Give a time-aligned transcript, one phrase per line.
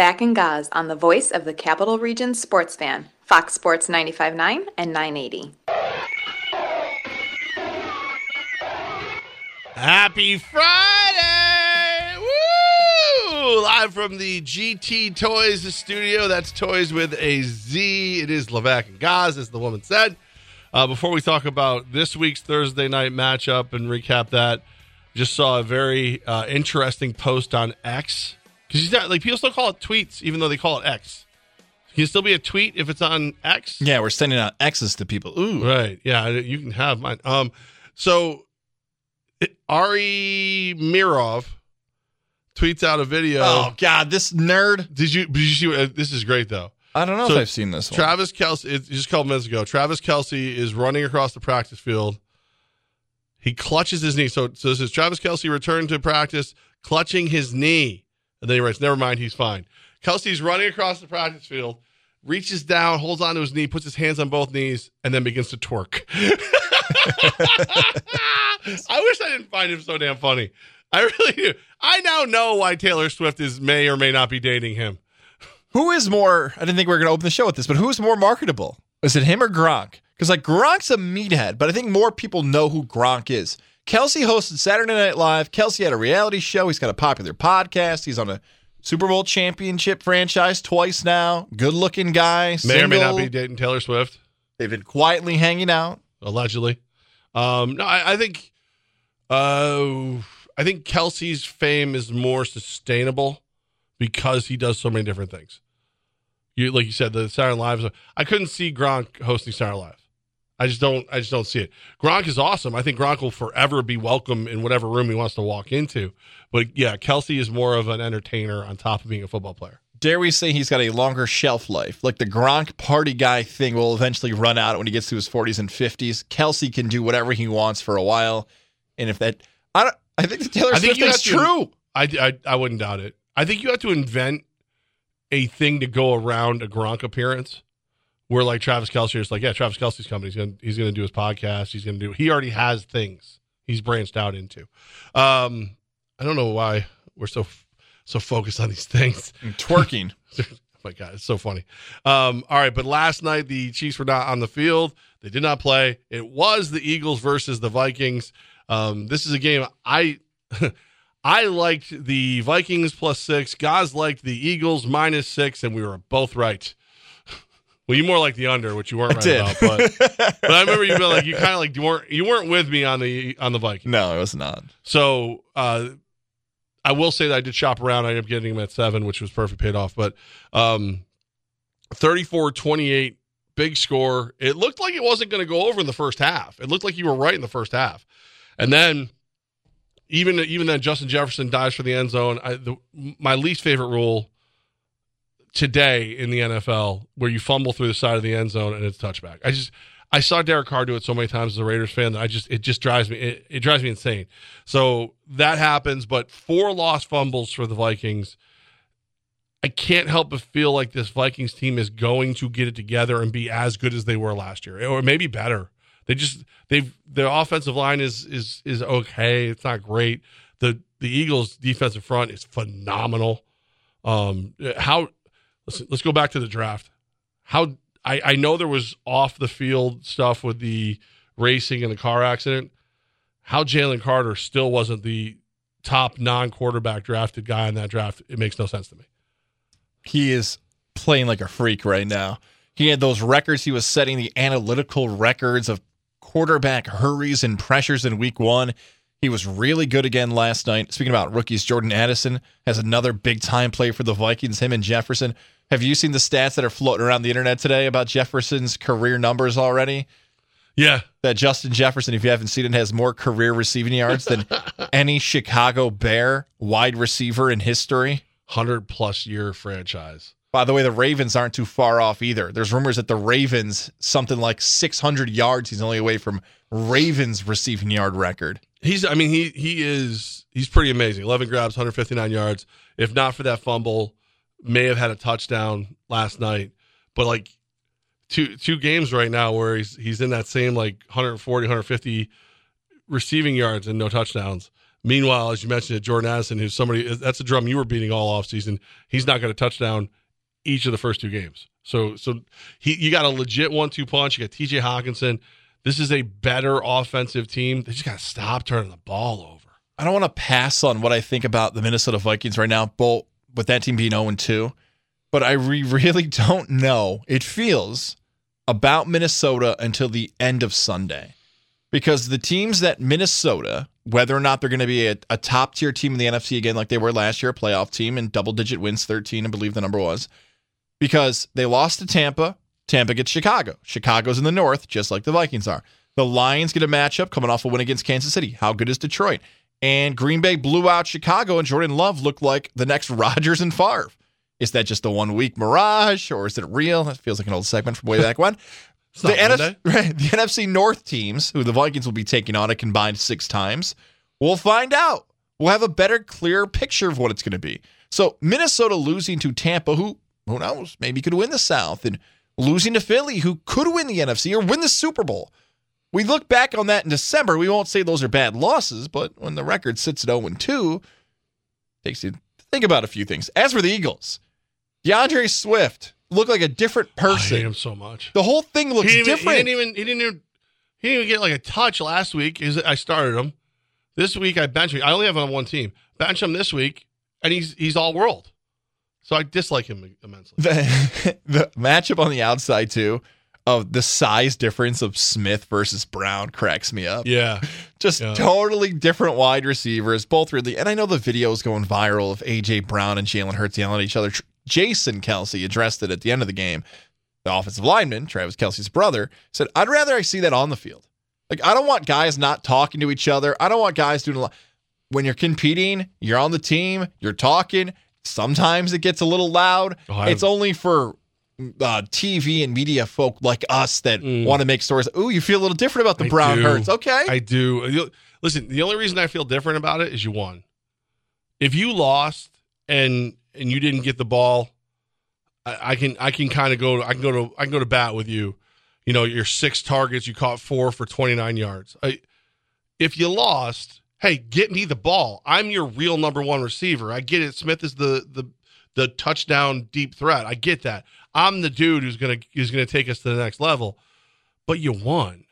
[0.00, 4.66] Levac and Gaz on the voice of the Capital Region sports fan, Fox Sports 95.9
[4.78, 5.52] and 980.
[9.74, 12.16] Happy Friday!
[12.16, 13.62] Woo!
[13.62, 16.28] Live from the GT Toys studio.
[16.28, 18.22] That's Toys with a Z.
[18.22, 20.16] It is Levac and Gaz, as the woman said.
[20.72, 24.62] Uh, before we talk about this week's Thursday night matchup and recap that,
[25.14, 28.36] just saw a very uh, interesting post on X
[28.70, 31.26] because like people still call it tweets, even though they call it X.
[31.94, 33.80] Can it still be a tweet if it's on X?
[33.80, 35.36] Yeah, we're sending out X's to people.
[35.38, 35.98] Ooh, right.
[36.04, 37.18] Yeah, you can have mine.
[37.24, 37.50] Um,
[37.94, 38.46] so
[39.68, 41.46] Ari Meirov
[42.54, 43.42] tweets out a video.
[43.42, 44.94] Oh God, this nerd!
[44.94, 45.26] Did you?
[45.26, 45.66] Did you see?
[45.66, 46.70] What, this is great though.
[46.94, 47.90] I don't know so if I've seen this.
[47.90, 47.96] One.
[47.96, 48.64] Travis Kelce.
[48.66, 49.64] It just a couple minutes ago.
[49.64, 52.18] Travis Kelce is running across the practice field.
[53.38, 54.28] He clutches his knee.
[54.28, 58.04] So, so this is Travis Kelce returned to practice, clutching his knee,
[58.40, 59.66] and then he writes, "Never mind, he's fine."
[60.04, 61.78] Kelce's running across the practice field,
[62.24, 65.48] reaches down, holds onto his knee, puts his hands on both knees, and then begins
[65.50, 66.02] to twerk.
[68.88, 70.50] I wish I didn't find him so damn funny.
[70.92, 71.54] I really do.
[71.80, 74.98] I now know why Taylor Swift is may or may not be dating him.
[75.72, 76.52] Who is more?
[76.56, 78.00] I didn't think we were going to open the show with this, but who is
[78.00, 78.78] more marketable?
[79.02, 80.00] Is it him or Gronk?
[80.14, 83.56] Because like Gronk's a meathead, but I think more people know who Gronk is.
[83.86, 85.50] Kelce hosted Saturday Night Live.
[85.50, 86.68] Kelce had a reality show.
[86.68, 88.04] He's got a popular podcast.
[88.04, 88.40] He's on a
[88.82, 91.48] Super Bowl championship franchise twice now.
[91.56, 92.56] Good looking guy.
[92.56, 92.78] Single.
[92.78, 94.18] May or may not be dating Taylor Swift.
[94.58, 96.00] They've been quietly hanging out.
[96.22, 96.80] Allegedly.
[97.34, 98.52] Um, no, I, I think
[99.28, 100.14] uh,
[100.56, 103.42] I think Kelce's fame is more sustainable
[103.98, 105.60] because he does so many different things.
[106.56, 107.90] You like you said, the Saturday Live.
[108.16, 109.99] I couldn't see Gronk hosting Saturday Live.
[110.60, 111.06] I just don't.
[111.10, 111.70] I just don't see it.
[112.02, 112.74] Gronk is awesome.
[112.74, 116.12] I think Gronk will forever be welcome in whatever room he wants to walk into.
[116.52, 119.80] But yeah, Kelce is more of an entertainer on top of being a football player.
[119.98, 122.04] Dare we say he's got a longer shelf life?
[122.04, 125.28] Like the Gronk party guy thing will eventually run out when he gets to his
[125.28, 126.24] 40s and 50s.
[126.24, 128.46] Kelce can do whatever he wants for a while,
[128.98, 129.42] and if that,
[129.74, 129.96] I don't.
[130.18, 131.70] I think the Taylor Swift thing's true.
[131.94, 133.16] I, I I wouldn't doubt it.
[133.34, 134.44] I think you have to invent
[135.32, 137.62] a thing to go around a Gronk appearance
[138.30, 139.16] where like Travis Kelce.
[139.16, 140.26] is like, yeah, Travis Kelce's coming.
[140.26, 141.72] He's gonna he's gonna do his podcast.
[141.72, 142.12] He's gonna do.
[142.12, 144.60] He already has things he's branched out into.
[145.16, 145.76] Um,
[146.16, 146.86] I don't know why
[147.16, 147.44] we're so
[148.04, 149.32] so focused on these things.
[149.42, 150.12] And twerking.
[150.38, 150.44] oh
[150.84, 151.64] my god, it's so funny.
[152.04, 154.94] Um, all right, but last night the Chiefs were not on the field.
[155.22, 155.98] They did not play.
[156.08, 158.32] It was the Eagles versus the Vikings.
[158.68, 160.20] Um, this is a game I
[161.24, 163.56] I liked the Vikings plus six.
[163.56, 166.72] Guys liked the Eagles minus six, and we were both right.
[167.90, 169.96] Well, you more like the under, which you weren't right about, but
[170.40, 172.68] but I remember you being like you kind of like you weren't you weren't with
[172.68, 173.90] me on the on the Vikings.
[173.90, 174.62] No, it was not.
[174.84, 175.88] So uh,
[176.84, 178.04] I will say that I did shop around.
[178.04, 179.96] I ended up getting him at seven, which was perfect paid off.
[179.96, 180.14] But
[180.52, 181.04] um,
[181.94, 183.16] 34-28,
[183.56, 184.34] big score.
[184.38, 186.60] It looked like it wasn't going to go over in the first half.
[186.60, 188.06] It looked like you were right in the first half,
[188.56, 189.10] and then
[190.08, 192.38] even even then Justin Jefferson dives for the end zone.
[192.44, 192.76] I, the,
[193.18, 194.30] my least favorite rule
[195.52, 198.84] today in the NFL where you fumble through the side of the end zone and
[198.84, 199.38] it's touchback.
[199.44, 199.72] I just
[200.12, 202.26] I saw Derek Carr do it so many times as a Raiders fan that I
[202.26, 204.26] just it just drives me it, it drives me insane.
[204.64, 208.36] So that happens, but four lost fumbles for the Vikings.
[209.62, 213.20] I can't help but feel like this Vikings team is going to get it together
[213.20, 215.70] and be as good as they were last year, or maybe better.
[216.06, 219.48] They just they've their offensive line is is is okay.
[219.48, 220.22] It's not great.
[220.58, 223.44] The the Eagles defensive front is phenomenal.
[224.02, 225.08] Um, how
[225.78, 226.90] let's let's go back to the draft.
[227.44, 227.72] How
[228.04, 230.98] I, I know there was off the field stuff with the
[231.36, 232.72] racing and the car accident.
[233.42, 235.36] How Jalen Carter still wasn't the
[235.82, 239.04] top non quarterback drafted guy in that draft, it makes no sense to me.
[240.04, 240.58] He is
[240.94, 242.38] playing like a freak right now.
[242.74, 243.64] He had those records.
[243.64, 245.80] He was setting the analytical records of
[246.20, 248.72] quarterback hurries and pressures in week one.
[249.20, 250.92] He was really good again last night.
[250.92, 254.82] Speaking about rookies, Jordan Addison has another big time play for the Vikings, him and
[254.82, 255.34] Jefferson.
[255.70, 259.18] Have you seen the stats that are floating around the internet today about Jefferson's career
[259.18, 260.08] numbers already?
[260.76, 261.02] Yeah.
[261.22, 264.46] That Justin Jefferson, if you haven't seen it, has more career receiving yards than
[264.92, 268.24] any Chicago Bear wide receiver in history.
[268.48, 270.34] 100 plus year franchise.
[270.50, 272.50] By the way, the Ravens aren't too far off either.
[272.50, 276.40] There's rumors that the Ravens, something like 600 yards, he's only away from
[276.72, 278.58] Ravens receiving yard record.
[278.82, 281.22] He's, I mean, he he is he's pretty amazing.
[281.24, 282.66] 11 grabs, 159 yards.
[282.96, 284.14] If not for that fumble,
[284.62, 286.72] may have had a touchdown last night.
[287.14, 287.48] But like
[288.28, 292.30] two two games right now where he's he's in that same like 140, 150
[293.08, 294.70] receiving yards and no touchdowns.
[295.02, 298.40] Meanwhile, as you mentioned, Jordan Addison, who's somebody that's a drum you were beating all
[298.40, 298.78] offseason,
[299.08, 300.08] he's not got a touchdown
[300.64, 301.68] each of the first two games.
[301.82, 302.40] So so
[302.78, 304.38] he you got a legit one two punch.
[304.38, 305.40] You got TJ Hockenson.
[305.82, 307.82] This is a better offensive team.
[307.82, 309.70] They just got to stop turning the ball over.
[309.98, 312.86] I don't want to pass on what I think about the Minnesota Vikings right now,
[312.86, 313.24] both
[313.54, 314.72] with that team being 0 2,
[315.30, 317.22] but I re- really don't know.
[317.26, 318.16] It feels
[318.68, 321.34] about Minnesota until the end of Sunday
[321.90, 325.74] because the teams that Minnesota, whether or not they're going to be a, a top
[325.74, 328.30] tier team in the NFC again, like they were last year, a playoff team and
[328.30, 330.28] double digit wins, 13, I believe the number was,
[330.98, 332.56] because they lost to Tampa.
[332.86, 333.76] Tampa gets Chicago.
[333.82, 335.82] Chicago's in the north, just like the Vikings are.
[336.16, 338.50] The Lions get a matchup coming off a win against Kansas City.
[338.50, 339.40] How good is Detroit?
[339.82, 343.72] And Green Bay blew out Chicago, and Jordan Love looked like the next Rodgers and
[343.72, 344.10] Favre.
[344.58, 347.04] Is that just a one week mirage, or is it real?
[347.04, 348.56] That feels like an old segment from way back when.
[349.22, 352.76] The, not NFC, the NFC North teams, who the Vikings will be taking on a
[352.76, 353.96] combined six times,
[354.38, 355.26] we'll find out.
[355.58, 357.80] We'll have a better, clearer picture of what it's going to be.
[358.12, 360.16] So Minnesota losing to Tampa, who
[360.46, 362.20] who knows, maybe could win the South, and
[362.56, 365.52] losing to Philly, who could win the NFC or win the Super Bowl.
[366.12, 367.56] We look back on that in December.
[367.56, 371.00] We won't say those are bad losses, but when the record sits at 0 2,
[372.04, 372.38] takes you to
[372.72, 373.48] think about a few things.
[373.50, 374.40] As for the Eagles,
[375.04, 377.56] DeAndre Swift looked like a different person.
[377.56, 378.32] I hate him so much.
[378.32, 379.58] The whole thing looks he different.
[379.58, 380.40] Even, he didn't even he didn't even
[380.98, 382.60] he didn't even get like a touch last week.
[382.60, 383.52] Is I started him
[384.16, 384.58] this week.
[384.58, 385.02] I bench him.
[385.04, 385.92] I only have him on one team.
[386.18, 387.06] Bench him this week,
[387.42, 388.50] and he's he's all world.
[389.22, 390.54] So I dislike him immensely.
[390.58, 393.20] the, the matchup on the outside too
[393.78, 397.26] of the size difference of Smith versus Brown cracks me up.
[397.26, 397.60] Yeah,
[397.98, 398.34] Just Yeah.
[398.34, 400.76] totally different wide receivers, both really.
[400.78, 404.00] And I know the video is going viral of AJ Brown and Jalen Hurts yelling
[404.00, 404.32] at each other.
[404.66, 406.82] Jason Kelce addressed it at the end of the game.
[407.44, 411.06] The offensive lineman, Travis Kelce's brother, said, "I'd rather I see that on the field.
[411.48, 413.56] Like I don't want guys not talking to each other.
[413.60, 414.52] I don't want guys doing a lot.
[415.10, 417.92] When you're competing, you're on the team, you're talking.
[418.24, 419.96] Sometimes it gets a little loud.
[420.08, 421.16] Oh, it's only for."
[421.80, 424.44] Uh, TV and media folk like us that Mm.
[424.46, 425.08] want to make stories.
[425.16, 426.62] Ooh, you feel a little different about the I Brown do.
[426.62, 426.88] Hurts.
[426.88, 427.26] Okay.
[427.28, 428.10] I do.
[428.42, 430.64] Listen, the only reason I feel different about it is you won.
[431.60, 432.50] If you lost
[432.88, 434.70] and and you didn't get the ball,
[435.66, 437.02] I, I can I can kind of go.
[437.02, 438.56] I can go to I can go to bat with you.
[439.06, 441.96] You know, your six targets, you caught four for twenty nine yards.
[442.02, 442.20] I,
[442.98, 445.42] if you lost, hey, get me the ball.
[445.44, 447.12] I'm your real number one receiver.
[447.12, 447.54] I get it.
[447.54, 448.44] Smith is the the
[448.94, 450.46] the touchdown deep threat.
[450.46, 451.04] I get that.
[451.34, 453.98] I'm the dude who's gonna who's gonna take us to the next level.
[454.66, 455.44] But you won.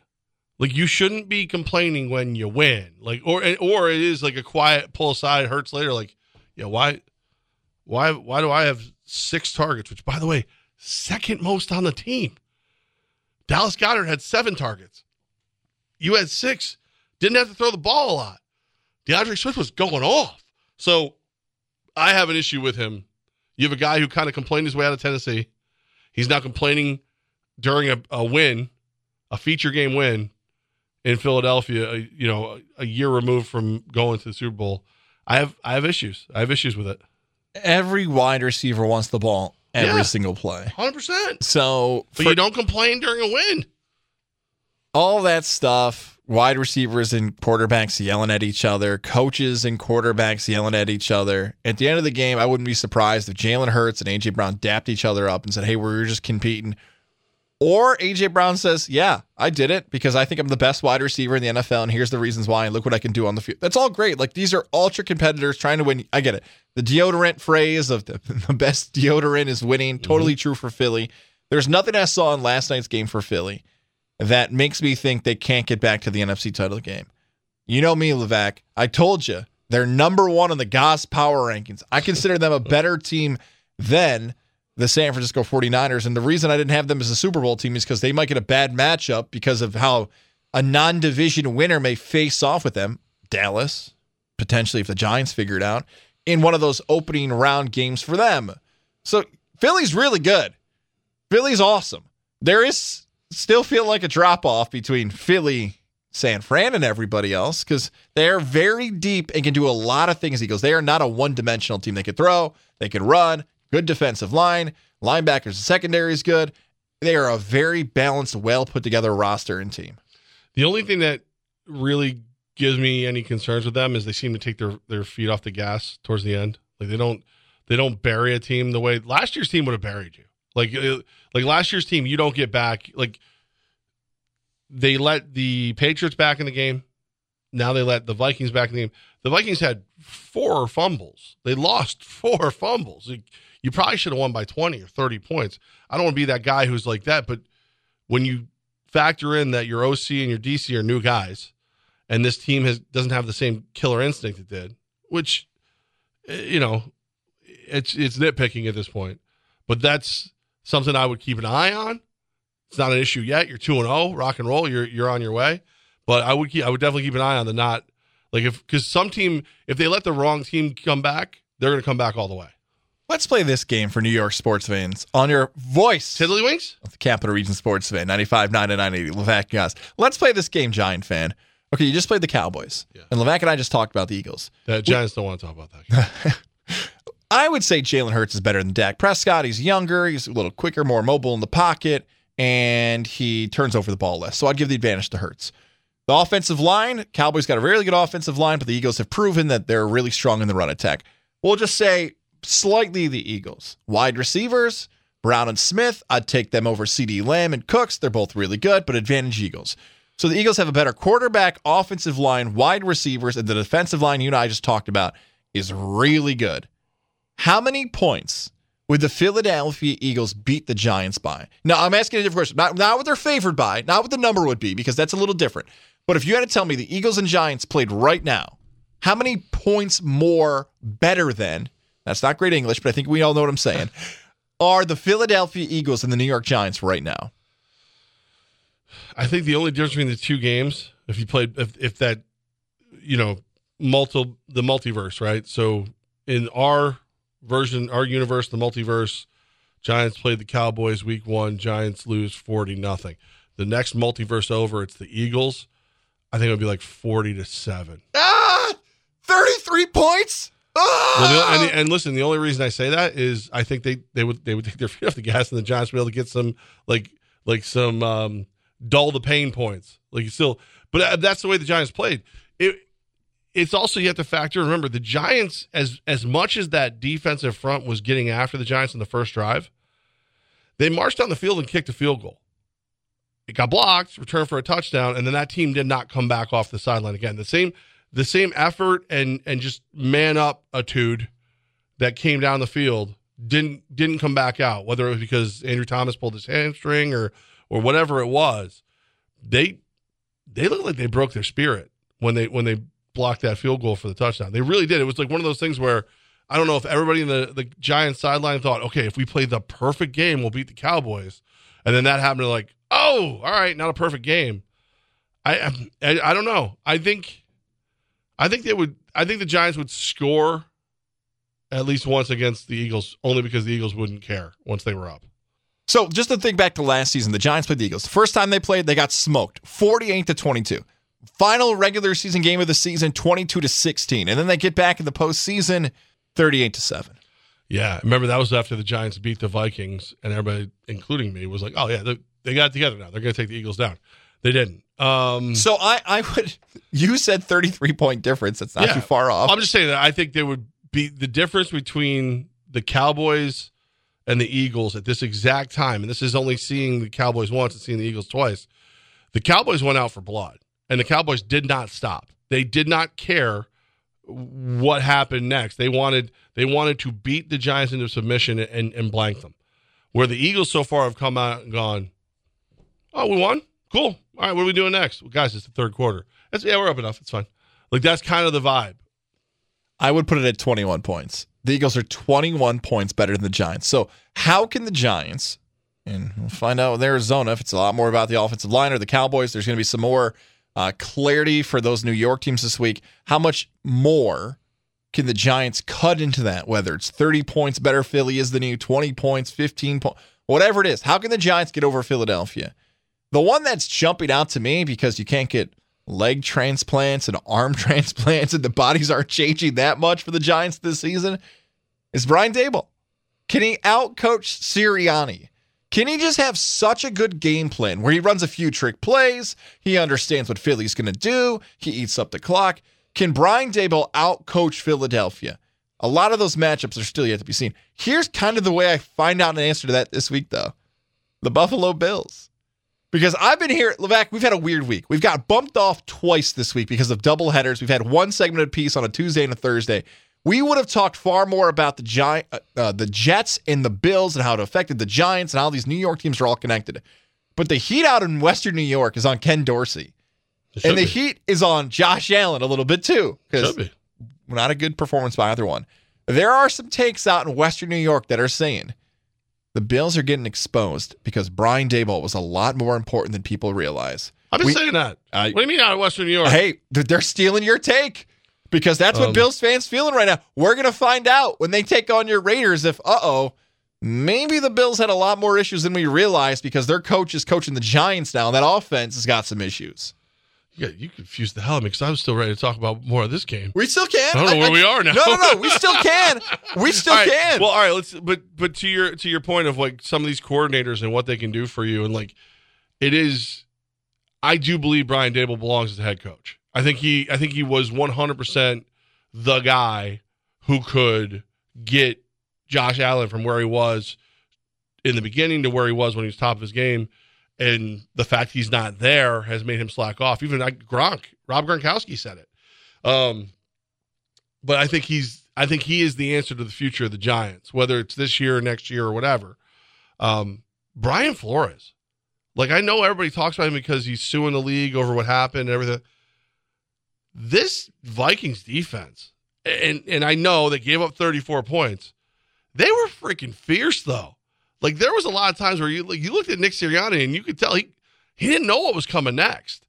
[0.59, 2.95] Like you shouldn't be complaining when you win.
[3.01, 5.93] Like or or it is like a quiet pull aside hurts later.
[5.93, 6.17] Like
[6.57, 7.03] yeah, why
[7.85, 9.91] why why do I have six targets?
[9.91, 10.47] Which by the way,
[10.77, 12.37] second most on the team.
[13.47, 15.05] Dallas Goedert had seven targets.
[15.99, 16.77] You had six.
[17.19, 18.39] Didn't have to throw the ball a lot.
[19.07, 20.45] DeAndre Swift was going off.
[20.77, 21.15] So
[21.97, 23.05] I have an issue with him.
[23.57, 25.49] You have a guy who kind of complained his way out of Tennessee.
[26.19, 26.99] He's now complaining
[27.61, 28.71] during a, a win,
[29.31, 30.31] a feature game win
[31.05, 34.85] in Philadelphia, uh, you know, a, a year removed from going to the Super Bowl.
[35.27, 36.27] I have I have issues.
[36.35, 37.01] I have issues with it.
[37.55, 40.03] every wide receiver wants the ball every Yeah.
[40.03, 40.65] single play.
[40.77, 41.43] 100%.
[41.43, 43.65] So But for you don't complain during a win.
[44.95, 50.75] all that stuff, wide receivers and quarterbacks yelling at each other, coaches and quarterbacks yelling
[50.75, 51.57] at each other.
[51.65, 54.35] At the end of the game, I wouldn't be surprised if Jalen Hurts and AJ
[54.35, 56.77] Brown dapped each other up and said, "Hey, we're just competing."
[57.61, 61.03] Or AJ Brown says, "Yeah, I did it because I think I'm the best wide
[61.03, 62.67] receiver in the NFL, and here's the reasons why.
[62.67, 64.19] And look what I can do on the field." That's all great.
[64.19, 66.05] Like these are ultra competitors trying to win.
[66.13, 66.45] I get it.
[66.77, 69.99] The deodorant phrase of the, the best deodorant is winning.
[69.99, 70.41] Totally mm-hmm.
[70.41, 71.11] true for Philly.
[71.51, 73.65] There's nothing I saw in last night's game for Philly
[74.19, 77.07] that makes me think they can't get back to the NFC title game.
[77.67, 78.59] You know me, Levac.
[78.77, 81.83] I told you they're number one in the Goss power rankings.
[81.93, 83.39] I consider them a better team
[83.79, 84.35] than
[84.77, 86.07] the San Francisco 49ers.
[86.07, 88.13] And the reason I didn't have them as a Super Bowl team is because they
[88.13, 90.09] might get a bad matchup because of how
[90.55, 92.99] a non division winner may face off with them.
[93.31, 93.93] Dallas,
[94.39, 95.85] potentially if the Giants figure it out,
[96.25, 98.53] in one of those opening round games for them.
[99.05, 99.25] So
[99.61, 100.55] Philly's really good.
[101.31, 102.05] Philly's awesome.
[102.41, 105.81] There is still feel like a drop off between Philly,
[106.11, 110.19] San Fran, and everybody else because they're very deep and can do a lot of
[110.19, 110.43] things.
[110.43, 110.63] Eagles.
[110.63, 111.95] They are not a one dimensional team.
[111.95, 116.53] They could throw, they could run, good defensive line, linebackers, and secondary is good.
[117.01, 119.99] They are a very balanced, well put together roster and team.
[120.55, 121.21] The only thing that
[121.67, 122.23] really
[122.57, 125.43] gives me any concerns with them is they seem to take their, their feet off
[125.43, 126.59] the gas towards the end.
[126.81, 127.23] Like they don't
[127.67, 130.25] they don't bury a team the way last year's team would have buried you.
[130.55, 130.99] Like uh,
[131.35, 132.91] like last year's team, you don't get back.
[132.95, 133.19] Like
[134.71, 136.83] they let the Patriots back in the game.
[137.53, 138.91] Now they let the Vikings back in the game.
[139.23, 141.37] The Vikings had four fumbles.
[141.45, 143.11] They lost four fumbles.
[143.63, 145.59] You probably should have won by 20 or 30 points.
[145.91, 147.41] I don't want to be that guy who's like that, but
[148.07, 148.49] when you
[148.87, 151.53] factor in that your OC and your DC are new guys,
[152.09, 154.77] and this team has doesn't have the same killer instinct it did,
[155.09, 155.47] which
[156.27, 156.85] eh, you know,
[157.43, 159.21] it's it's nitpicking at this point,
[159.67, 160.33] but that's
[160.69, 162.01] something I would keep an eye on.
[162.69, 163.49] It's not an issue yet.
[163.49, 164.69] You're two and zero, oh, rock and roll.
[164.69, 165.63] You're you're on your way,
[166.07, 167.85] but I would keep I would definitely keep an eye on the not
[168.33, 171.81] like if because some team if they let the wrong team come back, they're going
[171.81, 172.49] to come back all the way.
[173.09, 176.19] Let's play this game for New York sports fans on your voice.
[176.19, 176.77] Tiddlywinks?
[176.83, 179.75] Of the Capital Region Sports Fan, 95, 9 and 980, Levack Goss.
[179.97, 181.35] Let's play this game, Giant fan.
[181.75, 182.87] Okay, you just played the Cowboys.
[182.93, 183.05] Yeah.
[183.11, 184.51] And Levack and I just talked about the Eagles.
[184.67, 186.39] The Giants we, don't want to talk about that.
[187.31, 189.45] I would say Jalen Hurts is better than Dak Prescott.
[189.45, 192.07] He's younger, he's a little quicker, more mobile in the pocket,
[192.39, 194.37] and he turns over the ball less.
[194.37, 195.53] So I'd give the advantage to Hurts.
[196.07, 199.49] The offensive line, Cowboys got a really good offensive line, but the Eagles have proven
[199.49, 201.05] that they're really strong in the run attack.
[201.43, 203.77] We'll just say slightly the Eagles.
[203.87, 204.89] Wide receivers,
[205.23, 207.99] Brown and Smith, I'd take them over CeeDee Lamb and Cooks.
[207.99, 209.77] They're both really good, but advantage Eagles.
[210.17, 214.23] So the Eagles have a better quarterback, offensive line, wide receivers, and the defensive line
[214.23, 215.13] you and I just talked about
[215.53, 216.69] is really good.
[217.39, 218.51] How many points
[218.89, 221.49] would the Philadelphia Eagles beat the Giants by?
[221.65, 222.57] Now, I'm asking a different question.
[222.57, 225.17] Not, not what they're favored by, not what the number would be, because that's a
[225.17, 225.69] little different.
[226.07, 228.59] But if you had to tell me the Eagles and Giants played right now,
[229.01, 231.69] how many points more better than
[232.05, 233.91] that's not great English, but I think we all know what I'm saying.
[234.61, 237.33] Are the Philadelphia Eagles and the New York Giants right now?
[239.17, 242.23] I think the only difference between the two games, if you played, if, if that,
[243.03, 243.39] you know,
[243.79, 245.47] multi the multiverse, right?
[245.47, 245.85] So
[246.27, 246.99] in our
[247.43, 249.27] version, our universe, the multiverse,
[249.81, 251.59] Giants played the Cowboys week one.
[251.59, 253.17] Giants lose forty nothing.
[253.57, 255.67] The next multiverse over, it's the Eagles.
[256.33, 258.03] I think it would be like forty to seven.
[258.15, 258.73] Ah,
[259.23, 260.51] thirty three points.
[260.75, 264.23] Well, and, and, listen, the only reason I say that is I think they, they
[264.23, 266.11] would they would take their feet off the gas and the Giants would be able
[266.11, 266.55] to get some
[266.87, 267.11] like
[267.45, 268.47] like some um,
[268.87, 269.99] dull the pain points.
[270.13, 270.61] Like you still,
[270.93, 272.23] but uh, that's the way the Giants played.
[272.59, 272.88] It
[273.59, 274.61] it's also you have to factor.
[274.61, 278.95] Remember the Giants as as much as that defensive front was getting after the Giants
[278.95, 279.71] in the first drive,
[280.79, 282.41] they marched down the field and kicked a field goal.
[283.47, 286.53] It got blocked, returned for a touchdown, and then that team did not come back
[286.53, 287.37] off the sideline again.
[287.37, 287.73] The same
[288.13, 291.29] the same effort and and just man up attitude
[291.99, 294.87] that came down the field didn't didn't come back out.
[294.87, 297.33] Whether it was because Andrew Thomas pulled his hamstring or
[297.69, 298.83] or whatever it was,
[299.43, 299.79] they
[300.47, 302.83] they looked like they broke their spirit when they when they
[303.19, 304.53] blocked that field goal for the touchdown.
[304.53, 305.01] They really did.
[305.01, 306.07] It was like one of those things where
[306.49, 309.45] I don't know if everybody in the the Giants sideline thought, okay, if we play
[309.45, 311.43] the perfect game, we'll beat the Cowboys,
[311.85, 312.49] and then that happened.
[312.49, 314.63] Like, oh, all right, not a perfect game.
[315.45, 316.79] I I, I don't know.
[316.87, 317.43] I think
[318.39, 318.95] I think they would.
[319.15, 320.65] I think the Giants would score
[321.71, 325.09] at least once against the Eagles, only because the Eagles wouldn't care once they were
[325.09, 325.25] up.
[325.87, 328.05] So just to think back to last season, the Giants played the Eagles.
[328.05, 330.85] The first time they played, they got smoked, forty-eight to twenty-two.
[331.39, 334.99] Final regular season game of the season, twenty-two to sixteen, and then they get back
[335.01, 335.91] in the postseason,
[336.35, 337.19] thirty-eight to seven.
[337.69, 341.63] Yeah, remember that was after the Giants beat the Vikings, and everybody, including me, was
[341.63, 343.11] like, "Oh yeah, they, they got together now.
[343.11, 343.99] They're going to take the Eagles down."
[344.43, 344.83] They didn't.
[344.99, 346.57] Um, so I, I would.
[346.91, 348.59] You said thirty-three point difference.
[348.59, 349.51] That's not yeah, too far off.
[349.51, 353.71] I'm just saying that I think there would be the difference between the Cowboys
[354.27, 357.75] and the Eagles at this exact time, and this is only seeing the Cowboys once
[357.75, 358.67] and seeing the Eagles twice.
[359.33, 360.59] The Cowboys went out for blood,
[360.89, 362.29] and the Cowboys did not stop.
[362.51, 363.67] They did not care
[364.29, 365.77] what happened next.
[365.77, 369.55] They wanted they wanted to beat the Giants into submission and, and blank them.
[370.13, 372.11] Where the Eagles so far have come out and gone,
[373.13, 374.19] oh, we won, cool.
[374.37, 375.23] All right, what are we doing next?
[375.23, 376.27] Well, guys, it's the third quarter.
[376.51, 377.21] That's, yeah, we're up enough.
[377.21, 377.47] It's fine.
[377.93, 378.97] Like that's kind of the vibe.
[380.01, 381.47] I would put it at 21 points.
[381.65, 383.87] The Eagles are 21 points better than the Giants.
[383.87, 385.59] So how can the Giants,
[386.07, 388.93] and we'll find out with Arizona if it's a lot more about the offensive line
[388.93, 389.53] or the Cowboys.
[389.53, 390.35] There's going to be some more
[390.79, 393.03] uh, clarity for those New York teams this week.
[393.25, 394.61] How much more
[395.13, 396.69] can the Giants cut into that?
[396.69, 400.87] Whether it's 30 points better Philly is than you, 20 points, 15 points, whatever it
[400.87, 401.03] is.
[401.03, 402.77] How can the Giants get over Philadelphia?
[403.33, 405.75] The one that's jumping out to me because you can't get
[406.07, 410.79] leg transplants and arm transplants and the bodies aren't changing that much for the Giants
[410.79, 411.41] this season
[412.13, 412.87] is Brian Daboll.
[413.49, 415.49] Can he outcoach Sirianni?
[415.91, 419.01] Can he just have such a good game plan where he runs a few trick
[419.01, 419.57] plays?
[419.81, 421.61] He understands what Philly's going to do.
[421.79, 422.83] He eats up the clock.
[423.15, 425.59] Can Brian Daboll outcoach Philadelphia?
[426.01, 427.75] A lot of those matchups are still yet to be seen.
[427.95, 430.75] Here's kind of the way I find out an answer to that this week, though
[431.41, 432.51] the Buffalo Bills.
[433.11, 435.07] Because I've been here, Levac, we've had a weird week.
[435.09, 437.81] We've got bumped off twice this week because of double headers.
[437.81, 440.05] We've had one segmented piece on a Tuesday and a Thursday.
[440.49, 442.21] We would have talked far more about the Gi-
[442.53, 445.71] uh, uh, the Jets and the Bills and how it affected the Giants and how
[445.71, 447.03] these New York teams are all connected.
[447.57, 450.13] But the heat out in Western New York is on Ken Dorsey.
[450.85, 451.07] And the be.
[451.07, 453.39] heat is on Josh Allen a little bit too.
[453.51, 453.91] Because should be.
[454.49, 455.87] not a good performance by either one.
[456.27, 458.95] There are some takes out in Western New York that are saying
[459.75, 463.75] the Bills are getting exposed because Brian Daboll was a lot more important than people
[463.75, 464.33] realize.
[464.53, 465.19] I've been We- saying that.
[465.33, 466.49] I- what do you mean out of Western New York?
[466.49, 468.27] Hey, they're stealing your take
[468.71, 470.39] because that's what Um, Bills fans feeling right now.
[470.57, 473.53] We're gonna find out when they take on your Raiders if uh oh.
[474.01, 477.45] Maybe the Bills had a lot more issues than we realized because their coach is
[477.45, 480.15] coaching the Giants now, and that offense has got some issues.
[480.77, 482.77] Yeah, you confused the hell out of me because I was still ready to talk
[482.77, 483.73] about more of this game.
[483.75, 484.37] We still can.
[484.37, 485.13] I don't know where we are now.
[485.13, 485.59] No, no, no.
[485.59, 486.41] We still can.
[486.77, 487.61] We still right, can.
[487.61, 490.29] Well, all right, let's but but to your to your point of like some of
[490.29, 492.37] these coordinators and what they can do for you and like
[493.01, 493.65] it is
[494.43, 496.58] I do believe Brian Daboll belongs as a head coach.
[496.79, 498.85] I think he I think he was 100%
[499.35, 500.21] the guy
[500.67, 501.43] who could
[501.85, 502.23] get
[502.69, 504.17] Josh Allen from where he was
[505.05, 507.09] in the beginning to where he was when he was top of his game
[507.59, 510.41] and the fact he's not there has made him slack off.
[510.41, 512.49] Even like Gronk, Rob Gronkowski said it.
[513.05, 513.49] Um
[514.63, 517.19] but I think he's I think he is the answer to the future of the
[517.19, 519.57] Giants, whether it's this year or next year or whatever.
[520.21, 520.63] Um,
[520.95, 521.93] Brian Flores,
[522.55, 525.63] like I know everybody talks about him because he's suing the league over what happened
[525.63, 526.03] and everything.
[527.35, 529.33] This Vikings defense,
[529.65, 532.13] and and I know they gave up 34 points.
[532.75, 534.37] They were freaking fierce though.
[534.81, 537.25] Like there was a lot of times where you like, you looked at Nick Sirianni
[537.25, 537.91] and you could tell he
[538.37, 539.85] he didn't know what was coming next.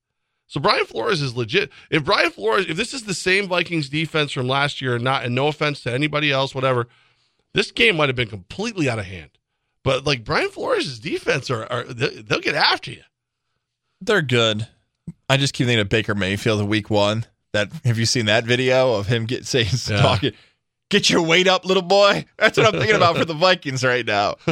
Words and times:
So 0.48 0.60
Brian 0.60 0.86
Flores 0.86 1.22
is 1.22 1.36
legit. 1.36 1.70
If 1.92 2.04
Brian 2.04 2.32
Flores, 2.32 2.66
if 2.68 2.76
this 2.76 2.94
is 2.94 3.04
the 3.04 3.14
same 3.14 3.48
Vikings 3.48 3.88
defense 3.90 4.32
from 4.32 4.48
last 4.48 4.82
year, 4.82 4.96
and 4.96 5.04
not 5.04 5.24
and 5.24 5.36
no 5.36 5.48
offense 5.48 5.82
to 5.82 5.94
anybody 5.94 6.32
else, 6.32 6.56
whatever, 6.56 6.88
this 7.54 7.72
game 7.72 7.98
might 7.98 8.10
have 8.10 8.16
been 8.16 8.28
completely 8.30 8.90
out 8.90 8.98
of 8.98 9.06
hand. 9.06 9.30
But 9.84 10.06
like 10.06 10.24
Brian 10.24 10.50
Flores' 10.50 11.00
defense 11.00 11.52
are, 11.52 11.72
are 11.72 11.84
they- 11.84 12.22
they'll 12.24 12.40
get 12.42 12.56
after 12.56 12.90
you. 12.92 13.04
They're 14.02 14.24
good. 14.24 14.68
I 15.30 15.38
just 15.38 15.54
keep 15.54 15.68
thinking 15.68 15.82
of 15.82 15.90
Baker 15.90 16.16
Mayfield 16.16 16.62
in 16.62 16.68
week 16.68 16.90
one. 16.90 17.26
That 17.54 17.72
have 17.84 17.98
you 17.98 18.06
seen 18.06 18.28
that 18.28 18.44
video 18.46 18.94
of 18.94 19.08
him 19.08 19.26
get 19.26 19.46
saying 19.46 19.68
Yeah. 19.88 20.02
talking? 20.02 20.34
Get 20.90 21.10
your 21.10 21.22
weight 21.22 21.48
up, 21.48 21.66
little 21.66 21.84
boy. 21.84 22.26
That's 22.38 22.58
what 22.58 22.68
I'm 22.68 22.80
thinking 22.80 22.96
about 22.96 23.18
for 23.18 23.26
the 23.26 23.34
Vikings 23.34 23.84
right 23.84 24.06
now. 24.06 24.36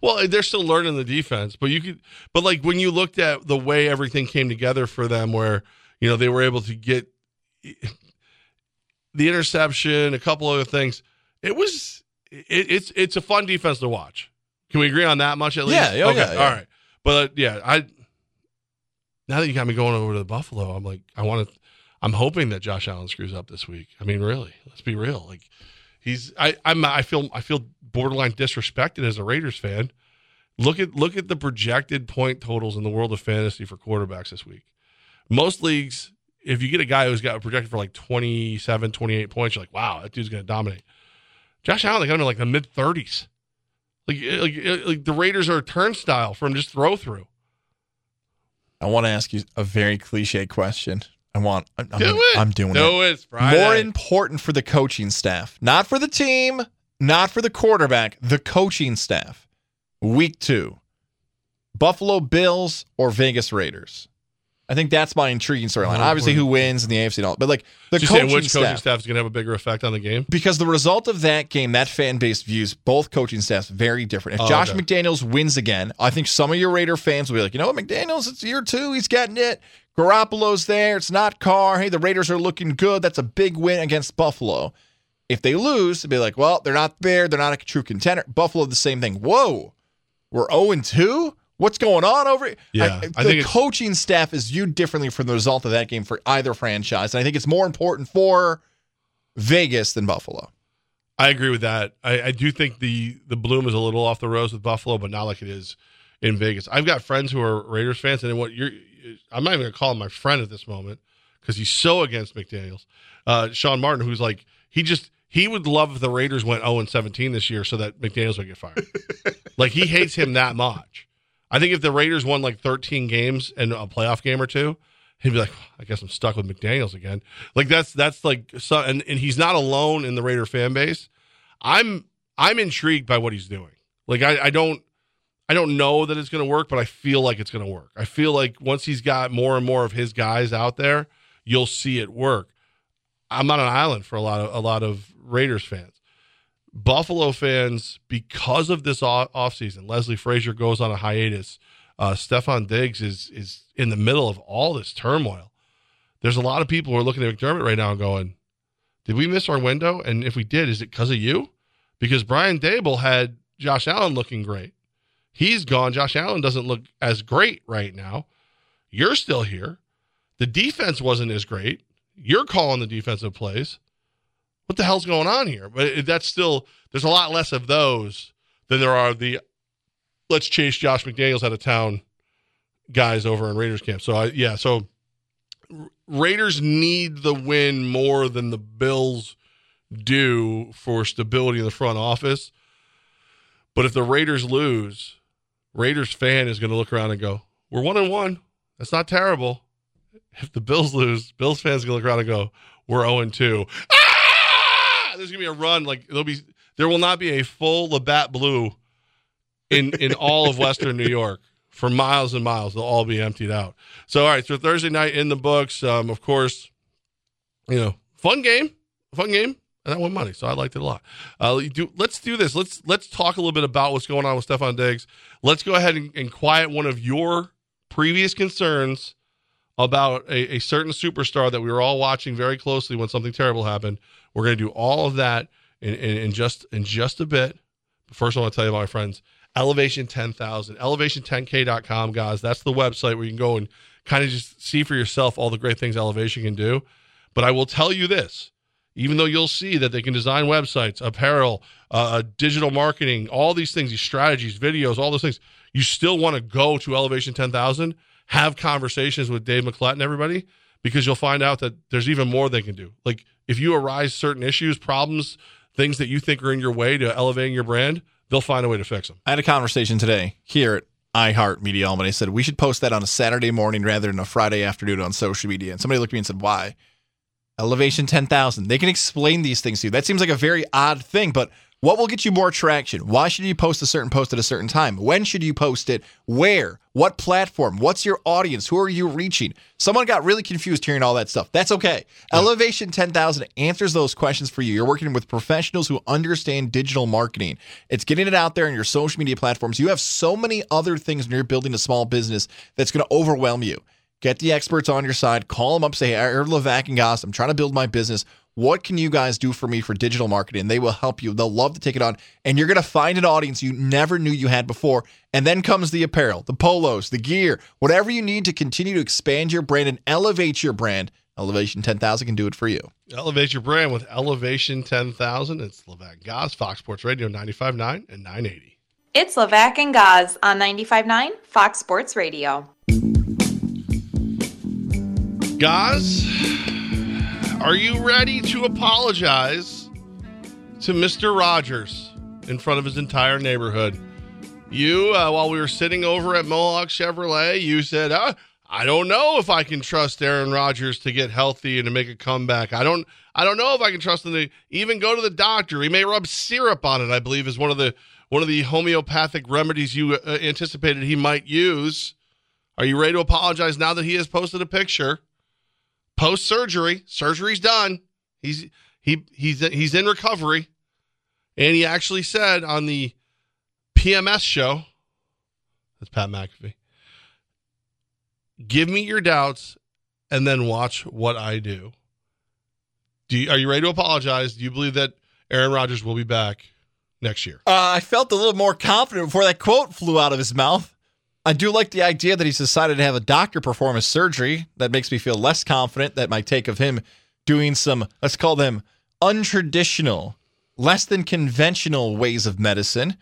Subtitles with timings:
[0.00, 2.00] Well, they're still learning the defense, but you could,
[2.32, 5.64] but like when you looked at the way everything came together for them, where
[6.00, 7.08] you know they were able to get
[7.62, 11.02] the interception, a couple other things,
[11.42, 14.30] it was it, it's it's a fun defense to watch.
[14.70, 15.94] Can we agree on that much at least?
[15.94, 16.38] Yeah, oh, okay, yeah, yeah.
[16.44, 16.66] all right.
[17.04, 17.86] But uh, yeah, I
[19.32, 21.54] now that you got me going over to the Buffalo, I'm like, I want to.
[22.02, 23.88] I'm hoping that Josh Allen screws up this week.
[23.98, 25.24] I mean, really, let's be real.
[25.26, 25.48] Like
[25.98, 29.90] he's I I'm I feel I feel borderline disrespected as a Raiders fan.
[30.58, 34.28] Look at look at the projected point totals in the world of fantasy for quarterbacks
[34.28, 34.64] this week.
[35.30, 36.12] Most leagues,
[36.44, 39.72] if you get a guy who's got projected for like 27, 28 points, you're like,
[39.72, 40.82] wow, that dude's going to dominate.
[41.62, 43.28] Josh Allen, they got him in like the mid 30s.
[44.06, 47.28] Like, like, like the Raiders are a turnstile from just throw through.
[48.82, 51.02] I want to ask you a very cliche question.
[51.34, 51.68] I want.
[51.78, 52.36] I'm, I'm, Do it.
[52.38, 53.26] I'm doing Do it.
[53.32, 53.40] it.
[53.40, 56.62] More important for the coaching staff, not for the team,
[57.00, 59.48] not for the quarterback, the coaching staff.
[60.02, 60.80] Week two,
[61.78, 64.08] Buffalo Bills or Vegas Raiders.
[64.72, 65.98] I think that's my intriguing storyline.
[65.98, 68.48] Obviously, who wins in the AFC and all, but like the So coaching which coaching
[68.48, 68.78] staff.
[68.78, 70.24] staff is going to have a bigger effect on the game?
[70.30, 74.36] Because the result of that game, that fan base views both coaching staffs very different.
[74.40, 74.78] If Oh, Josh okay.
[74.80, 77.66] McDaniels wins again, I think some of your Raider fans will be like, you know
[77.66, 79.60] what, McDaniels, it's year two, he's getting it.
[79.98, 81.78] Garoppolo's there, it's not Carr.
[81.78, 83.02] Hey, the Raiders are looking good.
[83.02, 84.72] That's a big win against Buffalo.
[85.28, 87.28] If they lose, they'll be like, well, they're not there.
[87.28, 88.24] They're not a true contender.
[88.26, 89.16] Buffalo, the same thing.
[89.16, 89.74] Whoa,
[90.30, 91.36] we're 0 and 2?
[91.62, 92.56] What's going on over here?
[92.72, 96.02] Yeah, I, I the coaching staff is viewed differently from the result of that game
[96.02, 97.14] for either franchise.
[97.14, 98.60] And I think it's more important for
[99.36, 100.50] Vegas than Buffalo.
[101.20, 101.94] I agree with that.
[102.02, 104.98] I, I do think the the bloom is a little off the rose with Buffalo,
[104.98, 105.76] but not like it is
[106.20, 106.66] in Vegas.
[106.66, 108.70] I've got friends who are Raiders fans, and what you're,
[109.30, 110.98] I'm not even gonna call him my friend at this moment
[111.40, 112.86] because he's so against McDaniel's.
[113.24, 116.80] Uh, Sean Martin, who's like he just he would love if the Raiders went 0
[116.80, 118.84] and 17 this year so that McDaniel's would get fired.
[119.56, 121.06] like he hates him that much.
[121.52, 124.78] I think if the Raiders won like 13 games and a playoff game or two,
[125.18, 127.22] he'd be like, I guess I'm stuck with McDaniel's again.
[127.54, 131.10] Like that's that's like so, and, and he's not alone in the Raider fan base.
[131.60, 132.06] I'm
[132.38, 133.70] I'm intrigued by what he's doing.
[134.08, 134.82] Like I, I don't
[135.48, 137.70] I don't know that it's going to work, but I feel like it's going to
[137.70, 137.90] work.
[137.96, 141.06] I feel like once he's got more and more of his guys out there,
[141.44, 142.48] you'll see it work.
[143.30, 146.00] I'm on an island for a lot of a lot of Raiders fans.
[146.74, 151.58] Buffalo fans, because of this off offseason, Leslie Frazier goes on a hiatus.
[151.98, 155.52] Uh, Stefon Diggs is is in the middle of all this turmoil.
[156.20, 158.36] There's a lot of people who are looking at McDermott right now going,
[159.04, 160.00] "Did we miss our window?
[160.00, 161.50] And if we did, is it because of you?"
[161.98, 164.72] Because Brian Daboll had Josh Allen looking great.
[165.30, 165.92] He's gone.
[165.92, 168.26] Josh Allen doesn't look as great right now.
[168.90, 169.78] You're still here.
[170.38, 171.82] The defense wasn't as great.
[172.16, 173.78] You're calling the defensive plays.
[174.66, 175.68] What the hell's going on here?
[175.68, 178.32] But that's still there's a lot less of those
[178.68, 179.40] than there are the
[180.30, 182.02] let's chase Josh McDaniels out of town
[182.90, 184.02] guys over in Raiders camp.
[184.02, 184.88] So I, yeah, so
[186.06, 189.36] Raiders need the win more than the Bills
[189.92, 192.50] do for stability in the front office.
[193.74, 195.16] But if the Raiders lose,
[195.74, 198.40] Raiders fan is going to look around and go, "We're one and one.
[198.78, 199.64] That's not terrible."
[200.38, 202.52] If the Bills lose, Bills fans going to look around and go,
[202.86, 203.66] "We're zero and two.
[205.16, 206.40] There's to be a run like there'll be
[206.76, 208.72] there will not be a full Labatt Blue
[209.70, 212.74] in in all of Western New York for miles and miles.
[212.74, 213.74] They'll all be emptied out.
[214.06, 215.82] So all right, so Thursday night in the books.
[215.82, 216.70] Um, of course,
[217.68, 218.70] you know, fun game,
[219.14, 221.02] fun game and I won money, so I liked it a lot.
[221.40, 222.54] Uh, do, let's do this.
[222.54, 225.06] Let's let's talk a little bit about what's going on with Stefon Diggs.
[225.42, 227.50] Let's go ahead and, and quiet one of your
[227.88, 229.14] previous concerns
[229.78, 233.64] about a, a, certain superstar that we were all watching very closely when something terrible
[233.64, 233.98] happened.
[234.34, 235.48] We're going to do all of that
[235.80, 237.58] in, in, in just in just a bit.
[238.06, 239.22] But first, I want to tell you about my friends,
[239.56, 242.40] Elevation 10,000, elevation10k.com, guys.
[242.40, 243.68] That's the website where you can go and
[244.04, 246.82] kind of just see for yourself all the great things Elevation can do.
[247.34, 248.52] But I will tell you this
[248.94, 253.54] even though you'll see that they can design websites, apparel, uh, uh digital marketing, all
[253.54, 255.40] these things, these strategies, videos, all those things,
[255.72, 257.94] you still want to go to Elevation 10,000,
[258.26, 260.46] have conversations with Dave McClett and everybody,
[260.82, 262.92] because you'll find out that there's even more they can do.
[263.04, 265.38] Like if you arise certain issues, problems,
[265.76, 268.68] things that you think are in your way to elevating your brand, they'll find a
[268.68, 269.18] way to fix them.
[269.26, 272.06] I had a conversation today here at iHeart Media Element.
[272.06, 275.00] I said we should post that on a Saturday morning rather than a Friday afternoon
[275.00, 275.72] on social media.
[275.72, 276.74] And somebody looked at me and said, "Why?"
[277.58, 278.68] Elevation 10,000.
[278.68, 279.90] They can explain these things to you.
[279.90, 281.50] That seems like a very odd thing, but
[281.82, 283.08] what will get you more traction?
[283.08, 284.96] Why should you post a certain post at a certain time?
[284.96, 286.04] When should you post it?
[286.26, 286.78] Where?
[286.92, 287.78] What platform?
[287.78, 288.68] What's your audience?
[288.68, 289.52] Who are you reaching?
[289.78, 291.50] Someone got really confused hearing all that stuff.
[291.50, 292.04] That's okay.
[292.32, 292.38] Yeah.
[292.38, 294.72] Elevation 10,000 answers those questions for you.
[294.72, 297.58] You're working with professionals who understand digital marketing.
[297.88, 299.80] It's getting it out there in your social media platforms.
[299.80, 303.12] You have so many other things when you're building a small business that's going to
[303.12, 303.82] overwhelm you.
[304.20, 305.48] Get the experts on your side.
[305.48, 305.96] Call them up.
[305.96, 307.24] Say, hey, I heard Levack and Goss.
[307.24, 308.24] I'm trying to build my business.
[308.54, 310.68] What can you guys do for me for digital marketing?
[310.68, 311.32] They will help you.
[311.32, 312.18] They'll love to take it on.
[312.44, 315.04] And you're going to find an audience you never knew you had before.
[315.32, 319.00] And then comes the apparel, the polos, the gear, whatever you need to continue to
[319.00, 321.10] expand your brand and elevate your brand.
[321.38, 322.80] Elevation 10,000 can do it for you.
[323.10, 325.60] Elevate your brand with Elevation 10,000.
[325.62, 328.78] It's Levack Goss, Fox Sports Radio 95.9 and 980.
[329.14, 332.68] It's Levack and Goss on 95.9 Fox Sports Radio.
[335.58, 336.26] Guys,
[337.62, 339.88] are you ready to apologize
[340.80, 341.36] to Mr.
[341.36, 342.10] Rogers
[342.48, 344.00] in front of his entire neighborhood?
[344.68, 348.34] You, uh, while we were sitting over at Mohawk Chevrolet, you said, uh,
[348.68, 352.08] I don't know if I can trust Aaron Rodgers to get healthy and to make
[352.08, 352.72] a comeback.
[352.72, 355.30] I don't I don't know if I can trust him to even go to the
[355.30, 355.82] doctor.
[355.82, 357.94] He may rub syrup on it, I believe is one of the
[358.28, 362.14] one of the homeopathic remedies you uh, anticipated he might use.
[362.76, 365.20] Are you ready to apologize now that he has posted a picture?
[366.16, 367.02] Post surgery.
[367.06, 368.00] Surgery's done.
[368.40, 368.66] He's
[369.00, 370.68] he he's he's in recovery,
[371.56, 373.14] and he actually said on the
[373.98, 374.82] PMS show.
[376.00, 376.74] That's Pat McAfee.
[378.66, 379.76] Give me your doubts,
[380.30, 381.92] and then watch what I do.
[383.28, 384.54] Do you, are you ready to apologize?
[384.54, 385.14] Do you believe that
[385.50, 386.66] Aaron Rodgers will be back
[387.20, 387.60] next year?
[387.66, 390.94] Uh, I felt a little more confident before that quote flew out of his mouth.
[391.44, 394.66] I do like the idea that he's decided to have a doctor perform a surgery.
[394.76, 397.00] That makes me feel less confident that my take of him
[397.46, 398.82] doing some, let's call them
[399.20, 400.36] untraditional,
[400.76, 403.16] less than conventional ways of medicine.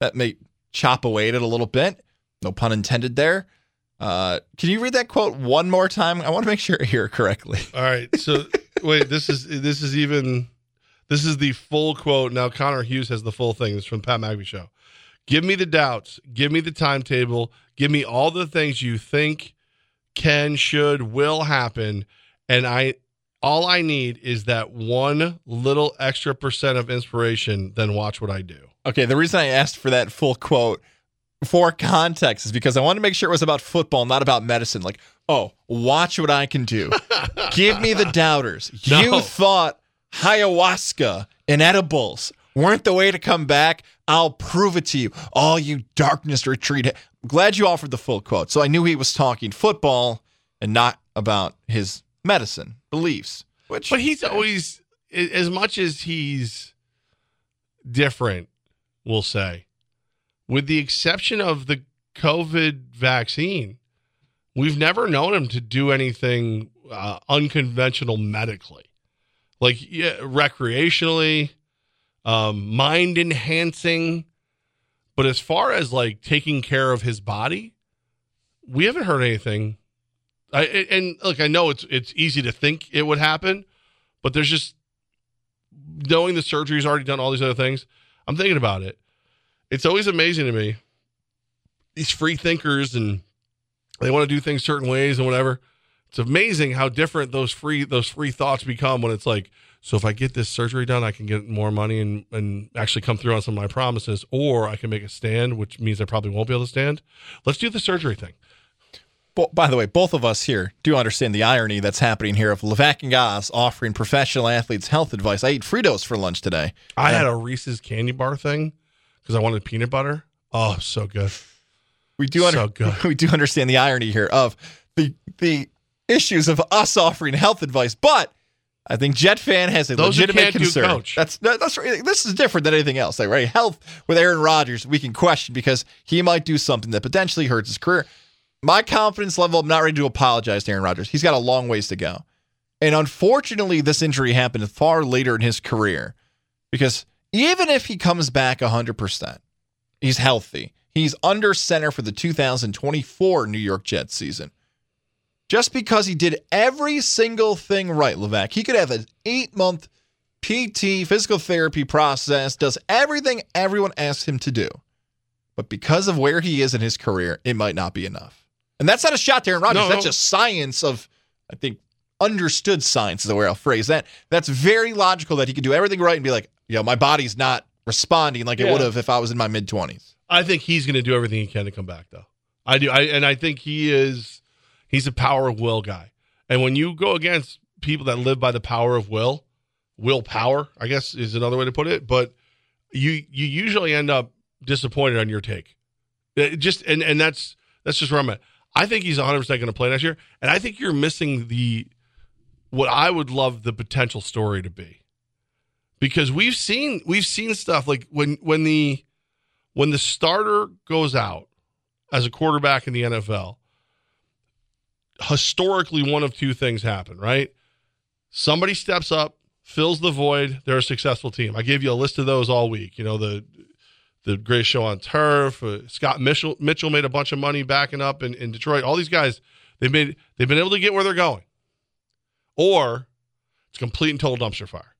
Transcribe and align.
That 0.00 0.16
may 0.16 0.36
chop 0.72 1.04
away 1.04 1.28
at 1.28 1.36
it 1.36 1.42
a 1.42 1.46
little 1.46 1.66
bit. 1.66 2.04
No 2.42 2.50
pun 2.50 2.72
intended 2.72 3.14
there. 3.16 3.46
Uh, 4.00 4.40
can 4.58 4.70
you 4.70 4.80
read 4.80 4.92
that 4.94 5.08
quote 5.08 5.36
one 5.36 5.70
more 5.70 5.88
time? 5.88 6.20
I 6.20 6.30
want 6.30 6.44
to 6.44 6.50
make 6.50 6.58
sure 6.58 6.76
I 6.80 6.84
hear 6.84 7.06
it 7.06 7.12
correctly. 7.12 7.60
All 7.72 7.82
right. 7.82 8.14
So 8.18 8.44
wait, 8.82 9.08
this 9.08 9.28
is 9.28 9.46
this 9.46 9.82
is 9.82 9.96
even 9.96 10.48
this 11.08 11.24
is 11.24 11.38
the 11.38 11.52
full 11.52 11.94
quote. 11.94 12.32
Now 12.32 12.48
Connor 12.48 12.82
Hughes 12.82 13.08
has 13.08 13.22
the 13.22 13.32
full 13.32 13.54
thing. 13.54 13.76
It's 13.76 13.86
from 13.86 14.02
Pat 14.02 14.20
McAfee 14.20 14.44
show. 14.44 14.68
Give 15.26 15.44
me 15.44 15.54
the 15.54 15.66
doubts. 15.66 16.20
Give 16.32 16.52
me 16.52 16.60
the 16.60 16.72
timetable. 16.72 17.52
Give 17.76 17.90
me 17.90 18.04
all 18.04 18.30
the 18.30 18.46
things 18.46 18.82
you 18.82 18.98
think 18.98 19.54
can, 20.14 20.56
should, 20.56 21.02
will 21.02 21.42
happen. 21.42 22.04
And 22.48 22.66
I 22.66 22.94
all 23.42 23.66
I 23.66 23.82
need 23.82 24.18
is 24.22 24.44
that 24.44 24.70
one 24.70 25.38
little 25.44 25.94
extra 25.98 26.34
percent 26.34 26.78
of 26.78 26.88
inspiration, 26.88 27.74
then 27.76 27.92
watch 27.92 28.22
what 28.22 28.30
I 28.30 28.40
do. 28.40 28.68
Okay, 28.86 29.04
the 29.04 29.16
reason 29.16 29.38
I 29.38 29.46
asked 29.46 29.76
for 29.76 29.90
that 29.90 30.10
full 30.10 30.34
quote 30.34 30.80
for 31.44 31.70
context 31.70 32.46
is 32.46 32.52
because 32.52 32.78
I 32.78 32.80
wanted 32.80 33.00
to 33.00 33.02
make 33.02 33.14
sure 33.14 33.28
it 33.28 33.32
was 33.32 33.42
about 33.42 33.60
football, 33.60 34.06
not 34.06 34.22
about 34.22 34.44
medicine. 34.44 34.80
Like, 34.80 34.98
oh, 35.28 35.52
watch 35.68 36.18
what 36.18 36.30
I 36.30 36.46
can 36.46 36.64
do. 36.64 36.90
Give 37.50 37.78
me 37.82 37.92
the 37.92 38.06
doubters. 38.06 38.72
No. 38.90 39.00
You 39.00 39.20
thought 39.20 39.78
ayahuasca 40.12 41.26
and 41.46 41.60
edibles 41.60 42.32
weren't 42.54 42.84
the 42.84 42.92
way 42.92 43.10
to 43.10 43.18
come 43.18 43.46
back. 43.46 43.82
I'll 44.06 44.30
prove 44.30 44.76
it 44.76 44.86
to 44.86 44.98
you. 44.98 45.10
All 45.32 45.58
you 45.58 45.84
darkness 45.94 46.46
retreat. 46.46 46.92
Glad 47.26 47.56
you 47.56 47.66
offered 47.66 47.90
the 47.90 47.98
full 47.98 48.20
quote. 48.20 48.50
So 48.50 48.62
I 48.62 48.68
knew 48.68 48.84
he 48.84 48.96
was 48.96 49.12
talking 49.12 49.50
football 49.50 50.22
and 50.60 50.72
not 50.72 50.98
about 51.16 51.54
his 51.66 52.02
medicine 52.24 52.76
beliefs. 52.90 53.44
Which, 53.68 53.90
but 53.90 54.00
he's 54.00 54.22
always, 54.22 54.82
as 55.12 55.48
much 55.48 55.78
as 55.78 56.02
he's 56.02 56.74
different, 57.90 58.48
we'll 59.04 59.22
say, 59.22 59.66
with 60.48 60.66
the 60.66 60.78
exception 60.78 61.40
of 61.40 61.66
the 61.66 61.82
COVID 62.14 62.90
vaccine, 62.92 63.78
we've 64.54 64.78
never 64.78 65.08
known 65.08 65.34
him 65.34 65.48
to 65.48 65.60
do 65.60 65.90
anything 65.90 66.70
uh, 66.90 67.18
unconventional 67.28 68.16
medically, 68.16 68.84
like 69.60 69.76
yeah, 69.90 70.16
recreationally, 70.18 71.50
um, 72.24 72.74
mind 72.74 73.18
enhancing. 73.18 74.24
But 75.16 75.26
as 75.26 75.38
far 75.38 75.72
as 75.72 75.92
like 75.92 76.20
taking 76.22 76.62
care 76.62 76.92
of 76.92 77.02
his 77.02 77.20
body, 77.20 77.74
we 78.66 78.86
haven't 78.86 79.04
heard 79.04 79.22
anything. 79.22 79.76
I, 80.52 80.64
and 80.64 81.16
look, 81.22 81.40
I 81.40 81.48
know 81.48 81.70
it's 81.70 81.84
it's 81.90 82.12
easy 82.16 82.42
to 82.42 82.52
think 82.52 82.88
it 82.92 83.02
would 83.02 83.18
happen, 83.18 83.64
but 84.22 84.32
there's 84.32 84.50
just 84.50 84.74
knowing 86.08 86.34
the 86.34 86.42
surgery's 86.42 86.86
already 86.86 87.04
done 87.04 87.20
all 87.20 87.30
these 87.30 87.42
other 87.42 87.54
things. 87.54 87.86
I'm 88.26 88.36
thinking 88.36 88.56
about 88.56 88.82
it. 88.82 88.98
It's 89.70 89.84
always 89.84 90.06
amazing 90.06 90.46
to 90.46 90.52
me 90.52 90.76
these 91.94 92.10
free 92.10 92.36
thinkers 92.36 92.94
and 92.94 93.22
they 94.00 94.10
want 94.10 94.28
to 94.28 94.34
do 94.34 94.40
things 94.40 94.64
certain 94.64 94.88
ways 94.88 95.18
and 95.18 95.26
whatever. 95.26 95.60
It's 96.08 96.18
amazing 96.18 96.72
how 96.72 96.88
different 96.88 97.32
those 97.32 97.52
free 97.52 97.84
those 97.84 98.08
free 98.08 98.30
thoughts 98.30 98.64
become 98.64 99.02
when 99.02 99.12
it's 99.12 99.26
like, 99.26 99.50
so 99.86 99.98
if 99.98 100.04
I 100.06 100.14
get 100.14 100.32
this 100.32 100.48
surgery 100.48 100.86
done, 100.86 101.04
I 101.04 101.10
can 101.10 101.26
get 101.26 101.46
more 101.46 101.70
money 101.70 102.00
and 102.00 102.24
and 102.32 102.70
actually 102.74 103.02
come 103.02 103.18
through 103.18 103.34
on 103.34 103.42
some 103.42 103.52
of 103.56 103.60
my 103.62 103.66
promises, 103.68 104.24
or 104.30 104.66
I 104.66 104.76
can 104.76 104.88
make 104.88 105.02
a 105.02 105.10
stand, 105.10 105.58
which 105.58 105.78
means 105.78 106.00
I 106.00 106.06
probably 106.06 106.30
won't 106.30 106.48
be 106.48 106.54
able 106.54 106.64
to 106.64 106.70
stand. 106.70 107.02
Let's 107.44 107.58
do 107.58 107.68
the 107.68 107.78
surgery 107.78 108.14
thing. 108.14 108.32
Bo- 109.34 109.50
by 109.52 109.66
the 109.66 109.76
way, 109.76 109.84
both 109.84 110.14
of 110.14 110.24
us 110.24 110.44
here 110.44 110.72
do 110.82 110.96
understand 110.96 111.34
the 111.34 111.42
irony 111.42 111.80
that's 111.80 111.98
happening 111.98 112.34
here 112.36 112.50
of 112.50 112.62
Levac 112.62 113.02
and 113.02 113.10
Goss 113.10 113.50
offering 113.52 113.92
professional 113.92 114.48
athletes 114.48 114.88
health 114.88 115.12
advice. 115.12 115.44
I 115.44 115.48
ate 115.50 115.62
Fritos 115.64 116.02
for 116.02 116.16
lunch 116.16 116.40
today. 116.40 116.72
I 116.96 117.10
had 117.10 117.26
a 117.26 117.36
Reese's 117.36 117.82
candy 117.82 118.12
bar 118.12 118.38
thing 118.38 118.72
because 119.22 119.34
I 119.34 119.40
wanted 119.40 119.66
peanut 119.66 119.90
butter. 119.90 120.24
Oh, 120.50 120.78
so 120.80 121.06
good. 121.06 121.30
We 122.18 122.26
do 122.26 122.46
under- 122.46 122.56
So 122.58 122.68
good. 122.68 123.02
we 123.04 123.14
do 123.14 123.28
understand 123.28 123.68
the 123.68 123.76
irony 123.76 124.12
here 124.12 124.30
of 124.32 124.56
the 124.96 125.12
the 125.38 125.68
issues 126.08 126.48
of 126.48 126.62
us 126.70 126.96
offering 126.96 127.34
health 127.34 127.62
advice, 127.62 127.94
but 127.94 128.32
I 128.86 128.96
think 128.96 129.14
Jet 129.14 129.38
fan 129.38 129.70
has 129.70 129.90
a 129.90 129.96
Those 129.96 130.08
legitimate 130.18 130.42
can't 130.42 130.52
do 130.54 130.58
concern. 130.60 130.84
coach. 130.84 131.14
That's 131.16 131.38
that's 131.38 131.78
right. 131.78 132.04
This 132.04 132.26
is 132.26 132.34
different 132.34 132.64
than 132.64 132.74
anything 132.74 132.98
else. 132.98 133.18
Like 133.18 133.28
right, 133.30 133.48
health 133.48 133.78
with 134.06 134.18
Aaron 134.18 134.40
Rodgers, 134.40 134.86
we 134.86 134.98
can 134.98 135.12
question 135.14 135.54
because 135.54 135.84
he 136.04 136.20
might 136.20 136.44
do 136.44 136.58
something 136.58 136.90
that 136.90 137.00
potentially 137.02 137.46
hurts 137.46 137.68
his 137.70 137.78
career. 137.78 138.04
My 138.62 138.82
confidence 138.82 139.38
level, 139.38 139.60
I'm 139.60 139.68
not 139.68 139.82
ready 139.82 139.96
to 139.96 140.06
apologize 140.06 140.64
to 140.64 140.72
Aaron 140.72 140.84
Rodgers. 140.84 141.08
He's 141.08 141.22
got 141.22 141.34
a 141.34 141.38
long 141.38 141.68
ways 141.68 141.88
to 141.88 141.96
go, 141.96 142.24
and 142.80 142.94
unfortunately, 142.94 143.80
this 143.80 144.02
injury 144.02 144.34
happened 144.34 144.70
far 144.70 145.02
later 145.02 145.34
in 145.34 145.40
his 145.40 145.60
career 145.60 146.14
because 146.70 147.06
even 147.32 147.68
if 147.70 147.86
he 147.86 147.96
comes 147.96 148.28
back 148.28 148.60
100 148.60 148.98
percent, 148.98 149.40
he's 150.00 150.18
healthy. 150.18 150.72
He's 150.94 151.14
under 151.22 151.54
center 151.54 151.90
for 151.90 152.02
the 152.02 152.12
2024 152.12 153.46
New 153.46 153.58
York 153.58 153.82
Jets 153.82 154.14
season. 154.14 154.50
Just 155.54 155.72
because 155.72 156.06
he 156.06 156.16
did 156.16 156.40
every 156.50 157.00
single 157.00 157.54
thing 157.54 157.88
right, 157.88 158.16
Levac, 158.16 158.52
he 158.52 158.64
could 158.64 158.74
have 158.74 158.90
an 158.90 159.06
eight 159.24 159.56
month 159.56 159.86
PT 160.42 161.06
physical 161.06 161.38
therapy 161.38 161.84
process, 161.84 162.56
does 162.56 162.76
everything 162.88 163.40
everyone 163.54 163.92
asks 163.96 164.26
him 164.26 164.40
to 164.40 164.50
do. 164.50 164.68
But 165.54 165.68
because 165.68 166.08
of 166.08 166.18
where 166.18 166.40
he 166.40 166.60
is 166.60 166.74
in 166.74 166.80
his 166.80 166.96
career, 166.96 167.38
it 167.44 167.54
might 167.54 167.76
not 167.76 167.94
be 167.94 168.04
enough. 168.04 168.44
And 168.80 168.88
that's 168.88 169.04
not 169.04 169.12
a 169.12 169.16
shot 169.16 169.44
to 169.44 169.50
Aaron 169.52 169.62
Rodgers. 169.62 169.82
No, 169.82 169.88
that's 169.90 170.04
no. 170.04 170.08
just 170.08 170.24
science 170.24 170.82
of, 170.82 171.08
I 171.52 171.54
think, 171.54 171.78
understood 172.20 172.82
science 172.82 173.24
is 173.24 173.28
the 173.28 173.36
way 173.36 173.46
I'll 173.46 173.54
phrase 173.54 173.86
that. 173.86 174.06
That's 174.30 174.48
very 174.48 174.92
logical 174.92 175.36
that 175.36 175.46
he 175.46 175.54
could 175.54 175.62
do 175.62 175.72
everything 175.72 176.00
right 176.00 176.16
and 176.16 176.24
be 176.24 176.32
like, 176.32 176.50
you 176.66 176.74
know, 176.74 176.82
my 176.82 176.96
body's 176.96 177.38
not 177.38 177.64
responding 177.86 178.44
like 178.44 178.58
it 178.58 178.72
would 178.72 178.80
have 178.80 178.96
if 178.96 179.08
I 179.08 179.20
was 179.20 179.30
in 179.30 179.38
my 179.38 179.46
mid 179.46 179.68
20s. 179.68 180.16
I 180.28 180.42
think 180.42 180.62
he's 180.62 180.84
going 180.84 180.94
to 180.94 181.02
do 181.02 181.14
everything 181.14 181.38
he 181.38 181.46
can 181.46 181.64
to 181.66 181.70
come 181.70 181.86
back, 181.86 182.06
though. 182.10 182.26
I 182.66 182.78
do, 182.78 182.90
I, 182.90 183.02
and 183.02 183.24
I 183.24 183.36
think 183.36 183.60
he 183.60 183.92
is. 183.92 184.40
He's 184.94 185.06
a 185.06 185.12
power 185.12 185.48
of 185.48 185.60
will 185.60 185.82
guy, 185.82 186.12
and 186.48 186.62
when 186.62 186.76
you 186.76 186.94
go 186.94 187.14
against 187.14 187.58
people 187.80 188.06
that 188.06 188.16
live 188.16 188.38
by 188.38 188.52
the 188.52 188.60
power 188.60 188.96
of 188.96 189.08
will, 189.08 189.44
willpower, 189.96 190.68
I 190.78 190.86
guess 190.86 191.14
is 191.14 191.34
another 191.34 191.56
way 191.56 191.64
to 191.64 191.72
put 191.72 191.86
it. 191.86 192.06
But 192.06 192.32
you 192.92 193.24
you 193.28 193.46
usually 193.46 193.92
end 193.92 194.08
up 194.08 194.32
disappointed 194.64 195.18
on 195.18 195.28
your 195.28 195.40
take. 195.40 195.76
It 196.36 196.58
just 196.58 196.82
and 196.82 197.02
and 197.02 197.20
that's 197.20 197.56
that's 197.84 197.98
just 197.98 198.12
where 198.12 198.20
I'm 198.20 198.30
at. 198.30 198.40
I 198.76 198.86
think 198.86 199.04
he's 199.04 199.18
100 199.18 199.38
percent 199.38 199.60
going 199.60 199.66
to 199.66 199.72
play 199.72 199.90
next 199.90 200.02
year, 200.02 200.16
and 200.40 200.48
I 200.50 200.58
think 200.58 200.78
you're 200.78 200.92
missing 200.92 201.48
the 201.48 201.88
what 202.70 202.88
I 202.88 203.10
would 203.10 203.30
love 203.30 203.62
the 203.62 203.72
potential 203.72 204.20
story 204.20 204.62
to 204.62 204.70
be, 204.70 205.02
because 205.98 206.30
we've 206.30 206.54
seen 206.54 207.02
we've 207.04 207.26
seen 207.26 207.54
stuff 207.54 207.88
like 207.88 208.06
when 208.10 208.38
when 208.40 208.64
the 208.64 209.04
when 209.72 209.90
the 209.90 209.98
starter 209.98 210.68
goes 210.88 211.14
out 211.14 211.48
as 212.12 212.26
a 212.26 212.30
quarterback 212.30 212.86
in 212.86 212.92
the 212.92 213.02
NFL, 213.02 213.56
historically 215.22 216.10
one 216.10 216.22
of 216.22 216.34
two 216.34 216.54
things 216.54 216.82
happen, 216.82 217.18
right? 217.18 217.52
Somebody 218.30 218.74
steps 218.74 219.12
up, 219.12 219.36
fills 219.62 220.00
the 220.00 220.10
void, 220.10 220.60
they're 220.64 220.78
a 220.78 220.82
successful 220.82 221.30
team. 221.30 221.54
I 221.56 221.62
gave 221.62 221.82
you 221.82 221.92
a 221.92 221.94
list 221.94 222.18
of 222.18 222.26
those 222.26 222.48
all 222.48 222.68
week. 222.68 222.98
You 222.98 223.04
know, 223.04 223.16
the 223.16 223.44
the 224.24 224.36
great 224.38 224.64
show 224.64 224.82
on 224.84 224.98
turf, 224.98 225.62
uh, 225.62 225.86
Scott 225.86 226.20
Mitchell 226.20 226.56
Mitchell 226.58 226.90
made 226.90 227.04
a 227.04 227.10
bunch 227.10 227.32
of 227.32 227.38
money 227.38 227.62
backing 227.62 228.00
up 228.00 228.22
in, 228.22 228.34
in 228.34 228.52
Detroit. 228.52 228.82
All 228.82 228.96
these 228.96 229.08
guys, 229.08 229.40
they've 229.80 229.92
made 229.92 230.16
they've 230.36 230.48
been 230.48 230.58
able 230.58 230.70
to 230.70 230.78
get 230.78 230.94
where 230.94 231.04
they're 231.04 231.14
going. 231.14 231.44
Or 232.56 233.06
it's 233.70 233.78
complete 233.78 234.10
and 234.10 234.20
total 234.20 234.48
dumpster 234.48 234.68
fire. 234.68 234.94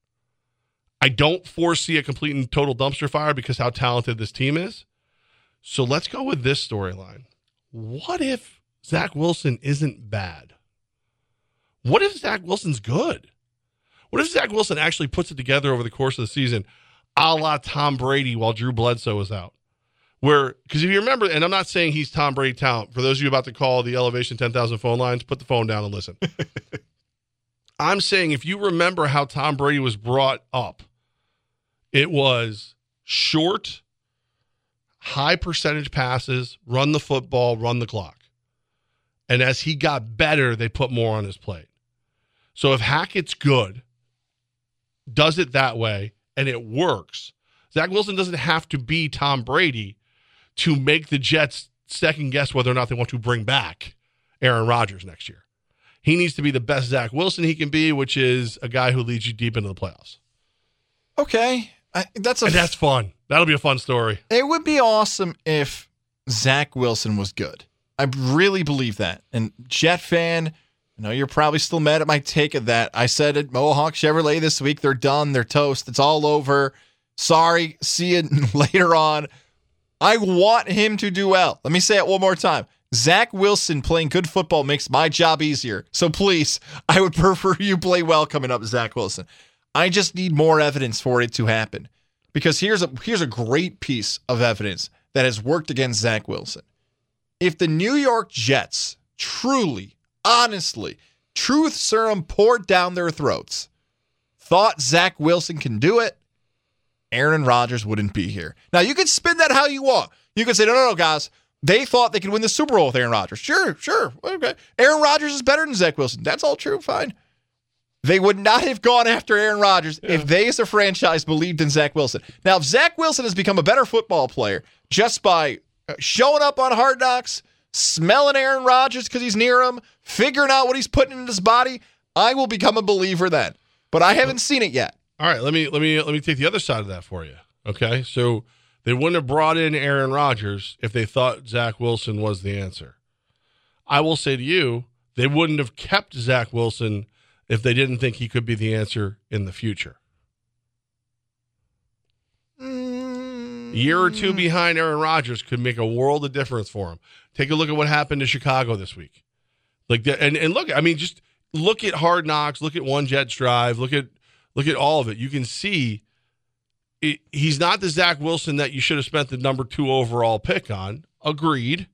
I 1.01 1.09
don't 1.09 1.47
foresee 1.47 1.99
a 1.99 2.03
complete 2.03 2.35
and 2.35 2.51
total 2.51 2.75
dumpster 2.75 3.11
fire 3.11 3.35
because 3.35 3.59
how 3.59 3.71
talented 3.71 4.19
this 4.19 4.33
team 4.33 4.57
is. 4.57 4.85
So 5.61 5.85
let's 5.85 6.09
go 6.09 6.23
with 6.23 6.43
this 6.43 6.67
storyline. 6.67 7.25
What 7.71 8.21
if 8.21 8.54
Zach 8.85 9.15
Wilson 9.15 9.59
isn't 9.63 10.11
bad? 10.11 10.55
What 11.83 12.03
if 12.03 12.17
Zach 12.17 12.43
Wilson's 12.45 12.81
good? 12.81 13.29
What 14.11 14.23
if 14.23 14.31
Zach 14.31 14.51
Wilson 14.51 14.79
actually 14.79 15.09
puts 15.09 15.31
it 15.31 15.37
together 15.37 15.73
over 15.73 15.83
the 15.83 15.91
course 15.91 16.19
of 16.19 16.23
the 16.23 16.29
season, 16.29 16.65
a 17.17 17.35
la 17.35 17.59
Tom 17.59 17.97
Brady 17.97 18.37
while 18.37 18.53
Drew 18.53 18.73
Bledsoe 18.73 19.17
was 19.17 19.33
out? 19.33 19.55
Where, 20.21 20.55
because 20.63 20.83
if 20.83 20.91
you 20.91 21.01
remember, 21.01 21.27
and 21.27 21.45
I'm 21.45 21.51
not 21.51 21.67
saying 21.67 21.93
he's 21.93 22.11
Tom 22.11 22.35
Brady 22.35 22.55
talent, 22.55 22.95
for 22.95 23.03
those 23.03 23.19
of 23.19 23.23
you 23.23 23.29
about 23.29 23.45
to 23.45 23.53
call 23.53 23.83
the 23.83 23.95
Elevation 23.95 24.37
10,000 24.37 24.79
phone 24.79 24.99
lines, 24.99 25.23
put 25.23 25.39
the 25.39 25.45
phone 25.45 25.67
down 25.67 25.85
and 25.85 25.93
listen. 25.93 26.17
I'm 27.79 28.01
saying 28.01 28.31
if 28.31 28.45
you 28.45 28.59
remember 28.59 29.07
how 29.07 29.25
Tom 29.25 29.57
Brady 29.57 29.81
was 29.81 29.97
brought 29.97 30.43
up, 30.53 30.83
it 31.93 32.11
was 32.11 32.75
short, 33.03 33.83
high 34.99 35.37
percentage 35.37 35.91
passes, 35.91 36.57
run 36.67 36.93
the 36.93 37.01
football, 37.01 37.57
run 37.57 37.79
the 37.79 37.87
clock. 37.87 38.24
And 39.29 39.43
as 39.43 39.63
he 39.63 39.75
got 39.75 40.17
better, 40.17 40.55
they 40.55 40.69
put 40.69 40.91
more 40.91 41.17
on 41.17 41.25
his 41.25 41.37
plate. 41.37 41.69
So 42.53 42.73
if 42.73 42.81
Hackett's 42.81 43.35
good, 43.35 43.83
does 45.13 45.39
it 45.39 45.53
that 45.53 45.77
way, 45.77 46.13
and 46.37 46.49
it 46.49 46.65
works, 46.65 47.33
Zach 47.73 47.91
Wilson 47.91 48.17
doesn't 48.17 48.35
have 48.35 48.69
to 48.69 48.79
be 48.79 49.09
Tom 49.09 49.43
Brady 49.43 49.97
to 50.57 50.77
make 50.77 51.09
the 51.09 51.19
Jets 51.19 51.71
second 51.87 52.31
guess 52.31 52.55
whether 52.55 52.71
or 52.71 52.75
not 52.75 52.89
they 52.89 52.95
want 52.95 53.09
to 53.11 53.19
bring 53.19 53.45
back 53.45 53.95
Aaron 54.41 54.67
Rodgers 54.67 55.05
next 55.05 55.29
year. 55.29 55.45
He 56.01 56.17
needs 56.17 56.35
to 56.35 56.43
be 56.43 56.51
the 56.51 56.61
best 56.61 56.89
Zach 56.89 57.13
Wilson 57.13 57.45
he 57.45 57.55
can 57.55 57.71
be, 57.71 57.91
which 57.91 58.17
is 58.17 58.59
a 58.63 58.69
guy 58.69 58.93
who 58.93 59.01
leads 59.03 59.27
you 59.27 59.33
deep 59.33 59.57
into 59.57 59.69
the 59.69 59.75
playoffs. 59.75 60.19
Okay. 61.19 61.71
I, 61.95 62.05
that's 62.15 62.43
a 62.43 62.47
And 62.47 62.55
that's 62.55 62.75
fun. 62.75 63.13
That'll 63.29 63.47
be 63.47 63.55
a 63.55 63.59
fun 63.59 63.79
story. 63.79 64.21
It 64.31 64.47
would 64.47 64.65
be 64.65 64.79
awesome 64.79 65.35
if 65.47 65.89
Zach 66.29 66.77
Wilson 66.77 67.17
was 67.17 67.33
good. 67.33 67.65
I 67.99 68.09
really 68.17 68.63
believe 68.63 68.97
that. 68.97 69.23
And 69.33 69.53
Jet 69.69 70.01
fan, 70.01 70.49
I 70.99 71.03
know 71.03 71.11
you're 71.11 71.27
probably 71.27 71.59
still 71.59 71.81
mad 71.81 72.01
at 72.01 72.07
my 72.07 72.19
take 72.19 72.55
of 72.55 72.67
that. 72.67 72.91
I 72.95 73.07
said 73.07 73.37
at 73.37 73.53
Mohawk 73.53 73.95
Chevrolet 73.95 74.41
this 74.41 74.61
week, 74.61 74.81
they're 74.81 74.95
done, 74.95 75.33
they're 75.33 75.45
toast, 75.45 75.89
it's 75.89 75.99
all 75.99 76.27
over. 76.27 76.75
Sorry, 77.17 77.77
see 77.81 78.17
you 78.17 78.29
later 78.55 78.95
on. 78.95 79.29
I 80.01 80.17
want 80.17 80.69
him 80.69 80.97
to 80.99 81.11
do 81.11 81.29
well. 81.29 81.61
Let 81.65 81.73
me 81.73 81.81
say 81.81 81.97
it 81.97 82.07
one 82.07 82.21
more 82.21 82.35
time. 82.35 82.67
Zach 82.95 83.33
Wilson 83.33 83.83
playing 83.83 84.09
good 84.09 84.29
football 84.29 84.63
makes 84.63 84.89
my 84.89 85.09
job 85.09 85.43
easier. 85.43 85.85
So 85.93 86.09
please, 86.11 86.61
I 86.89 87.01
would 87.01 87.15
prefer 87.15 87.57
you 87.59 87.77
play 87.77 88.03
well 88.03 88.27
coming 88.27 88.51
up, 88.51 88.65
Zach 88.65 88.97
Wilson. 88.97 89.27
I 89.75 89.89
just 89.89 90.15
need 90.15 90.33
more 90.33 90.61
evidence 90.61 91.01
for 91.01 91.21
it 91.21 91.33
to 91.35 91.47
happen. 91.47 91.89
Because 92.33 92.61
here's 92.61 92.83
a 92.83 92.91
here's 93.03 93.21
a 93.21 93.27
great 93.27 93.79
piece 93.79 94.19
of 94.29 94.41
evidence 94.43 94.91
that 95.15 95.25
has 95.25 95.43
worked 95.43 95.71
against 95.71 96.01
Zach 96.01 96.27
Wilson. 96.27 96.63
If 97.41 97.59
the 97.59 97.69
New 97.69 97.95
York 97.95 98.31
Jets 98.31 98.97
truly, 99.17 99.97
honestly, 100.25 100.99
truth 101.35 101.75
serum 101.75 102.23
poured 102.23 102.67
down 102.67 102.95
their 102.95 103.11
throats, 103.11 103.69
thought 104.39 104.81
Zach 104.81 105.19
Wilson 105.19 105.59
can 105.59 105.79
do 105.79 106.01
it, 106.01 106.17
Aaron 107.13 107.45
Rodgers 107.45 107.87
wouldn't 107.87 108.13
be 108.13 108.29
here. 108.29 108.57
Now 108.73 108.81
you 108.81 108.95
can 108.95 109.07
spin 109.07 109.37
that 109.39 109.53
how 109.53 109.67
you 109.67 109.83
want. 109.83 110.11
You 110.37 110.45
can 110.45 110.55
say, 110.55 110.67
no, 110.67 110.75
no, 110.75 110.89
no, 110.89 110.95
guys. 110.95 111.31
They 111.63 111.87
thought 111.87 112.13
they 112.13 112.21
could 112.21 112.31
win 112.31 112.43
the 112.43 112.49
Super 112.49 112.75
Bowl 112.75 112.89
with 112.89 112.97
Aaron 112.97 113.11
Rodgers. 113.11 113.39
Sure, 113.39 113.75
sure. 113.81 114.13
Okay. 114.23 114.55
Aaron 114.79 115.01
Rodgers 115.01 115.33
is 115.33 115.43
better 115.43 115.65
than 115.65 115.75
Zach 115.75 115.97
Wilson. 115.97 116.23
That's 116.23 116.45
all 116.45 116.57
true. 116.57 116.81
Fine. 116.81 117.15
They 118.03 118.21
would 118.21 118.39
not 118.39 118.61
have 118.63 118.83
gone 118.83 119.07
after 119.07 119.39
Aaron 119.39 119.61
Rodgers 119.61 119.99
if 120.03 120.27
they, 120.27 120.47
as 120.47 120.59
a 120.59 120.67
franchise, 120.67 121.25
believed 121.25 121.63
in 121.63 121.71
Zach 121.71 121.95
Wilson. 121.95 122.21
Now, 122.45 122.59
if 122.59 122.65
Zach 122.65 122.99
Wilson 122.99 123.25
has 123.25 123.35
become 123.35 123.59
a 123.59 123.63
better 123.63 123.87
football 123.87 124.29
player 124.29 124.63
just 124.91 125.23
by 125.23 125.61
Uh, 125.89 125.95
showing 125.99 126.43
up 126.43 126.59
on 126.59 126.73
Hard 126.73 127.01
Knocks, 127.01 127.43
smelling 127.73 128.37
Aaron 128.37 128.65
Rodgers 128.65 129.05
because 129.05 129.21
he's 129.23 129.37
near 129.37 129.63
him, 129.63 129.81
figuring 130.03 130.51
out 130.51 130.67
what 130.67 130.77
he's 130.77 130.87
putting 130.87 131.19
in 131.19 131.27
his 131.27 131.41
body, 131.41 131.81
I 132.17 132.35
will 132.35 132.47
become 132.47 132.77
a 132.77 132.83
believer 132.83 133.29
then. 133.29 133.55
But 133.91 134.03
I 134.03 134.15
haven't 134.15 134.39
seen 134.39 134.63
it 134.63 134.73
yet. 134.73 134.97
All 135.19 135.29
right, 135.29 135.43
let 135.43 135.55
me 135.55 135.69
let 135.69 135.81
me 135.81 136.01
let 136.01 136.13
me 136.13 136.21
take 136.21 136.39
the 136.39 136.47
other 136.47 136.59
side 136.59 136.81
of 136.81 136.89
that 136.89 137.05
for 137.05 137.25
you. 137.25 137.37
Okay, 137.67 138.03
so 138.03 138.45
they 138.85 138.93
wouldn't 138.93 139.15
have 139.15 139.27
brought 139.27 139.57
in 139.57 139.75
Aaron 139.75 140.11
Rodgers 140.11 140.77
if 140.81 140.93
they 140.93 141.05
thought 141.05 141.49
Zach 141.49 141.79
Wilson 141.79 142.21
was 142.21 142.43
the 142.43 142.59
answer. 142.59 142.97
I 143.87 144.01
will 144.01 144.17
say 144.17 144.37
to 144.37 144.43
you, 144.43 144.85
they 145.17 145.27
wouldn't 145.27 145.59
have 145.59 145.77
kept 145.77 146.15
Zach 146.15 146.53
Wilson 146.53 147.07
if 147.49 147.63
they 147.63 147.75
didn't 147.75 147.99
think 147.99 148.17
he 148.17 148.29
could 148.29 148.45
be 148.45 148.55
the 148.55 148.75
answer 148.75 149.19
in 149.31 149.45
the 149.45 149.53
future. 149.53 149.97
Year 153.75 154.01
or 154.01 154.11
two 154.11 154.33
mm. 154.33 154.37
behind 154.37 154.79
Aaron 154.79 154.99
Rodgers 154.99 155.43
could 155.43 155.61
make 155.61 155.79
a 155.79 155.87
world 155.87 156.25
of 156.25 156.33
difference 156.33 156.69
for 156.69 156.91
him. 156.91 156.99
Take 157.35 157.51
a 157.51 157.55
look 157.55 157.69
at 157.69 157.77
what 157.77 157.89
happened 157.89 158.21
to 158.21 158.27
Chicago 158.27 158.77
this 158.77 158.97
week. 158.97 159.25
Like 159.89 160.05
the, 160.05 160.21
and 160.23 160.37
and 160.37 160.55
look, 160.55 160.75
I 160.75 160.81
mean, 160.81 160.97
just 160.97 161.21
look 161.53 161.85
at 161.85 161.95
Hard 161.95 162.27
Knocks, 162.27 162.63
look 162.63 162.77
at 162.77 162.85
One 162.85 163.07
Jets 163.07 163.35
Drive, 163.35 163.79
look 163.79 163.93
at 163.93 164.07
look 164.55 164.67
at 164.67 164.77
all 164.77 165.01
of 165.01 165.09
it. 165.09 165.19
You 165.19 165.29
can 165.29 165.45
see 165.45 166.03
it, 167.03 167.21
he's 167.33 167.61
not 167.61 167.81
the 167.81 167.89
Zach 167.89 168.21
Wilson 168.21 168.57
that 168.57 168.73
you 168.73 168.81
should 168.81 168.97
have 168.97 169.05
spent 169.05 169.29
the 169.29 169.37
number 169.37 169.65
two 169.65 169.91
overall 169.91 170.39
pick 170.39 170.71
on. 170.71 171.05
Agreed, 171.25 171.89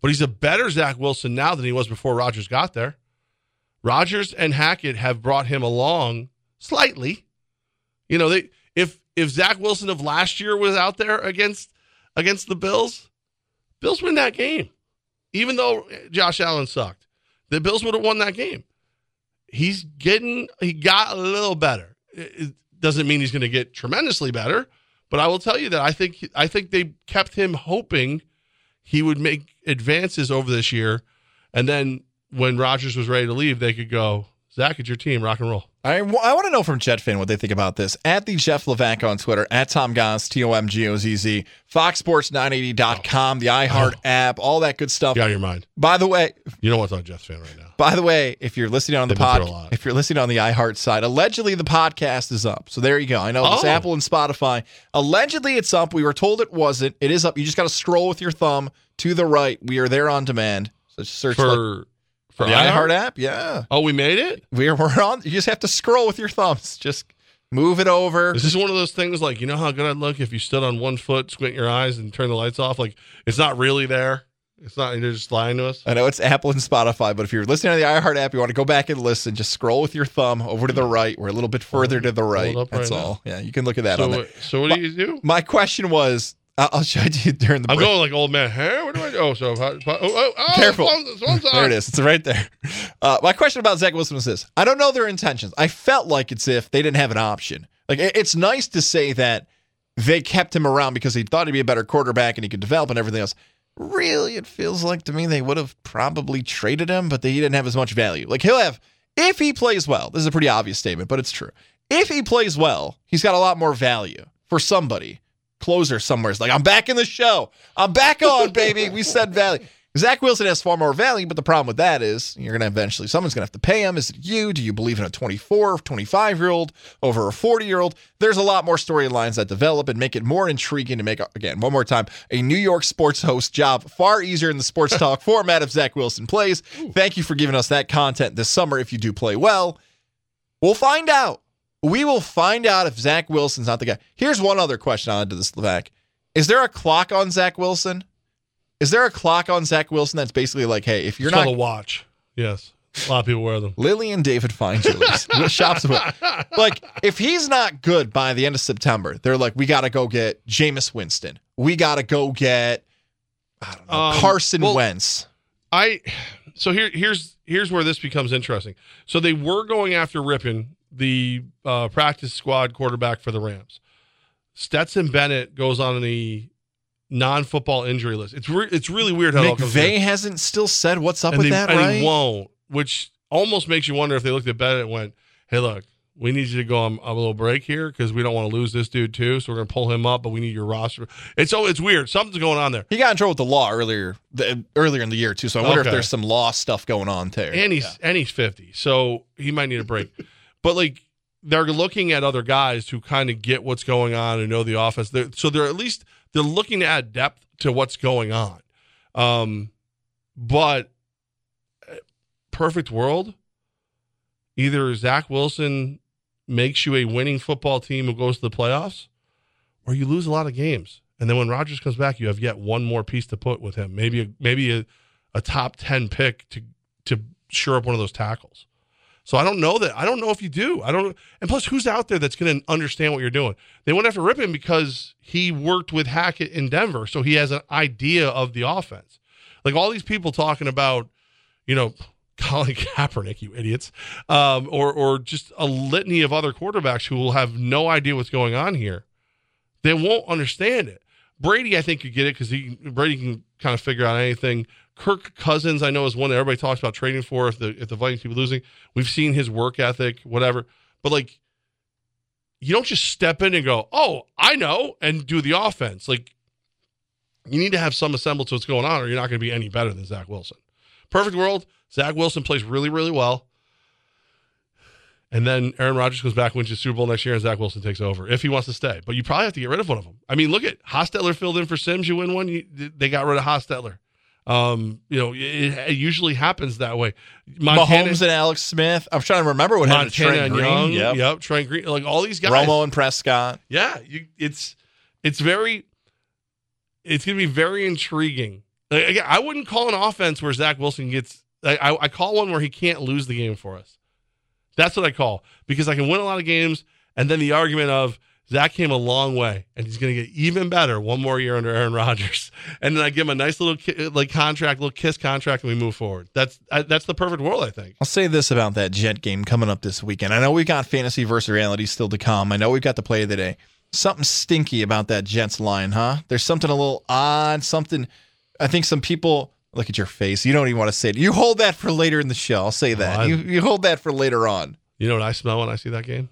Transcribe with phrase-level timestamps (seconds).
[0.00, 2.96] but he's a better Zach Wilson now than he was before Rodgers got there.
[3.82, 7.24] Rodgers and Hackett have brought him along slightly.
[8.08, 11.70] You know, they if if Zach Wilson of last year was out there against
[12.16, 13.10] against the Bills,
[13.80, 14.70] Bills win that game.
[15.32, 17.06] Even though Josh Allen sucked,
[17.48, 18.64] the Bills would have won that game.
[19.46, 21.96] He's getting he got a little better.
[22.12, 24.68] It doesn't mean he's going to get tremendously better,
[25.10, 28.22] but I will tell you that I think I think they kept him hoping
[28.82, 31.02] he would make advances over this year,
[31.54, 35.22] and then when Rodgers was ready to leave, they could go, Zach, it's your team,
[35.22, 35.66] rock and roll.
[35.84, 37.96] I, I want to know from Jet Fan what they think about this.
[38.04, 41.16] At the Jeff Levac on Twitter, at Tom Goss, T O M G O Z
[41.16, 44.00] Z, FoxSports980.com, the iHeart Oh.
[44.04, 45.16] app, all that good stuff.
[45.16, 45.66] You out of your mind.
[45.76, 47.74] By the way, You know what's on Jets fan right now.
[47.76, 50.18] by the way, if you're listening on the They've been through pod, if you're listening
[50.22, 52.68] on the iHeart side, allegedly the podcast is up.
[52.70, 53.20] So there you go.
[53.20, 53.68] I know it's Oh.
[53.68, 54.62] Apple and Spotify.
[54.94, 55.92] Allegedly it's up.
[55.94, 56.96] We were told it wasn't.
[57.00, 57.36] It is up.
[57.36, 59.58] You just got to scroll with your thumb to the right.
[59.62, 60.70] We are there on demand.
[60.88, 61.86] So just search like,
[62.34, 62.90] For the iHeart?
[62.90, 63.18] app.
[63.18, 64.44] Yeah, Oh, we made it.
[64.52, 65.22] we're we're on.
[65.22, 66.76] You just have to scroll with your thumbs.
[66.78, 67.04] Just
[67.50, 68.32] move it over.
[68.32, 70.32] This is this one of those things like you know how good I'd look if
[70.32, 72.78] you stood on one foot, squint your eyes, and turn the lights off?
[72.78, 72.94] Like
[73.26, 74.22] it's not really there.
[74.64, 74.96] It's not.
[74.96, 75.82] You're just lying to us.
[75.86, 78.38] I know it's Apple and Spotify, but if you're listening on the iHeart app, you
[78.38, 81.18] want to go back and listen, just scroll with your thumb over to the right.
[81.18, 82.54] We're a little bit further to the right.
[82.70, 82.96] That's right now.
[83.04, 83.20] all.
[83.24, 84.20] Yeah, you can look at that So, on there.
[84.20, 85.20] what- so what do you do?
[85.24, 87.88] My question was, I'll show it to you during the I'm break.
[87.88, 88.50] going like old man.
[88.50, 89.18] Hey, what do I do?
[89.18, 90.86] Oh, so oh, oh, oh, oh Careful.
[90.88, 91.88] Phone's There it is.
[91.88, 92.48] It's right there.
[93.02, 95.52] Uh, my question about Zach Wilson was this: I don't know their intentions.
[95.58, 97.66] I felt like it's if they didn't have an option.
[97.88, 99.48] Like it- it's nice to say that
[99.96, 102.60] they kept him around because they thought he'd be a better quarterback and he could
[102.60, 103.34] develop and everything else.
[103.76, 107.54] Really, it feels like to me they would have probably traded him, but they didn't
[107.54, 108.26] have as much value.
[108.28, 108.78] Like he'll have
[109.16, 110.10] if he plays well.
[110.10, 111.50] This is a pretty obvious statement, but it's true.
[111.90, 115.18] If he plays well, he's got a lot more value for somebody.
[115.62, 117.50] Closer somewhere is like, I'm back in the show.
[117.76, 118.90] I'm back on, baby.
[118.90, 119.64] We said value.
[119.96, 122.66] Zach Wilson has far more value, but the problem with that is you're going to
[122.66, 123.98] eventually, someone's going to have to pay him.
[123.98, 124.54] Is it you?
[124.54, 126.72] Do you believe in a 24, 25 year old
[127.02, 127.94] over a 40 year old?
[128.18, 131.60] There's a lot more storylines that develop and make it more intriguing to make, again,
[131.60, 135.20] one more time, a New York sports host job far easier in the sports talk
[135.22, 136.62] format if Zach Wilson plays.
[136.92, 139.78] Thank you for giving us that content this summer if you do play well.
[140.62, 141.41] We'll find out.
[141.82, 143.98] We will find out if Zach Wilson's not the guy.
[144.14, 145.88] Here's one other question on to this, Levac.
[146.34, 148.04] Is there a clock on Zach Wilson?
[148.80, 151.46] Is there a clock on Zach Wilson that's basically like, hey, if you're It's not
[151.46, 152.04] a watch.
[152.36, 152.72] Yes,
[153.06, 153.74] a lot of people wear them.
[153.76, 155.84] Lily and David Fine Jewelers shops
[156.56, 159.90] like if he's not good by the end of September, they're like, we got to
[159.90, 161.38] go get Jameis Winston.
[161.56, 162.84] We got to go get
[163.60, 165.26] I don't know, Um, Carson well- Wentz.
[165.70, 166.00] I
[166.54, 168.74] so here here's here's where this becomes interesting.
[169.06, 173.80] So they were going after Rypien, the uh, practice squad quarterback for the Rams.
[174.54, 176.48] Stetson Bennett goes on the
[177.10, 178.34] non-football injury list.
[178.34, 181.34] It's re- it's really weird how it all comes McVay hasn't still said what's up
[181.34, 181.92] and with they, that, and right?
[181.96, 185.14] he won't, which almost makes you wonder if they looked at Bennett and went,
[185.46, 185.84] "Hey, look,
[186.16, 188.54] we need you to go on a little break here because we don't want to
[188.54, 189.40] lose this dude too.
[189.40, 192.08] So we're gonna pull him up, but we need your roster." It's so it's weird.
[192.08, 192.86] Something's going on there.
[192.90, 195.48] He got in trouble with the law earlier the, earlier in the year too.
[195.48, 197.52] So I wonder if there's some law stuff going on there.
[197.54, 200.10] and he's and he's 50 so he might need a break
[200.62, 201.02] but like
[201.42, 204.78] they're looking at other guys who kind of get what's going on and know the
[204.80, 205.10] offense.
[205.10, 208.60] They're, so they're at least they're looking to add depth to what's going on.
[209.14, 209.70] Um
[210.36, 210.90] but
[211.88, 211.96] uh,
[212.50, 213.34] perfect world.
[214.56, 215.98] Either zach wilson
[216.46, 219.08] makes you a winning football team who goes to the playoffs
[219.86, 221.00] or you lose a lot of games.
[221.18, 223.74] And then when Rodgers comes back you have yet one more piece to put with
[223.74, 223.94] him.
[223.94, 224.86] Maybe a, maybe a,
[225.34, 226.62] a top 10 pick to
[227.04, 228.66] to shore up one of those tackles.
[229.24, 229.96] So I don't know that.
[229.96, 230.82] I don't know if you do.
[230.82, 231.16] I don't.
[231.40, 233.54] And plus, who's out there that's going to understand what you're doing?
[233.84, 237.60] They went after Rypien because he worked with Hackett in Denver, so he has an
[237.70, 239.20] idea of the offense.
[239.64, 241.08] Like all these people talking about,
[241.66, 241.94] you know,
[242.36, 243.92] Colin Kaepernick, you idiots,
[244.28, 248.30] um, or or just a litany of other quarterbacks who will have no idea what's
[248.30, 249.04] going on here.
[249.82, 251.02] They won't understand it.
[251.38, 254.66] Brady, I think, could get it because he Brady can kind of figure out anything.
[255.02, 257.88] Kirk Cousins, I know, is one that everybody talks about trading for if the if
[257.88, 258.62] the Vikings keep losing.
[258.94, 260.64] We've seen his work ethic, whatever.
[261.02, 261.40] But like,
[262.60, 266.06] you don't just step in and go, "Oh, I know," and do the offense.
[266.06, 266.36] Like,
[267.50, 269.44] you need to have some semblance to what's going on, or you're not going to
[269.44, 270.58] be any better than Zach Wilson.
[271.10, 273.48] Perfect world, Zach Wilson plays really, really well.
[275.32, 277.82] And then Aaron Rodgers goes back, wins the Super Bowl next year, and Zach Wilson
[277.82, 279.00] takes over if he wants to stay.
[279.04, 280.20] But you probably have to get rid of one of them.
[280.28, 282.06] I mean, look at Hostetler filled in for Simms.
[282.06, 283.98] You win one, you, they got rid of Hostetler.
[284.46, 287.14] Um, you know, it, it usually happens that way.
[287.46, 289.06] Montana, Mahomes and Alex Smith.
[289.12, 290.64] I'm trying to remember what Montana happened to Trent Green.
[290.64, 290.92] Young.
[290.92, 291.16] Yep.
[291.16, 291.84] Yep, Trent Green.
[291.84, 292.50] Like all these guys.
[292.50, 293.60] Romo and Prescott.
[293.68, 294.74] Yeah, you, it's
[295.22, 295.84] it's very
[297.04, 298.62] it's going to be very intriguing.
[298.90, 301.42] Like, again, I wouldn't call an offense where Zach Wilson gets.
[301.64, 303.98] I, I, I call one where he can't lose the game for us.
[304.76, 306.84] That's what I call because I can win a lot of games,
[307.16, 308.18] and then the argument of
[308.52, 311.56] Zach came a long way, and he's going to get even better one more year
[311.56, 314.90] under Aaron Rodgers, and then I give him a nice little ki- like contract, little
[314.92, 316.28] kiss contract, and we move forward.
[316.34, 317.96] That's I, that's the perfect world, I think.
[318.00, 320.32] I'll say this about that Jet game coming up this weekend.
[320.34, 322.52] I know we've got fantasy versus reality still to come.
[322.52, 323.56] I know we've got the play of the day.
[323.92, 326.18] Something stinky about that Jets line, huh?
[326.28, 327.64] There's something a little odd.
[327.64, 328.06] Something.
[328.60, 330.44] I think some people look at your face.
[330.46, 331.16] You don't even want to say it.
[331.16, 332.56] You hold that for later in the show.
[332.64, 333.20] I'll say that.
[333.20, 334.76] I- you you hold that for later on.
[334.98, 336.28] You know what I smell when I see that game?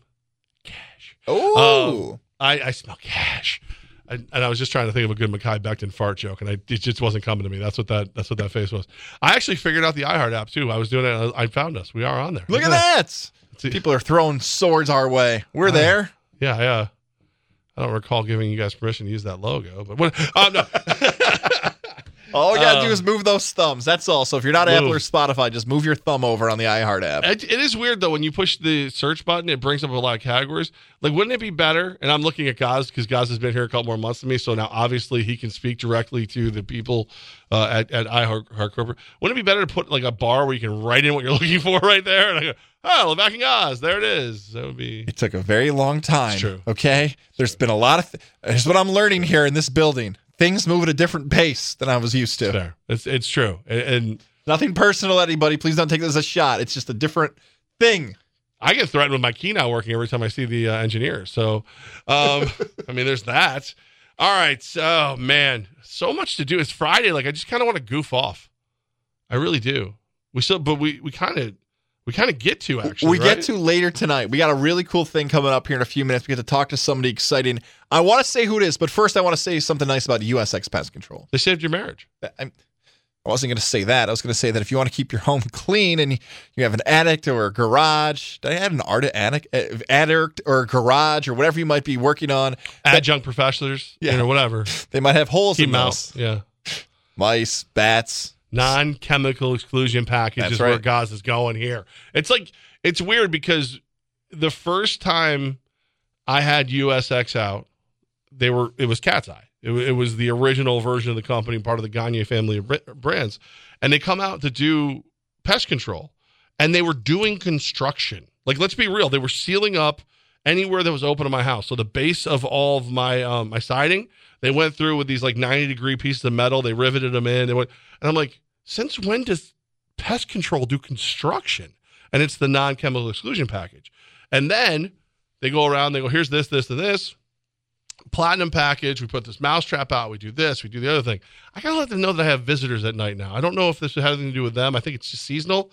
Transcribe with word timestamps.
Oh, 1.26 2.12
Um, 2.14 2.20
I, 2.38 2.60
I 2.60 2.70
smell 2.70 2.96
cash. 3.00 3.60
I, 4.08 4.14
and 4.32 4.44
I 4.44 4.48
was 4.48 4.58
just 4.58 4.72
trying 4.72 4.86
to 4.86 4.92
think 4.92 5.04
of 5.04 5.10
a 5.10 5.14
good 5.14 5.30
Mekhi 5.30 5.60
Becton 5.60 5.92
fart 5.92 6.18
joke, 6.18 6.40
and 6.40 6.50
I, 6.50 6.54
it 6.54 6.80
just 6.80 7.00
wasn't 7.00 7.22
coming 7.22 7.44
to 7.44 7.50
me. 7.50 7.58
That's 7.58 7.78
what 7.78 7.86
that 7.88 8.12
that's 8.14 8.28
what 8.28 8.38
that 8.38 8.50
face 8.50 8.72
was. 8.72 8.88
I 9.22 9.34
actually 9.34 9.56
figured 9.56 9.84
out 9.84 9.94
the 9.94 10.02
iHeart 10.02 10.32
app 10.32 10.50
too. 10.50 10.70
I 10.70 10.76
was 10.78 10.88
doing 10.88 11.04
it. 11.06 11.32
I 11.36 11.46
found 11.46 11.76
us. 11.76 11.94
We 11.94 12.02
are 12.02 12.18
on 12.18 12.34
there. 12.34 12.44
look 12.48 12.62
at 12.62 12.70
that! 12.70 13.30
People 13.70 13.92
are 13.92 14.00
throwing 14.00 14.40
swords 14.40 14.90
our 14.90 15.08
way. 15.08 15.44
We're 15.52 15.70
there. 15.70 16.10
Yeah, 16.40 16.58
yeah. 16.58 16.86
I 17.76 17.82
don't 17.82 17.92
recall 17.92 18.24
giving 18.24 18.50
you 18.50 18.56
guys 18.58 18.74
permission 18.74 19.06
to 19.06 19.12
use 19.12 19.22
that 19.24 19.40
logo, 19.40 19.84
but 19.84 19.96
what? 19.98 20.36
Um, 20.36 20.54
no. 20.54 20.64
All 22.34 22.54
you 22.54 22.60
gotta 22.62 22.80
Um, 22.80 22.86
do 22.86 22.90
is 22.92 23.02
move 23.02 23.24
those 23.24 23.50
thumbs. 23.52 23.84
That's 23.84 24.08
all. 24.08 24.24
So 24.24 24.36
if 24.36 24.44
you're 24.44 24.52
not 24.52 24.68
Apple 24.68 24.92
or 24.92 24.98
Spotify, 24.98 25.50
just 25.52 25.66
move 25.66 25.84
your 25.84 25.94
thumb 25.94 26.24
over 26.24 26.48
on 26.50 26.58
the 26.58 26.64
iHeart 26.64 27.02
app. 27.02 27.24
It, 27.24 27.44
it 27.44 27.60
is 27.60 27.76
weird 27.76 28.00
though 28.00 28.10
when 28.10 28.22
you 28.22 28.32
push 28.32 28.56
the 28.58 28.90
search 28.90 29.24
button, 29.24 29.48
it 29.48 29.60
brings 29.60 29.82
up 29.84 29.90
a 29.90 29.94
lot 29.94 30.16
of 30.16 30.22
categories. 30.22 30.72
Like, 31.02 31.12
wouldn't 31.14 31.32
it 31.32 31.40
be 31.40 31.50
better? 31.50 31.96
And 32.02 32.12
I'm 32.12 32.20
looking 32.22 32.46
at 32.48 32.56
Gaz 32.58 32.88
because 32.88 33.06
Gaz 33.06 33.28
has 33.30 33.38
been 33.38 33.52
here 33.54 33.64
a 33.64 33.68
couple 33.68 33.84
more 33.84 33.96
months 33.96 34.20
than 34.20 34.28
me, 34.28 34.36
so 34.38 34.54
now 34.54 34.68
obviously 34.70 35.22
he 35.22 35.36
can 35.36 35.48
speak 35.50 35.78
directly 35.78 36.26
to 36.26 36.50
the 36.50 36.62
people 36.62 37.08
uh, 37.50 37.68
at 37.70 37.90
at 37.90 38.06
iHeart 38.06 38.52
Heart 38.54 38.74
Corporate. 38.74 38.98
Wouldn't 39.20 39.38
it 39.38 39.42
be 39.42 39.46
better 39.50 39.64
to 39.64 39.72
put 39.72 39.90
like 39.90 40.02
a 40.02 40.12
bar 40.12 40.44
where 40.44 40.54
you 40.54 40.60
can 40.60 40.82
write 40.82 41.04
in 41.04 41.14
what 41.14 41.24
you're 41.24 41.32
looking 41.40 41.60
for 41.60 41.78
right 41.80 42.04
there? 42.04 42.30
And 42.30 42.38
I 42.38 42.42
go, 42.52 42.58
oh, 42.84 43.14
Levac 43.16 43.28
and 43.28 43.38
Gaz, 43.40 43.80
there 43.80 43.96
it 43.98 44.04
is. 44.04 44.52
That 44.52 44.66
would 44.66 44.76
be. 44.76 45.04
It 45.08 45.16
took 45.16 45.32
a 45.34 45.40
very 45.40 45.70
long 45.70 46.00
time. 46.02 46.32
It's 46.32 46.40
true. 46.40 46.60
Okay. 46.66 47.16
There's 47.38 47.56
been 47.56 47.70
a 47.70 47.76
lot 47.76 47.98
of. 47.98 48.10
Th- 48.10 48.22
Here's 48.44 48.66
what 48.66 48.76
I'm 48.76 48.90
learning 48.90 49.22
here 49.22 49.46
in 49.46 49.54
this 49.54 49.68
building. 49.70 50.16
Things 50.41 50.66
move 50.66 50.82
at 50.82 50.88
a 50.88 50.95
different 50.95 51.30
pace 51.30 51.74
than 51.74 51.88
I 51.88 51.99
was 51.99 52.16
used 52.16 52.41
to. 52.41 52.51
Fair. 52.51 52.76
It's 52.88 53.07
it's 53.07 53.28
true, 53.28 53.61
and, 53.66 53.80
and 53.80 54.22
Nothing 54.51 54.74
personal, 54.74 55.20
anybody. 55.20 55.57
Please 55.57 55.76
don't 55.76 55.86
take 55.86 56.01
this 56.01 56.09
as 56.09 56.16
a 56.16 56.22
shot. 56.22 56.61
It's 56.61 56.74
just 56.74 56.91
a 56.91 56.95
different 56.95 57.34
thing. 57.78 58.16
I 58.61 58.74
get 58.74 58.88
threatened 58.88 59.12
with 59.12 59.20
my 59.20 59.30
key 59.30 59.53
not 59.53 59.70
working 59.70 59.93
every 59.93 60.09
time 60.09 60.24
I 60.24 60.28
see 60.28 60.45
the 60.45 60.68
uh, 60.68 60.76
engineer. 60.78 61.24
So, 61.24 61.64
um, 62.09 62.49
I 62.88 62.93
mean, 62.93 63.07
there's 63.07 63.22
that. 63.22 63.72
All 64.18 64.36
right. 64.36 64.61
Oh 64.76 65.16
man, 65.16 65.68
so 65.82 66.12
much 66.12 66.36
to 66.36 66.45
do. 66.45 66.59
It's 66.59 66.70
Friday. 66.72 67.12
Like 67.12 67.26
I 67.26 67.30
just 67.30 67.47
kind 67.47 67.62
of 67.62 67.66
want 67.66 67.76
to 67.76 67.82
goof 67.82 68.12
off. 68.12 68.51
I 69.30 69.36
really 69.36 69.61
do. 69.61 69.95
We 70.32 70.43
still, 70.43 70.59
but 70.59 70.76
we 70.76 71.01
we 71.01 71.12
kind 71.12 71.38
of 71.38 71.55
we 72.11 72.14
kind 72.14 72.28
of 72.28 72.40
get 72.40 72.61
to 72.62 72.80
actually. 72.80 73.08
we 73.08 73.18
right? 73.20 73.36
get 73.36 73.44
to 73.44 73.56
later 73.56 73.88
tonight. 73.88 74.30
We 74.30 74.38
got 74.38 74.50
a 74.50 74.54
really 74.54 74.82
cool 74.82 75.04
thing 75.04 75.28
coming 75.28 75.52
up 75.52 75.68
here 75.68 75.76
in 75.76 75.82
a 75.82 75.84
few 75.84 76.04
minutes. 76.04 76.26
We 76.26 76.32
get 76.32 76.38
to 76.38 76.42
talk 76.42 76.70
to 76.70 76.76
somebody 76.76 77.08
exciting. 77.08 77.61
I 77.92 78.00
want 78.00 78.24
to 78.24 78.28
say 78.28 78.46
who 78.46 78.56
it 78.56 78.64
is, 78.64 78.76
but 78.76 78.90
first 78.90 79.16
I 79.16 79.20
want 79.20 79.36
to 79.36 79.40
say 79.40 79.61
something 79.61 79.86
nice 79.86 80.06
about 80.06 80.20
USX 80.22 80.68
Pest 80.68 80.92
Control. 80.92 81.28
They 81.30 81.38
saved 81.38 81.62
your 81.62 81.70
marriage. 81.70 82.08
I'm, 82.36 82.50
I 83.24 83.28
wasn't 83.28 83.50
going 83.50 83.58
to 83.58 83.62
say 83.62 83.84
that. 83.84 84.08
I 84.08 84.12
was 84.12 84.22
going 84.22 84.32
to 84.32 84.38
say 84.38 84.50
that 84.50 84.61
if 84.61 84.72
you 84.72 84.76
want 84.76 84.90
to 84.90 84.92
keep 84.92 85.12
your 85.12 85.20
home 85.20 85.40
clean 85.52 86.00
and 86.00 86.18
you 86.56 86.64
have 86.64 86.74
an 86.74 86.80
attic 86.84 87.28
or 87.28 87.46
a 87.46 87.52
garage, 87.52 88.38
did 88.38 88.50
I 88.50 88.54
add 88.56 88.72
an 88.72 88.80
art 88.80 89.04
attic, 89.04 89.46
uh, 89.52 89.78
attic 89.88 90.40
or 90.46 90.62
a 90.62 90.66
garage 90.66 91.28
or 91.28 91.34
whatever 91.34 91.61
you 91.61 91.66
might 91.66 91.84
be 91.84 91.96
working 91.96 92.32
on, 92.32 92.56
Adjunct 92.84 93.22
professors, 93.22 93.96
Yeah. 94.00 94.18
or 94.18 94.26
whatever. 94.26 94.64
they 94.90 94.98
might 94.98 95.14
have 95.14 95.28
holes 95.28 95.58
Keep 95.58 95.66
in 95.66 95.72
them 95.74 95.80
out. 95.80 96.12
Yeah. 96.16 96.40
Mice, 97.16 97.62
bats. 97.62 98.34
Non-chemical 98.53 99.55
exclusion 99.55 100.05
package 100.05 100.42
That's 100.42 100.55
is 100.55 100.61
where 100.61 100.72
right. 100.72 100.82
Gaz 100.82 101.12
is 101.12 101.22
going 101.22 101.57
here. 101.57 101.84
It's 102.14 102.30
like 102.30 102.53
it's 102.82 103.01
weird 103.01 103.30
because 103.30 103.80
the 104.30 104.51
first 104.51 105.01
time 105.01 105.59
I 106.26 106.40
had 106.40 106.68
USX 106.68 107.36
out, 107.36 107.66
they 108.32 108.51
were 108.51 108.72
it 108.78 108.86
was 108.86 109.01
Cat's 109.01 109.28
Eye. 109.28 109.48
It, 109.62 109.72
it 109.72 109.92
was 109.92 110.16
the 110.16 110.30
original 110.30 110.80
version 110.80 111.11
of 111.11 111.16
the 111.16 111.22
company, 111.22 111.59
part 111.59 111.78
of 111.78 111.82
the 111.82 111.88
Gagne 111.88 112.24
family 112.24 112.59
of 112.59 113.01
brands, 113.01 113.38
and 113.82 113.92
they 113.92 113.98
come 113.98 114.20
out 114.20 114.40
to 114.42 114.51
do 114.51 115.05
pest 115.44 115.68
control, 115.68 116.12
and 116.59 116.74
they 116.74 116.82
were 116.82 116.94
doing 116.94 117.38
construction. 117.38 118.26
Like 118.46 118.59
let's 118.59 118.74
be 118.74 118.88
real, 118.88 119.09
they 119.09 119.18
were 119.18 119.28
sealing 119.28 119.76
up 119.76 120.01
anywhere 120.47 120.82
that 120.82 120.93
was 120.93 121.05
open 121.05 121.26
in 121.26 121.32
my 121.32 121.43
house. 121.43 121.66
So 121.66 121.76
the 121.76 121.84
base 121.84 122.26
of 122.26 122.45
all 122.45 122.78
of 122.78 122.91
my 122.91 123.22
um, 123.22 123.51
my 123.51 123.59
siding, 123.59 124.09
they 124.41 124.51
went 124.51 124.74
through 124.74 124.97
with 124.97 125.07
these 125.07 125.22
like 125.22 125.36
ninety 125.36 125.66
degree 125.66 125.97
pieces 125.97 126.24
of 126.24 126.32
metal. 126.32 126.62
They 126.62 126.72
riveted 126.72 127.12
them 127.12 127.26
in. 127.26 127.47
They 127.47 127.55
went, 127.55 127.70
and 128.01 128.09
I'm 128.09 128.14
like, 128.14 128.41
since 128.64 128.99
when 128.99 129.24
does 129.24 129.55
pest 129.97 130.28
control 130.28 130.64
do 130.66 130.78
construction? 130.78 131.74
And 132.12 132.22
it's 132.22 132.36
the 132.36 132.49
non 132.49 132.76
chemical 132.76 133.09
exclusion 133.09 133.47
package. 133.47 133.93
And 134.32 134.51
then 134.51 134.93
they 135.41 135.51
go 135.51 135.66
around, 135.66 135.93
they 135.93 136.01
go, 136.01 136.09
here's 136.09 136.30
this, 136.30 136.49
this, 136.49 136.70
and 136.70 136.78
this. 136.78 137.14
Platinum 138.12 138.51
package. 138.51 139.01
We 139.01 139.07
put 139.07 139.24
this 139.24 139.41
mousetrap 139.41 139.93
out. 139.93 140.11
We 140.11 140.18
do 140.18 140.32
this. 140.32 140.62
We 140.62 140.70
do 140.70 140.80
the 140.80 140.91
other 140.91 141.03
thing. 141.03 141.20
I 141.55 141.61
gotta 141.61 141.78
let 141.78 141.91
them 141.91 142.01
know 142.01 142.12
that 142.12 142.22
I 142.24 142.30
have 142.30 142.43
visitors 142.43 142.84
at 142.84 142.95
night 142.95 143.16
now. 143.16 143.34
I 143.34 143.41
don't 143.41 143.55
know 143.55 143.68
if 143.68 143.78
this 143.78 143.95
has 143.95 144.05
anything 144.05 144.28
to 144.28 144.32
do 144.32 144.43
with 144.43 144.55
them. 144.55 144.74
I 144.74 144.80
think 144.80 144.97
it's 144.97 145.11
just 145.11 145.24
seasonal. 145.24 145.70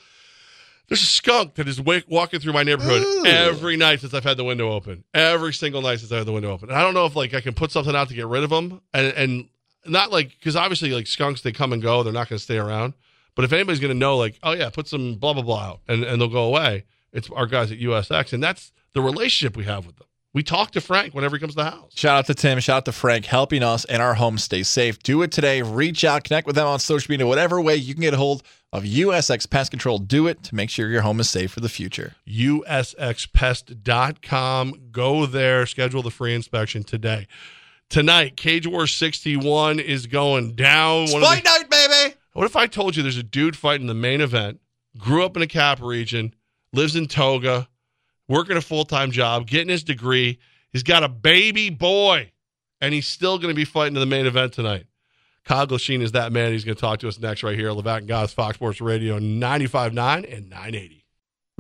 There's 0.88 1.04
a 1.04 1.08
skunk 1.08 1.56
that 1.56 1.68
is 1.68 1.82
wa- 1.82 2.00
walking 2.08 2.40
through 2.40 2.54
my 2.54 2.64
neighborhood 2.64 3.04
Ooh. 3.04 3.26
every 3.26 3.76
night 3.76 4.00
since 4.00 4.14
I've 4.14 4.24
had 4.24 4.38
the 4.38 4.44
window 4.46 4.72
open. 4.72 5.04
Every 5.14 5.54
single 5.54 5.82
night 5.82 6.00
since 6.00 6.12
I 6.12 6.18
had 6.18 6.26
the 6.26 6.32
window 6.32 6.52
open. 6.52 6.70
And 6.70 6.78
I 6.78 6.82
don't 6.82 6.94
know 6.94 7.06
if 7.06 7.16
like 7.16 7.34
I 7.34 7.42
can 7.42 7.54
put 7.54 7.72
something 7.72 7.96
out 7.96 8.08
to 8.10 8.14
get 8.14 8.28
rid 8.28 8.44
of 8.44 8.50
them, 8.50 8.82
and 8.94 9.08
and 9.08 9.50
not 9.86 10.12
like 10.12 10.30
because 10.30 10.56
obviously 10.56 10.92
like 10.92 11.08
skunks 11.08 11.42
they 11.42 11.52
come 11.52 11.74
and 11.74 11.82
go. 11.82 12.04
They're 12.04 12.14
not 12.14 12.30
going 12.30 12.38
to 12.38 12.44
stay 12.44 12.58
around. 12.58 12.94
But 13.36 13.46
if 13.46 13.54
anybody's 13.54 13.80
going 13.80 13.94
to 13.94 13.98
know, 14.00 14.18
like, 14.18 14.40
oh 14.42 14.54
yeah, 14.54 14.70
put 14.70 14.88
some 14.88 15.16
blah 15.16 15.34
blah 15.34 15.44
blah 15.44 15.64
out, 15.64 15.80
and 15.88 16.04
and 16.04 16.22
they'll 16.22 16.30
go 16.30 16.46
away. 16.46 16.86
It's 17.12 17.30
our 17.32 17.46
guys 17.46 17.72
at 17.72 17.80
USX, 17.80 18.34
and 18.34 18.42
that's 18.42 18.72
the 18.94 19.02
relationship 19.02 19.56
we 19.58 19.66
have 19.66 19.86
with 19.86 19.98
them. 19.98 20.08
We 20.34 20.44
talk 20.44 20.72
to 20.72 20.82
Frank 20.82 21.14
whenever 21.16 21.36
he 21.36 21.40
comes 21.40 21.54
to 21.54 21.64
the 21.64 21.72
house. 21.72 21.94
Shout 21.96 22.20
out 22.20 22.26
to 22.28 22.36
Tim. 22.36 22.60
Shout 22.60 22.78
out 22.78 22.86
to 22.86 22.92
Frank 22.92 23.26
helping 23.26 23.64
us 23.64 23.86
and 23.86 24.02
our 24.04 24.14
home 24.16 24.38
stay 24.38 24.62
safe. 24.62 25.00
Do 25.02 25.22
it 25.24 25.32
today. 25.32 25.62
Reach 25.64 26.04
out, 26.04 26.24
connect 26.26 26.46
with 26.46 26.56
them 26.56 26.68
on 26.68 26.78
social 26.80 27.12
media, 27.12 27.26
whatever 27.26 27.60
way 27.62 27.76
you 27.76 27.94
can 27.96 28.02
get 28.02 28.14
a 28.14 28.18
hold 28.18 28.44
of 28.74 28.84
USX 28.84 29.50
Pest 29.50 29.72
Control. 29.72 29.98
Do 29.98 30.28
it 30.28 30.44
to 30.44 30.54
make 30.54 30.70
sure 30.70 30.90
your 30.90 31.02
home 31.02 31.20
is 31.20 31.28
safe 31.30 31.52
for 31.52 31.62
the 31.62 31.70
future. 31.70 32.14
usxpest.com. 32.28 34.74
Go 34.92 35.26
there, 35.26 35.66
schedule 35.66 36.04
the 36.04 36.12
free 36.12 36.36
inspection 36.36 36.84
today. 36.84 37.26
Tonight, 37.90 38.36
Cage 38.36 38.68
War 38.68 38.86
61 38.86 39.80
is 39.80 40.08
going 40.08 40.56
down. 40.56 41.04
Of 41.06 41.12
the- 41.12 41.22
Fight 41.22 41.46
night, 41.46 41.70
baby. 41.70 42.16
what 42.34 42.46
if 42.46 42.56
I 42.58 42.68
told 42.68 42.96
you 42.98 43.02
there's 43.04 43.16
a 43.18 43.24
dude 43.24 43.56
fighting 43.56 43.88
the 43.88 43.94
main 43.94 44.20
event, 44.22 44.60
grew 44.98 45.24
up 45.26 45.38
in 45.38 45.42
a 45.42 45.48
cap 45.48 45.82
region, 45.82 46.36
lives 46.74 46.96
in 46.98 47.08
Toga, 47.08 47.70
working 48.28 48.58
a 48.58 48.62
full 48.62 48.86
time 48.86 49.12
job, 49.12 49.48
getting 49.48 49.70
his 49.70 49.84
degree. 49.84 50.40
He's 50.72 50.84
got 50.84 51.04
a 51.04 51.10
baby 51.10 51.70
boy, 51.70 52.32
and 52.82 52.94
he's 52.94 53.08
still 53.08 53.38
going 53.38 53.50
to 53.50 53.56
be 53.56 53.66
fighting 53.66 53.96
in 53.96 54.00
the 54.00 54.06
main 54.06 54.26
event 54.26 54.54
tonight. 54.54 54.86
Kyle 55.46 55.66
is 55.72 56.12
that 56.12 56.34
man. 56.34 56.52
He's 56.52 56.66
going 56.66 56.76
to 56.76 56.82
talk 56.82 57.00
to 57.00 57.08
us 57.08 57.20
next 57.20 57.42
right 57.42 57.58
here. 57.58 57.70
Levac 57.70 58.00
and 58.00 58.08
Goss, 58.08 58.34
Fox 58.34 58.58
Sports 58.58 58.82
Radio 58.82 59.18
95.9 59.18 60.36
and 60.36 60.50
980. 60.50 61.06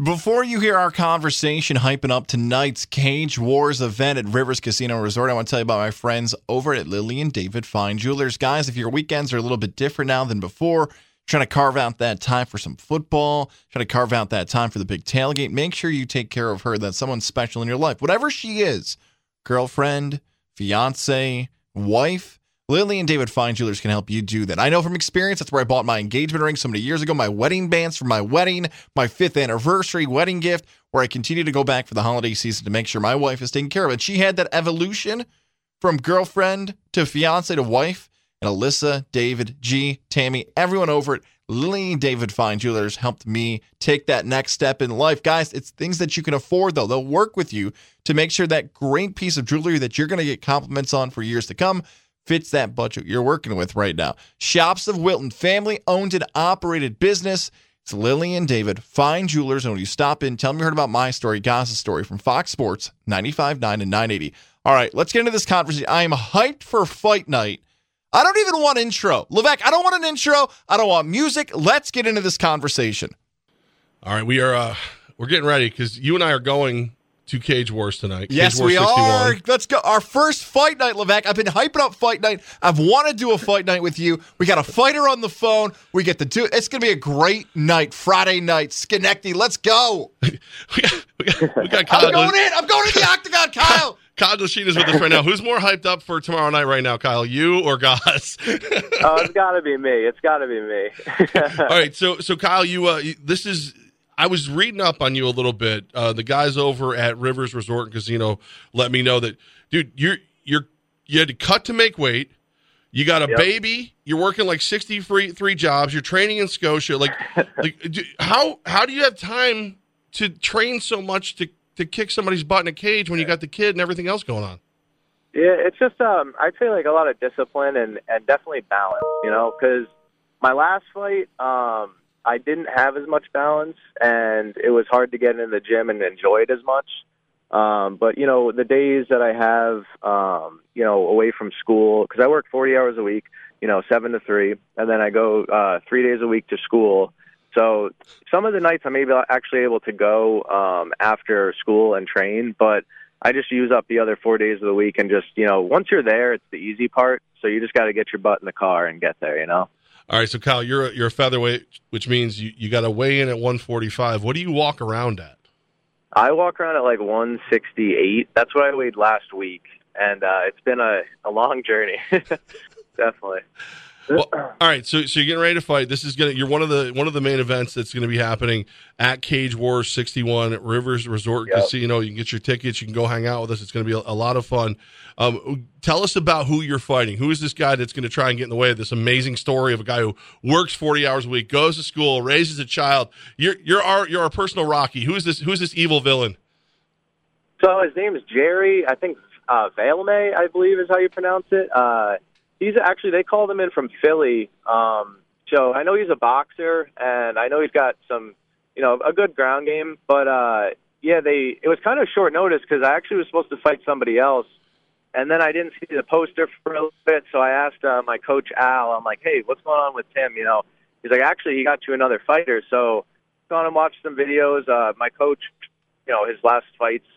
Before 0.04 0.44
you 0.44 0.60
hear 0.60 0.78
our 0.78 0.92
conversation 0.92 1.78
hyping 1.78 2.12
up 2.12 2.28
tonight's 2.28 2.86
Cage 2.86 3.40
Wars 3.40 3.82
event 3.82 4.20
at 4.20 4.26
Rivers 4.26 4.60
Casino 4.60 5.02
Resort, 5.02 5.32
I 5.32 5.34
want 5.34 5.48
to 5.48 5.50
tell 5.50 5.60
you 5.60 5.64
about 5.64 5.80
my 5.80 5.90
friends 5.90 6.36
over 6.48 6.74
at 6.74 6.86
Lily 6.86 7.20
and 7.20 7.34
David 7.34 7.66
Fine 7.66 7.98
Jewelers. 7.98 8.38
Guys, 8.38 8.70
if 8.70 8.76
your 8.76 8.90
weekends 8.90 9.34
are 9.34 9.38
a 9.38 9.42
little 9.42 9.58
bit 9.58 9.76
different 9.76 10.10
now 10.10 10.24
than 10.26 10.40
before, 10.40 10.90
trying 11.28 11.44
to 11.44 11.48
carve 11.48 11.78
out 11.78 11.98
that 11.98 12.20
time 12.20 12.46
for 12.46 12.58
some 12.58 12.76
football, 12.76 13.52
trying 13.70 13.86
to 13.86 13.92
carve 13.92 14.14
out 14.14 14.30
that 14.30 14.48
time 14.48 14.70
for 14.70 14.80
the 14.80 14.86
big 14.86 15.04
tailgate, 15.04 15.52
make 15.52 15.76
sure 15.76 15.90
you 15.90 16.06
take 16.06 16.30
care 16.30 16.52
of 16.52 16.62
her. 16.62 16.78
That's 16.78 16.98
someone 16.98 17.22
special 17.22 17.62
in 17.62 17.68
your 17.68 17.78
life. 17.78 18.02
Whatever 18.02 18.32
she 18.32 18.60
is 18.60 18.98
girlfriend, 19.46 20.20
fiance, 20.56 21.50
wife. 21.76 22.40
Lily 22.70 23.00
and 23.00 23.08
David 23.08 23.30
Fine 23.30 23.56
Jewelers 23.56 23.80
can 23.80 23.92
help 23.92 24.10
you 24.10 24.22
do 24.22 24.46
that. 24.46 24.60
I 24.60 24.68
know 24.68 24.82
from 24.82 24.94
experience. 24.94 25.40
That's 25.40 25.54
where 25.54 25.62
I 25.62 25.66
bought 25.66 25.86
my 25.86 26.00
engagement 26.00 26.44
ring 26.44 26.58
so 26.58 26.68
many 26.68 26.82
years 26.82 27.02
ago, 27.02 27.14
my 27.14 27.30
wedding 27.30 27.70
bands 27.70 27.96
for 27.96 28.04
my 28.04 28.20
wedding, 28.20 28.66
my 28.94 29.08
fifth 29.08 29.38
anniversary 29.38 30.06
wedding 30.06 30.42
gift, 30.42 30.66
where 30.92 31.02
I 31.02 31.08
continue 31.08 31.46
to 31.46 31.52
go 31.52 31.64
back 31.64 31.88
for 31.88 31.94
the 31.94 32.04
holiday 32.04 32.34
season 32.34 32.66
to 32.66 32.70
make 32.70 32.86
sure 32.86 33.00
my 33.00 33.16
wife 33.16 33.42
is 33.42 33.52
taken 33.52 33.70
care 33.70 33.86
of. 33.86 33.92
And 33.92 34.02
she 34.02 34.18
had 34.18 34.36
that 34.36 34.50
evolution 34.52 35.26
from 35.80 35.96
girlfriend 35.96 36.76
to 36.92 37.06
fiance 37.06 37.56
to 37.56 37.64
wife. 37.64 38.10
And 38.42 38.50
Alyssa, 38.50 39.06
David, 39.12 39.58
G, 39.60 40.00
Tammy, 40.10 40.46
everyone 40.56 40.90
over 40.90 41.16
at 41.16 41.22
Lily 41.50 41.96
David 41.96 42.32
Fine 42.32 42.60
Jewelers 42.60 42.98
helped 42.98 43.26
me 43.26 43.62
take 43.80 44.08
that 44.08 44.26
next 44.26 44.52
step 44.52 44.82
in 44.82 44.92
life. 44.92 45.24
Guys, 45.24 45.54
it's 45.54 45.72
things 45.72 45.98
that 45.98 46.18
you 46.18 46.24
can 46.24 46.34
afford, 46.34 46.76
though. 46.76 46.88
They'll 46.88 47.04
work 47.04 47.38
with 47.38 47.54
you 47.54 47.72
to 48.06 48.14
make 48.14 48.32
sure 48.32 48.48
that 48.48 48.74
great 48.74 49.16
piece 49.16 49.38
of 49.38 49.46
jewelry 49.46 49.80
that 49.80 49.98
you're 49.98 50.08
going 50.08 50.20
to 50.20 50.26
get 50.26 50.42
compliments 50.42 50.94
on 50.94 51.10
for 51.10 51.22
years 51.22 51.46
to 51.48 51.54
come 51.54 51.84
fits 52.26 52.52
that 52.52 52.76
budget 52.76 53.06
you're 53.06 53.24
working 53.24 53.56
with 53.56 53.76
right 53.76 53.96
now. 53.96 54.14
Shops 54.38 54.88
of 54.88 54.98
Wilton, 54.98 55.32
family 55.32 55.80
owned 55.88 56.14
and 56.14 56.26
operated 56.36 57.00
business. 57.00 57.50
It's 57.84 57.94
Lily 57.94 58.36
and 58.36 58.46
David, 58.46 58.84
fine 58.84 59.30
jewelers. 59.30 59.64
And 59.64 59.74
when 59.74 59.80
you 59.80 59.86
stop 59.86 60.22
in, 60.22 60.36
tell 60.36 60.52
them 60.52 60.60
you 60.60 60.66
heard 60.66 60.74
about 60.74 60.90
my 60.90 61.10
story, 61.10 61.40
Gaza's 61.40 61.80
story 61.80 62.04
from 62.04 62.18
Fox 62.18 62.52
Sports 62.52 62.92
95.9 63.10 63.82
and 63.82 63.90
980. 63.90 64.34
All 64.66 64.74
right, 64.74 64.94
let's 64.94 65.14
get 65.14 65.20
into 65.20 65.32
this 65.32 65.46
conversation. 65.46 65.88
I 65.88 66.04
am 66.04 66.12
hyped 66.12 66.64
for 66.64 66.86
fight 66.86 67.30
night. 67.30 67.62
I 68.18 68.24
don't 68.24 68.38
even 68.40 68.60
want 68.64 68.80
intro. 68.80 69.28
Levac, 69.30 69.62
I 69.64 69.70
don't 69.70 69.84
want 69.84 69.96
an 69.96 70.04
intro. 70.04 70.48
I 70.68 70.76
don't 70.76 70.90
want 70.90 71.08
music. 71.08 71.52
Let's 71.54 71.92
get 71.92 72.08
into 72.08 72.20
this 72.20 72.36
conversation. 72.36 73.12
All 74.02 74.16
right, 74.16 74.26
we 74.26 74.40
are 74.40 74.56
uh 74.56 74.76
we're 75.20 75.28
getting 75.28 75.46
ready 75.46 75.70
because 75.70 76.00
you 76.00 76.16
and 76.16 76.24
I 76.24 76.32
are 76.32 76.40
going 76.40 76.94
to 77.28 77.40
Cage 77.40 77.72
Wars 77.72 78.00
tonight. 78.00 78.30
Yes, 78.32 78.58
Wars 78.58 78.72
we 78.72 78.78
61. 78.78 79.00
are. 79.00 79.36
Let's 79.46 79.68
go. 79.68 79.80
Our 79.84 80.02
first 80.02 80.46
fight 80.46 80.80
night, 80.80 80.96
Levac. 80.96 81.28
I've 81.28 81.36
been 81.36 81.46
hyping 81.46 81.80
up 81.80 81.94
fight 81.94 82.22
night. 82.22 82.42
I've 82.60 82.80
wanted 82.80 83.12
to 83.12 83.18
do 83.18 83.34
a 83.34 83.38
fight 83.38 83.68
night 83.68 83.84
with 83.84 84.00
you. 84.00 84.20
We 84.40 84.48
got 84.48 84.58
a 84.58 84.64
fighter 84.64 85.08
on 85.08 85.22
the 85.22 85.30
phone. 85.30 85.74
We 85.94 86.04
get 86.04 86.18
to 86.18 86.26
do. 86.26 86.48
It's 86.52 86.68
going 86.68 86.82
to 86.82 86.88
be 86.88 86.94
a 86.94 86.96
great 86.96 87.46
night. 87.56 87.94
Friday 87.94 88.40
night, 88.40 88.74
Schenectady. 88.74 89.34
Let's 89.34 89.58
go. 89.58 90.12
we 90.24 90.40
got, 90.82 91.06
we 91.20 91.26
got, 91.26 91.56
we 91.58 91.68
got 91.68 91.86
Kyle. 91.86 92.06
I'm 92.08 92.14
going 92.14 92.36
in. 92.36 92.52
I'm 92.56 92.66
going 92.66 92.88
to 92.88 92.94
the 92.94 93.06
octagon, 93.06 93.52
Kyle. 93.52 93.98
Kyle 94.18 94.36
Glasheen 94.36 94.66
is 94.66 94.76
with 94.76 94.88
us 94.88 95.00
right 95.00 95.10
now. 95.12 95.22
Who's 95.24 95.42
more 95.44 95.60
hyped 95.60 95.86
up 95.86 96.02
for 96.02 96.20
tomorrow 96.20 96.50
night 96.50 96.64
right 96.66 96.82
now, 96.84 96.98
Kyle? 96.98 97.26
You 97.26 97.60
or 97.64 97.78
Goss? 97.78 98.36
oh, 98.42 98.48
it's 99.22 99.32
got 99.34 99.52
to 99.52 99.62
be 99.62 99.78
me. 99.78 99.92
It's 99.92 100.20
got 100.22 100.40
to 100.40 100.48
be 100.48 100.60
me. 100.60 100.90
All 101.60 101.68
right, 101.70 101.96
so 101.96 102.18
so 102.20 102.36
Kyle, 102.36 102.66
you 102.66 102.88
uh, 102.88 103.02
this 103.24 103.46
is 103.46 103.74
I 104.18 104.26
was 104.28 104.50
reading 104.50 104.82
up 104.82 105.02
on 105.02 105.14
you 105.16 105.28
a 105.28 105.30
little 105.30 105.54
bit. 105.54 105.86
Uh, 105.94 106.14
the 106.14 106.24
guys 106.24 106.58
over 106.58 106.96
at 106.96 107.18
Rivers 107.18 107.54
Resort 107.54 107.86
and 107.86 107.94
Casino 107.94 108.40
let 108.74 108.92
me 108.92 109.04
know 109.04 109.20
that, 109.20 109.38
dude, 109.70 109.92
you're 109.96 110.18
you're 110.44 110.68
you 111.06 111.20
had 111.20 111.28
to 111.28 111.36
cut 111.36 111.66
to 111.66 111.74
make 111.74 111.98
weight. 112.00 112.32
You 112.92 113.06
got 113.06 113.22
a 113.22 113.28
Yep. 113.30 113.38
baby. 113.38 113.94
You're 114.04 114.20
working 114.20 114.48
like 114.48 114.62
sixty 114.64 115.00
three 115.00 115.32
three 115.32 115.54
jobs. 115.54 115.94
You're 115.94 116.02
training 116.02 116.38
in 116.38 116.48
Scotia. 116.48 116.98
Like, 116.98 117.12
like 117.58 117.80
do, 117.92 118.02
how 118.20 118.60
how 118.66 118.88
do 118.88 118.94
you 118.94 119.04
have 119.04 119.16
time 119.16 119.78
to 120.14 120.30
train 120.30 120.82
so 120.82 121.04
much 121.04 121.36
to 121.36 121.48
to 121.78 121.86
kick 121.86 122.12
somebody's 122.12 122.44
butt 122.44 122.62
in 122.62 122.68
a 122.68 122.74
cage 122.74 123.10
when 123.10 123.20
you 123.20 123.26
got 123.26 123.42
the 123.42 123.48
kid 123.48 123.76
and 123.76 123.82
everything 123.82 124.08
else 124.08 124.24
going 124.24 124.44
on? 124.44 124.60
Yeah, 125.34 125.56
it's 125.58 125.78
just 125.78 126.00
um, 126.02 126.34
I'd 126.40 126.54
say 126.60 126.70
like 126.70 126.86
a 126.86 126.92
lot 126.92 127.08
of 127.08 127.20
discipline 127.20 127.78
and 127.78 128.00
and 128.08 128.26
definitely 128.26 128.62
balance. 128.62 129.04
You 129.24 129.30
know, 129.30 129.54
because 129.58 129.88
my 130.42 130.54
last 130.54 130.86
fight, 130.94 131.30
um, 131.40 131.94
I 132.26 132.38
didn't 132.38 132.68
have 132.76 132.98
as 132.98 133.08
much 133.08 133.26
balance, 133.34 133.78
and 134.02 134.56
it 134.58 134.72
was 134.72 134.86
hard 134.90 135.12
to 135.12 135.18
get 135.18 135.40
in 135.40 135.52
the 135.52 135.60
gym 135.60 135.90
and 135.90 136.02
enjoy 136.02 136.42
it 136.42 136.50
as 136.50 136.64
much. 136.66 136.88
Um, 137.52 137.96
but 137.96 138.18
you 138.18 138.26
know, 138.26 138.52
the 138.52 138.64
days 138.64 139.06
that 139.10 139.22
I 139.22 139.34
have, 139.34 139.84
um, 140.04 140.60
you 140.74 140.84
know, 140.84 141.08
away 141.08 141.32
from 141.32 141.52
school, 141.60 142.04
because 142.04 142.22
I 142.22 142.28
work 142.28 142.46
40 142.52 142.76
hours 142.76 142.98
a 142.98 143.04
week, 143.04 143.26
you 143.62 143.68
know, 143.68 143.82
seven 143.88 144.12
to 144.12 144.20
three, 144.20 144.56
and 144.76 144.90
then 144.90 145.02
I 145.02 145.10
go 145.10 145.44
uh, 145.44 145.80
three 145.88 146.04
days 146.04 146.22
a 146.22 146.28
week 146.28 146.48
to 146.48 146.58
school. 146.58 147.14
So 147.54 147.90
some 148.32 148.46
of 148.46 148.54
the 148.54 148.60
nights 148.60 148.84
I'm 148.86 148.96
able 148.96 149.24
actually 149.30 149.62
able 149.62 149.80
to 149.82 149.92
go 149.92 150.44
um, 150.44 150.94
after 151.00 151.54
school 151.60 151.96
and 151.96 152.08
train, 152.08 152.56
but 152.58 152.84
I 153.22 153.32
just 153.32 153.52
use 153.52 153.72
up 153.72 153.88
the 153.88 154.00
other 154.00 154.16
four 154.16 154.38
days 154.38 154.62
of 154.62 154.68
the 154.68 154.74
week 154.74 154.98
and 154.98 155.10
just 155.10 155.28
you 155.36 155.46
know 155.46 155.62
once 155.62 155.88
you're 155.92 156.04
there, 156.04 156.34
it's 156.34 156.44
the 156.52 156.58
easy 156.58 156.88
part. 156.88 157.24
So 157.42 157.48
you 157.48 157.60
just 157.60 157.74
got 157.74 157.86
to 157.86 157.94
get 157.94 158.08
your 158.12 158.20
butt 158.20 158.42
in 158.42 158.46
the 158.46 158.54
car 158.54 158.86
and 158.88 159.02
get 159.02 159.16
there. 159.20 159.40
You 159.40 159.48
know. 159.48 159.70
All 160.10 160.20
right, 160.20 160.30
so 160.30 160.40
Kyle, 160.40 160.64
you're 160.64 160.88
a, 160.88 160.92
you're 160.94 161.08
a 161.08 161.12
featherweight, 161.12 161.68
which 161.90 162.08
means 162.08 162.40
you, 162.40 162.54
you 162.56 162.70
got 162.70 162.82
to 162.82 162.90
weigh 162.90 163.20
in 163.20 163.28
at 163.28 163.36
145. 163.36 164.24
What 164.24 164.36
do 164.36 164.42
you 164.42 164.54
walk 164.54 164.80
around 164.80 165.20
at? 165.20 165.38
I 166.14 166.32
walk 166.32 166.62
around 166.62 166.78
at 166.78 166.84
like 166.84 167.02
168. 167.02 168.30
That's 168.34 168.56
what 168.56 168.64
I 168.64 168.74
weighed 168.74 168.96
last 168.96 169.34
week, 169.34 169.64
and 170.00 170.24
uh, 170.24 170.42
it's 170.46 170.62
been 170.62 170.80
a, 170.80 171.02
a 171.26 171.30
long 171.30 171.62
journey. 171.62 171.98
Definitely. 172.12 173.42
Well, 174.10 174.30
all 174.34 174.68
right, 174.68 174.86
so 174.86 175.06
so 175.06 175.20
you're 175.20 175.26
getting 175.28 175.42
ready 175.42 175.56
to 175.56 175.62
fight. 175.62 175.90
This 175.90 176.04
is 176.04 176.16
gonna 176.16 176.32
you're 176.32 176.48
one 176.48 176.62
of 176.62 176.70
the 176.70 176.92
one 176.96 177.08
of 177.08 177.14
the 177.14 177.22
main 177.22 177.40
events 177.40 177.74
that's 177.74 177.94
going 177.94 178.04
to 178.04 178.08
be 178.08 178.18
happening 178.18 178.66
at 178.98 179.22
Cage 179.22 179.56
Wars 179.56 179.92
61 179.92 180.54
at 180.54 180.62
Rivers 180.64 181.08
Resort 181.08 181.50
Yep. 181.50 181.58
Casino. 181.58 182.00
You 182.00 182.10
can 182.10 182.16
get 182.18 182.32
your 182.32 182.40
tickets. 182.40 182.82
You 182.82 182.88
can 182.88 182.94
go 182.94 183.06
hang 183.08 183.28
out 183.28 183.42
with 183.42 183.52
us. 183.52 183.62
It's 183.62 183.72
going 183.72 183.86
to 183.86 183.90
be 183.90 183.94
a, 183.98 184.02
a 184.10 184.14
lot 184.14 184.38
of 184.38 184.46
fun. 184.46 184.78
Um, 185.18 185.68
tell 185.82 186.04
us 186.04 186.16
about 186.16 186.46
who 186.46 186.62
you're 186.62 186.80
fighting. 186.80 187.18
Who 187.18 187.32
is 187.32 187.40
this 187.40 187.54
guy 187.54 187.76
that's 187.76 187.92
going 187.92 188.04
to 188.04 188.10
try 188.10 188.30
and 188.30 188.38
get 188.38 188.46
in 188.46 188.50
the 188.50 188.56
way 188.56 188.70
of 188.70 188.78
this 188.78 188.92
amazing 188.92 189.36
story 189.36 189.74
of 189.74 189.80
a 189.82 189.84
guy 189.84 190.00
who 190.02 190.16
works 190.44 190.74
40 190.74 191.06
hours 191.08 191.26
a 191.26 191.30
week, 191.30 191.50
goes 191.50 191.76
to 191.78 191.84
school, 191.84 192.22
raises 192.22 192.60
a 192.60 192.66
child. 192.66 193.10
You're 193.36 193.56
you're 193.64 193.82
our 193.84 194.08
you're 194.08 194.22
our 194.24 194.30
personal 194.30 194.66
Rocky. 194.66 195.04
Who 195.06 195.16
is 195.16 195.24
this? 195.26 195.40
Who 195.40 195.52
is 195.52 195.60
this 195.60 195.76
evil 195.76 196.00
villain? 196.00 196.38
So 197.64 197.82
his 197.84 197.96
name 197.96 198.16
is 198.16 198.22
Jerry. 198.32 198.88
I 198.88 198.96
think 198.96 199.18
uh, 199.50 199.70
Valme, 199.76 200.36
I 200.38 200.48
believe, 200.48 200.80
is 200.80 200.88
how 200.90 200.98
you 201.00 201.10
pronounce 201.10 201.48
it. 201.52 201.70
Uh, 201.76 202.18
he's 202.60 202.76
actually 202.82 203.12
they 203.12 203.24
called 203.24 203.50
him 203.50 203.60
in 203.60 203.72
from 203.72 203.90
Philly. 204.02 204.50
Um, 204.66 205.20
so 205.54 205.74
I 205.74 205.84
know 205.84 205.96
he's 205.96 206.10
a 206.10 206.16
boxer, 206.16 206.90
and 206.98 207.40
I 207.40 207.48
know 207.48 207.62
he's 207.62 207.72
got 207.72 207.96
some, 208.08 208.36
you 208.76 208.82
know, 208.82 209.00
a 209.06 209.14
good 209.14 209.36
ground 209.36 209.66
game. 209.66 209.98
But 210.08 210.28
uh, 210.28 210.70
yeah, 211.02 211.22
they 211.22 211.60
it 211.62 211.68
was 211.68 211.80
kind 211.84 212.00
of 212.00 212.08
short 212.14 212.34
notice 212.34 212.62
because 212.62 212.86
I 212.86 212.96
actually 212.96 213.18
was 213.18 213.28
supposed 213.28 213.50
to 213.50 213.58
fight 213.58 213.80
somebody 213.86 214.20
else, 214.20 214.48
and 215.14 215.30
then 215.32 215.42
I 215.42 215.52
didn't 215.52 215.74
see 215.80 215.96
the 215.96 216.04
poster 216.04 216.50
for 216.64 216.74
a 216.74 216.76
little 216.76 216.92
bit. 217.06 217.24
So 217.32 217.40
I 217.40 217.52
asked 217.52 217.84
uh, 217.84 218.02
my 218.06 218.18
coach 218.18 218.50
Al. 218.56 218.92
I'm 218.92 219.04
like, 219.04 219.20
hey, 219.22 219.44
what's 219.46 219.62
going 219.62 219.80
on 219.80 219.96
with 219.96 220.06
Tim? 220.14 220.36
You 220.36 220.44
know, 220.44 220.64
he's 221.02 221.12
like, 221.12 221.22
actually, 221.22 221.58
he 221.58 221.64
got 221.64 221.80
you 221.88 221.94
another 221.94 222.22
fighter. 222.26 222.62
So 222.70 223.06
gone 223.50 223.66
and 223.66 223.76
watched 223.76 223.98
some 224.04 224.16
videos. 224.16 224.68
Uh, 224.68 224.94
my 224.98 225.10
coach, 225.10 225.40
you 226.06 226.14
know, 226.14 226.26
his 226.26 226.38
last 226.44 226.66
fights 226.78 227.08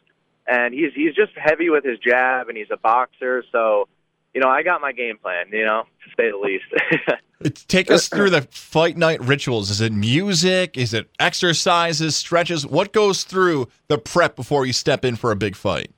and 0.51 0.75
he's 0.75 0.93
he's 0.95 1.15
just 1.15 1.33
heavy 1.37 1.71
with 1.71 1.85
his 1.85 1.99
jab, 1.99 2.49
and 2.49 2.59
he's 2.59 2.71
a 2.71 2.77
boxer. 2.77 3.45
So, 3.53 3.89
you 4.35 4.41
know, 4.41 4.49
I 4.49 4.63
got 4.63 4.81
my 4.81 4.93
game 4.93 5.19
plan. 5.19 5.47
You 5.53 5.65
know, 5.65 5.85
to 6.05 6.11
say 6.17 6.31
the 6.31 6.39
least. 6.39 7.67
Take 7.69 7.91
us 7.91 8.09
through 8.09 8.31
the 8.31 8.43
fight 8.43 8.99
night 8.99 9.21
rituals. 9.23 9.71
Is 9.71 9.81
it 9.81 9.93
music? 9.93 10.77
Is 10.77 10.93
it 10.93 11.09
exercises, 11.19 12.15
stretches? 12.15 12.67
What 12.67 12.93
goes 12.93 13.25
through 13.25 13.69
the 13.89 13.97
prep 13.97 14.37
before 14.37 14.67
you 14.67 14.75
step 14.75 15.05
in 15.05 15.17
for 15.17 15.31
a 15.31 15.37
big 15.37 15.57
fight? 15.57 15.91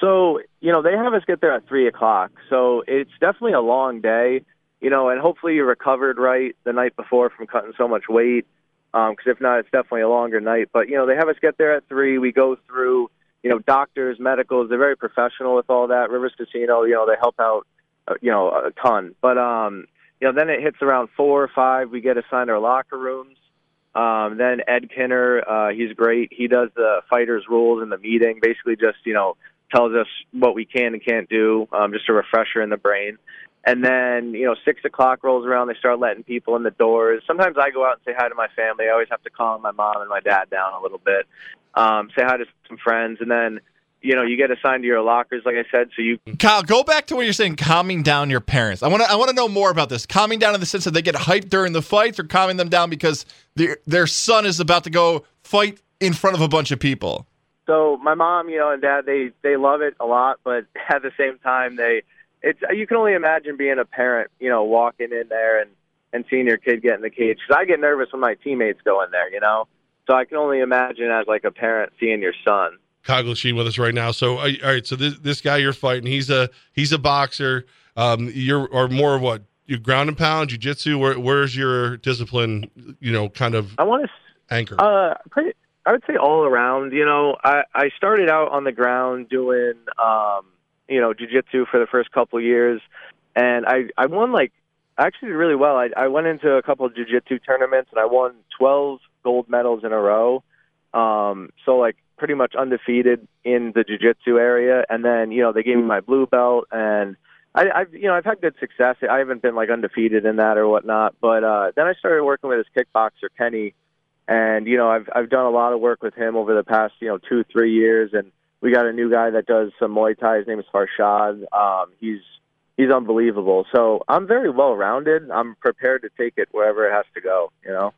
so, 0.00 0.40
you 0.60 0.72
know, 0.72 0.82
they 0.82 0.92
have 0.92 1.12
us 1.12 1.22
get 1.26 1.40
there 1.40 1.52
at 1.52 1.68
three 1.68 1.86
o'clock. 1.86 2.32
So 2.48 2.82
it's 2.88 3.10
definitely 3.20 3.52
a 3.52 3.60
long 3.60 4.00
day. 4.00 4.42
You 4.80 4.88
know, 4.88 5.10
and 5.10 5.20
hopefully 5.20 5.56
you 5.56 5.64
recovered 5.64 6.18
right 6.18 6.56
the 6.64 6.72
night 6.72 6.96
before 6.96 7.28
from 7.28 7.46
cutting 7.46 7.72
so 7.76 7.86
much 7.86 8.04
weight. 8.08 8.46
Um, 8.94 9.12
because 9.12 9.30
if 9.30 9.40
not, 9.40 9.58
it's 9.58 9.70
definitely 9.70 10.00
a 10.00 10.08
longer 10.08 10.40
night. 10.40 10.70
But 10.72 10.88
you 10.88 10.96
know, 10.96 11.06
they 11.06 11.14
have 11.14 11.28
us 11.28 11.36
get 11.40 11.58
there 11.58 11.76
at 11.76 11.86
three. 11.86 12.16
We 12.16 12.32
go 12.32 12.56
through, 12.66 13.10
you 13.42 13.50
know, 13.50 13.58
doctors, 13.58 14.18
medicals. 14.20 14.68
They're 14.68 14.78
very 14.78 14.96
professional 14.96 15.56
with 15.56 15.70
all 15.70 15.88
that. 15.88 16.10
Rivers 16.10 16.34
Casino, 16.36 16.82
you 16.84 16.94
know, 16.94 17.06
they 17.06 17.16
help 17.18 17.36
out, 17.40 17.66
uh, 18.08 18.14
you 18.20 18.30
know, 18.30 18.48
a 18.48 18.70
ton. 18.82 19.14
But 19.20 19.38
um, 19.38 19.86
you 20.20 20.28
know, 20.28 20.34
then 20.34 20.50
it 20.50 20.60
hits 20.62 20.78
around 20.82 21.08
four 21.16 21.42
or 21.42 21.50
five. 21.54 21.90
We 21.90 22.00
get 22.00 22.16
assigned 22.18 22.50
our 22.50 22.58
locker 22.58 22.98
rooms. 22.98 23.36
Um, 23.94 24.36
then 24.38 24.60
Ed 24.68 24.88
Kinner, 24.96 25.42
uh, 25.48 25.74
he's 25.74 25.92
great. 25.94 26.32
He 26.32 26.46
does 26.46 26.68
the 26.76 27.00
fighters' 27.08 27.44
rules 27.48 27.82
in 27.82 27.88
the 27.88 27.98
meeting. 27.98 28.38
Basically, 28.42 28.76
just 28.76 28.98
you 29.04 29.14
know, 29.14 29.36
tells 29.74 29.94
us 29.94 30.06
what 30.32 30.54
we 30.54 30.64
can 30.64 30.94
and 30.94 31.04
can't 31.04 31.28
do. 31.28 31.66
Um, 31.72 31.92
just 31.92 32.08
a 32.08 32.12
refresher 32.12 32.62
in 32.62 32.70
the 32.70 32.76
brain. 32.76 33.18
And 33.64 33.84
then, 33.84 34.32
you 34.32 34.46
know, 34.46 34.56
six 34.64 34.84
o'clock 34.84 35.22
rolls 35.22 35.46
around. 35.46 35.68
They 35.68 35.74
start 35.74 35.98
letting 35.98 36.22
people 36.22 36.56
in 36.56 36.62
the 36.62 36.70
doors. 36.70 37.22
Sometimes 37.26 37.56
I 37.58 37.70
go 37.70 37.84
out 37.84 37.94
and 37.94 38.00
say 38.06 38.14
hi 38.16 38.28
to 38.28 38.34
my 38.34 38.48
family. 38.56 38.86
I 38.86 38.92
always 38.92 39.08
have 39.10 39.22
to 39.24 39.30
calm 39.30 39.60
my 39.60 39.70
mom 39.70 40.00
and 40.00 40.08
my 40.08 40.20
dad 40.20 40.48
down 40.50 40.72
a 40.72 40.82
little 40.82 41.00
bit. 41.04 41.26
Um, 41.74 42.08
say 42.16 42.24
hi 42.24 42.38
to 42.38 42.46
some 42.66 42.78
friends, 42.78 43.18
and 43.20 43.30
then, 43.30 43.60
you 44.02 44.16
know, 44.16 44.22
you 44.22 44.36
get 44.36 44.50
assigned 44.50 44.82
to 44.82 44.86
your 44.86 45.02
lockers, 45.02 45.42
like 45.44 45.54
I 45.54 45.64
said. 45.70 45.90
So 45.94 46.02
you 46.02 46.18
Kyle, 46.38 46.62
go 46.62 46.82
back 46.82 47.06
to 47.08 47.16
what 47.16 47.24
you're 47.24 47.34
saying, 47.34 47.56
calming 47.56 48.02
down 48.02 48.30
your 48.30 48.40
parents. 48.40 48.82
I 48.82 48.88
want 48.88 49.02
to 49.02 49.10
I 49.10 49.14
want 49.16 49.28
to 49.28 49.36
know 49.36 49.46
more 49.46 49.70
about 49.70 49.88
this. 49.88 50.06
Calming 50.06 50.38
down 50.38 50.54
in 50.54 50.60
the 50.60 50.66
sense 50.66 50.84
that 50.84 50.92
they 50.92 51.02
get 51.02 51.14
hyped 51.14 51.48
during 51.50 51.72
the 51.72 51.82
fights 51.82 52.18
or 52.18 52.24
calming 52.24 52.56
them 52.56 52.70
down 52.70 52.90
because 52.90 53.26
their 53.54 53.76
their 53.86 54.06
son 54.06 54.46
is 54.46 54.58
about 54.58 54.84
to 54.84 54.90
go 54.90 55.24
fight 55.44 55.80
in 56.00 56.14
front 56.14 56.34
of 56.34 56.42
a 56.42 56.48
bunch 56.48 56.70
of 56.70 56.80
people? 56.80 57.26
So 57.66 57.98
my 58.02 58.14
mom, 58.14 58.48
you 58.48 58.58
know, 58.58 58.72
and 58.72 58.82
dad, 58.82 59.06
they 59.06 59.30
they 59.42 59.56
love 59.56 59.82
it 59.82 59.94
a 60.00 60.06
lot, 60.06 60.40
but 60.42 60.64
at 60.88 61.02
the 61.02 61.12
same 61.16 61.38
time, 61.38 61.76
they 61.76 62.02
it's 62.42 62.60
you 62.70 62.86
can 62.86 62.96
only 62.96 63.14
imagine 63.14 63.56
being 63.56 63.78
a 63.78 63.84
parent, 63.84 64.30
you 64.38 64.48
know, 64.48 64.64
walking 64.64 65.08
in 65.12 65.28
there 65.28 65.60
and 65.60 65.70
and 66.12 66.24
seeing 66.28 66.46
your 66.46 66.56
kid 66.56 66.82
get 66.82 66.94
in 66.94 67.02
the 67.02 67.10
cage. 67.10 67.38
Because 67.46 67.60
I 67.60 67.64
get 67.64 67.80
nervous 67.80 68.08
when 68.12 68.20
my 68.20 68.34
teammates 68.34 68.80
go 68.84 69.02
in 69.02 69.10
there, 69.10 69.32
you 69.32 69.40
know. 69.40 69.68
So 70.08 70.16
I 70.16 70.24
can 70.24 70.38
only 70.38 70.60
imagine 70.60 71.10
as 71.10 71.26
like 71.26 71.44
a 71.44 71.50
parent 71.50 71.92
seeing 72.00 72.20
your 72.20 72.34
son. 72.44 72.78
Kyle 73.02 73.22
Glasheen 73.22 73.56
with 73.56 73.66
us 73.66 73.78
right 73.78 73.94
now. 73.94 74.10
So 74.10 74.38
all 74.38 74.50
right, 74.62 74.86
so 74.86 74.96
this 74.96 75.18
this 75.18 75.40
guy 75.40 75.58
you're 75.58 75.72
fighting, 75.72 76.06
he's 76.06 76.30
a 76.30 76.50
he's 76.72 76.92
a 76.92 76.98
boxer. 76.98 77.66
Um, 77.96 78.30
you're 78.32 78.66
or 78.68 78.88
more 78.88 79.14
of 79.16 79.22
what 79.22 79.42
you 79.66 79.78
ground 79.78 80.08
and 80.08 80.18
pound, 80.18 80.50
jujitsu. 80.50 80.98
Where 80.98 81.18
where's 81.18 81.56
your 81.56 81.96
discipline? 81.98 82.70
You 83.00 83.12
know, 83.12 83.28
kind 83.28 83.54
of 83.54 83.74
I 83.78 83.84
want 83.84 84.04
to 84.04 84.54
anchor. 84.54 84.76
Uh, 84.78 85.14
pretty, 85.30 85.52
I 85.86 85.92
would 85.92 86.02
say 86.06 86.16
all 86.16 86.44
around. 86.44 86.92
You 86.92 87.04
know, 87.04 87.36
I 87.42 87.62
I 87.74 87.90
started 87.96 88.28
out 88.28 88.50
on 88.52 88.64
the 88.64 88.72
ground 88.72 89.28
doing 89.28 89.74
um, 89.98 90.44
you 90.90 91.00
know, 91.00 91.14
jujitsu 91.14 91.66
for 91.70 91.80
the 91.80 91.86
first 91.86 92.10
couple 92.10 92.38
of 92.38 92.44
years, 92.44 92.80
and 93.34 93.64
I 93.66 93.84
I 93.96 94.06
won 94.06 94.32
like 94.32 94.52
I 94.98 95.06
actually 95.06 95.28
did 95.28 95.36
really 95.36 95.54
well. 95.54 95.76
I 95.76 95.88
I 95.96 96.08
went 96.08 96.26
into 96.26 96.52
a 96.52 96.62
couple 96.62 96.84
of 96.84 96.92
jujitsu 96.92 97.40
tournaments 97.46 97.90
and 97.92 98.00
I 98.00 98.06
won 98.06 98.34
12 98.58 98.98
gold 99.22 99.48
medals 99.48 99.84
in 99.84 99.92
a 99.92 99.98
row. 99.98 100.42
Um, 100.92 101.50
so 101.64 101.76
like 101.76 101.96
pretty 102.18 102.34
much 102.34 102.54
undefeated 102.54 103.26
in 103.44 103.72
the 103.74 103.82
jiu-jitsu 103.82 104.38
area 104.38 104.84
and 104.90 105.02
then 105.02 105.32
you 105.32 105.40
know 105.40 105.52
they 105.52 105.62
gave 105.62 105.76
me 105.76 105.82
my 105.82 106.00
blue 106.00 106.26
belt 106.26 106.66
and 106.70 107.16
I, 107.54 107.70
I've 107.74 107.94
you 107.94 108.04
know 108.04 108.14
I've 108.14 108.24
had 108.24 108.40
good 108.40 108.54
success. 108.60 108.96
I 109.08 109.18
haven't 109.18 109.42
been 109.42 109.54
like 109.54 109.70
undefeated 109.70 110.24
in 110.24 110.36
that 110.36 110.56
or 110.56 110.68
whatnot, 110.68 111.16
but 111.20 111.42
uh, 111.42 111.72
then 111.74 111.86
I 111.86 111.94
started 111.94 112.24
working 112.24 112.48
with 112.48 112.64
this 112.64 112.84
kickboxer 112.84 113.28
Kenny, 113.36 113.74
and 114.28 114.66
you 114.66 114.76
know 114.76 114.88
I've 114.88 115.08
I've 115.14 115.30
done 115.30 115.46
a 115.46 115.50
lot 115.50 115.72
of 115.72 115.80
work 115.80 116.02
with 116.02 116.14
him 116.14 116.36
over 116.36 116.54
the 116.54 116.62
past 116.62 116.94
you 117.00 117.08
know 117.08 117.18
two 117.18 117.44
three 117.50 117.74
years, 117.74 118.10
and 118.12 118.30
we 118.60 118.72
got 118.72 118.86
a 118.86 118.92
new 118.92 119.10
guy 119.10 119.30
that 119.30 119.46
does 119.46 119.70
some 119.78 119.94
Muay 119.94 120.18
Thai. 120.18 120.38
His 120.38 120.46
name 120.46 120.58
is 120.58 120.66
Farshad. 120.72 121.44
Um, 121.52 121.92
he's 121.98 122.20
he's 122.76 122.90
unbelievable. 122.90 123.66
So 123.74 124.02
I'm 124.08 124.26
very 124.26 124.50
well 124.50 124.74
rounded. 124.74 125.30
I'm 125.30 125.54
prepared 125.56 126.02
to 126.02 126.10
take 126.16 126.34
it 126.36 126.48
wherever 126.52 126.88
it 126.88 126.92
has 126.92 127.04
to 127.14 127.20
go. 127.20 127.52
You 127.64 127.72
know. 127.72 127.94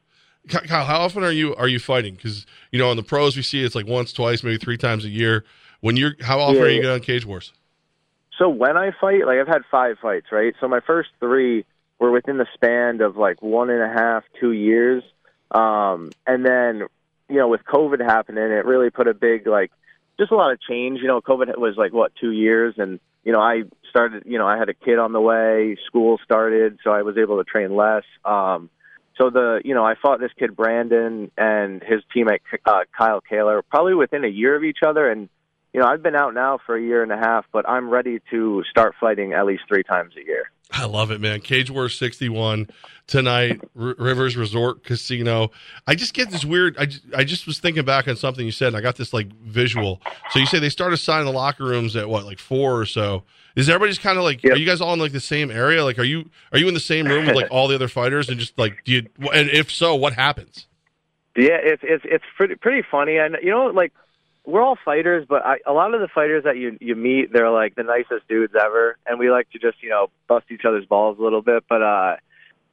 Kyle, 0.49 0.85
how 0.85 1.01
often 1.01 1.23
are 1.23 1.33
you 1.33 1.55
are 1.57 1.69
you 1.69 1.79
fighting? 1.79 2.15
Because 2.15 2.47
you 2.71 2.79
know, 2.79 2.91
on 2.91 2.97
the 2.97 3.03
pros, 3.03 3.37
we 3.37 3.43
see 3.43 3.65
it's 3.65 3.75
like 3.75 3.87
once, 3.87 4.13
twice, 4.13 4.43
maybe 4.43 4.59
three 4.59 4.77
times 4.77 5.05
a 5.05 5.09
year. 5.09 5.45
When 5.81 5.97
you're, 5.97 6.13
how 6.21 6.39
often 6.39 6.57
Yeah, 6.57 6.63
are 6.63 6.69
you 6.71 6.83
going 6.83 6.95
on 6.95 7.01
Cage 7.01 7.27
Wars? 7.27 7.53
So 8.39 8.49
when 8.49 8.77
I 8.77 8.93
fight, 9.01 9.27
like 9.27 9.39
I've 9.39 9.49
had 9.49 9.63
five 9.71 9.99
fights, 10.01 10.27
right? 10.31 10.55
So 10.61 10.69
my 10.69 10.81
first 10.81 11.11
three 11.19 11.65
were 11.99 12.11
within 12.11 12.39
the 12.39 12.47
span 12.55 13.01
of 13.01 13.17
like 13.17 13.43
one 13.43 13.69
and 13.69 13.83
a 13.83 13.89
half, 13.89 14.25
two 14.41 14.53
years. 14.53 15.03
Um, 15.51 16.11
and 16.27 16.45
then, 16.47 16.87
you 17.29 17.37
know, 17.37 17.49
with 17.49 17.65
COVID 17.65 18.01
happening, 18.01 18.45
it 18.45 18.65
really 18.65 18.91
put 18.91 19.07
a 19.07 19.15
big, 19.15 19.47
like, 19.47 19.71
just 20.23 20.33
a 20.33 20.37
lot 20.37 20.53
of 20.53 20.61
change. 20.61 21.01
You 21.01 21.09
know, 21.09 21.21
COVID 21.21 21.59
was 21.59 21.75
like, 21.77 21.93
what, 21.93 22.13
two 22.15 22.31
years? 22.31 22.75
And, 22.79 23.01
you 23.25 23.33
know, 23.33 23.41
I 23.41 23.65
started, 23.91 24.23
you 24.25 24.39
know, 24.39 24.47
I 24.47 24.57
had 24.57 24.69
a 24.69 24.75
kid 24.75 24.99
on 24.99 25.13
the 25.13 25.21
way, 25.21 25.77
school 25.87 26.19
started, 26.25 26.79
so 26.85 26.93
I 26.93 27.03
was 27.03 27.17
able 27.19 27.39
to 27.39 27.45
train 27.45 27.75
less. 27.75 28.05
Um, 28.25 28.71
so 29.19 29.31
the, 29.31 29.61
you 29.65 29.75
know, 29.75 29.85
I 29.85 29.95
fought 30.01 30.21
this 30.21 30.31
kid, 30.39 30.57
Brandon, 30.57 31.31
and 31.37 31.83
his 31.83 32.03
teammate, 32.15 32.41
uh, 32.65 32.85
Kyle 32.97 33.21
Kaler, 33.21 33.63
probably 33.63 33.95
within 33.95 34.25
a 34.25 34.29
year 34.29 34.55
of 34.57 34.65
each 34.65 34.79
other. 34.87 35.11
And, 35.11 35.29
you 35.73 35.81
know, 35.81 35.87
I've 35.87 36.03
been 36.03 36.17
out 36.17 36.35
now 36.35 36.59
for 36.65 36.77
a 36.77 36.81
year 36.81 37.03
and 37.03 37.13
a 37.13 37.19
half, 37.19 37.45
but 37.53 37.69
I'm 37.69 37.91
ready 37.91 38.21
to 38.31 38.63
start 38.71 38.95
fighting 39.01 39.33
at 39.33 39.45
least 39.45 39.65
three 39.69 39.83
times 39.83 40.15
a 40.17 40.25
year. 40.25 40.51
I 40.73 40.87
love 40.87 41.11
it, 41.11 41.21
man. 41.21 41.41
Cage 41.41 41.71
Wars 41.71 41.99
61 41.99 42.69
tonight, 43.07 43.61
R- 43.79 43.95
Rivers 43.99 44.37
Resort 44.37 44.85
Casino. 44.85 45.51
I 45.87 45.95
just 45.95 46.15
get 46.15 46.31
this 46.31 46.45
weird. 46.45 46.77
I 46.79 46.87
just, 46.87 47.03
I 47.17 47.25
just 47.25 47.47
was 47.47 47.59
thinking 47.59 47.85
back 47.85 48.09
on 48.09 48.17
something 48.17 48.45
you 48.45 48.53
said, 48.53 48.69
and 48.69 48.77
I 48.77 48.81
got 48.81 48.97
this 48.97 49.13
like 49.13 49.33
visual. 49.35 50.01
So 50.31 50.39
you 50.39 50.47
say 50.47 50.59
they 50.59 50.71
start 50.71 50.93
assigning 50.93 51.27
the 51.27 51.33
locker 51.33 51.65
rooms 51.65 51.95
at 51.95 52.09
what, 52.09 52.25
like 52.25 52.39
four 52.39 52.81
or 52.81 52.87
so? 52.87 53.25
Is 53.55 53.69
everybody 53.69 53.91
just 53.91 54.01
kind 54.01 54.17
of 54.17 54.25
like? 54.25 54.43
Yep. 54.43 54.55
Are 54.55 54.57
you 54.57 54.65
guys 54.65 54.81
all 54.81 54.95
in 54.95 54.99
like 54.99 55.13
the 55.13 55.21
same 55.21 55.51
area? 55.51 55.85
Like, 55.85 55.99
are 55.99 56.05
you 56.05 56.31
are 56.53 56.59
you 56.59 56.69
in 56.69 56.75
the 56.75 56.81
same 56.81 57.07
room 57.07 57.27
with 57.27 57.37
like 57.37 57.51
all 57.51 57.69
the 57.69 57.75
other 57.75 57.89
fighters, 57.89 58.31
and 58.31 58.41
just 58.41 58.59
like 58.59 58.83
do 58.85 58.93
you? 58.93 59.07
And 59.33 59.51
if 59.51 59.71
so, 59.71 59.95
what 59.95 60.15
happens? 60.15 60.67
Yeah, 61.37 61.59
it's 61.63 61.83
it's 61.85 62.05
it's 62.07 62.25
pretty 62.37 62.55
pretty 62.55 62.87
funny, 62.91 63.19
and 63.19 63.37
you 63.43 63.51
know, 63.51 63.67
like 63.67 63.93
we're 64.45 64.63
all 64.63 64.77
fighters, 64.85 65.25
but 65.29 65.45
I, 65.45 65.59
a 65.67 65.73
lot 65.73 65.95
of 65.95 66.01
the 66.01 66.09
fighters 66.09 66.45
that 66.45 66.57
you 66.57 66.77
you 66.81 66.97
meet, 66.97 67.33
they're 67.33 67.51
like 67.51 67.75
the 67.75 67.85
nicest 67.85 68.27
dudes 68.29 68.55
ever, 68.61 68.97
and 69.07 69.19
we 69.19 69.31
like 69.31 69.51
to 69.51 69.59
just 69.59 69.83
you 69.83 69.91
know 69.91 70.09
bust 70.29 70.47
each 70.51 70.65
other's 70.67 70.87
balls 70.87 71.19
a 71.19 71.23
little 71.23 71.43
bit. 71.43 71.65
But 71.69 71.83
uh, 71.83 72.17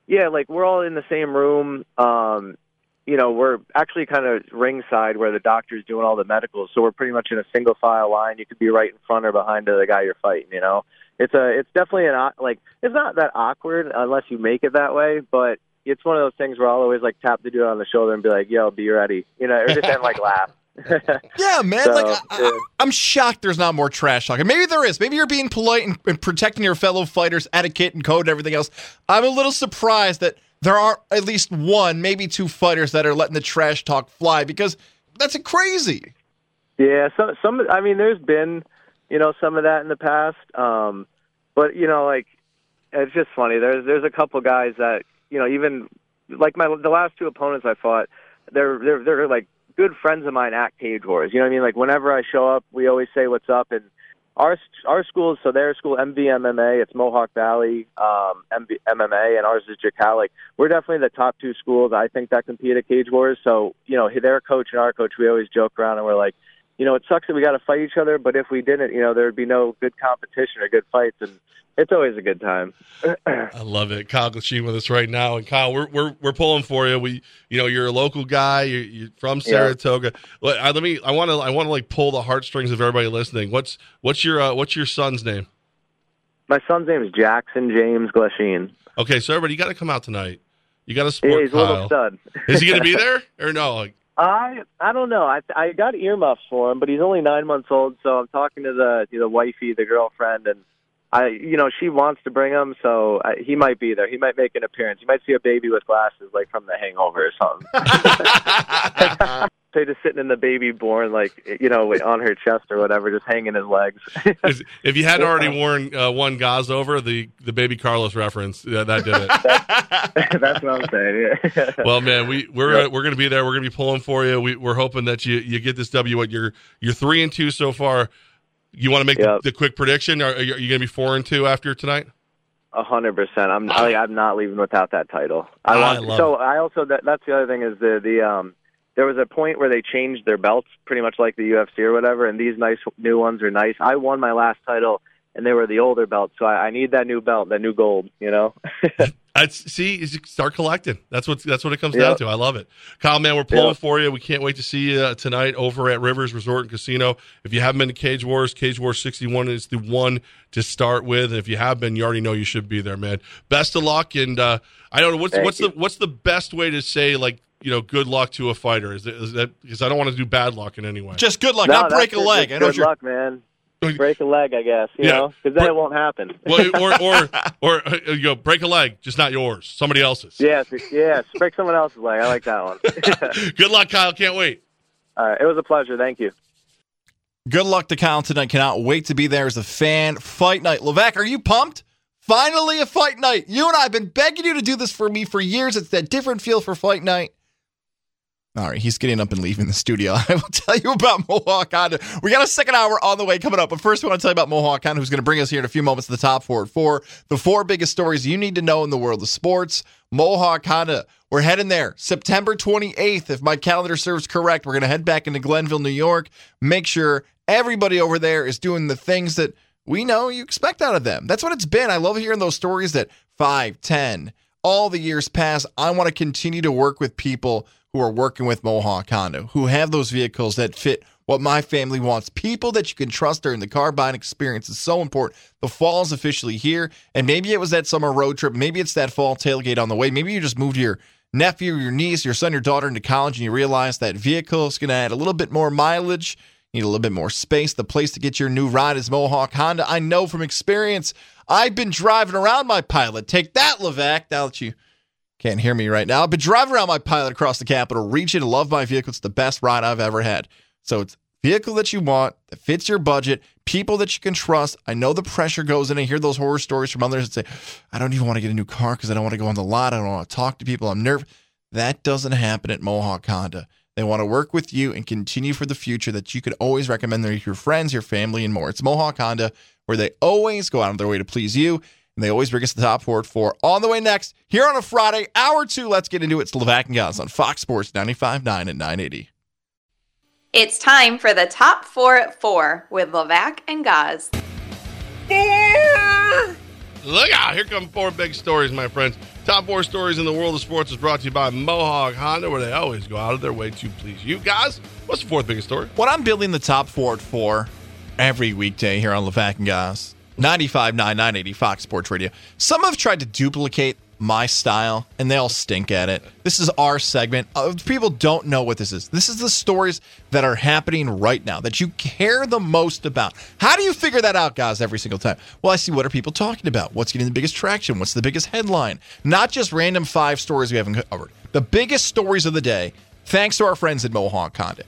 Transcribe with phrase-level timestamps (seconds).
[0.08, 1.86] yeah, like we're all in the same room.
[1.98, 2.58] Um,
[3.06, 6.82] you know, we're actually kind of ringside where the doctor's doing all the medicals, so
[6.82, 8.38] we're pretty much in a single file line.
[8.38, 10.50] You could be right in front or behind the guy you're fighting.
[10.52, 10.86] You know,
[11.20, 14.96] it's a it's definitely an like it's not that awkward unless you make it that
[14.96, 17.78] way, but it's one of those things where I'll always like tap the dude on
[17.78, 20.52] the shoulder and be like, "Yo, be ready," you know, or just then like laugh.
[21.38, 21.84] Yeah, man.
[21.84, 22.52] So, like I, I, yeah.
[22.80, 24.46] I'm shocked there's not more trash talking.
[24.46, 25.00] Maybe there is.
[25.00, 28.54] Maybe you're being polite and, and protecting your fellow fighters, etiquette and code and everything
[28.54, 28.70] else.
[29.08, 33.14] I'm a little surprised that there are at least one, maybe two fighters that are
[33.14, 34.78] letting the trash talk fly because
[35.18, 36.14] that's crazy.
[36.78, 38.64] Yeah, some some I mean there's been,
[39.10, 40.38] you know, some of that in the past.
[40.56, 41.08] Um
[41.56, 42.28] but you know like
[42.92, 43.60] it's just funny.
[43.60, 45.88] There's there's a couple guys that, you know, even
[46.30, 48.10] like my the last two opponents I fought,
[48.52, 49.48] they're they're they're like
[49.80, 51.32] good friends of mine at Cage Wars.
[51.32, 51.62] You know what I mean?
[51.62, 53.84] Like whenever I show up, we always say what's up and
[54.36, 59.64] our our school so their school MVMMA, it's Mohawk Valley um MV, MMA and ours
[59.70, 60.18] is Jacal.
[60.18, 63.38] Like we're definitely the top two schools I think that compete at Cage Wars.
[63.42, 66.36] So, you know, their coach and our coach, we always joke around and we're like
[66.80, 68.94] you know, it sucks that we got to fight each other, but if we didn't,
[68.94, 71.40] you know, there would be no good competition or good fights, and
[71.78, 72.74] it's always a good time.
[73.28, 74.10] I love it.
[74.10, 76.98] Kyle Glasheen with us right now, and Kyle, we're we're we're pulling for you.
[76.98, 78.64] We, you know, you're a local guy.
[78.64, 79.44] You're, you're from Yeah.
[79.44, 80.14] Saratoga.
[80.42, 81.00] Let, I, let me.
[81.04, 81.38] I want to.
[81.38, 83.52] I want to like pull the heartstrings of everybody listening.
[83.52, 85.48] What's what's your uh, what's your son's name?
[86.48, 88.72] My son's name is Jackson James Glasheen.
[88.98, 90.42] Okay, so everybody, you got to come out tonight.
[90.86, 91.86] You got to Yeah, support he's a little Kyle.
[91.88, 92.18] stud.
[92.48, 93.76] Is he going to be there or no?
[93.76, 95.24] Like, I I don't know.
[95.24, 97.96] I I got earmuffs for him, but he's only nine months old.
[98.04, 100.60] So I'm talking to the to the wifey, the girlfriend, and
[101.14, 104.10] I you know she wants to bring him, so I, he might be there.
[104.10, 105.00] He might make an appearance.
[105.00, 107.66] You might see a baby with glasses, like from The Hangover or something.
[109.74, 113.26] so just sitting in the BabyBjörn, like you know, on her chest or whatever, just
[113.28, 114.02] hanging his legs.
[114.44, 118.66] if, if you hadn't already worn uh, one gauze over the the baby Carlos reference,
[118.66, 120.40] yeah, that did it.
[120.42, 121.38] That's what I'm saying.
[121.56, 121.72] Yeah.
[121.86, 123.46] well, man, we we're uh, we're going to be there.
[123.46, 124.42] We're going to be pulling for you.
[124.42, 126.18] We, we're hoping that you you get this W.
[126.18, 128.10] What you're you're three and two so far.
[128.72, 129.42] You want to make Yep.
[129.42, 130.22] the, the quick prediction?
[130.22, 132.08] Are, are you, going to be four and two after tonight?
[132.74, 133.52] A hundred percent.
[133.52, 135.48] I'm I, I'm not leaving without that title.
[135.66, 136.08] I I want.
[136.08, 136.40] love so it.
[136.40, 138.56] I also that that's the other thing is the the um
[139.00, 141.94] there was a point where they changed their belts pretty much like the UFC or
[141.94, 143.76] whatever, and these nice new ones are nice.
[143.80, 145.02] I won my last title,
[145.36, 147.74] and they were the older belts, so I, I need that new belt, that new
[147.74, 148.10] gold.
[148.20, 148.54] You know.
[149.36, 150.98] That's see, start collecting.
[151.12, 152.02] That's what that's what it comes Yep.
[152.04, 152.26] down to.
[152.26, 152.68] I love it,
[153.00, 153.20] Kyle.
[153.20, 153.78] Man, we're pulling Yep.
[153.78, 154.12] for you.
[154.12, 157.16] We can't wait to see you uh, tonight over at Rivers Resort and Casino.
[157.46, 160.20] If you haven't been to Cage Wars, Cage Wars sixty one is the one
[160.52, 161.26] to start with.
[161.32, 163.22] And if you have been, you already know you should be there, man.
[163.48, 164.60] Best of luck, and uh,
[164.92, 165.70] I don't know what's Thank what's you.
[165.70, 168.94] the what's the best way to say like you know good luck to a fighter?
[168.94, 171.16] Is, it, is that because I don't want to do bad luck in any way.
[171.16, 172.50] Just good luck, No, not break a leg.
[172.50, 173.42] Just I know good you're luck, man.
[173.82, 174.90] Break a leg, I guess.
[174.98, 175.28] You Yeah.
[175.42, 176.38] because then Br- it won't happen.
[176.46, 177.30] well, or or
[177.62, 180.36] or uh, you go break a leg, just not yours, somebody else's.
[180.38, 181.24] Yes, yes.
[181.38, 182.20] Break someone else's leg.
[182.22, 182.80] I like that one.
[183.56, 184.12] Good luck, Kyle.
[184.14, 184.64] Can't wait.
[185.16, 185.98] All right, it was a pleasure.
[185.98, 186.32] Thank you.
[187.48, 188.50] Good luck to Kyle tonight.
[188.50, 190.18] Cannot wait to be there as a fan.
[190.18, 190.82] Fight night.
[190.82, 191.84] Levac, are you pumped?
[192.20, 193.46] Finally, a fight night.
[193.48, 195.76] You and I have been begging you to do this for me for years.
[195.76, 197.32] It's that different feel for fight night.
[198.60, 200.12] All right, he's getting up and leaving the studio.
[200.28, 201.98] I will tell you about Mohawk Honda.
[202.22, 203.70] We got a second hour on the way coming up.
[203.70, 205.50] But first, we want to tell you about Mohawk Honda, who's going to bring us
[205.50, 206.66] here in a few moments to the top four.
[206.66, 209.84] The four biggest stories you need to know in the world of sports.
[210.12, 211.06] Mohawk Honda.
[211.32, 213.30] We're heading there September 28th.
[213.30, 216.28] If my calendar serves correct, we're going to head back into Glenville, New York.
[216.60, 219.56] Make sure everybody over there is doing the things that
[219.86, 221.28] we know you expect out of them.
[221.28, 221.90] That's what it's been.
[221.90, 223.08] I love hearing those stories that
[223.38, 224.34] five, ten,
[224.64, 225.66] all the years pass.
[225.78, 229.66] I want to continue to work with people who are working with Mohawk Honda, who
[229.66, 232.30] have those vehicles that fit what my family wants.
[232.30, 235.40] People that you can trust during the car buying experience is so important.
[235.62, 238.54] The fall is officially here, and maybe it was that summer road trip.
[238.54, 240.12] Maybe it's that fall tailgate on the way.
[240.12, 241.00] Maybe you just moved your
[241.34, 244.78] nephew, your niece, your son, your daughter into college, and you realize that vehicle is
[244.78, 246.38] going to add a little bit more mileage.
[246.74, 247.74] Need a little bit more space.
[247.74, 249.86] The place to get your new ride is Mohawk Honda.
[249.90, 251.16] I know from experience.
[251.48, 253.28] I've been driving around my pilot.
[253.28, 254.26] Take that, Levac.
[254.30, 254.74] Now that you
[255.40, 258.44] can't hear me right now, I've been driving around my pilot across the capital region.
[258.44, 259.10] Love my vehicle.
[259.10, 260.48] It's the best ride I've ever had.
[260.84, 264.76] So it's vehicle that you want that fits your budget, people that you can trust.
[264.86, 265.98] I know the pressure goes in.
[265.98, 267.56] I hear those horror stories from others that say,
[267.92, 269.48] I don't even want to get a new car because I don't want to go
[269.48, 269.94] on the lot.
[269.94, 270.90] I don't want to talk to people.
[270.90, 271.28] I'm nervous.
[271.72, 273.68] That doesn't happen at Mohawk Honda.
[273.96, 276.90] They want to work with you and continue for the future that you could always
[276.90, 278.70] recommend to your friends, your family, and more.
[278.70, 279.52] It's Mohawk Honda,
[279.86, 281.82] where they always go out of their way to please you,
[282.20, 283.56] and they always bring us the top four at four.
[283.64, 286.44] On the way next, here on a Friday, hour two, let's get into it.
[286.44, 289.30] It's Levac and Goss on Fox Sports 95.9 and 980.
[290.52, 294.30] It's time for the top four at four with Levac and Gaz.
[297.06, 297.54] Look out!
[297.54, 299.18] Here come four big stories, my friends.
[299.46, 302.50] Top four stories in the world of sports is brought to you by Mohawk Honda,
[302.50, 304.82] where they always go out of their way to please you guys.
[305.06, 305.88] What's the fourth biggest story?
[305.96, 307.70] What I'm building the top four at four
[308.18, 313.20] every weekday here on Levac and Goss, 95.9, 980 Fox Sports Radio, some have tried
[313.20, 316.22] to duplicate my style and they all stink at it.
[316.44, 317.48] This is our segment.
[317.56, 319.08] Uh, people don't know what this is.
[319.08, 323.34] This is the stories that are happening right now that you care the most about.
[323.60, 325.38] How do you figure that out, guys, every single time?
[325.62, 326.94] Well, I see what are people talking about?
[326.94, 327.98] What's getting the biggest traction?
[327.98, 329.00] What's the biggest headline?
[329.24, 331.32] Not just random five stories we haven't covered.
[331.54, 332.94] The biggest stories of the day,
[333.26, 334.84] thanks to our friends at Mohawk Honda.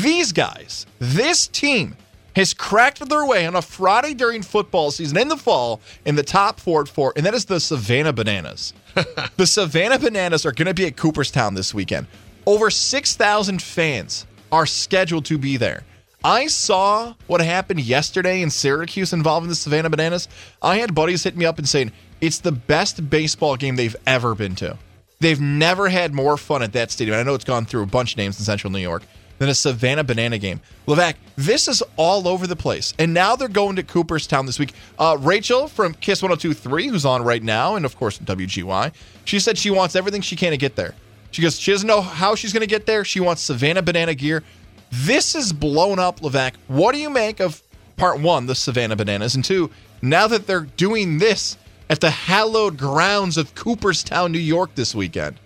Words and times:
These 0.00 0.32
guys, 0.32 0.86
this 0.98 1.46
team, 1.46 1.96
has 2.40 2.54
cracked 2.54 3.08
their 3.08 3.24
way 3.24 3.46
on 3.46 3.54
a 3.54 3.62
Friday 3.62 4.14
during 4.14 4.42
football 4.42 4.90
season 4.90 5.18
in 5.18 5.28
the 5.28 5.36
fall 5.36 5.80
in 6.04 6.16
the 6.16 6.22
top 6.22 6.58
four 6.58 6.80
at 6.80 6.88
four, 6.88 7.12
and 7.14 7.24
that 7.24 7.34
is 7.34 7.44
the 7.44 7.60
Savannah 7.60 8.12
Bananas. 8.12 8.72
the 9.36 9.46
Savannah 9.46 9.98
Bananas 9.98 10.44
are 10.44 10.52
going 10.52 10.66
to 10.66 10.74
be 10.74 10.86
at 10.86 10.96
Cooperstown 10.96 11.54
this 11.54 11.72
weekend. 11.72 12.06
Over 12.46 12.70
6,000 12.70 13.62
fans 13.62 14.26
are 14.50 14.66
scheduled 14.66 15.26
to 15.26 15.38
be 15.38 15.56
there. 15.56 15.84
I 16.24 16.48
saw 16.48 17.14
what 17.26 17.40
happened 17.40 17.80
yesterday 17.80 18.42
in 18.42 18.50
Syracuse 18.50 19.12
involving 19.12 19.48
the 19.48 19.54
Savannah 19.54 19.90
Bananas. 19.90 20.28
I 20.60 20.78
had 20.78 20.94
buddies 20.94 21.22
hit 21.22 21.36
me 21.36 21.44
up 21.44 21.58
and 21.58 21.68
saying 21.68 21.92
it's 22.20 22.38
the 22.38 22.52
best 22.52 23.08
baseball 23.08 23.56
game 23.56 23.76
they've 23.76 23.96
ever 24.06 24.34
been 24.34 24.54
to. 24.56 24.76
They've 25.20 25.40
never 25.40 25.88
had 25.88 26.14
more 26.14 26.36
fun 26.36 26.62
at 26.62 26.72
that 26.72 26.90
stadium. 26.90 27.16
I 27.16 27.22
know 27.22 27.34
it's 27.34 27.44
gone 27.44 27.66
through 27.66 27.82
a 27.82 27.86
bunch 27.86 28.12
of 28.12 28.18
names 28.18 28.38
in 28.38 28.44
Central 28.44 28.72
New 28.72 28.78
York 28.78 29.02
than 29.40 29.48
a 29.48 29.54
Savannah 29.54 30.04
Banana 30.04 30.36
game. 30.36 30.60
Levac, 30.86 31.14
this 31.34 31.66
is 31.66 31.82
all 31.96 32.28
over 32.28 32.46
the 32.46 32.54
place. 32.54 32.92
And 32.98 33.14
now 33.14 33.36
they're 33.36 33.48
going 33.48 33.74
to 33.76 33.82
Cooperstown 33.82 34.44
this 34.44 34.58
week. 34.58 34.74
Uh, 34.98 35.16
Rachel 35.18 35.66
from 35.66 35.94
Kiss 35.94 36.22
1023, 36.22 36.88
who's 36.88 37.06
on 37.06 37.24
right 37.24 37.42
now, 37.42 37.74
and 37.74 37.86
of 37.86 37.96
course 37.96 38.18
WGY, 38.18 38.92
she 39.24 39.40
said 39.40 39.56
she 39.56 39.70
wants 39.70 39.96
everything 39.96 40.20
she 40.20 40.36
can 40.36 40.50
to 40.50 40.58
get 40.58 40.76
there. 40.76 40.94
She 41.30 41.40
goes, 41.40 41.58
she 41.58 41.72
doesn't 41.72 41.88
know 41.88 42.02
how 42.02 42.34
she's 42.34 42.52
going 42.52 42.60
to 42.60 42.66
get 42.66 42.84
there. 42.84 43.02
She 43.02 43.18
wants 43.18 43.40
Savannah 43.40 43.80
Banana 43.80 44.14
gear. 44.14 44.44
This 44.90 45.34
is 45.34 45.54
blown 45.54 45.98
up, 45.98 46.20
Levac. 46.20 46.52
What 46.66 46.92
do 46.92 46.98
you 46.98 47.08
make 47.08 47.40
of 47.40 47.62
part 47.96 48.20
one, 48.20 48.44
the 48.44 48.54
Savannah 48.54 48.96
Bananas? 48.96 49.36
And 49.36 49.44
two, 49.44 49.70
now 50.02 50.26
that 50.26 50.46
they're 50.46 50.68
doing 50.76 51.16
this 51.16 51.56
at 51.88 52.02
the 52.02 52.10
hallowed 52.10 52.76
grounds 52.76 53.38
of 53.38 53.54
Cooperstown, 53.54 54.32
New 54.32 54.38
York 54.38 54.74
this 54.74 54.94
weekend. 54.94 55.36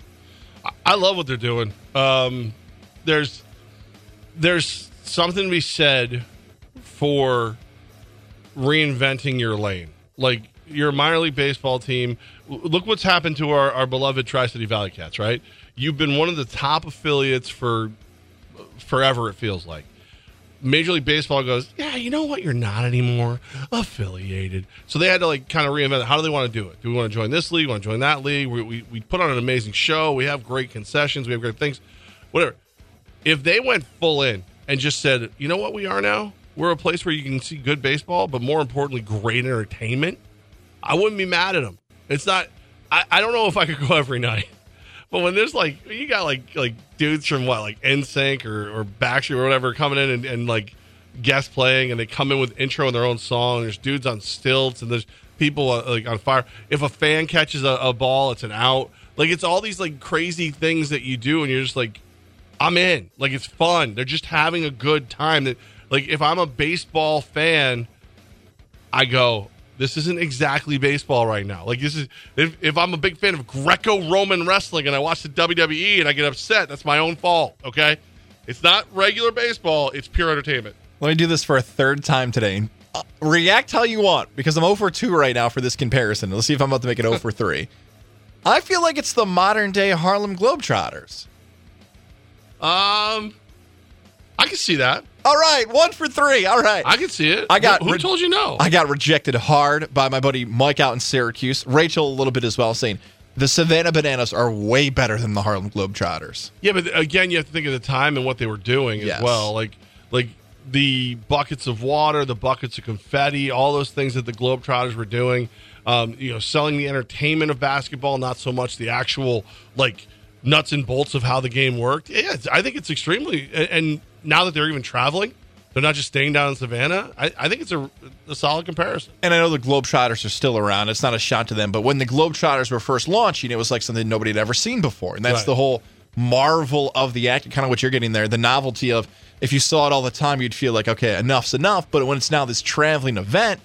I 0.85 0.97
love 0.97 1.17
what 1.17 1.29
they're 1.29 1.37
doing. 1.37 1.73
Um, 1.95 2.53
there's 3.05 3.44
there's 4.37 4.91
something 5.05 5.45
to 5.45 5.51
be 5.51 5.61
said 5.61 6.25
for 6.83 7.57
reinventing 8.57 9.39
your 9.39 9.57
lane. 9.57 9.91
Like 10.17 10.43
your 10.67 10.93
minor 10.93 11.19
league 11.19 11.35
baseball 11.35 11.79
team. 11.79 12.17
Look 12.49 12.87
what's 12.87 13.03
happened 13.03 13.37
to 13.39 13.51
our, 13.51 13.73
our 13.73 13.87
beloved 13.87 14.27
Tri 14.27 14.47
City 14.47 14.67
Valley 14.67 14.91
Cats. 14.91 15.19
Right, 15.19 15.43
you've 15.75 15.99
been 15.99 16.17
one 16.17 16.29
of 16.29 16.37
the 16.37 16.45
top 16.45 16.87
affiliates 16.87 17.49
for 17.49 17.91
forever. 18.79 19.29
It 19.29 19.35
feels 19.35 19.67
like. 19.67 19.85
Major 20.63 20.93
League 20.93 21.05
Baseball 21.05 21.43
goes, 21.43 21.69
yeah, 21.77 21.95
you 21.95 22.09
know 22.09 22.25
what? 22.25 22.43
You're 22.43 22.55
not 22.55 22.87
anymore 22.87 23.39
affiliated. 23.71 24.67
So 24.87 24.99
they 24.99 25.09
had 25.09 25.21
to 25.21 25.27
like 25.27 25.47
kind 25.51 25.67
of 25.67 25.75
reinvent 25.75 26.01
it. 26.01 26.07
How 26.07 26.17
do 26.17 26.23
they 26.23 26.31
want 26.31 26.51
to 26.51 26.59
do 26.59 26.67
it? 26.71 26.81
Do 26.81 26.89
we 26.89 26.95
want 26.95 27.13
to 27.13 27.15
join 27.15 27.31
this 27.31 27.53
league? 27.53 27.69
Want 27.69 27.83
to 27.83 27.91
join 27.91 28.01
that 28.01 28.23
league? 28.23 28.49
We, 28.49 28.63
we, 28.63 28.83
we 28.91 29.01
put 29.01 29.21
on 29.21 29.31
an 29.31 29.37
amazing 29.37 29.75
show. 29.75 30.15
We 30.15 30.25
have 30.25 30.43
great 30.43 30.71
concessions. 30.71 31.27
We 31.27 31.33
have 31.33 31.43
great 31.43 31.59
things. 31.59 31.83
Whatever. 32.31 32.57
If 33.25 33.43
they 33.43 33.61
went 33.61 33.85
full 34.01 34.23
in 34.23 34.45
and 34.69 34.79
just 34.81 35.01
said, 35.01 35.31
you 35.39 35.49
know 35.49 35.57
what 35.57 35.73
we 35.73 35.87
are 35.87 36.01
now? 36.01 36.33
We're 36.57 36.71
a 36.71 36.77
place 36.77 37.05
where 37.05 37.15
you 37.15 37.23
can 37.23 37.41
see 37.41 37.57
good 37.57 37.83
baseball, 37.83 38.29
but 38.29 38.41
more 38.41 38.61
importantly, 38.61 39.01
great 39.01 39.45
entertainment. 39.45 40.19
I 40.83 40.95
wouldn't 40.95 41.17
be 41.19 41.25
mad 41.25 41.57
at 41.57 41.63
them. 41.63 41.79
It's 42.09 42.27
not. 42.27 42.49
I, 42.93 43.05
I 43.11 43.21
don't 43.21 43.33
know 43.33 43.47
if 43.47 43.57
I 43.57 43.67
could 43.67 43.89
go 43.89 43.97
every 43.97 44.19
night. 44.19 44.49
But 45.11 45.23
when 45.23 45.37
there's 45.37 45.55
like 45.55 45.89
you 45.89 46.09
got 46.09 46.25
like 46.25 46.57
like 46.57 46.75
dudes 46.97 47.25
from 47.25 47.47
what 47.47 47.61
like 47.61 47.81
NSYNC 47.83 48.45
or 48.45 48.69
or 48.69 48.85
Backstreet 48.85 49.37
or 49.37 49.45
whatever 49.45 49.73
coming 49.73 49.97
in 49.97 50.11
and, 50.11 50.25
and 50.25 50.49
like 50.49 50.75
guest 51.23 51.53
playing 51.53 51.93
and 51.93 52.01
they 52.01 52.07
come 52.07 52.33
in 52.33 52.41
with 52.41 52.59
intro 52.59 52.87
and 52.87 52.97
their 52.97 53.05
own 53.05 53.19
song. 53.19 53.63
There's 53.63 53.79
dudes 53.79 54.07
on 54.07 54.21
stilts 54.21 54.83
and 54.83 54.91
there's 54.91 55.07
people 55.39 55.71
uh, 55.71 55.85
like 55.87 56.09
on 56.09 56.19
fire. 56.19 56.45
If 56.71 56.83
a 56.83 56.89
fan 56.89 57.27
catches 57.27 57.65
a, 57.65 57.77
a 57.81 57.93
ball, 57.93 58.33
it's 58.33 58.43
an 58.43 58.53
out. 58.53 58.91
Like 59.17 59.31
it's 59.31 59.45
all 59.45 59.61
these 59.61 59.79
like 59.79 60.01
crazy 60.01 60.51
things 60.51 60.91
that 60.91 61.03
you 61.03 61.17
do, 61.17 61.43
and 61.43 61.51
you're 61.51 61.63
just 61.63 61.77
like, 61.77 62.01
I'm 62.65 62.79
in. 62.79 63.11
Like 63.19 63.33
it's 63.33 63.45
fun. 63.45 63.95
They're 63.95 64.07
just 64.07 64.25
having 64.25 64.65
a 64.65 64.71
good 64.71 65.11
time. 65.11 65.45
That 65.45 65.59
like 65.91 66.09
if 66.09 66.23
I'm 66.23 66.39
a 66.39 66.47
baseball 66.47 67.21
fan, 67.21 67.87
I 68.91 69.05
go, 69.05 69.51
this 69.77 69.99
isn't 69.99 70.19
exactly 70.19 70.79
baseball 70.79 71.27
right 71.27 71.45
now. 71.45 71.67
Like 71.67 71.81
this 71.81 71.95
is 71.95 72.09
if, 72.37 72.57
if 72.63 72.79
I'm 72.79 72.95
a 72.95 72.97
big 72.97 73.19
fan 73.19 73.35
of 73.35 73.47
Greco-Roman 73.47 74.47
wrestling 74.47 74.87
and 74.87 74.97
I 74.97 74.99
watch 74.99 75.23
the 75.23 75.29
WWE 75.29 76.01
and 76.01 76.09
I 76.09 76.15
get 76.15 76.25
upset, 76.25 76.71
that's 76.71 76.87
my 76.87 76.99
own 76.99 77.17
fault. 77.17 77.55
Okay, 77.67 77.99
it's 78.47 78.63
not 78.63 78.87
regular 78.95 79.31
baseball. 79.31 79.91
It's 79.91 80.09
pure 80.09 80.31
entertainment. 80.31 80.75
Let 81.01 81.11
me 81.11 81.15
do 81.17 81.27
this 81.27 81.45
for 81.45 81.59
a 81.59 81.63
third 81.63 82.03
time 82.03 82.33
today. 82.33 82.71
Uh, 82.95 83.03
react 83.21 83.73
how 83.73 83.83
you 83.83 84.01
want 84.01 84.35
because 84.37 84.57
I'm 84.57 84.63
0 84.63 84.77
for 84.77 84.91
2 84.91 85.15
right 85.15 85.35
now 85.35 85.51
for 85.51 85.61
this 85.61 85.77
comparison. 85.77 86.31
Let's 86.31 86.47
see 86.47 86.55
if 86.55 86.63
I'm 86.63 86.71
about 86.71 86.81
to 86.83 86.89
make 86.89 86.99
it 86.99 87.03
0 87.03 87.19
for 87.19 87.31
3. 87.31 87.69
I 88.47 88.61
feel 88.61 88.81
like 88.81 88.97
it's 88.97 89.13
the 89.13 89.27
modern 89.27 89.71
day 89.71 89.91
Harlem 89.91 90.35
Globetrotters. 90.35 91.27
Um, 92.61 93.35
I 94.39 94.47
can 94.47 94.57
see 94.57 94.77
that. 94.77 95.05
All 95.25 95.37
right, 95.37 95.65
one 95.69 95.93
for 95.93 96.07
three. 96.07 96.45
All 96.47 96.61
right. 96.61 96.83
I 96.87 96.97
can 96.97 97.09
see 97.09 97.31
it. 97.31 97.47
I 97.49 97.59
got 97.61 97.81
Who, 97.81 97.87
who 97.89 97.93
re- 97.95 97.99
told 97.99 98.21
you 98.21 98.29
no? 98.29 98.57
I 98.61 98.69
got 98.69 98.89
rejected 98.89 99.35
hard 99.35 99.93
by 99.95 100.09
my 100.09 100.21
buddy 100.21 100.45
Mike 100.45 100.81
out 100.81 100.93
in 100.93 101.01
Syracuse. 101.01 101.67
Rachel 101.67 102.09
a 102.09 102.15
little 102.15 102.31
bit 102.31 102.45
as 102.45 102.59
well, 102.59 102.75
saying 102.75 102.99
the 103.37 103.49
Savannah 103.49 103.91
Bananas 103.93 104.33
are 104.35 104.51
way 104.51 104.91
better 104.91 105.17
than 105.19 105.33
the 105.35 105.43
Harlem 105.43 105.71
Globetrotters. 105.71 106.51
Yeah, 106.61 106.73
but 106.73 106.97
again, 106.99 107.31
you 107.31 107.39
have 107.39 107.47
to 107.47 107.53
think 107.53 107.67
of 107.67 107.73
the 107.73 107.79
time 107.79 108.17
and 108.17 108.27
what 108.27 108.37
they 108.39 108.47
were 108.47 108.59
doing 108.59 109.01
as 109.01 109.07
Yes. 109.07 109.23
well. 109.23 109.53
Like, 109.55 109.73
like 110.11 110.29
the 110.71 111.15
buckets 111.29 111.67
of 111.67 111.83
water, 111.83 112.25
the 112.27 112.35
buckets 112.35 112.77
of 112.79 112.85
confetti, 112.85 113.51
all 113.51 113.73
those 113.73 113.91
things 113.91 114.15
that 114.15 114.27
the 114.27 114.33
Globetrotters 114.33 114.95
were 114.95 115.05
doing. 115.07 115.49
Um, 115.87 116.17
you 116.19 116.33
know, 116.33 116.39
selling 116.39 116.77
the 116.79 116.89
entertainment 116.89 117.51
of 117.51 117.61
basketball, 117.61 118.17
not 118.19 118.37
so 118.39 118.51
much 118.53 118.77
the 118.79 118.89
actual 118.91 119.45
like 119.77 120.07
nuts 120.45 120.73
and 120.73 120.87
bolts 120.87 121.15
of 121.15 121.23
how 121.23 121.41
the 121.41 121.49
game 121.49 121.79
worked. 121.79 122.11
Yeah, 122.11 122.37
I 122.53 122.63
think 122.63 122.77
it's 122.77 122.91
extremely. 122.91 123.51
And, 123.53 124.01
now 124.27 124.47
that 124.47 124.55
they're 124.55 124.71
even 124.71 124.81
traveling, 124.81 125.35
they're 125.75 125.83
not 125.83 125.95
just 125.95 126.09
staying 126.09 126.33
down 126.33 126.49
in 126.49 126.57
Savannah. 126.57 127.13
I, 127.19 127.31
I 127.39 127.49
think 127.51 127.61
it's 127.61 127.73
a, 127.73 127.91
a 128.27 128.35
solid 128.35 128.65
comparison. 128.65 129.13
And 129.23 129.35
I 129.35 129.39
know 129.39 129.51
the 129.51 129.59
Globetrotters 129.59 130.25
are 130.25 130.31
still 130.31 130.57
around. 130.57 130.89
It's 130.89 131.03
not 131.03 131.13
a 131.13 131.19
shot 131.19 131.49
to 131.49 131.55
them, 131.55 131.73
but 131.73 131.83
when 131.83 131.99
the 131.99 132.07
Globetrotters 132.07 132.71
were 132.71 132.81
first 132.81 133.07
launching, 133.07 133.51
it 133.51 133.59
was 133.59 133.71
like 133.71 133.83
something 133.83 134.09
nobody 134.09 134.31
had 134.31 134.39
ever 134.39 134.55
seen 134.55 134.81
before. 134.81 135.15
And 135.15 135.23
that's 135.23 135.41
Right. 135.41 135.47
the 135.47 135.55
whole 135.57 135.83
marvel 136.17 136.91
of 136.95 137.13
the 137.13 137.29
act, 137.29 137.51
kind 137.51 137.65
of 137.65 137.69
what 137.69 137.83
you're 137.83 137.91
getting 137.91 138.13
there. 138.13 138.29
The 138.29 138.39
novelty 138.39 138.93
of 138.93 139.09
if 139.41 139.53
you 139.53 139.61
saw 139.61 139.87
it 139.87 139.93
all 139.93 140.01
the 140.01 140.11
time, 140.11 140.41
you'd 140.41 140.55
feel 140.55 140.73
like, 140.73 140.89
okay, 140.89 141.19
enough's 141.19 141.53
enough. 141.55 141.91
But 141.91 142.07
when 142.07 142.17
it's 142.17 142.31
now 142.31 142.45
this 142.45 142.63
traveling 142.63 143.19
event, 143.19 143.61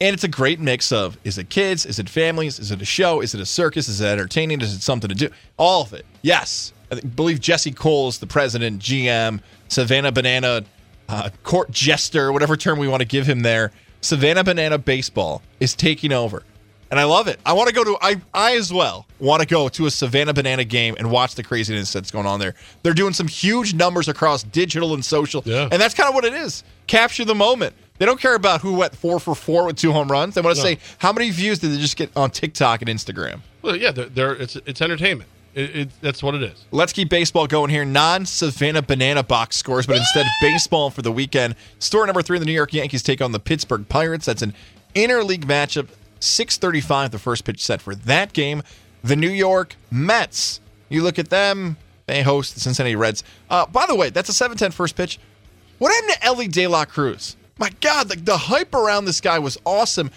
and 0.00 0.14
it's 0.14 0.24
a 0.24 0.28
great 0.28 0.60
mix 0.60 0.92
of 0.92 1.16
is 1.24 1.38
it 1.38 1.48
kids, 1.48 1.86
is 1.86 1.98
it 1.98 2.08
families, 2.08 2.58
is 2.58 2.70
it 2.70 2.82
a 2.82 2.84
show, 2.84 3.20
is 3.20 3.34
it 3.34 3.40
a 3.40 3.46
circus, 3.46 3.88
is 3.88 4.00
it 4.00 4.06
entertaining, 4.06 4.60
is 4.60 4.74
it 4.74 4.82
something 4.82 5.08
to 5.08 5.14
do? 5.14 5.30
All 5.56 5.82
of 5.82 5.92
it. 5.92 6.04
Yes. 6.22 6.72
I 6.90 7.00
believe 7.00 7.40
Jesse 7.40 7.72
Cole 7.72 8.08
is 8.08 8.18
the 8.18 8.26
president, 8.26 8.80
GM, 8.80 9.40
Savannah 9.68 10.12
Banana, 10.12 10.64
uh, 11.08 11.30
court 11.42 11.70
jester, 11.70 12.32
whatever 12.32 12.56
term 12.56 12.78
we 12.78 12.88
want 12.88 13.00
to 13.00 13.08
give 13.08 13.26
him 13.26 13.40
there. 13.40 13.72
Savannah 14.00 14.44
Banana 14.44 14.78
Baseball 14.78 15.42
is 15.60 15.74
taking 15.74 16.12
over. 16.12 16.42
And 16.90 17.00
I 17.00 17.04
love 17.04 17.26
it. 17.26 17.40
I 17.44 17.54
want 17.54 17.68
to 17.68 17.74
go 17.74 17.82
to 17.82 17.96
I 18.00 18.20
I 18.32 18.56
as 18.56 18.72
well 18.72 19.06
want 19.18 19.40
to 19.40 19.48
go 19.48 19.68
to 19.68 19.86
a 19.86 19.90
Savannah 19.90 20.34
Banana 20.34 20.62
game 20.64 20.94
and 20.98 21.10
watch 21.10 21.34
the 21.34 21.42
craziness 21.42 21.92
that's 21.92 22.10
going 22.10 22.26
on 22.26 22.38
there. 22.38 22.54
They're 22.82 22.94
doing 22.94 23.14
some 23.14 23.26
huge 23.26 23.74
numbers 23.74 24.06
across 24.06 24.44
digital 24.44 24.94
and 24.94 25.04
social. 25.04 25.42
Yeah. 25.44 25.68
And 25.72 25.80
that's 25.80 25.94
kind 25.94 26.08
of 26.08 26.14
what 26.14 26.24
it 26.24 26.34
is. 26.34 26.62
Capture 26.86 27.24
the 27.24 27.34
moment. 27.34 27.74
They 27.98 28.06
don't 28.06 28.20
care 28.20 28.34
about 28.34 28.60
who 28.60 28.74
went 28.74 28.96
four 28.96 29.20
for 29.20 29.34
four 29.34 29.66
with 29.66 29.76
two 29.76 29.92
home 29.92 30.10
runs. 30.10 30.34
They 30.34 30.40
want 30.40 30.56
to 30.56 30.62
No. 30.62 30.68
say 30.68 30.78
how 30.98 31.12
many 31.12 31.30
views 31.30 31.60
did 31.60 31.70
they 31.70 31.78
just 31.78 31.96
get 31.96 32.10
on 32.16 32.30
TikTok 32.30 32.82
and 32.82 32.90
Instagram. 32.90 33.40
Well, 33.62 33.76
yeah, 33.76 33.92
they're, 33.92 34.06
they're 34.06 34.34
it's 34.34 34.56
it's 34.66 34.82
entertainment. 34.82 35.30
It, 35.54 35.76
it, 35.76 35.90
that's 36.00 36.20
what 36.20 36.34
it 36.34 36.42
is. 36.42 36.64
Let's 36.72 36.92
keep 36.92 37.08
baseball 37.08 37.46
going 37.46 37.70
here. 37.70 37.84
Non 37.84 38.26
Savannah 38.26 38.82
Banana 38.82 39.22
box 39.22 39.56
scores, 39.56 39.86
but 39.86 39.96
instead 39.96 40.26
baseball 40.40 40.90
for 40.90 41.02
the 41.02 41.12
weekend. 41.12 41.54
Store 41.78 42.04
number 42.06 42.22
three: 42.22 42.40
the 42.40 42.44
New 42.44 42.52
York 42.52 42.72
Yankees 42.72 43.02
take 43.04 43.22
on 43.22 43.30
the 43.30 43.38
Pittsburgh 43.38 43.88
Pirates. 43.88 44.26
That's 44.26 44.42
an 44.42 44.54
interleague 44.96 45.44
matchup. 45.44 45.88
Six 46.18 46.56
thirty-five, 46.56 47.12
the 47.12 47.18
first 47.20 47.44
pitch 47.44 47.62
set 47.62 47.80
for 47.80 47.94
that 47.94 48.32
game. 48.32 48.62
The 49.04 49.14
New 49.14 49.30
York 49.30 49.76
Mets. 49.92 50.60
You 50.88 51.02
look 51.04 51.18
at 51.20 51.30
them; 51.30 51.76
they 52.06 52.22
host 52.22 52.54
the 52.54 52.60
Cincinnati 52.60 52.96
Reds. 52.96 53.22
Uh, 53.48 53.66
by 53.66 53.86
the 53.86 53.94
way, 53.94 54.10
that's 54.10 54.28
a 54.28 54.48
7-10 54.48 54.72
first 54.72 54.96
pitch. 54.96 55.18
What 55.78 55.92
happened 55.94 56.12
to 56.14 56.24
Elly 56.24 56.48
De 56.48 56.66
La 56.66 56.84
Cruz? 56.84 57.36
My 57.58 57.70
God, 57.80 58.08
the, 58.08 58.16
the 58.16 58.36
hype 58.36 58.74
around 58.74 59.04
this 59.04 59.20
guy 59.20 59.38
was 59.38 59.58
awesome. 59.64 60.10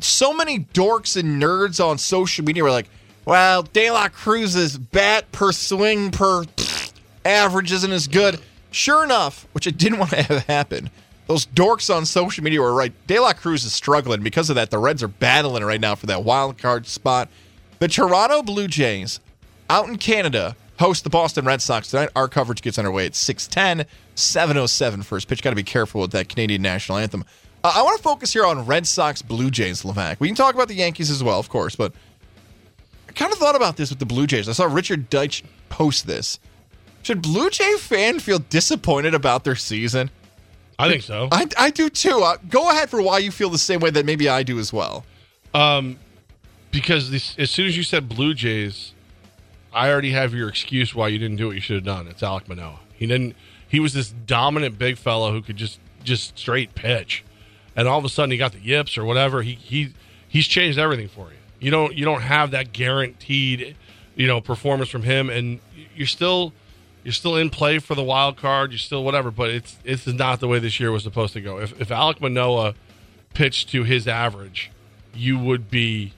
So 0.00 0.32
many 0.32 0.60
dorks 0.60 1.16
and 1.16 1.40
nerds 1.40 1.84
on 1.84 1.98
social 1.98 2.44
media 2.44 2.64
were 2.64 2.70
like, 2.70 2.88
well, 3.24 3.62
De 3.62 3.90
La 3.90 4.08
Cruz's 4.08 4.76
bat 4.76 5.30
per 5.32 5.52
swing 5.52 6.10
per 6.10 6.44
average 7.24 7.72
isn't 7.72 7.92
as 7.92 8.06
good. 8.06 8.40
Sure 8.70 9.04
enough, 9.04 9.46
which 9.52 9.66
I 9.66 9.70
didn't 9.70 9.98
want 10.00 10.10
to 10.10 10.22
have 10.22 10.46
happen, 10.46 10.90
those 11.26 11.46
dorks 11.46 11.94
on 11.94 12.04
social 12.04 12.44
media 12.44 12.60
were 12.60 12.74
right. 12.74 12.92
De 13.06 13.18
La 13.18 13.32
Cruz 13.32 13.64
is 13.64 13.72
struggling. 13.72 14.22
Because 14.22 14.50
of 14.50 14.56
that, 14.56 14.70
the 14.70 14.78
Reds 14.78 15.02
are 15.02 15.08
battling 15.08 15.64
right 15.64 15.80
now 15.80 15.94
for 15.94 16.06
that 16.06 16.24
wild 16.24 16.58
card 16.58 16.86
spot. 16.86 17.28
The 17.78 17.88
Toronto 17.88 18.42
Blue 18.42 18.68
Jays 18.68 19.20
out 19.70 19.88
in 19.88 19.96
Canada 19.96 20.56
host 20.78 21.04
the 21.04 21.10
Boston 21.10 21.44
Red 21.44 21.62
Sox 21.62 21.90
tonight. 21.90 22.10
Our 22.14 22.28
coverage 22.28 22.62
gets 22.62 22.78
underway 22.78 23.06
at 23.06 23.14
610, 23.14 23.86
707 24.14 25.02
first 25.02 25.28
pitch. 25.28 25.42
Got 25.42 25.50
to 25.50 25.56
be 25.56 25.62
careful 25.62 26.02
with 26.02 26.12
that 26.12 26.28
Canadian 26.28 26.62
national 26.62 26.98
anthem. 26.98 27.24
Uh, 27.62 27.72
I 27.76 27.82
want 27.82 27.96
to 27.96 28.02
focus 28.02 28.32
here 28.32 28.44
on 28.44 28.66
Red 28.66 28.86
Sox 28.86 29.22
Blue 29.22 29.50
Jays, 29.50 29.82
Levac. 29.82 30.20
We 30.20 30.28
can 30.28 30.36
talk 30.36 30.54
about 30.54 30.68
the 30.68 30.74
Yankees 30.74 31.10
as 31.10 31.22
well, 31.24 31.40
of 31.40 31.48
course, 31.48 31.74
but 31.76 31.92
I 33.08 33.12
kind 33.12 33.32
of 33.32 33.38
thought 33.38 33.56
about 33.56 33.76
this 33.76 33.90
with 33.90 33.98
the 33.98 34.06
Blue 34.06 34.26
Jays. 34.26 34.48
I 34.48 34.52
saw 34.52 34.64
Richard 34.64 35.10
Deitsch 35.10 35.42
post 35.68 36.06
this. 36.06 36.38
Should 37.02 37.22
Blue 37.22 37.50
Jay 37.50 37.76
fan 37.76 38.18
feel 38.18 38.38
disappointed 38.38 39.14
about 39.14 39.44
their 39.44 39.56
season? 39.56 40.10
I 40.78 40.88
think 40.88 41.02
so. 41.02 41.28
I, 41.30 41.46
I 41.56 41.70
do 41.70 41.88
too. 41.88 42.20
Uh, 42.22 42.36
go 42.48 42.70
ahead 42.70 42.90
for 42.90 43.00
why 43.00 43.18
you 43.18 43.30
feel 43.30 43.50
the 43.50 43.58
same 43.58 43.80
way 43.80 43.90
that 43.90 44.04
maybe 44.04 44.28
I 44.28 44.42
do 44.42 44.58
as 44.58 44.72
well. 44.72 45.04
Um, 45.52 45.98
because 46.70 47.10
this, 47.10 47.36
as 47.38 47.50
soon 47.50 47.66
as 47.66 47.76
you 47.76 47.82
said 47.82 48.08
Blue 48.08 48.34
Jays, 48.34 48.92
I 49.72 49.90
already 49.90 50.10
have 50.10 50.34
your 50.34 50.48
excuse 50.48 50.94
why 50.94 51.08
you 51.08 51.18
didn't 51.18 51.36
do 51.36 51.46
what 51.46 51.54
you 51.54 51.60
should 51.60 51.76
have 51.76 51.84
done. 51.84 52.08
It's 52.08 52.22
Alek 52.22 52.48
Manoah. 52.48 52.80
He 52.94 53.06
didn't. 53.06 53.36
He 53.74 53.80
was 53.80 53.92
this 53.92 54.10
dominant 54.10 54.78
big 54.78 54.96
fellow 54.96 55.32
who 55.32 55.42
could 55.42 55.56
just 55.56 55.80
just 56.04 56.38
straight 56.38 56.76
pitch, 56.76 57.24
and 57.74 57.88
all 57.88 57.98
of 57.98 58.04
a 58.04 58.08
sudden 58.08 58.30
he 58.30 58.36
got 58.36 58.52
the 58.52 58.60
yips 58.60 58.96
or 58.96 59.04
whatever. 59.04 59.42
He 59.42 59.54
he 59.54 59.92
he's 60.28 60.46
changed 60.46 60.78
everything 60.78 61.08
for 61.08 61.30
you. 61.30 61.38
You 61.58 61.72
don't 61.72 61.92
you 61.92 62.04
don't 62.04 62.20
have 62.20 62.52
that 62.52 62.72
guaranteed 62.72 63.74
you 64.14 64.28
know 64.28 64.40
performance 64.40 64.90
from 64.90 65.02
him, 65.02 65.28
and 65.28 65.58
you're 65.92 66.06
still 66.06 66.52
you're 67.02 67.12
still 67.12 67.34
in 67.34 67.50
play 67.50 67.80
for 67.80 67.96
the 67.96 68.04
wild 68.04 68.36
card. 68.36 68.70
You're 68.70 68.78
still 68.78 69.02
whatever, 69.02 69.32
but 69.32 69.50
it's 69.50 69.76
it's 69.82 70.06
not 70.06 70.38
the 70.38 70.46
way 70.46 70.60
this 70.60 70.78
year 70.78 70.92
was 70.92 71.02
supposed 71.02 71.32
to 71.32 71.40
go. 71.40 71.58
If 71.58 71.80
if 71.80 71.88
Alek 71.88 72.20
Manoah 72.20 72.74
pitched 73.32 73.70
to 73.70 73.82
his 73.82 74.06
average, 74.06 74.70
you 75.12 75.36
would 75.36 75.68
be 75.68 76.12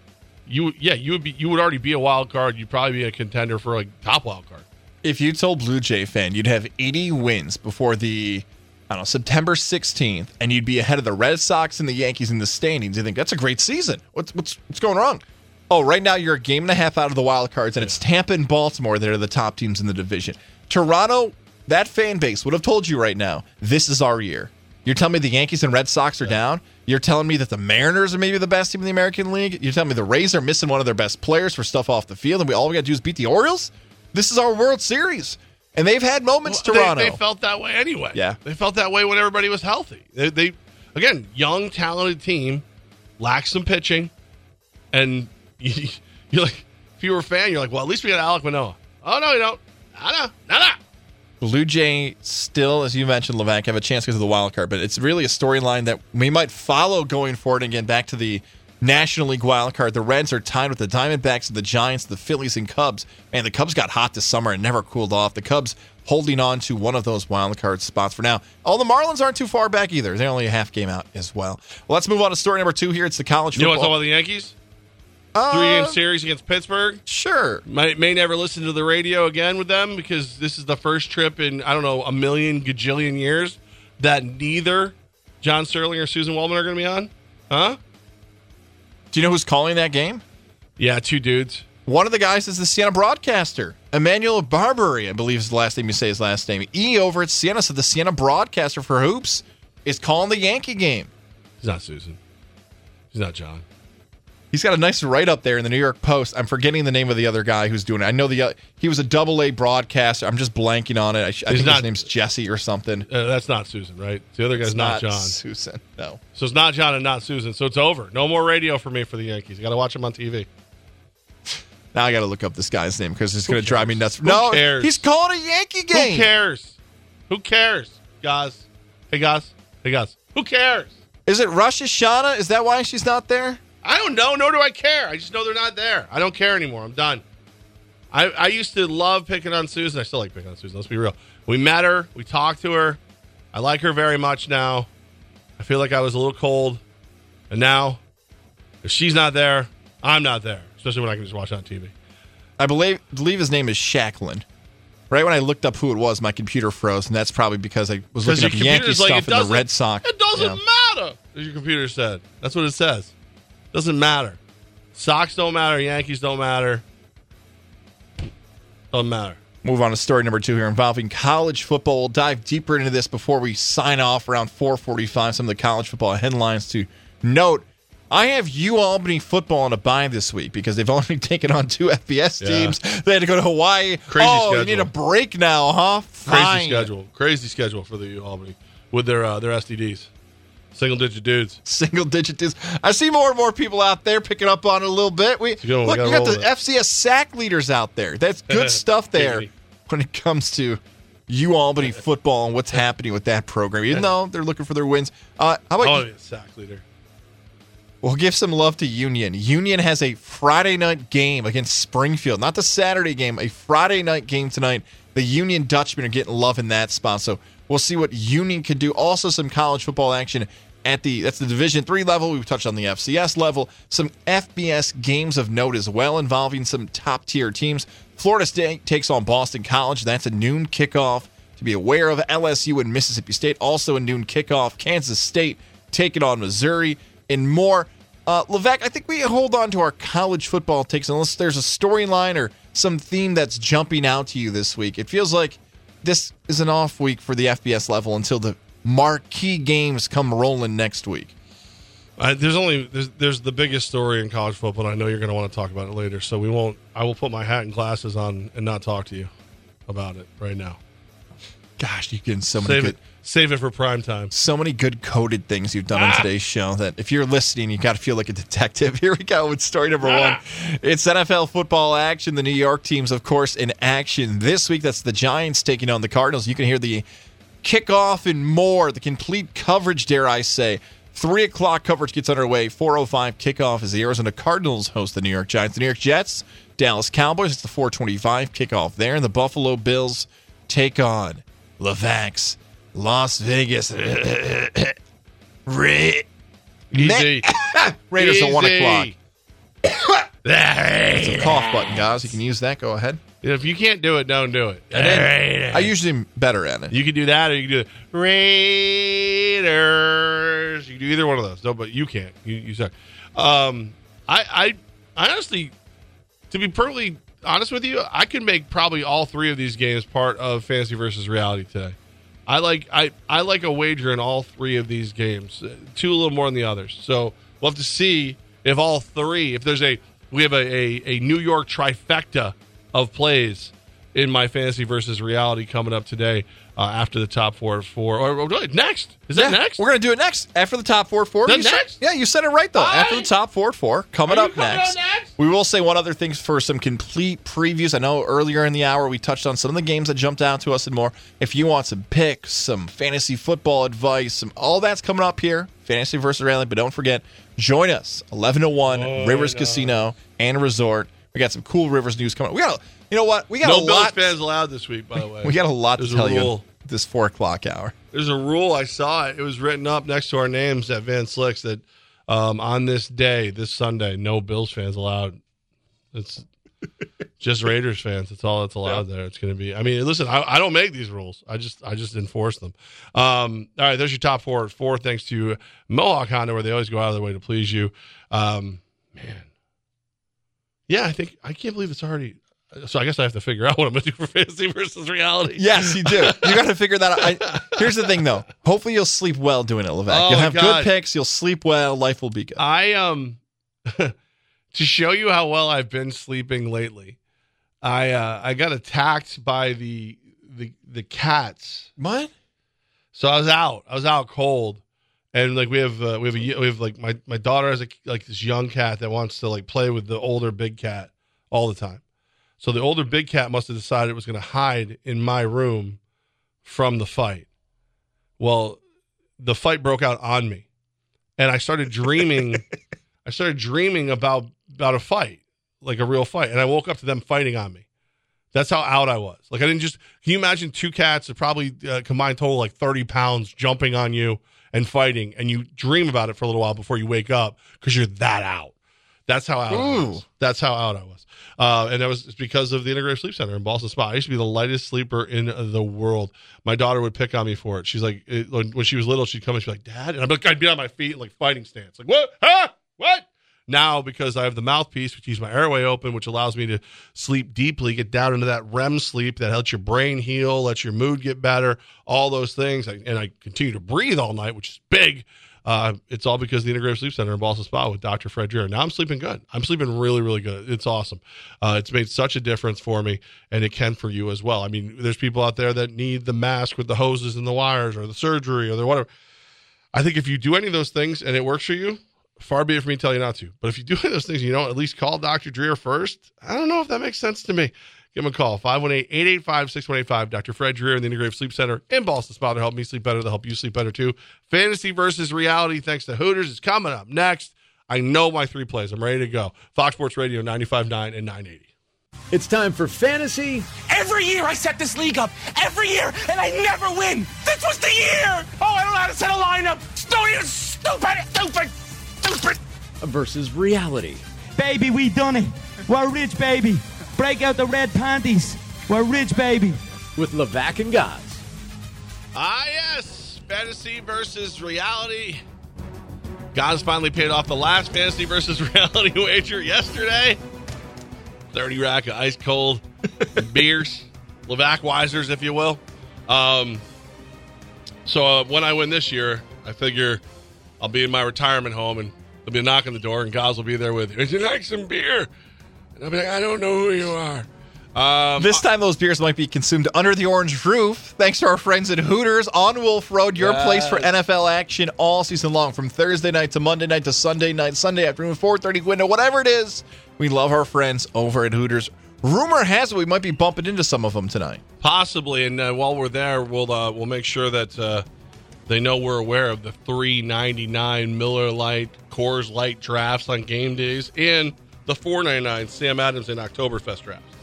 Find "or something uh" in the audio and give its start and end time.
112.48-113.24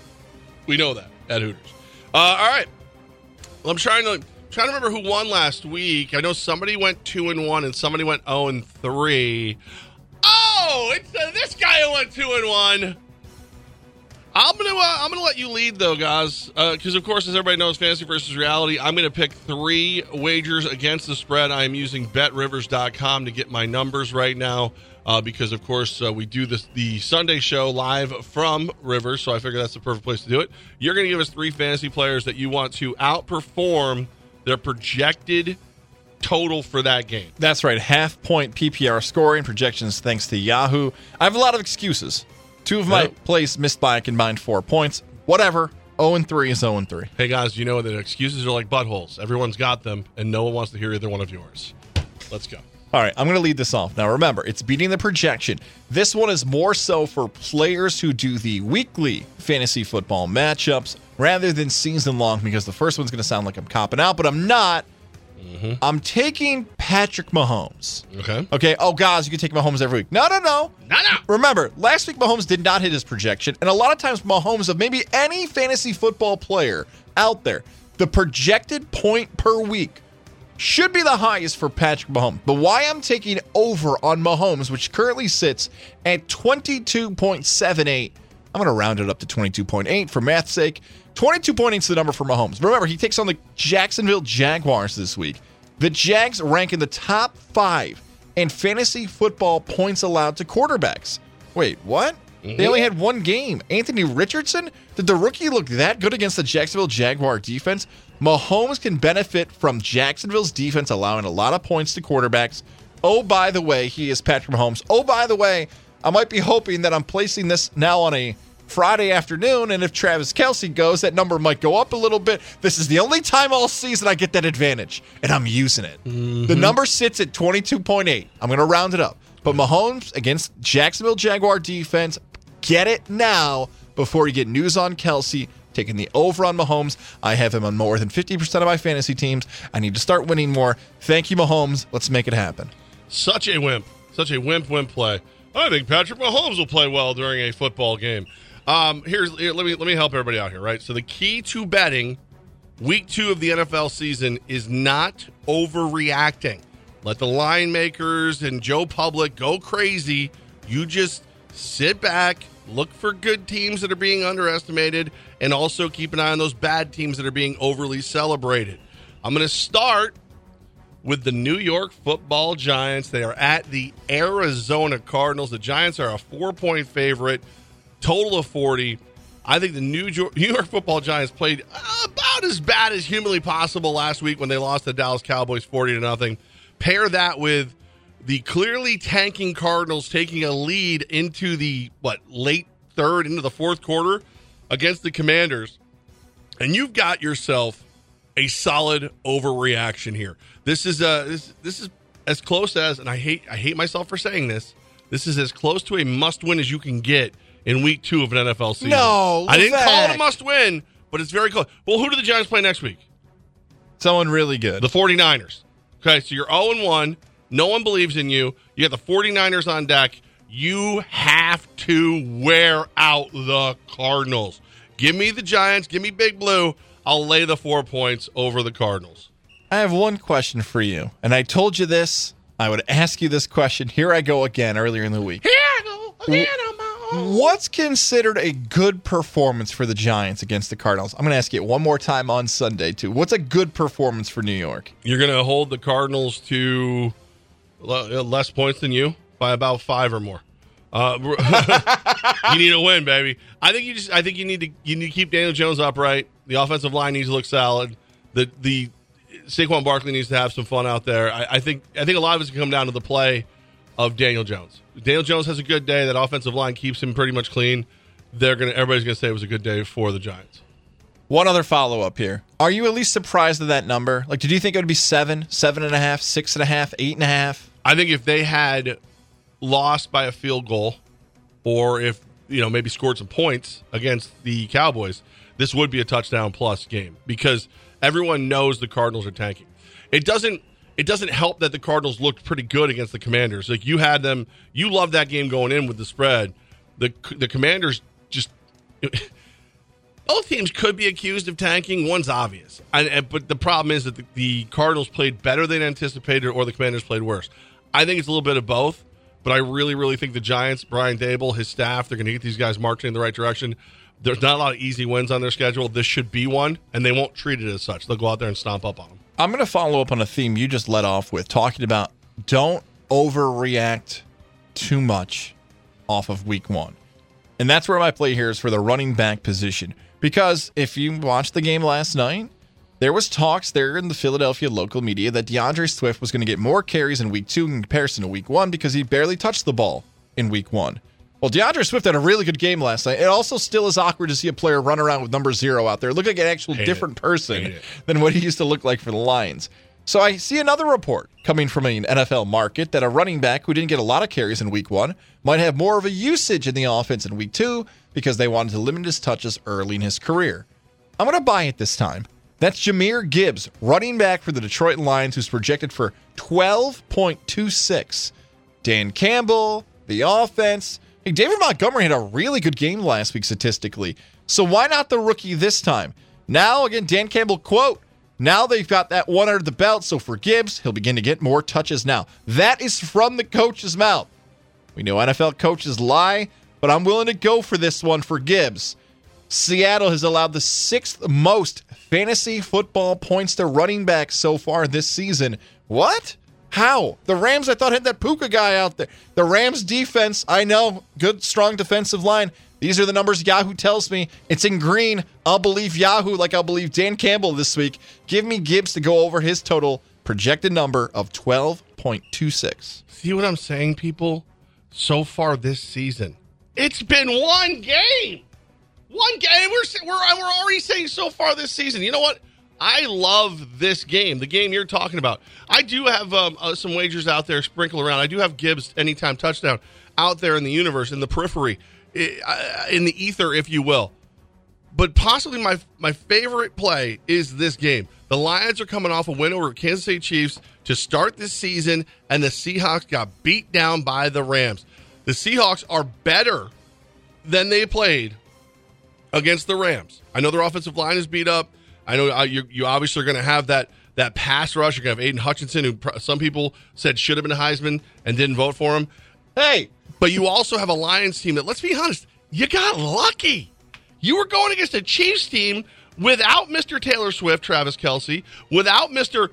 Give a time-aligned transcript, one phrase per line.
[0.67, 1.74] We know that at Hooters.
[2.13, 2.67] Uh, all right,
[3.63, 6.13] well, I'm trying to trying to remember who won last week.
[6.13, 9.57] I know somebody went two and one, and somebody went zero and three.
[10.24, 12.95] Oh, it's uh, this guy who went two and one.
[14.36, 17.58] I'm gonna uh, I'm gonna let you lead though, guys, because of course, as everybody
[17.58, 18.80] knows, fantasy versus reality.
[18.80, 21.51] I'm gonna pick three wagers against the spread.
[21.51, 24.74] I am using BetRivers.com to get my numbers right now,
[25.05, 29.34] uh, because of course uh, we do this the Sunday show live from Rivers, so
[29.34, 30.50] I figure that's the perfect place to do it.
[30.80, 34.08] You're gonna give us three fantasy players that you want to outperform
[34.46, 35.58] their projected
[36.22, 37.32] total for that game.
[37.38, 40.89] That's right, half point PPR scoring projections thanks to Yahoo.
[41.20, 42.26] I have a lot of excuses.
[42.66, 43.24] Two of my Yep.
[43.26, 45.04] plays missed by a combined four points.
[45.26, 45.72] Whatever.
[46.00, 47.06] 0 and 3 is 0 and 3.
[47.18, 49.20] Hey guys, you know that excuses are like buttholes.
[49.20, 51.74] Everyone's got them, and no one wants to hear either one of yours.
[52.32, 52.58] Let's go.
[52.94, 53.96] All right, I'm going to lead this off.
[53.98, 55.60] Now, remember, it's beating the projection.
[55.90, 61.52] This one is more so for players who do the weekly fantasy football matchups rather
[61.54, 64.26] than season long because the first one's going to sound like I'm copping out, but
[64.28, 64.86] I'm not.
[65.43, 65.74] Mm-hmm.
[65.82, 68.03] I'm taking Patrick Mahomes.
[68.20, 68.47] Okay.
[68.51, 68.75] Okay.
[68.79, 70.11] Oh, guys, you can take Mahomes every week.
[70.11, 70.71] No, no, no.
[70.89, 71.17] No, no.
[71.28, 74.70] Remember, last week Mahomes did not hit his projection, and a lot of times Mahomes
[74.70, 76.87] of maybe any fantasy football player
[77.17, 77.63] out there,
[77.97, 80.01] the projected point per week
[80.57, 82.39] should be the highest for Patrick Mahomes.
[82.45, 85.70] But why I'm taking over on Mahomes, which currently sits
[86.05, 88.11] at 22.78,
[88.55, 90.82] I'm going to round it up to 22.8 for math's sake.
[91.16, 92.62] 22.8 is the number for Mahomes.
[92.62, 95.40] Remember, he takes on the Jacksonville Jaguars this week.
[95.80, 98.02] The Jags rank in the top five
[98.36, 101.20] in fantasy football points allowed to quarterbacks.
[101.56, 102.16] Wait, what?
[102.44, 103.62] They only had one game.
[103.70, 104.70] Anthony Richardson?
[104.96, 107.88] Did the rookie look that good against the Jacksonville Jaguar defense?
[108.20, 112.64] Mahomes can benefit from Jacksonville's defense allowing a lot of points to quarterbacks.
[113.02, 114.84] Oh, by the way, he is Patrick Mahomes.
[114.90, 115.70] Oh, by the way,
[116.04, 118.36] I might be hoping that I'm placing this now on a
[118.74, 122.41] Friday afternoon, and if Travis Kelce goes, that number might go up a little bit.
[122.62, 126.04] This is the only time all season I get that advantage, and I'm using it.
[126.04, 126.59] The mm-hmm.
[126.59, 128.28] number sits at 22.8.
[128.41, 129.17] I'm going to round it up.
[129.43, 132.17] But Mahomes against Jacksonville Jaguar defense,
[132.62, 135.47] get it now before you get news on Kelce.
[135.74, 136.97] Taking the over on Mahomes.
[137.21, 139.47] I have him on more than 50% of my fantasy teams.
[139.74, 140.78] I need to start winning more.
[141.01, 141.86] Thank you, Mahomes.
[141.91, 142.70] Let's make it happen.
[143.08, 143.86] Such a wimp.
[144.13, 145.20] Such a wimp wimp play.
[145.55, 148.25] I think Patrick Mahomes will play well during a football game.
[148.66, 150.82] Um, here's here, let me let me help everybody out here, right?
[150.82, 152.18] So the key to betting
[152.80, 156.62] week two of the NFL season is not overreacting.
[157.04, 160.32] Let the line makers and Joe Public go crazy.
[160.68, 165.12] You just sit back, look for good teams that are being underestimated,
[165.42, 168.80] and also keep an eye on those bad teams that are being overly celebrated.
[169.24, 170.16] I'm going to start
[171.04, 173.10] with the New York football Giants.
[173.10, 175.52] They are at the Arizona Cardinals.
[175.52, 177.44] The Giants are a four point favorite,
[178.04, 179.00] total of 40.
[179.46, 181.63] I think the New York, New York football Giants played
[182.05, 185.96] about as bad as humanly possible last week when they lost the Dallas Cowboys 40
[185.96, 186.38] to nothing.
[186.80, 187.74] Pair that with
[188.25, 193.82] the clearly tanking Cardinals taking a lead into the what late third into the fourth
[193.82, 194.24] quarter
[194.70, 195.80] against the Commanders
[196.59, 197.84] and you've got yourself
[198.38, 200.38] a solid overreaction here.
[200.63, 201.89] This is uh this this is
[202.28, 204.74] as close as and I hate I hate myself for saying this.
[205.09, 207.36] This is as close to a must win as you can get
[207.66, 208.90] in week 2 of an NFL season.
[208.90, 211.66] No, I didn't call it a must win, but it's very close.
[211.86, 212.98] Well, who do the Giants play next week?
[214.00, 214.84] Someone really good.
[214.84, 215.64] The 49ers.
[216.02, 217.18] Okay, so you're 0 1.
[217.50, 218.56] No one believes in you.
[218.76, 220.20] You got the 49ers on deck.
[220.50, 224.62] You have to wear out the Cardinals.
[224.98, 225.88] Give me the Giants.
[225.88, 226.76] Give me Big Blue.
[227.06, 229.30] I'll lay the four points over the Cardinals.
[229.72, 231.12] I have one question for you.
[231.24, 232.34] And I told you this.
[232.60, 233.88] I would ask you this question.
[233.88, 235.44] Here I go again earlier in the week.
[235.44, 236.63] Here I go again on my own.
[237.14, 241.14] What's considered a good performance for the Giants against the Cardinals?
[241.14, 243.12] I'm going to ask you one more time on Sunday, too.
[243.12, 244.92] What's a good performance for New York?
[245.04, 247.14] You're going to hold the Cardinals to
[247.80, 250.42] less points than you by about five or more.
[250.92, 251.20] Uh,
[252.54, 253.38] you need a win, baby.
[253.62, 254.12] I think you just.
[254.12, 254.70] I think you need to.
[254.84, 256.28] You need to keep Daniel Jones upright.
[256.48, 257.96] The offensive line needs to look solid.
[258.34, 258.90] The the
[259.46, 261.32] Saquon Barkley needs to have some fun out there.
[261.32, 261.84] I, I think.
[261.96, 263.46] I think a lot of it's going to come down to the play
[263.97, 264.82] of Daniel Jones.
[265.01, 266.05] Daniel Jones has a good day.
[266.05, 267.86] That offensive line keeps him pretty much clean.
[268.32, 268.71] They're gonna.
[268.71, 270.61] Everybody's gonna say it was a good day for the Giants.
[271.28, 272.43] One other follow up here.
[272.59, 274.25] Are you at least surprised at that number?
[274.28, 276.65] Like, did you think it would be seven, seven and a half, six and a
[276.65, 277.70] half, eight and a half?
[277.86, 278.97] I think if they had
[279.61, 280.95] lost by a field goal,
[281.63, 285.24] or if you know maybe scored some points against the Cowboys,
[285.57, 287.67] this would be a touchdown plus game because
[288.01, 289.67] everyone knows the Cardinals are tanking.
[290.11, 290.61] It doesn't.
[290.97, 293.67] It doesn't help that the Cardinals looked pretty good against the Commanders.
[293.70, 296.53] Like you had them, you loved that game going in with the spread.
[296.99, 298.49] The the Commanders just
[300.28, 302.07] both teams could be accused of tanking.
[302.07, 305.82] One's obvious, and, and- but the problem is that the, the Cardinals played better than
[305.82, 307.49] anticipated, or the Commanders played worse.
[307.93, 309.03] I think it's a little bit of both,
[309.43, 312.41] but I really, really think the Giants, Brian Daboll, his staff, they're going to get
[312.41, 313.75] these guys marching in the right direction.
[314.21, 315.89] There's not a lot of easy wins on their schedule.
[315.89, 318.07] This should be one, and they won't treat it as such.
[318.07, 319.20] They'll go out there and stomp up on them.
[319.38, 322.12] I'm going to follow up on a theme you just let off with talking about
[322.46, 324.22] don't overreact
[324.76, 325.55] too much
[326.08, 326.96] off of week one.
[327.58, 329.96] And that's where my play here is for the running back position.
[330.20, 332.50] Because if you watched the game last night,
[333.00, 336.46] there was talks there in the Philadelphia local media that D'Andre Swift was going to
[336.46, 339.66] get more carries in week two in comparison to week one because he barely touched
[339.66, 340.04] the ball
[340.38, 341.01] in week one.
[341.43, 343.20] Well, D'Andre Swift had a really good game last night.
[343.20, 345.99] It also still is awkward to see a player run around with number zero out
[345.99, 347.21] there, look like an actual Hate different it.
[347.21, 347.74] person
[348.05, 349.70] than what he used to look like for the Lions.
[350.05, 353.74] So I see another report coming from an NFL market that a running back who
[353.74, 356.65] didn't get a lot of carries in week one might have more of a usage
[356.65, 360.01] in the offense in week two because they wanted to limit his touches early in
[360.01, 360.65] his career.
[361.20, 362.25] I'm going to buy it this time.
[362.59, 368.32] That's Jahmyr Gibbs, running back for the Detroit Lions, who's projected for 12.26.
[368.82, 371.01] Dan Campbell, the offense.
[371.25, 374.17] Hey, David Montgomery had a really good game last week statistically.
[374.45, 376.13] So why not the rookie this time?
[376.50, 378.01] Now, again, Dan Campbell quote,
[378.39, 380.04] now they've got that one under the belt.
[380.04, 382.28] So for Gibbs, he'll begin to get more touches now.
[382.45, 384.28] That is from the coach's mouth.
[384.95, 386.50] We know NFL coaches lie,
[386.82, 388.97] but I'm willing to go for this one for Gibbs.
[389.47, 395.09] Seattle has allowed the sixth most fantasy football points to running backs so far this
[395.09, 395.58] season.
[395.87, 396.36] What?
[396.74, 397.20] How?
[397.25, 399.05] The Rams, I thought, had that Puka guy out there.
[399.36, 402.51] The Rams defense, I know, good, strong defensive line.
[402.79, 404.28] These are the numbers Yahoo tells me.
[404.50, 405.24] It's in green.
[405.45, 408.00] I'll believe Yahoo like I'll believe Dan Campbell this week.
[408.25, 413.04] Give me Gibbs to go over his total projected number of 12.26.
[413.08, 414.43] See what I'm saying, people?
[414.89, 416.37] So far this season,
[416.75, 418.45] it's been one game.
[419.09, 419.70] One game.
[419.70, 422.01] We're we're we're already saying so far this season.
[422.01, 422.39] You know what?
[422.86, 425.39] I love this game, the game you're talking about.
[425.70, 428.20] I do have um, uh, some wagers out there sprinkle around.
[428.20, 429.80] I do have Gibbs anytime touchdown
[430.18, 431.80] out there in the universe, in the periphery,
[432.14, 434.12] uh, in the ether, if you will.
[434.93, 438.10] But possibly my my favorite play is this game.
[438.28, 442.05] The Lions are coming off a win over Kansas City Chiefs to start this season,
[442.30, 444.86] and the Seahawks got beat down by the Rams.
[445.24, 446.68] The Seahawks are better
[447.46, 448.36] than they played
[449.32, 450.22] against the Rams.
[450.36, 451.70] I know their offensive line is beat up.
[452.08, 454.97] I know uh, you, you obviously are going to have that that pass rush.
[454.97, 457.55] You're going to have Aidan Hutchinson, who pr- some people said should have been a
[457.55, 459.08] Heisman and didn't vote for him.
[459.55, 459.89] Hey,
[460.20, 463.71] But you also have a Lions team that, let's be honest, you got lucky.
[464.20, 465.84] You were going against a Chiefs team
[466.17, 467.00] without Mr.
[467.00, 469.50] Taylor Swift, Travis Kelce, without Mr.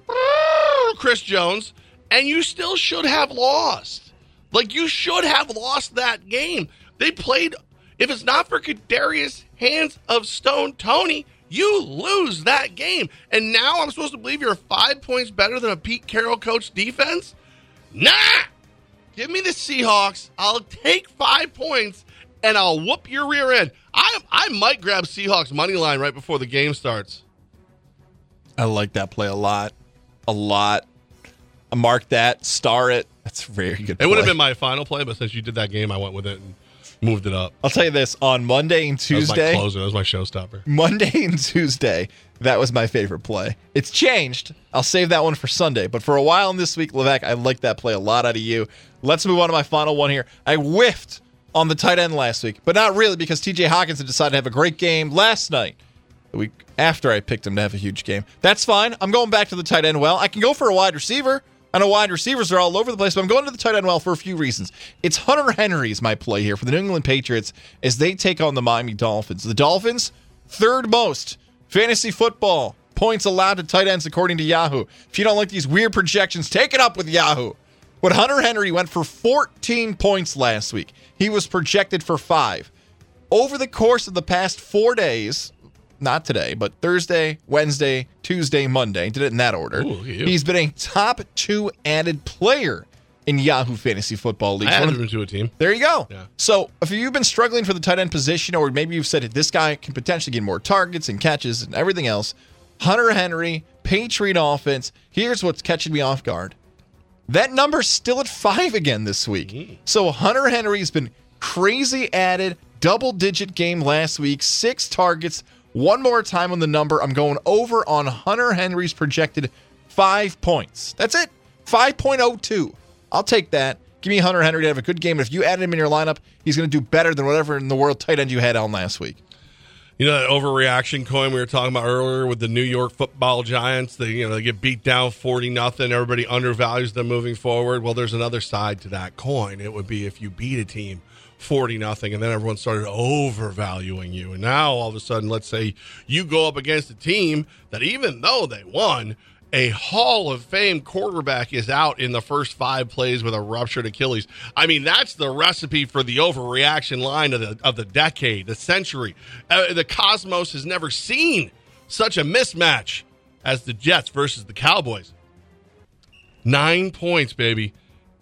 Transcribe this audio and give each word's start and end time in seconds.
Chris 0.96 1.22
Jones, 1.22 1.72
and 2.10 2.26
you 2.26 2.42
still 2.42 2.76
should 2.76 3.06
have 3.06 3.30
lost. 3.30 4.12
Like 4.52 4.74
you 4.74 4.88
should 4.88 5.24
have 5.24 5.54
lost 5.56 5.94
that 5.94 6.28
game. 6.28 6.68
They 6.98 7.10
played. 7.10 7.54
If 7.98 8.10
it's 8.10 8.24
not 8.24 8.48
for 8.48 8.60
Kadarius 8.60 9.44
Hands 9.56 9.98
of 10.08 10.26
Stone 10.26 10.74
Toney, 10.74 11.26
you 11.50 11.82
lose 11.82 12.44
that 12.44 12.74
game. 12.74 13.10
And 13.30 13.52
now 13.52 13.82
I'm 13.82 13.90
supposed 13.90 14.12
to 14.12 14.18
believe 14.18 14.40
you're 14.40 14.54
five 14.54 15.02
points 15.02 15.30
better 15.30 15.60
than 15.60 15.70
a 15.70 15.76
Pete 15.76 16.06
Carroll 16.06 16.38
coach 16.38 16.70
defense? 16.70 17.34
Nah. 17.92 18.12
Give 19.16 19.28
me 19.28 19.42
the 19.42 19.50
Seahawks. 19.50 20.30
I'll 20.38 20.60
take 20.60 21.10
five 21.10 21.52
points 21.52 22.06
and 22.42 22.56
I'll 22.56 22.80
whoop 22.80 23.10
your 23.10 23.28
rear 23.28 23.52
end. 23.52 23.72
I 23.92 24.20
I 24.30 24.48
might 24.50 24.80
grab 24.80 25.04
Seahawks 25.04 25.52
money 25.52 25.74
line 25.74 26.00
right 26.00 26.14
before 26.14 26.38
the 26.38 26.46
game 26.46 26.72
starts. 26.72 27.24
I 28.56 28.64
like 28.64 28.92
that 28.94 29.10
play 29.10 29.26
a 29.26 29.34
lot. 29.34 29.72
A 30.28 30.32
lot. 30.32 30.86
I 31.72 31.76
mark 31.76 32.08
that, 32.08 32.44
star 32.44 32.90
it. 32.90 33.06
That's 33.24 33.46
a 33.48 33.52
very 33.52 33.82
good. 33.82 34.00
It 34.00 34.06
would 34.06 34.16
have 34.16 34.26
been 34.26 34.36
my 34.36 34.54
final 34.54 34.84
play, 34.84 35.04
but 35.04 35.16
since 35.16 35.34
you 35.34 35.42
did 35.42 35.54
that 35.56 35.70
game, 35.70 35.92
I 35.92 35.96
went 35.96 36.14
with 36.14 36.26
it 36.26 36.40
and 36.40 36.54
moved 37.00 37.26
it 37.26 37.32
up. 37.32 37.52
I'll 37.64 37.70
tell 37.70 37.84
you 37.84 37.90
this 37.90 38.16
on 38.20 38.44
Monday 38.44 38.88
and 38.88 38.98
Tuesday, 38.98 39.34
That 39.34 39.42
was 39.42 39.54
my 39.54 39.60
closer. 39.60 39.78
That 39.78 39.84
was 39.84 39.94
my 39.94 40.02
showstopper. 40.02 40.66
Monday 40.66 41.24
and 41.24 41.38
Tuesday, 41.38 42.08
that 42.40 42.58
was 42.58 42.72
my 42.72 42.86
favorite 42.86 43.20
play. 43.20 43.56
It's 43.74 43.90
changed. 43.90 44.54
I'll 44.72 44.82
save 44.82 45.08
that 45.10 45.22
one 45.22 45.34
for 45.34 45.46
Sunday. 45.46 45.86
But 45.86 46.02
for 46.02 46.16
a 46.16 46.22
while 46.22 46.50
in 46.50 46.56
this 46.56 46.76
week, 46.76 46.92
Levac, 46.92 47.22
I 47.24 47.34
like 47.34 47.60
that 47.60 47.78
play 47.78 47.92
a 47.92 47.98
lot 47.98 48.26
out 48.26 48.36
of 48.36 48.42
you. 48.42 48.66
Let's 49.02 49.26
move 49.26 49.38
on 49.38 49.48
to 49.48 49.52
my 49.52 49.62
final 49.62 49.96
one 49.96 50.10
here. 50.10 50.26
I 50.46 50.56
whiffed 50.56 51.20
on 51.54 51.68
the 51.68 51.74
tight 51.74 51.98
end 51.98 52.14
last 52.14 52.44
week, 52.44 52.60
but 52.64 52.74
not 52.74 52.94
really 52.94 53.16
because 53.16 53.40
TJ 53.40 53.66
Hockenson 53.68 54.06
decided 54.06 54.30
to 54.30 54.36
have 54.36 54.46
a 54.46 54.50
great 54.50 54.76
game 54.78 55.10
last 55.10 55.50
night. 55.50 55.76
The 56.30 56.38
week 56.38 56.52
after 56.78 57.10
I 57.10 57.20
picked 57.20 57.46
him 57.46 57.56
to 57.56 57.62
have 57.62 57.74
a 57.74 57.76
huge 57.76 58.04
game. 58.04 58.24
That's 58.40 58.64
fine. 58.64 58.94
I'm 59.00 59.10
going 59.10 59.30
back 59.30 59.48
to 59.48 59.56
the 59.56 59.62
tight 59.62 59.84
end 59.84 60.00
well. 60.00 60.16
I 60.16 60.28
can 60.28 60.40
go 60.40 60.54
for 60.54 60.68
a 60.68 60.74
wide 60.74 60.94
receiver. 60.94 61.42
I 61.72 61.78
know 61.78 61.88
wide 61.88 62.10
receivers 62.10 62.50
are 62.50 62.58
all 62.58 62.76
over 62.76 62.90
the 62.90 62.96
place, 62.96 63.14
but 63.14 63.20
I'm 63.20 63.28
going 63.28 63.44
to 63.44 63.50
the 63.50 63.58
tight 63.58 63.76
end 63.76 63.86
well 63.86 64.00
for 64.00 64.12
a 64.12 64.16
few 64.16 64.36
reasons. 64.36 64.72
It's 65.02 65.18
Hunter 65.18 65.52
Henry's 65.52 66.02
my 66.02 66.16
play 66.16 66.42
here 66.42 66.56
for 66.56 66.64
the 66.64 66.72
New 66.72 66.78
England 66.78 67.04
Patriots 67.04 67.52
as 67.82 67.98
they 67.98 68.14
take 68.14 68.40
on 68.40 68.54
the 68.54 68.62
Miami 68.62 68.92
Dolphins. 68.92 69.44
The 69.44 69.54
Dolphins, 69.54 70.10
third 70.48 70.90
most 70.90 71.38
fantasy 71.68 72.10
football 72.10 72.74
points 72.96 73.24
allowed 73.24 73.58
to 73.58 73.62
tight 73.62 73.86
ends 73.86 74.04
according 74.04 74.36
to 74.38 74.44
Yahoo. 74.44 74.84
If 75.08 75.18
you 75.18 75.24
don't 75.24 75.36
like 75.36 75.48
these 75.48 75.66
weird 75.66 75.92
projections, 75.92 76.50
take 76.50 76.74
it 76.74 76.80
up 76.80 76.96
with 76.96 77.08
Yahoo. 77.08 77.52
But 78.02 78.12
Hunter 78.12 78.40
Henry 78.40 78.72
went 78.72 78.88
for 78.88 79.04
14 79.04 79.94
points 79.94 80.36
last 80.36 80.72
week. 80.72 80.92
He 81.16 81.28
was 81.28 81.46
projected 81.46 82.02
for 82.02 82.18
five. 82.18 82.72
Over 83.30 83.58
the 83.58 83.68
course 83.68 84.08
of 84.08 84.14
the 84.14 84.22
past 84.22 84.60
four 84.60 84.96
days, 84.96 85.52
not 86.00 86.24
today, 86.24 86.54
but 86.54 86.72
Thursday, 86.80 87.38
Wednesday, 87.46 88.06
Tuesday, 88.22 88.66
Monday, 88.66 89.10
did 89.10 89.22
it 89.22 89.30
in 89.32 89.36
that 89.38 89.54
order. 89.54 89.80
Ooh, 89.80 89.84
look 89.84 90.00
at 90.00 90.06
you. 90.06 90.26
He's 90.26 90.44
been 90.44 90.56
a 90.56 90.68
top 90.68 91.20
two 91.34 91.70
added 91.84 92.24
player 92.24 92.86
in 93.26 93.38
Yahoo 93.38 93.76
Fantasy 93.76 94.16
Football 94.16 94.58
League. 94.58 94.68
I 94.70 94.72
added 94.72 94.96
him 94.96 95.06
to 95.06 95.22
a 95.22 95.26
team. 95.26 95.50
there 95.58 95.72
you 95.72 95.84
go. 95.84 96.08
Yeah. 96.10 96.24
So 96.36 96.70
if 96.82 96.90
you've 96.90 97.12
been 97.12 97.22
struggling 97.24 97.64
for 97.64 97.74
the 97.74 97.80
tight 97.80 97.98
end 97.98 98.10
position, 98.10 98.54
or 98.54 98.70
maybe 98.70 98.94
you've 98.96 99.06
said 99.06 99.22
this 99.22 99.50
guy 99.50 99.76
can 99.76 99.94
potentially 99.94 100.32
get 100.32 100.42
more 100.42 100.58
targets 100.58 101.08
and 101.08 101.20
catches 101.20 101.62
and 101.62 101.74
everything 101.74 102.06
else, 102.06 102.34
Hunter 102.80 103.12
Henry, 103.12 103.64
Patriot 103.82 104.36
offense. 104.40 104.90
Here's 105.10 105.44
what's 105.44 105.62
catching 105.62 105.92
me 105.92 106.00
off 106.00 106.24
guard. 106.24 106.54
That 107.28 107.52
number's 107.52 107.88
still 107.88 108.18
at 108.20 108.26
five 108.26 108.74
again 108.74 109.04
this 109.04 109.28
week. 109.28 109.78
So 109.84 110.10
Hunter 110.10 110.48
Henry's 110.48 110.90
been 110.90 111.10
crazy 111.38 112.12
added, 112.12 112.56
double 112.80 113.12
digit 113.12 113.54
game 113.54 113.80
last 113.80 114.18
week, 114.18 114.42
six 114.42 114.88
targets. 114.88 115.44
One 115.72 116.02
more 116.02 116.22
time 116.22 116.50
on 116.52 116.58
the 116.58 116.66
number. 116.66 117.02
I'm 117.02 117.12
going 117.12 117.38
over 117.46 117.88
on 117.88 118.06
Hunter 118.06 118.52
Henry's 118.52 118.92
projected 118.92 119.50
five 119.88 120.40
points. 120.40 120.94
That's 120.94 121.14
it. 121.14 121.30
5.02. 121.66 122.74
I'll 123.12 123.22
take 123.22 123.50
that. 123.50 123.78
Give 124.00 124.10
me 124.10 124.18
Hunter 124.18 124.42
Henry 124.42 124.62
to 124.62 124.68
have 124.68 124.78
a 124.78 124.82
good 124.82 125.00
game. 125.00 125.20
If 125.20 125.32
you 125.32 125.44
added 125.44 125.62
him 125.62 125.72
in 125.72 125.78
your 125.78 125.88
lineup, 125.88 126.18
he's 126.44 126.56
going 126.56 126.68
to 126.68 126.76
do 126.76 126.80
better 126.80 127.14
than 127.14 127.26
whatever 127.26 127.56
in 127.56 127.68
the 127.68 127.76
world 127.76 128.00
tight 128.00 128.18
end 128.18 128.30
you 128.30 128.40
had 128.40 128.56
on 128.56 128.72
last 128.72 128.98
week. 128.98 129.16
You 129.98 130.06
know 130.06 130.18
that 130.18 130.30
overreaction 130.30 131.04
coin 131.04 131.34
we 131.34 131.40
were 131.40 131.44
talking 131.44 131.74
about 131.74 131.84
earlier 131.84 132.26
with 132.26 132.40
the 132.40 132.48
New 132.48 132.62
York 132.62 132.92
Football 132.92 133.42
Giants. 133.42 133.96
They 133.96 134.06
you 134.06 134.26
know 134.26 134.34
they 134.36 134.40
get 134.40 134.58
beat 134.58 134.82
down 134.82 135.10
forty 135.10 135.50
nothing. 135.50 135.92
Everybody 135.92 136.26
undervalues 136.26 136.94
them 136.94 137.08
moving 137.08 137.34
forward. 137.34 137.82
Well, 137.82 137.92
there's 137.92 138.14
another 138.14 138.40
side 138.40 138.80
to 138.80 138.88
that 138.88 139.18
coin. 139.18 139.60
It 139.60 139.74
would 139.74 139.86
be 139.86 140.06
if 140.06 140.22
you 140.22 140.30
beat 140.30 140.58
a 140.58 140.64
team 140.64 141.02
forty 141.40 141.78
nothing, 141.78 142.14
and 142.14 142.22
then 142.22 142.30
everyone 142.30 142.56
started 142.56 142.86
overvaluing 142.86 144.12
you. 144.12 144.32
And 144.32 144.40
now 144.42 144.72
all 144.72 144.88
of 144.88 144.94
a 144.94 145.00
sudden, 145.00 145.28
let's 145.28 145.48
say 145.48 145.74
you 146.06 146.24
go 146.24 146.46
up 146.46 146.56
against 146.56 146.90
a 146.90 146.94
team 146.94 147.46
that 147.70 147.82
even 147.82 148.20
though 148.20 148.46
they 148.46 148.64
won. 148.64 149.16
A 149.52 149.70
Hall 149.70 150.30
of 150.30 150.44
Fame 150.44 150.80
quarterback 150.80 151.52
is 151.52 151.68
out 151.68 151.98
in 151.98 152.12
the 152.12 152.22
first 152.22 152.54
five 152.54 152.88
plays 152.88 153.24
with 153.24 153.34
a 153.34 153.40
ruptured 153.40 153.84
Achilles. 153.84 154.28
I 154.56 154.68
mean, 154.68 154.84
that's 154.84 155.14
the 155.14 155.28
recipe 155.28 155.86
for 155.86 156.04
the 156.04 156.18
overreaction 156.18 157.02
line 157.02 157.32
of 157.32 157.40
the 157.40 157.58
of 157.64 157.74
the 157.74 157.84
decade, 157.84 158.46
the 158.46 158.54
century. 158.54 159.16
Uh, 159.50 159.74
the 159.74 159.82
Cosmos 159.82 160.52
has 160.52 160.64
never 160.64 160.88
seen 160.88 161.50
such 161.88 162.16
a 162.16 162.22
mismatch 162.22 163.02
as 163.44 163.64
the 163.64 163.72
Jets 163.72 164.10
versus 164.10 164.44
the 164.44 164.52
Cowboys. 164.52 165.12
Nine 166.44 166.92
points, 166.92 167.32
baby. 167.32 167.72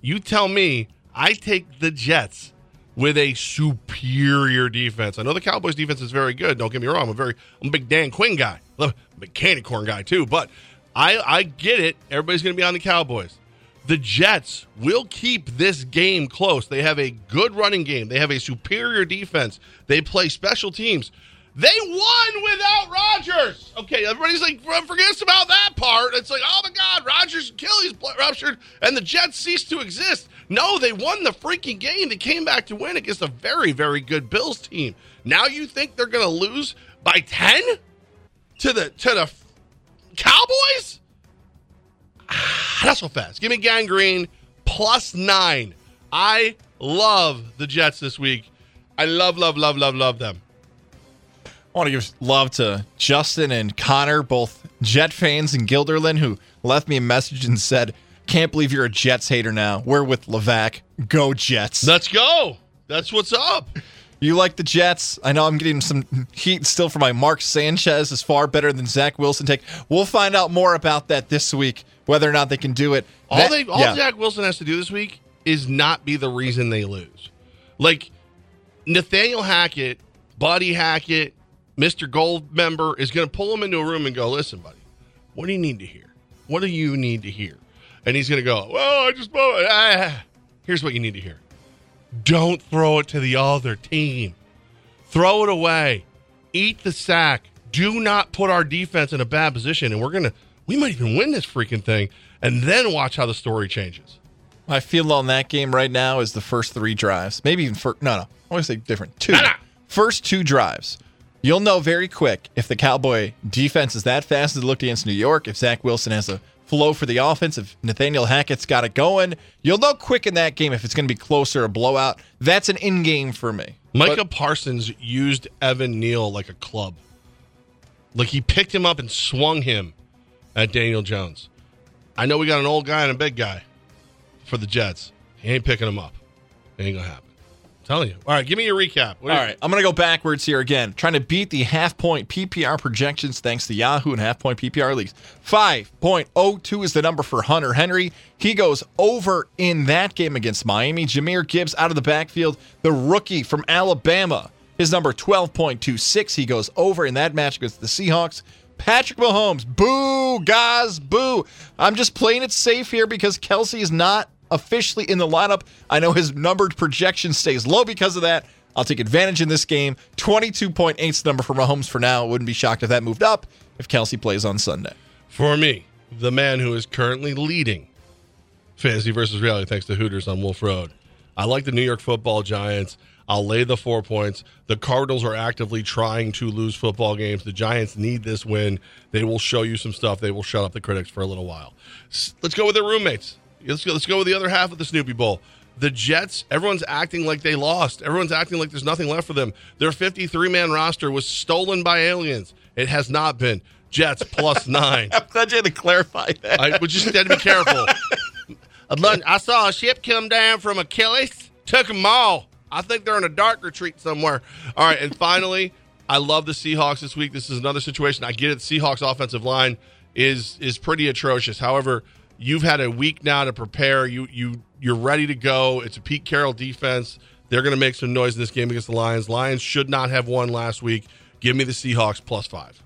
You 0.00 0.20
tell 0.20 0.48
me 0.48 0.88
I 1.14 1.34
take 1.34 1.80
the 1.80 1.90
Jets 1.90 2.54
with 2.98 3.16
a 3.16 3.32
superior 3.34 4.68
defense. 4.68 5.20
I 5.20 5.22
know 5.22 5.32
the 5.32 5.40
Cowboys 5.40 5.76
defense 5.76 6.00
is 6.00 6.10
very 6.10 6.34
good. 6.34 6.58
Don't 6.58 6.72
get 6.72 6.82
me 6.82 6.88
wrong. 6.88 7.04
I'm 7.04 7.08
a 7.10 7.14
very 7.14 7.34
I'm 7.62 7.68
a 7.68 7.70
big 7.70 7.88
Dan 7.88 8.10
Quinn 8.10 8.34
guy. 8.34 8.60
I'm 8.78 8.92
a 9.22 9.26
candy 9.28 9.62
corn 9.62 9.86
guy 9.86 10.02
too. 10.02 10.26
But 10.26 10.50
I 10.94 11.18
I 11.24 11.42
get 11.44 11.78
it. 11.78 11.96
Everybody's 12.10 12.42
to 12.42 12.52
be 12.54 12.62
on 12.62 12.74
the 12.74 12.80
Cowboys. 12.80 13.38
The 13.86 13.96
Jets 13.96 14.66
will 14.78 15.06
keep 15.08 15.48
this 15.56 15.84
game 15.84 16.26
close. 16.26 16.66
They 16.66 16.82
have 16.82 16.98
a 16.98 17.10
good 17.10 17.54
running 17.54 17.84
game. 17.84 18.08
They 18.08 18.18
have 18.18 18.30
a 18.30 18.40
superior 18.40 19.04
defense. 19.06 19.60
They 19.86 20.02
play 20.02 20.28
special 20.28 20.72
teams. 20.72 21.10
They 21.54 21.68
won 21.80 22.42
without 22.42 22.88
Rodgers. 22.90 23.72
Okay, 23.78 24.04
everybody's 24.04 24.42
like 24.42 24.60
forgets 24.86 25.22
about 25.22 25.48
that 25.48 25.70
part. 25.76 26.14
It's 26.14 26.30
like, 26.30 26.42
oh 26.44 26.60
my 26.62 26.70
God, 26.70 27.06
Rodgers' 27.06 27.50
Achilles 27.50 27.94
ruptured, 28.18 28.58
and 28.82 28.96
the 28.96 29.00
Jets 29.00 29.38
ceased 29.38 29.68
to 29.70 29.80
exist. 29.80 30.28
No, 30.48 30.78
they 30.78 30.92
won 30.92 31.24
the 31.24 31.30
freaking 31.30 31.78
game. 31.78 32.08
They 32.08 32.16
came 32.16 32.44
back 32.44 32.66
to 32.66 32.76
win 32.76 32.96
against 32.96 33.22
a 33.22 33.26
very, 33.26 33.72
very 33.72 34.00
good 34.00 34.30
Bills 34.30 34.58
team. 34.58 34.94
Now 35.24 35.46
you 35.46 35.66
think 35.66 35.96
they're 35.96 36.06
going 36.06 36.24
to 36.24 36.30
lose 36.30 36.74
by 37.04 37.22
ten 37.26 37.62
to 38.58 38.72
the 38.72 38.90
to 38.90 39.10
the 39.10 39.30
Cowboys? 40.16 41.00
Ah, 42.30 42.80
that's 42.84 43.00
so 43.00 43.08
fast. 43.08 43.40
Give 43.40 43.50
me 43.50 43.56
Gang 43.58 43.86
Green 43.86 44.28
plus 44.64 45.14
nine. 45.14 45.74
I 46.12 46.56
love 46.78 47.58
the 47.58 47.66
Jets 47.66 48.00
this 48.00 48.18
week. 48.18 48.50
I 48.96 49.04
love, 49.04 49.38
love, 49.38 49.56
love, 49.56 49.76
love, 49.76 49.94
love 49.94 50.18
them. 50.18 50.40
I 51.46 51.50
want 51.78 51.86
to 51.86 51.90
give 51.92 52.10
love 52.20 52.50
to 52.52 52.84
Justin 52.96 53.52
and 53.52 53.76
Connor, 53.76 54.22
both 54.22 54.66
Jet 54.82 55.12
fans 55.12 55.54
in 55.54 55.66
Guilderland, 55.66 56.18
who 56.18 56.38
left 56.62 56.88
me 56.88 56.96
a 56.96 57.00
message 57.00 57.44
and 57.44 57.60
said, 57.60 57.94
Can't 58.28 58.52
believe 58.52 58.72
you're 58.72 58.84
a 58.84 58.90
Jets 58.90 59.28
hater 59.28 59.52
now. 59.52 59.82
We're 59.84 60.04
with 60.04 60.26
Levac. 60.26 60.82
Go 61.08 61.34
Jets. 61.34 61.84
Let's 61.86 62.06
go. 62.08 62.58
That's 62.86 63.12
what's 63.12 63.32
up. 63.32 63.68
You 64.20 64.34
like 64.36 64.56
the 64.56 64.62
Jets? 64.62 65.18
I 65.24 65.32
know 65.32 65.46
I'm 65.46 65.58
getting 65.58 65.80
some 65.80 66.04
heat 66.32 66.66
still 66.66 66.88
for 66.88 66.98
my 66.98 67.12
Mark 67.12 67.40
Sanchez 67.40 68.12
is 68.12 68.20
far 68.20 68.46
better 68.46 68.72
than 68.72 68.84
Zach 68.86 69.18
Wilson 69.18 69.46
take. 69.46 69.62
We'll 69.88 70.04
find 70.04 70.36
out 70.36 70.50
more 70.50 70.74
about 70.74 71.08
that 71.08 71.28
this 71.30 71.54
week, 71.54 71.84
whether 72.06 72.28
or 72.28 72.32
not 72.32 72.48
they 72.50 72.56
can 72.56 72.72
do 72.72 72.94
it. 72.94 73.06
All 73.30 73.38
That- 73.38 73.50
they 73.50 73.64
all 73.64 73.80
yeah. 73.80 73.94
Zach 73.94 74.16
Wilson 74.18 74.44
has 74.44 74.58
to 74.58 74.64
do 74.64 74.76
this 74.76 74.90
week 74.90 75.20
is 75.44 75.66
not 75.68 76.04
be 76.04 76.16
the 76.16 76.28
reason 76.28 76.68
they 76.70 76.84
lose. 76.84 77.30
Like 77.78 78.10
Nathaniel 78.86 79.42
Hackett, 79.42 80.00
Buddy 80.38 80.74
Hackett, 80.74 81.32
Mr. 81.78 82.10
Gold 82.10 82.54
member 82.54 82.94
is 82.98 83.10
going 83.10 83.28
to 83.28 83.34
pull 83.34 83.54
him 83.54 83.62
into 83.62 83.78
a 83.78 83.84
room 83.84 84.04
and 84.04 84.14
go, 84.14 84.28
"Listen, 84.28 84.58
buddy, 84.58 84.78
what 85.34 85.46
do 85.46 85.52
you 85.52 85.58
need 85.58 85.78
to 85.78 85.86
hear? 85.86 86.12
What 86.48 86.60
do 86.60 86.66
you 86.66 86.96
need 86.96 87.22
to 87.22 87.30
hear?" 87.30 87.56
And 88.06 88.16
he's 88.16 88.28
going 88.28 88.38
to 88.40 88.44
go, 88.44 88.68
"Well, 88.70 89.08
I 89.08 89.12
just 89.12 89.30
ah. 89.34 90.24
here's 90.64 90.82
what 90.82 90.94
you 90.94 91.00
need 91.00 91.14
to 91.14 91.20
hear. 91.20 91.38
Don't 92.24 92.62
throw 92.62 93.00
it 93.00 93.08
to 93.08 93.20
the 93.20 93.36
other 93.36 93.76
team. 93.76 94.34
Throw 95.06 95.42
it 95.42 95.48
away. 95.48 96.04
Eat 96.52 96.82
the 96.82 96.92
sack. 96.92 97.48
Do 97.72 98.00
not 98.00 98.32
put 98.32 98.50
our 98.50 98.64
defense 98.64 99.12
in 99.12 99.20
a 99.20 99.24
bad 99.24 99.52
position. 99.54 99.92
And 99.92 100.00
we're 100.00 100.10
going 100.10 100.24
to, 100.24 100.32
we 100.66 100.76
might 100.76 100.92
even 100.92 101.16
win 101.16 101.32
this 101.32 101.46
freaking 101.46 101.82
thing. 101.82 102.08
And 102.40 102.62
then 102.62 102.92
watch 102.92 103.16
how 103.16 103.26
the 103.26 103.34
story 103.34 103.68
changes. 103.68 104.18
My 104.66 104.80
feel 104.80 105.12
on 105.12 105.26
that 105.26 105.48
game 105.48 105.74
right 105.74 105.90
now 105.90 106.20
is 106.20 106.32
the 106.32 106.40
first 106.40 106.74
three 106.74 106.94
drives. 106.94 107.42
Maybe 107.44 107.64
even 107.64 107.74
for 107.74 107.96
no, 108.00 108.16
no. 108.16 108.22
I 108.22 108.54
want 108.54 108.64
to 108.64 108.72
say 108.72 108.76
different. 108.76 109.18
Two. 109.18 109.32
Nah. 109.32 109.54
First 109.86 110.24
two 110.24 110.44
drives. 110.44 110.98
You'll 111.40 111.60
know 111.60 111.80
very 111.80 112.08
quick 112.08 112.48
if 112.54 112.68
the 112.68 112.76
Cowboy 112.76 113.32
defense 113.48 113.94
is 113.94 114.02
that 114.02 114.24
fast 114.24 114.56
as 114.56 114.62
it 114.62 114.66
looked 114.66 114.82
against 114.82 115.06
New 115.06 115.12
York, 115.12 115.48
if 115.48 115.56
Zach 115.56 115.84
Wilson 115.84 116.12
has 116.12 116.28
a 116.28 116.40
flow 116.68 116.92
for 116.92 117.06
the 117.06 117.16
offense, 117.16 117.56
if 117.56 117.76
Nathaniel 117.82 118.26
Hackett's 118.26 118.66
got 118.66 118.84
it 118.84 118.94
going. 118.94 119.34
You'll 119.62 119.78
know 119.78 119.94
quick 119.94 120.26
in 120.26 120.34
that 120.34 120.54
game 120.54 120.72
if 120.72 120.84
it's 120.84 120.94
going 120.94 121.08
to 121.08 121.12
be 121.12 121.18
closer 121.18 121.64
or 121.64 121.68
blowout. 121.68 122.20
That's 122.40 122.68
an 122.68 122.76
in 122.76 123.02
game 123.02 123.32
for 123.32 123.52
me. 123.52 123.76
Micah 123.94 124.16
But- 124.16 124.30
Parsons 124.30 124.92
used 125.00 125.48
Evan 125.62 125.98
Neal 125.98 126.30
like 126.30 126.48
a 126.50 126.54
club. 126.54 126.94
Like 128.14 128.28
he 128.28 128.40
picked 128.40 128.74
him 128.74 128.84
up 128.84 128.98
and 128.98 129.10
swung 129.10 129.62
him 129.62 129.94
at 130.54 130.72
Daniel 130.72 131.02
Jones. 131.02 131.48
I 132.16 132.26
know 132.26 132.36
we 132.36 132.46
got 132.46 132.60
an 132.60 132.66
old 132.66 132.84
guy 132.84 133.02
and 133.02 133.10
a 133.10 133.14
big 133.14 133.36
guy 133.36 133.62
for 134.44 134.56
the 134.58 134.66
Jets. 134.66 135.12
He 135.36 135.50
ain't 135.50 135.64
picking 135.64 135.88
him 135.88 135.98
up. 135.98 136.14
It 136.76 136.84
ain't 136.84 136.96
going 136.96 137.04
to 137.04 137.10
happen. 137.10 137.27
Telling 137.88 138.10
you. 138.10 138.16
All 138.26 138.34
right, 138.34 138.46
give 138.46 138.58
me 138.58 138.66
your 138.66 138.76
recap. 138.76 139.14
What 139.18 139.32
All 139.32 139.46
you- 139.48 139.54
I'm 139.62 139.70
going 139.70 139.82
to 139.82 139.88
go 139.88 139.94
backwards 139.94 140.44
here 140.44 140.60
again. 140.60 140.92
Trying 140.92 141.14
to 141.14 141.20
beat 141.20 141.48
the 141.48 141.62
half 141.62 141.96
point 141.96 142.28
PPR 142.28 142.78
projections 142.78 143.40
thanks 143.40 143.66
to 143.68 143.72
Yahoo 143.72 144.10
and 144.12 144.20
half 144.20 144.38
point 144.38 144.58
PPR 144.60 144.94
leagues. 144.94 145.14
5.02 145.46 146.84
is 146.84 146.92
the 146.92 147.00
number 147.00 147.22
for 147.22 147.40
Hunter 147.40 147.72
Henry. 147.72 148.12
He 148.36 148.52
goes 148.52 148.84
over 148.98 149.48
in 149.56 149.86
that 149.86 150.14
game 150.14 150.36
against 150.36 150.66
Miami. 150.66 151.06
Jahmyr 151.06 151.46
Gibbs 151.48 151.74
out 151.78 151.90
of 151.90 151.94
the 151.94 152.02
backfield, 152.02 152.58
the 152.82 152.92
rookie 152.92 153.42
from 153.42 153.64
Alabama. 153.68 154.50
His 154.76 154.92
number 154.92 155.14
12.26. 155.14 156.34
He 156.34 156.44
goes 156.44 156.68
over 156.76 157.06
in 157.06 157.14
that 157.14 157.34
match 157.34 157.56
against 157.56 157.80
the 157.80 157.86
Seahawks. 157.86 158.42
Patrick 158.76 159.18
Mahomes, 159.18 159.66
boo, 159.66 160.40
guys, 160.44 161.00
boo. 161.00 161.46
I'm 161.78 161.94
just 161.94 162.14
playing 162.14 162.42
it 162.42 162.52
safe 162.52 162.90
here 162.90 163.06
because 163.06 163.38
Kelce 163.38 163.80
is 163.80 163.90
not 163.90 164.28
officially 164.50 165.04
in 165.04 165.18
the 165.18 165.26
lineup. 165.26 165.62
I 165.90 166.00
know 166.00 166.12
his 166.12 166.34
numbered 166.34 166.76
projection 166.76 167.32
stays 167.32 167.66
low 167.66 167.84
because 167.84 168.16
of 168.16 168.22
that. 168.22 168.46
I'll 168.76 168.84
take 168.84 169.00
advantage 169.00 169.40
in 169.40 169.48
this 169.48 169.64
game. 169.64 169.96
22.8 170.16 170.98
is 170.98 171.22
the 171.22 171.28
number 171.28 171.42
for 171.42 171.54
Mahomes 171.54 171.88
for 171.88 171.98
now. 171.98 172.26
Wouldn't 172.26 172.46
be 172.46 172.52
shocked 172.52 172.82
if 172.82 172.88
that 172.90 173.02
moved 173.02 173.22
up 173.22 173.46
if 173.78 173.88
Kelce 173.88 174.20
plays 174.20 174.44
on 174.44 174.58
Sunday. 174.58 174.92
For 175.28 175.56
me, 175.56 175.86
the 176.16 176.30
man 176.30 176.60
who 176.60 176.74
is 176.74 176.86
currently 176.86 177.34
leading 177.34 177.88
fantasy 178.76 179.10
versus 179.10 179.40
reality 179.40 179.66
thanks 179.68 179.86
to 179.86 179.96
Hooters 179.96 180.28
on 180.28 180.40
Wolf 180.40 180.62
Road. 180.62 180.92
I 181.36 181.44
like 181.44 181.64
the 181.64 181.72
New 181.72 181.82
York 181.82 182.00
football 182.00 182.42
giants. 182.42 182.96
I'll 183.28 183.46
lay 183.46 183.62
the 183.62 183.76
four 183.76 184.02
points. 184.02 184.42
The 184.68 184.76
Cardinals 184.76 185.22
are 185.22 185.34
actively 185.34 185.82
trying 185.82 186.32
to 186.32 186.48
lose 186.48 186.74
football 186.74 187.14
games. 187.14 187.44
The 187.44 187.52
Giants 187.52 187.96
need 187.96 188.24
this 188.24 188.46
win. 188.46 188.80
They 189.10 189.22
will 189.22 189.38
show 189.38 189.62
you 189.62 189.76
some 189.76 189.92
stuff. 189.92 190.20
They 190.20 190.30
will 190.30 190.42
shut 190.42 190.64
up 190.64 190.72
the 190.72 190.80
critics 190.80 191.10
for 191.10 191.20
a 191.22 191.26
little 191.26 191.44
while. 191.44 191.74
Let's 192.42 192.54
go 192.54 192.64
with 192.64 192.74
their 192.74 192.84
roommates. 192.84 193.36
Let's 193.66 193.84
go, 193.84 193.92
let's 193.92 194.06
go 194.06 194.18
with 194.18 194.26
the 194.26 194.34
other 194.34 194.48
half 194.48 194.72
of 194.72 194.78
the 194.78 194.84
Snoopy 194.84 195.12
Bowl. 195.12 195.40
The 195.78 195.90
Jets, 195.90 196.44
everyone's 196.50 196.82
acting 196.88 197.24
like 197.24 197.42
they 197.42 197.54
lost. 197.54 198.02
Everyone's 198.02 198.32
acting 198.32 198.58
like 198.58 198.70
there's 198.70 198.84
nothing 198.84 199.08
left 199.08 199.26
for 199.26 199.32
them. 199.32 199.52
Their 199.78 199.92
53 199.92 200.48
man 200.48 200.70
roster 200.70 201.10
was 201.10 201.26
stolen 201.26 201.82
by 201.82 202.00
aliens. 202.00 202.52
It 202.74 202.88
has 202.88 203.08
not 203.08 203.38
been. 203.38 203.62
Jets 203.90 204.22
plus 204.22 204.66
nine. 204.66 205.10
I'm 205.12 205.22
glad 205.30 205.50
you 205.52 205.56
had 205.56 205.64
to 205.66 205.70
clarify 205.70 206.32
that. 206.42 206.60
I 206.60 206.78
would 206.78 206.90
just 206.90 207.14
had 207.14 207.28
to 207.28 207.36
be 207.36 207.40
careful. 207.40 207.86
I 208.90 209.38
saw 209.38 209.68
a 209.68 209.72
ship 209.72 210.02
come 210.02 210.28
down 210.28 210.60
from 210.60 210.78
Achilles, 210.78 211.50
took 211.66 211.86
them 211.86 212.04
all. 212.06 212.46
I 212.70 212.82
think 212.82 213.04
they're 213.04 213.18
in 213.18 213.24
a 213.24 213.28
dark 213.28 213.62
retreat 213.62 214.00
somewhere. 214.00 214.42
All 214.76 214.86
right, 214.86 215.00
and 215.00 215.14
finally, 215.14 215.72
I 216.08 216.18
love 216.18 216.46
the 216.46 216.52
Seahawks 216.52 217.00
this 217.00 217.16
week. 217.16 217.32
This 217.32 217.50
is 217.50 217.58
another 217.58 217.80
situation. 217.80 218.24
I 218.24 218.32
get 218.32 218.50
it. 218.50 218.58
Seahawks 218.58 219.08
offensive 219.08 219.44
line 219.44 219.76
is 220.14 220.58
is 220.60 220.78
pretty 220.78 221.08
atrocious. 221.08 221.58
However, 221.58 222.02
you've 222.38 222.62
had 222.62 222.80
a 222.80 222.90
week 222.90 223.24
now 223.24 223.44
to 223.44 223.52
prepare. 223.52 224.06
You 224.06 224.26
you 224.30 224.62
you're 224.80 224.96
ready 224.96 225.26
to 225.26 225.34
go. 225.34 225.80
It's 225.80 225.96
a 225.96 226.00
Pete 226.00 226.24
Carroll 226.24 226.52
defense. 226.52 227.18
They're 227.48 227.62
going 227.62 227.74
to 227.74 227.80
make 227.80 227.94
some 227.94 228.12
noise 228.12 228.34
in 228.34 228.40
this 228.40 228.50
game 228.50 228.70
against 228.70 228.88
the 228.88 228.94
Lions. 228.94 229.28
Lions 229.28 229.62
should 229.62 229.88
not 229.88 230.10
have 230.10 230.28
won 230.28 230.48
last 230.50 230.82
week. 230.82 231.06
Give 231.40 231.56
me 231.56 231.64
the 231.64 231.72
Seahawks 231.72 232.24
plus 232.24 232.46
five. 232.46 232.82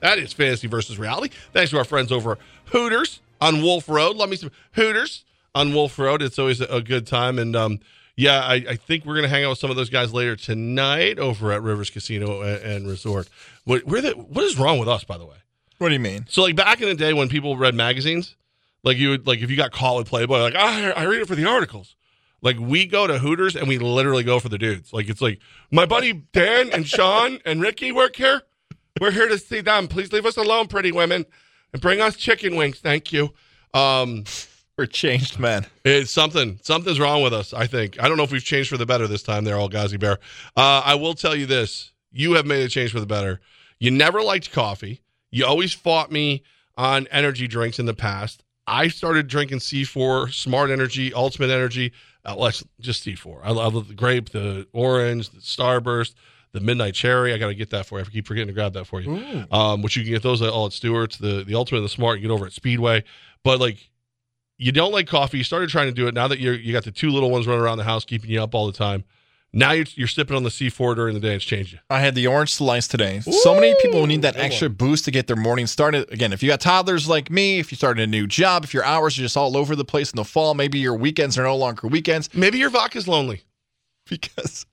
That 0.00 0.18
is 0.18 0.32
fantasy 0.32 0.66
versus 0.66 0.98
reality. 0.98 1.34
Thanks 1.52 1.70
to 1.70 1.78
our 1.78 1.84
friends 1.84 2.10
over 2.10 2.38
Hooters 2.66 3.20
on 3.40 3.62
Wolf 3.62 3.88
Road. 3.88 4.16
Let 4.16 4.28
me 4.28 4.36
some 4.36 4.50
Hooters 4.72 5.24
on 5.54 5.74
Wolf 5.74 5.98
Road. 5.98 6.22
It's 6.22 6.38
always 6.38 6.60
a, 6.60 6.80
good 6.80 7.06
time. 7.06 7.38
And 7.38 7.54
um, 7.54 7.80
yeah, 8.16 8.40
I, 8.40 8.54
I 8.54 8.76
think 8.76 9.04
we're 9.04 9.14
going 9.14 9.24
to 9.24 9.28
hang 9.28 9.44
out 9.44 9.50
with 9.50 9.58
some 9.58 9.70
of 9.70 9.76
those 9.76 9.90
guys 9.90 10.14
later 10.14 10.36
tonight 10.36 11.18
over 11.18 11.52
at 11.52 11.62
Rivers 11.62 11.90
Casino 11.90 12.40
and, 12.40 12.62
and 12.62 12.88
Resort. 12.88 13.28
What, 13.64 13.86
the, 13.86 14.12
what 14.12 14.44
is 14.44 14.58
wrong 14.58 14.78
with 14.78 14.88
us, 14.88 15.04
by 15.04 15.18
the 15.18 15.26
way? 15.26 15.36
What 15.78 15.88
do 15.88 15.94
you 15.94 16.00
mean? 16.00 16.26
So, 16.28 16.42
like 16.42 16.56
back 16.56 16.80
in 16.82 16.88
the 16.88 16.94
day 16.94 17.12
when 17.14 17.28
people 17.28 17.56
read 17.56 17.74
magazines, 17.74 18.36
like 18.82 18.96
you 18.96 19.10
would, 19.10 19.26
like 19.26 19.40
if 19.40 19.50
you 19.50 19.56
got 19.56 19.72
caught 19.72 19.96
with 19.96 20.08
Playboy, 20.08 20.38
like 20.38 20.54
"Ah, 20.56 20.92
I, 20.96 21.02
I 21.02 21.04
read 21.06 21.20
it 21.20 21.28
for 21.28 21.34
the 21.34 21.46
articles. 21.46 21.96
Like 22.42 22.58
we 22.58 22.86
go 22.86 23.06
to 23.06 23.18
Hooters 23.18 23.54
and 23.56 23.68
we 23.68 23.78
literally 23.78 24.22
go 24.22 24.40
for 24.40 24.48
the 24.48 24.58
dudes. 24.58 24.92
Like 24.92 25.08
it's 25.08 25.20
like 25.20 25.40
my 25.70 25.84
buddy 25.86 26.12
Dan 26.32 26.70
and 26.72 26.86
Sean 26.86 27.38
and 27.44 27.60
Ricky 27.60 27.92
work 27.92 28.16
here. 28.16 28.42
We're 29.00 29.10
here 29.10 29.28
to 29.28 29.38
see 29.38 29.60
them. 29.60 29.88
Please 29.88 30.12
leave 30.12 30.26
us 30.26 30.36
alone, 30.36 30.66
pretty 30.66 30.92
women, 30.92 31.26
and 31.72 31.80
bring 31.82 32.00
us 32.00 32.16
chicken 32.16 32.56
wings. 32.56 32.78
Thank 32.78 33.12
you. 33.12 33.30
Um, 33.72 34.24
We're 34.76 34.86
changed 34.86 35.38
men. 35.38 35.66
it's 35.84 36.10
something. 36.10 36.58
Something's 36.62 36.98
wrong 36.98 37.22
with 37.22 37.34
us. 37.34 37.52
I 37.52 37.66
think. 37.66 38.02
I 38.02 38.08
don't 38.08 38.16
know 38.16 38.22
if 38.24 38.32
we've 38.32 38.42
changed 38.42 38.70
for 38.70 38.78
the 38.78 38.86
better 38.86 39.06
this 39.06 39.22
time. 39.22 39.44
There, 39.44 39.56
all 39.56 39.68
Gazi 39.68 40.00
Bear. 40.00 40.18
Uh, 40.56 40.82
I 40.84 40.94
will 40.94 41.14
tell 41.14 41.36
you 41.36 41.44
this: 41.46 41.92
you 42.10 42.32
have 42.32 42.46
made 42.46 42.64
a 42.64 42.68
change 42.68 42.92
for 42.92 43.00
the 43.00 43.06
better. 43.06 43.40
You 43.78 43.90
never 43.90 44.22
liked 44.22 44.50
coffee. 44.52 45.02
You 45.30 45.44
always 45.46 45.72
fought 45.74 46.10
me 46.10 46.42
on 46.76 47.06
energy 47.08 47.46
drinks 47.46 47.78
in 47.78 47.86
the 47.86 47.94
past. 47.94 48.42
I 48.66 48.88
started 48.88 49.26
drinking 49.26 49.58
C4, 49.58 50.32
Smart 50.32 50.70
Energy, 50.70 51.12
Ultimate 51.12 51.50
Energy. 51.50 51.92
Uh, 52.24 52.36
it's 52.48 52.62
just 52.80 53.04
C4. 53.04 53.40
I 53.42 53.50
love 53.50 53.88
the 53.88 53.94
grape, 53.94 54.30
the 54.30 54.66
orange, 54.72 55.30
the 55.30 55.40
Starburst, 55.40 56.14
the 56.52 56.60
Midnight 56.60 56.94
Cherry. 56.94 57.32
I 57.32 57.38
got 57.38 57.48
to 57.48 57.54
get 57.54 57.70
that 57.70 57.86
for 57.86 57.98
you. 57.98 58.04
I 58.04 58.08
keep 58.08 58.26
forgetting 58.26 58.48
to 58.48 58.52
grab 58.54 58.74
that 58.74 58.84
for 58.86 59.00
you. 59.00 59.10
Um, 59.50 59.82
which 59.82 59.96
you 59.96 60.02
can 60.02 60.12
get 60.12 60.22
those 60.22 60.42
at 60.42 60.50
all 60.50 60.66
at 60.66 60.72
Stewart's. 60.72 61.16
The 61.16 61.44
the 61.44 61.54
Ultimate 61.54 61.78
and 61.78 61.84
the 61.86 61.90
Smart 61.90 62.18
you 62.18 62.28
get 62.28 62.32
over 62.32 62.46
at 62.46 62.52
Speedway. 62.52 63.04
But 63.42 63.58
like 63.60 63.90
you 64.58 64.72
don't 64.72 64.92
like 64.92 65.06
coffee. 65.06 65.38
You 65.38 65.44
started 65.44 65.70
trying 65.70 65.86
to 65.88 65.94
do 65.94 66.06
it 66.06 66.14
now 66.14 66.28
that 66.28 66.38
you're 66.38 66.54
you 66.54 66.72
got 66.72 66.84
the 66.84 66.92
two 66.92 67.10
little 67.10 67.30
ones 67.30 67.46
running 67.46 67.62
around 67.62 67.78
the 67.78 67.84
house 67.84 68.04
keeping 68.04 68.30
you 68.30 68.42
up 68.42 68.54
all 68.54 68.66
the 68.66 68.72
time. 68.72 69.04
Now 69.52 69.72
you're, 69.72 69.86
you're 69.94 70.08
sipping 70.08 70.36
on 70.36 70.44
the 70.44 70.50
C4 70.50 70.94
during 70.94 71.14
the 71.14 71.20
day. 71.20 71.34
It's 71.34 71.44
changed 71.44 71.72
you. 71.72 71.80
I 71.88 72.00
had 72.00 72.14
the 72.14 72.26
orange 72.26 72.54
slice 72.54 72.86
today. 72.86 73.20
so 73.20 73.54
many 73.54 73.74
people 73.82 74.06
need 74.06 74.22
that 74.22 74.36
extra 74.36 74.68
one. 74.68 74.76
boost 74.76 75.04
to 75.06 75.10
get 75.10 75.26
their 75.26 75.36
morning 75.36 75.66
started. 75.66 76.10
Again, 76.12 76.32
if 76.32 76.42
you 76.42 76.48
got 76.48 76.60
toddlers 76.60 77.08
like 77.08 77.30
me, 77.30 77.58
if 77.58 77.72
you 77.72 77.76
started 77.76 78.02
a 78.02 78.06
new 78.06 78.26
job, 78.26 78.62
if 78.64 78.72
your 78.72 78.84
hours 78.84 79.18
are 79.18 79.22
just 79.22 79.36
all 79.36 79.56
over 79.56 79.74
the 79.74 79.84
place 79.84 80.12
in 80.12 80.16
the 80.16 80.24
fall, 80.24 80.54
maybe 80.54 80.78
your 80.78 80.94
weekends 80.94 81.36
are 81.38 81.42
no 81.42 81.56
longer 81.56 81.88
weekends 81.88 82.28
Maybe 82.34 82.58
your 82.58 82.70
vodka's 82.70 83.08
lonely. 83.08 83.42
because 84.08 84.66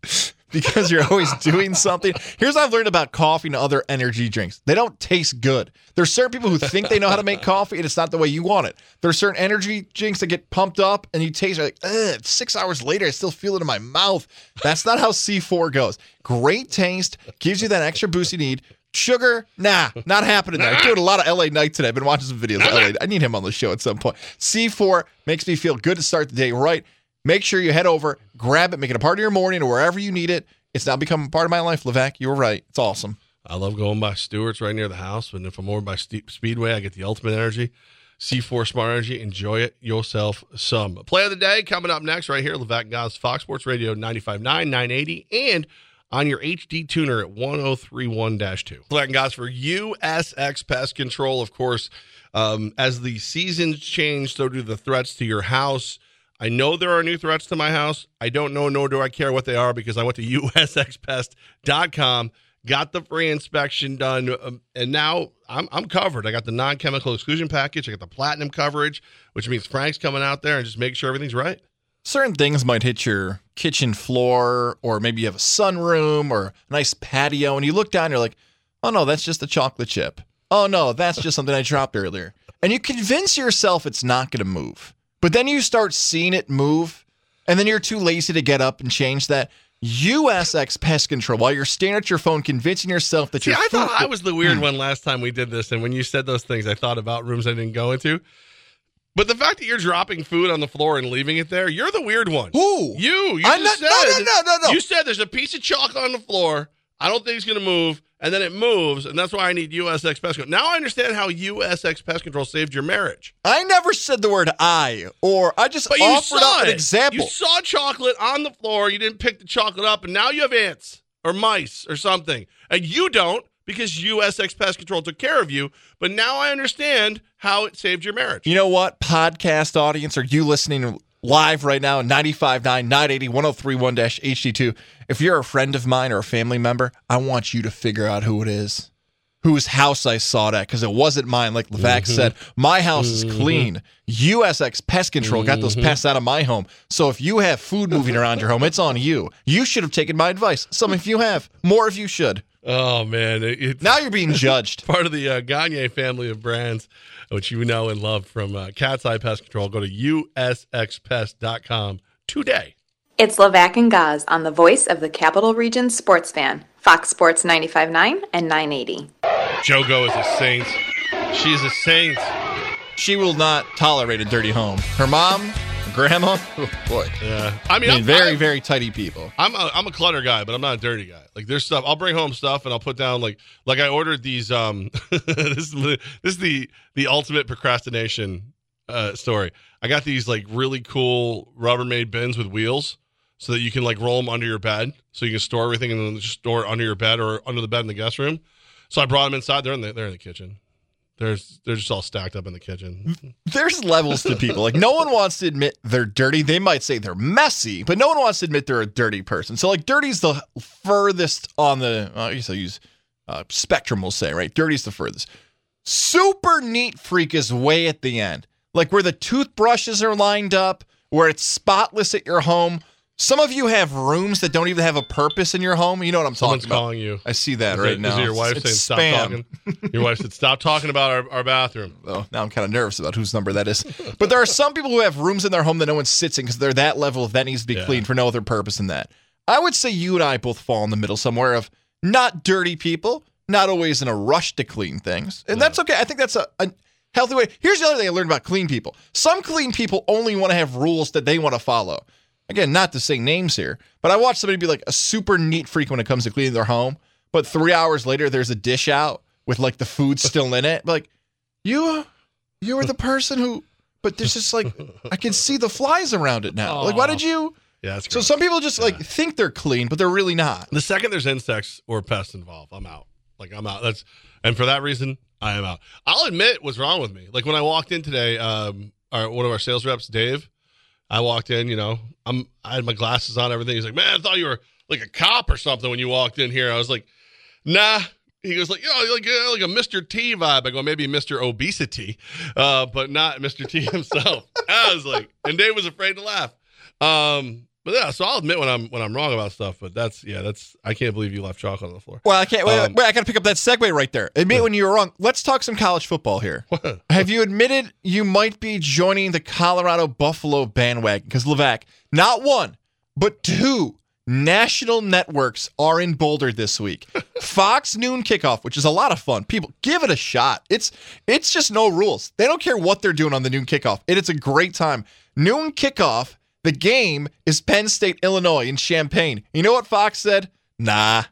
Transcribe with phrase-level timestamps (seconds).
[0.51, 2.13] because you're always doing something.
[2.37, 4.61] Here's what I've learned about coffee and other energy drinks.
[4.65, 5.71] They don't taste good.
[5.95, 8.17] There's certain people who think they know how to make coffee and it's not the
[8.17, 8.77] way you want it.
[9.01, 12.81] There's certain energy drinks that get pumped up and you taste like, Ugh, six hours
[12.81, 14.27] later, I still feel it in my mouth.
[14.63, 15.97] That's not how C4 goes.
[16.23, 18.61] Great taste, gives you that extra boost you need.
[18.93, 20.73] Sugar, nah, not happening there.
[20.73, 21.89] I'm doing a lot of LA Night today.
[21.89, 22.97] I've been watching some videos of LA.
[22.99, 24.15] I need him on the show at some point.
[24.39, 26.83] C4 makes me feel good to start the day right.
[27.27, 29.69] Make sure you head over, grab it, make it a part of your morning or
[29.69, 30.47] wherever you need it.
[30.73, 32.13] It's now become part of my life, Levac.
[32.19, 32.63] You were right.
[32.69, 33.17] It's awesome.
[33.45, 35.33] I love going by Stewart's right near the house.
[35.33, 37.73] And if I'm over by Speedway, I get the ultimate energy.
[38.17, 39.21] C4 Smart Energy.
[39.21, 40.95] Enjoy it yourself some.
[41.05, 42.55] Play of the day coming up next right here.
[42.55, 45.67] Levac Goss, Fox Sports Radio 95.9, 980, and
[46.09, 48.87] on your HD tuner at 1031-2.
[48.87, 51.89] Levac Goss for USX Pest Control, of course.
[52.33, 55.99] Um, as the seasons change, so do the threats to your house.
[56.39, 58.05] I know there are new threats to my house.
[58.21, 62.31] I don't know, nor do I care what they are because I went to usxpest.com,
[62.65, 66.27] got the free inspection done, um, and now I'm, I'm covered.
[66.27, 69.01] I got the non chemical exclusion package, I got the platinum coverage,
[69.33, 71.59] which means Frank's coming out there and just make sure everything's right.
[72.03, 76.53] Certain things might hit your kitchen floor, or maybe you have a sunroom or a
[76.69, 78.37] nice patio, and you look down, and you're like,
[78.83, 80.21] oh no, that's just a chocolate chip.
[80.49, 82.33] Oh no, that's just something I dropped earlier.
[82.61, 84.93] And you convince yourself it's not going to move.
[85.21, 87.05] But then you start seeing it move,
[87.47, 89.51] and then you're too lazy to get up and change that.
[89.83, 93.67] USX Pest Control, while you're staring at your phone, convincing yourself that See, your I
[93.69, 94.63] thought I was the weird hmm.
[94.63, 97.25] one last time we did this, and when you said those things, I thought about
[97.25, 98.19] rooms I didn't go into.
[99.15, 101.91] But the fact that you're dropping food on the floor and leaving it there, you're
[101.91, 102.51] the weird one.
[102.53, 102.95] Who?
[102.97, 103.37] You.
[103.37, 104.73] You I'm just not- no, said, no, no, no, no.
[104.73, 106.69] You said there's a piece of chalk on the floor.
[106.99, 109.53] I don't think it's going to move, and then it moves, and that's why I
[109.53, 110.47] need USX Pest Control.
[110.47, 113.35] Now I understand how USX Pest Control saved your marriage.
[113.45, 116.73] I never said the word I, or I just But you offered saw up an
[116.73, 117.19] example.
[117.19, 118.89] You saw chocolate on the floor.
[118.89, 122.45] You didn't pick the chocolate up, and now you have ants or mice or something,
[122.69, 125.71] and you don't because USX Pest Control took care of you.
[125.99, 128.47] But now I understand how it saved your marriage.
[128.47, 132.01] You know what, podcast audience, are you listening live right now?
[132.01, 134.75] 95.9, 980, 1031 HD2.
[135.07, 138.07] If you're a friend of mine or a family member, I want you to figure
[138.07, 138.91] out who it is.
[139.43, 142.13] Whose house I saw it at, because it wasn't mine, like Levac mm-hmm.
[142.13, 142.33] said.
[142.55, 143.37] My house is mm-hmm.
[143.37, 143.81] clean.
[144.09, 145.85] USX Pest Control got those mm-hmm.
[145.85, 146.65] pests out of my home.
[146.89, 149.29] So if you have food moving around your home, it's on you.
[149.45, 150.67] You should have taken my advice.
[150.71, 151.49] Some of you have.
[151.63, 152.43] More of you should.
[152.69, 154.85] Oh man, it, it's Now you're being judged.
[154.85, 156.89] part of the uh, Gagne family of brands,
[157.29, 159.69] which you know and love from uh, Cat's Eye Pest Control.
[159.69, 162.75] Go to usxpest.com today.
[163.17, 167.43] It's Levac and Gaz on the voice of the Capital Region sports fan, Fox Sports
[167.43, 169.09] 95.9 and 980.
[169.63, 170.67] Jogo is a saint.
[171.33, 172.19] She's a saint.
[172.97, 174.77] She will not tolerate a dirty home.
[174.97, 175.66] Her mom, her
[175.97, 177.07] grandma, oh boy.
[177.23, 179.33] Yeah, I mean, I I'm very, I'm, very tidy people.
[179.39, 181.23] I'm a, I'm a clutter guy, but I'm not a dirty guy.
[181.35, 184.21] Like there's stuff I'll bring home stuff and I'll put down like like I ordered
[184.21, 184.51] these.
[184.51, 188.53] Um, this is this is the the ultimate procrastination
[188.87, 189.51] uh, story.
[189.81, 192.99] I got these like really cool Rubbermaid bins with wheels,
[193.39, 195.91] so that you can like roll them under your bed, so you can store everything
[195.91, 198.19] and then just store it under your bed or under the bed in the guest
[198.19, 198.39] room.
[198.89, 199.63] So I brought them inside.
[199.63, 200.59] They're in the they're in the kitchen.
[201.17, 203.15] There's they're just all stacked up in the kitchen.
[203.45, 204.61] There's levels to people.
[204.61, 206.43] Like no one wants to admit they're dirty.
[206.43, 209.57] They might say they're messy, but no one wants to admit they're a dirty person.
[209.57, 212.79] So like dirty's the furthest on the I guess I'll use
[213.27, 214.53] uh, spectrum we'll say, right?
[214.53, 215.27] Dirty's the furthest.
[215.85, 218.45] Super neat freak is way at the end.
[218.73, 222.81] Like where the toothbrushes are lined up, where it's spotless at your home.
[223.19, 226.03] Some of you have rooms that don't even have a purpose in your home.
[226.03, 226.79] You know what I'm Someone's talking about.
[226.81, 227.19] calling you.
[227.25, 228.09] I see that Is right it- now.
[228.13, 229.45] Is it your wife It's saying stop talking?
[229.91, 231.95] Your wife said stop talking about our, our bathroom.
[232.07, 233.83] Oh, now I'm kind of nervous about whose number that is.
[234.19, 236.37] But there are some people who have rooms in their home that no one sits
[236.37, 237.85] in because they're that level of that needs to be Yeah.
[237.85, 239.11] cleaned for no other purpose than that.
[239.47, 241.71] I would say you and I both fall in the middle somewhere of
[242.03, 245.43] not dirty people, not always in a rush to clean things.
[245.47, 245.95] And that's okay.
[245.97, 246.71] I think that's a, a
[247.15, 247.47] healthy way.
[247.61, 248.95] Here's the other thing I learned about clean people.
[249.13, 252.05] Some clean people only want to have rules that they want to follow.
[252.49, 255.67] Again, not to say names here, but I watched somebody be like a super neat
[255.67, 256.97] freak when it comes to cleaning their home.
[257.31, 260.85] But three hours later, there's a dish out with like the food still in it.
[260.85, 261.09] Like,
[261.63, 262.05] you
[262.61, 263.63] you were the person who
[264.01, 264.67] but there's just like
[265.11, 266.83] I can see the flies around it now.
[266.83, 269.97] Like why did you Yeah, that's So some people just like think they're clean, but
[269.97, 270.69] they're really not.
[270.69, 273.07] the second there's insects or pests involved, I'm out.
[273.39, 273.83] Like I'm out.
[273.83, 274.05] That's
[274.43, 275.79] and for that reason, I am out.
[276.05, 277.27] I'll admit what's wrong with me.
[277.31, 280.49] Like when I walked in today, um, our, one of our sales reps, Dave,
[281.09, 283.75] I walked in, you know, I'm I had my glasses on, everything.
[283.75, 284.59] He's like, man, I thought you were
[284.89, 286.71] like a cop or something when you walked in here.
[286.71, 287.05] I was like,
[287.65, 287.99] nah.
[288.43, 290.07] He goes like, yo, like uh, like a Mr.
[290.07, 290.67] T vibe.
[290.67, 291.41] I go maybe Mr.
[291.41, 292.17] Obesity,
[292.55, 293.67] uh, but not Mr.
[293.67, 294.45] T himself.
[294.69, 296.53] I was like, and Dave was afraid to laugh.
[297.01, 299.77] Um, but yeah, so I'll admit when I'm when I'm wrong about stuff.
[299.79, 302.19] But that's yeah, that's I can't believe you left chocolate on the floor.
[302.25, 302.67] Well, I can't.
[302.67, 304.29] Wait, Um, wait, I got to pick up that segue right there.
[304.35, 305.13] Admit when you were wrong.
[305.19, 306.65] Let's talk some college football here.
[307.09, 311.29] Have you admitted you might be joining the Colorado Buffalo bandwagon?
[311.29, 312.75] Because Levac, not one,
[313.15, 313.95] but two
[314.27, 317.07] national networks are in Boulder this week.
[317.41, 319.45] Fox noon kickoff, which is a lot of fun.
[319.45, 320.65] People give it a shot.
[320.69, 320.91] It's
[321.25, 322.33] it's just no rules.
[322.35, 324.01] They don't care what they're doing on the noon kickoff.
[324.07, 325.05] It is a great time.
[325.37, 326.35] Noon kickoff.
[326.67, 329.41] The game is Penn State, Illinois in Champaign.
[329.53, 330.49] You know what Fox said?
[330.77, 331.23] Nah.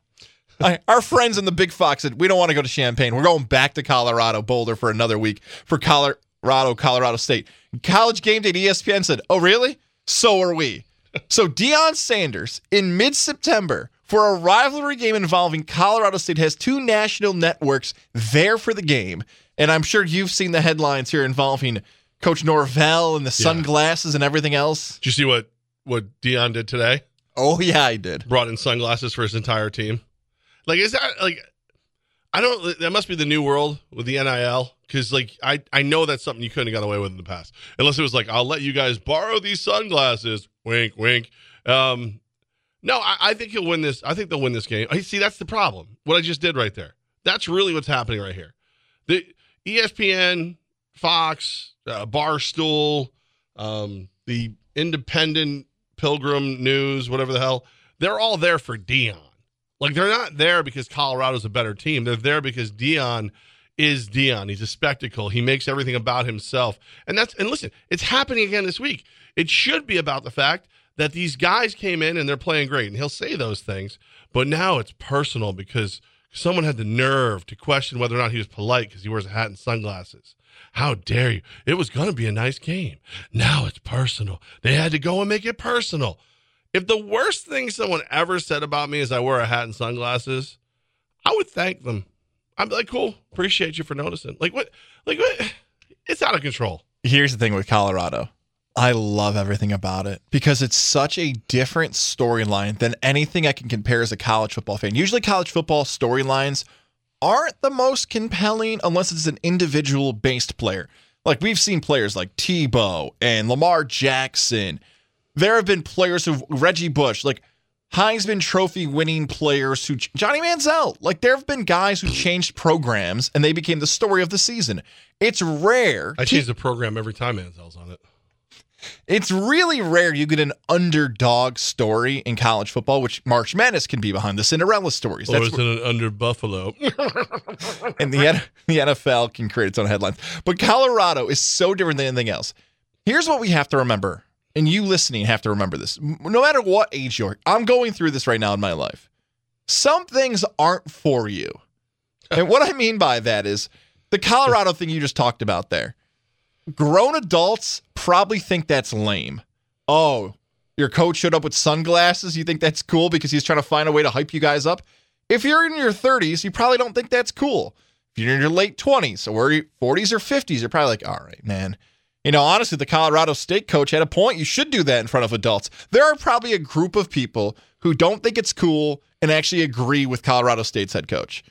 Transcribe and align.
Our 0.88 1.02
friends 1.02 1.38
in 1.38 1.44
the 1.44 1.52
Big 1.52 1.74
Fox 1.74 2.04
said, 2.04 2.22
we 2.22 2.30
don't 2.30 2.40
want 2.40 2.52
to 2.52 2.56
go 2.56 2.62
to 2.62 2.70
Champaign. 2.70 3.14
We're 3.14 3.24
going 3.24 3.44
back 3.44 3.74
to 3.74 3.84
Colorado, 3.84 4.42
Boulder 4.42 4.78
for 4.78 4.90
another 4.90 5.20
week 5.20 5.42
for 5.66 5.78
Colorado, 5.78 6.74
Colorado 6.74 7.18
State. 7.18 7.50
College 7.84 8.22
Game 8.22 8.44
Day, 8.44 8.54
ESPN 8.54 9.04
said, 9.04 9.20
oh, 9.30 9.38
really? 9.38 9.78
So 10.08 10.40
are 10.40 10.56
we. 10.56 10.86
So 11.28 11.50
Deion 11.50 11.98
Sanders 11.98 12.62
in 12.72 12.96
mid 12.96 13.14
September 13.14 13.90
for 14.04 14.30
a 14.30 14.40
rivalry 14.40 14.96
game 14.96 15.16
involving 15.18 15.66
Colorado 15.66 16.16
State 16.16 16.38
has 16.38 16.56
two 16.56 16.80
national 16.80 17.34
networks 17.34 17.94
there 18.14 18.58
for 18.58 18.74
the 18.74 18.82
game. 18.82 19.22
And 19.58 19.70
I'm 19.70 19.84
sure 19.84 20.06
you've 20.06 20.32
seen 20.32 20.54
the 20.54 20.62
headlines 20.62 21.12
here 21.12 21.26
involving 21.26 21.82
Coach 22.26 22.44
Norvell 22.44 23.16
and 23.16 23.24
the 23.24 23.30
sunglasses 23.30 24.16
and 24.16 24.24
everything 24.24 24.56
else. 24.56 24.98
Did 24.98 25.06
you 25.06 25.12
see 25.12 25.26
what 25.26 25.52
what 25.84 26.06
Deion 26.22 26.54
did 26.54 26.68
today? 26.68 27.04
Oh, 27.38 27.62
yeah, 27.62 27.84
I 27.84 27.98
did. 27.98 28.28
Brought 28.28 28.48
in 28.48 28.58
sunglasses 28.58 29.14
for 29.14 29.22
his 29.22 29.36
entire 29.36 29.70
team. 29.70 30.02
Like, 30.66 30.80
is 30.80 30.94
that 30.94 31.04
like? 31.22 31.38
I 32.34 32.42
don't. 32.42 32.80
That 32.80 32.90
must 32.90 33.08
be 33.08 33.14
the 33.14 33.26
new 33.26 33.44
world 33.44 33.78
with 33.94 34.08
the 34.08 34.16
NIL 34.16 34.72
because, 34.88 35.14
like, 35.14 35.38
I 35.44 35.62
I 35.72 35.84
know 35.84 36.08
that's 36.08 36.24
something 36.24 36.44
you 36.44 36.50
couldn't 36.50 36.74
have 36.74 36.82
got 36.82 36.84
away 36.84 36.98
with 36.98 37.12
in 37.12 37.18
the 37.18 37.24
past, 37.24 37.54
unless 37.78 38.00
it 38.00 38.02
was 38.02 38.16
like, 38.16 38.28
I'll 38.28 38.48
let 38.48 38.62
you 38.62 38.74
guys 38.74 38.98
borrow 38.98 39.40
these 39.40 39.62
sunglasses. 39.62 40.48
Wink, 40.64 40.94
wink. 40.98 41.30
Um, 41.68 42.22
no, 42.82 42.98
I, 42.98 43.18
I 43.22 43.34
think 43.36 43.52
he'll 43.52 43.68
win 43.68 43.82
this. 43.82 44.02
I 44.04 44.16
think 44.16 44.32
they'll 44.32 44.42
win 44.42 44.54
this 44.54 44.66
game. 44.66 44.88
I 44.90 45.02
see 45.02 45.20
that's 45.20 45.38
the 45.38 45.46
problem. 45.46 45.98
What 46.06 46.16
I 46.16 46.22
just 46.22 46.42
did 46.42 46.58
right 46.58 46.74
there. 46.74 46.96
That's 47.24 47.48
really 47.48 47.76
what's 47.76 47.86
happening 47.86 48.20
right 48.20 48.34
here. 48.34 48.56
The 49.06 49.24
ESPN, 49.68 50.58
Fox, 50.96 51.74
uh, 51.88 52.06
Barstool, 52.06 53.10
um, 53.56 54.10
the 54.26 54.54
Independent, 54.76 55.68
Pilgrim 55.98 56.64
News, 56.64 57.10
whatever 57.10 57.34
the 57.34 57.40
hell, 57.40 57.66
they're 58.00 58.20
all 58.20 58.38
there 58.38 58.60
for 58.60 58.78
Deion. 58.78 59.18
Like 59.80 59.94
they're 59.94 60.10
not 60.10 60.38
there 60.38 60.64
because 60.64 60.88
Colorado's 60.88 61.46
a 61.46 61.50
better 61.50 61.74
team. 61.74 62.04
They're 62.04 62.16
there 62.16 62.42
because 62.42 62.72
Deion 62.72 63.32
is 63.78 64.08
Deion. 64.08 64.50
He's 64.50 64.62
a 64.62 64.68
spectacle. 64.68 65.30
He 65.30 65.42
makes 65.42 65.68
everything 65.68 65.96
about 65.96 66.26
himself. 66.26 66.80
And 67.08 67.18
that's 67.18 67.34
and 67.36 67.50
listen, 67.50 67.72
it's 67.90 68.04
happening 68.04 68.48
again 68.48 68.66
this 68.66 68.80
week. 68.80 69.04
It 69.36 69.50
should 69.50 69.86
be 69.86 69.98
about 69.98 70.24
the 70.24 70.32
fact 70.32 70.68
that 70.98 71.12
these 71.12 71.36
guys 71.36 71.76
came 71.76 72.02
in 72.02 72.16
and 72.16 72.28
they're 72.28 72.38
playing 72.38 72.70
great. 72.70 72.88
And 72.88 72.96
he'll 72.96 73.10
say 73.10 73.36
those 73.36 73.62
things, 73.62 74.00
but 74.32 74.48
now 74.48 74.80
it's 74.80 74.94
personal 74.98 75.52
because 75.52 76.00
someone 76.36 76.64
had 76.64 76.78
the 76.78 76.84
nerve 76.84 77.46
to 77.48 77.56
question 77.56 78.00
whether 78.00 78.16
or 78.16 78.20
not 78.20 78.32
he 78.32 78.38
was 78.38 78.48
polite 78.48 78.90
because 78.90 79.04
he 79.04 79.10
wears 79.10 79.26
a 79.26 79.30
hat 79.30 79.48
and 79.48 79.58
sunglasses. 79.58 80.36
How 80.74 80.96
dare 80.96 81.32
you? 81.32 81.42
It 81.66 81.76
was 81.76 81.90
going 81.90 82.08
to 82.08 82.16
be 82.16 82.28
a 82.28 82.32
nice 82.32 82.60
game. 82.60 82.98
Now 83.34 83.66
it's 83.66 83.80
personal. 83.80 84.42
They 84.62 84.76
had 84.76 84.92
to 84.92 85.00
go 85.00 85.22
and 85.22 85.30
make 85.30 85.46
it 85.46 85.58
personal. 85.58 86.20
If 86.74 86.88
the 86.88 86.98
worst 86.98 87.46
thing 87.46 87.70
someone 87.70 88.02
ever 88.12 88.40
said 88.40 88.64
about 88.64 88.90
me 88.90 89.00
is 89.00 89.12
I 89.12 89.20
wear 89.20 89.40
a 89.40 89.46
hat 89.46 89.64
and 89.64 89.74
sunglasses, 89.74 90.58
I 91.26 91.34
would 91.36 91.48
thank 91.48 91.84
them. 91.84 92.06
Be 92.58 92.66
like, 92.66 92.88
cool, 92.88 93.16
appreciate 93.32 93.78
you 93.78 93.84
for 93.84 93.96
noticing. 93.96 94.38
Like 94.40 94.54
what? 94.54 94.70
Like 95.06 95.20
what? 95.20 95.54
It's 96.08 96.22
out 96.22 96.36
of 96.36 96.42
control. 96.42 96.84
Here's 97.04 97.32
the 97.32 97.38
thing 97.38 97.54
with 97.54 97.68
Colorado. 97.68 98.30
I 98.78 98.92
love 98.92 99.38
everything 99.38 99.72
about 99.72 100.06
it 100.06 100.22
because 100.32 100.62
it's 100.62 100.76
such 100.76 101.18
a 101.18 101.32
different 101.48 101.94
storyline 101.94 102.78
than 102.78 102.96
anything 103.02 103.48
I 103.48 103.54
can 103.54 103.70
compare 103.70 104.02
as 104.02 104.12
a 104.12 104.18
college 104.18 104.54
football 104.54 104.78
fan. 104.78 104.96
Usually, 104.96 105.22
college 105.22 105.50
football 105.52 105.86
storylines 105.86 106.66
aren't 107.22 107.60
the 107.62 107.70
most 107.70 108.10
compelling 108.10 108.82
unless 108.84 109.14
it's 109.14 109.28
an 109.28 109.40
individual 109.44 110.12
based 110.12 110.58
player. 110.58 110.90
Like 111.24 111.42
we've 111.42 111.60
seen 111.60 111.80
players 111.80 112.16
like 112.16 112.36
Tebow 112.36 113.12
and 113.22 113.48
Lamar 113.48 113.84
Jackson. 113.84 114.80
There 115.36 115.56
have 115.56 115.66
been 115.66 115.82
players 115.82 116.26
who 116.26 116.46
Reggie 116.50 116.90
Bush, 116.90 117.24
like 117.24 117.42
Heisman 117.94 118.42
Trophy 118.42 118.88
winning 118.88 119.26
players 119.26 119.88
who 119.88 119.96
Johnny 119.96 120.42
Manziel. 120.42 120.98
Like 121.00 121.22
there 121.22 121.36
have 121.36 121.48
been 121.48 121.64
guys 121.64 122.02
who 122.02 122.10
changed 122.10 122.56
programs 122.56 123.32
and 123.34 123.44
they 123.44 123.54
became 123.54 123.80
the 123.80 123.88
story 123.88 124.22
of 124.22 124.30
the 124.30 124.38
season. 124.38 124.84
It's 125.20 125.42
rare. 125.42 126.14
I 126.20 126.26
change 126.26 126.46
the 126.46 126.54
program 126.56 126.98
every 126.98 127.14
time 127.14 127.38
Manziel's 127.38 127.78
on 127.78 127.90
it. 127.90 128.02
It's 129.08 129.32
really 129.32 129.82
rare 129.82 130.14
you 130.14 130.26
get 130.26 130.40
an 130.40 130.54
underdog 130.70 131.58
story 131.58 132.18
in 132.20 132.36
college 132.36 132.72
football, 132.72 133.02
which 133.02 133.26
March 133.26 133.56
Madness 133.56 133.88
can 133.88 134.02
be 134.02 134.12
behind 134.12 134.38
the 134.40 134.44
Cinderella 134.44 134.92
stories. 134.92 135.30
Or 135.30 135.34
That's 135.34 135.48
is 135.48 135.58
where- 135.58 135.74
it 135.74 135.82
an 135.82 135.88
under 135.88 136.10
Buffalo? 136.10 136.74
and 138.00 138.14
the, 138.14 138.42
the 138.68 138.78
NFL 138.80 139.34
can 139.34 139.50
create 139.50 139.68
its 139.68 139.78
own 139.80 139.88
headlines. 139.88 140.18
But 140.44 140.60
Colorado 140.60 141.28
is 141.28 141.40
so 141.40 141.74
different 141.76 141.98
than 141.98 142.08
anything 142.08 142.30
else. 142.30 142.54
Here's 143.06 143.28
what 143.28 143.40
we 143.40 143.50
have 143.50 143.68
to 143.70 143.78
remember, 143.78 144.24
and 144.56 144.68
you 144.68 144.84
listening 144.84 145.26
have 145.26 145.42
to 145.44 145.50
remember 145.50 145.78
this. 145.78 146.00
No 146.02 146.42
matter 146.42 146.62
what 146.62 146.90
age 146.92 147.20
you're, 147.20 147.38
I'm 147.46 147.66
going 147.66 147.92
through 147.94 148.12
this 148.12 148.26
right 148.28 148.40
now 148.40 148.54
in 148.54 148.60
my 148.60 148.74
life. 148.74 149.10
Some 149.68 150.06
things 150.06 150.44
aren't 150.58 150.90
for 150.90 151.28
you. 151.28 151.52
And 152.32 152.50
what 152.50 152.68
I 152.68 152.74
mean 152.74 152.98
by 152.98 153.20
that 153.20 153.46
is 153.46 153.70
the 154.10 154.18
Colorado 154.20 154.74
thing 154.74 154.90
you 154.90 155.00
just 155.00 155.16
talked 155.16 155.42
about 155.42 155.70
there. 155.70 155.96
Grown 156.74 157.16
adults 157.16 157.82
probably 157.94 158.40
think 158.40 158.68
that's 158.68 158.92
lame. 158.92 159.42
Oh, 159.88 160.34
your 160.78 160.90
coach 160.90 161.18
showed 161.18 161.36
up 161.36 161.44
with 161.44 161.54
sunglasses. 161.54 162.36
You 162.36 162.44
think 162.44 162.60
that's 162.60 162.82
cool 162.82 163.10
because 163.10 163.32
he's 163.32 163.44
trying 163.44 163.60
to 163.60 163.64
find 163.64 163.88
a 163.88 163.92
way 163.92 164.02
to 164.02 164.10
hype 164.10 164.34
you 164.34 164.40
guys 164.40 164.66
up? 164.66 164.82
If 165.30 165.44
you're 165.44 165.66
in 165.66 165.78
your 165.78 165.92
30s, 165.92 166.44
you 166.44 166.52
probably 166.52 166.78
don't 166.78 166.94
think 166.94 167.10
that's 167.10 167.32
cool. 167.32 167.76
If 168.16 168.24
you're 168.24 168.34
in 168.34 168.42
your 168.42 168.50
late 168.50 168.78
20s 168.78 169.32
or 169.32 169.50
40s 169.50 170.12
or 170.12 170.20
50s, 170.20 170.60
you're 170.60 170.70
probably 170.70 170.90
like, 170.90 171.08
all 171.08 171.24
right, 171.24 171.44
man. 171.46 171.78
You 172.24 172.32
know, 172.32 172.42
honestly, 172.42 172.78
the 172.78 172.88
Colorado 172.88 173.34
State 173.34 173.68
coach 173.68 173.92
had 173.92 174.02
a 174.02 174.08
point. 174.08 174.40
You 174.40 174.46
should 174.46 174.72
do 174.72 174.82
that 174.84 175.00
in 175.00 175.08
front 175.08 175.26
of 175.26 175.34
adults. 175.34 175.70
There 175.92 176.04
are 176.04 176.16
probably 176.16 176.54
a 176.54 176.60
group 176.60 176.96
of 176.96 177.12
people 177.12 177.56
who 177.80 177.94
don't 177.94 178.24
think 178.24 178.38
it's 178.38 178.54
cool 178.54 179.04
and 179.22 179.30
actually 179.30 179.62
agree 179.62 180.08
with 180.08 180.24
Colorado 180.24 180.64
State's 180.64 180.94
head 180.94 181.08
coach. 181.08 181.44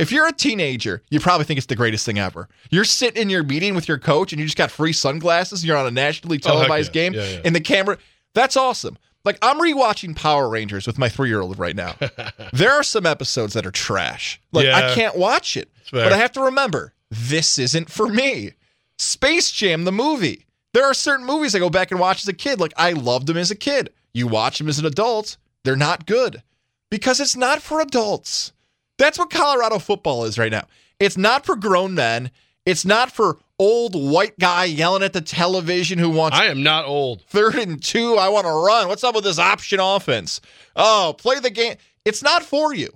If 0.00 0.10
you're 0.12 0.26
a 0.26 0.32
teenager, 0.32 1.02
you 1.10 1.20
probably 1.20 1.44
think 1.44 1.58
it's 1.58 1.66
the 1.66 1.76
greatest 1.76 2.04
thing 2.06 2.18
ever. 2.18 2.48
You're 2.70 2.84
sitting 2.84 3.20
in 3.22 3.30
your 3.30 3.42
meeting 3.42 3.74
with 3.74 3.86
your 3.88 3.98
coach 3.98 4.32
and 4.32 4.40
you 4.40 4.46
just 4.46 4.56
got 4.56 4.70
free 4.70 4.92
sunglasses 4.92 5.60
and 5.62 5.68
you're 5.68 5.76
on 5.76 5.86
a 5.86 5.90
nationally 5.90 6.38
Oh, 6.44 6.48
televised 6.48 6.94
yeah. 6.94 7.02
game 7.02 7.14
Yeah, 7.14 7.24
yeah. 7.28 7.40
and 7.44 7.54
the 7.54 7.60
camera. 7.60 7.98
That's 8.34 8.56
awesome. 8.56 8.96
Like 9.24 9.38
I'm 9.42 9.60
rewatching 9.60 10.16
Power 10.16 10.48
Rangers 10.48 10.86
with 10.86 10.96
my 10.98 11.08
three 11.08 11.28
year 11.28 11.40
old 11.40 11.58
right 11.58 11.76
now. 11.76 11.96
there 12.52 12.72
are 12.72 12.82
some 12.82 13.04
episodes 13.06 13.52
that 13.54 13.66
are 13.66 13.70
trash. 13.70 14.40
Like 14.52 14.66
I 14.66 14.94
can't 14.94 15.16
watch 15.16 15.56
it. 15.56 15.70
But 15.92 16.12
I 16.12 16.16
have 16.16 16.32
to 16.32 16.42
remember 16.42 16.94
this 17.10 17.58
isn't 17.58 17.90
for 17.90 18.08
me. 18.08 18.52
Space 18.98 19.50
Jam, 19.50 19.84
the 19.84 19.92
movie. 19.92 20.46
There 20.72 20.84
are 20.84 20.94
certain 20.94 21.26
movies 21.26 21.54
I 21.54 21.58
go 21.58 21.68
back 21.70 21.90
and 21.90 21.98
watch 21.98 22.22
as 22.22 22.28
a 22.28 22.32
kid. 22.32 22.60
Like 22.60 22.72
I 22.76 22.92
loved 22.92 23.26
them 23.26 23.36
as 23.36 23.50
a 23.50 23.56
kid. 23.56 23.90
You 24.12 24.26
watch 24.26 24.58
them 24.58 24.68
as 24.68 24.78
an 24.78 24.86
adult, 24.86 25.36
they're 25.64 25.76
not 25.76 26.06
good 26.06 26.42
because 26.90 27.20
it's 27.20 27.36
not 27.36 27.60
for 27.60 27.80
adults. 27.80 28.52
That's 29.00 29.18
what 29.18 29.30
Colorado 29.30 29.78
football 29.78 30.24
is 30.24 30.38
right 30.38 30.52
now. 30.52 30.66
It's 30.98 31.16
not 31.16 31.46
for 31.46 31.56
grown 31.56 31.94
men. 31.94 32.30
It's 32.66 32.84
not 32.84 33.10
for 33.10 33.38
old 33.58 33.94
white 33.94 34.38
guy 34.38 34.66
yelling 34.66 35.02
at 35.02 35.14
the 35.14 35.22
television 35.22 35.98
who 35.98 36.10
wants 36.10 36.36
I 36.38 36.46
am 36.46 36.62
not 36.62 36.84
old. 36.84 37.22
third 37.22 37.54
and 37.54 37.82
two. 37.82 38.16
I 38.16 38.28
want 38.28 38.46
to 38.46 38.52
run. 38.52 38.88
What's 38.88 39.02
up 39.02 39.14
with 39.14 39.24
this 39.24 39.38
option 39.38 39.80
offense? 39.80 40.42
Oh, 40.76 41.14
play 41.16 41.40
the 41.40 41.50
game. 41.50 41.76
It's 42.04 42.22
not 42.22 42.42
for 42.42 42.74
you. 42.74 42.90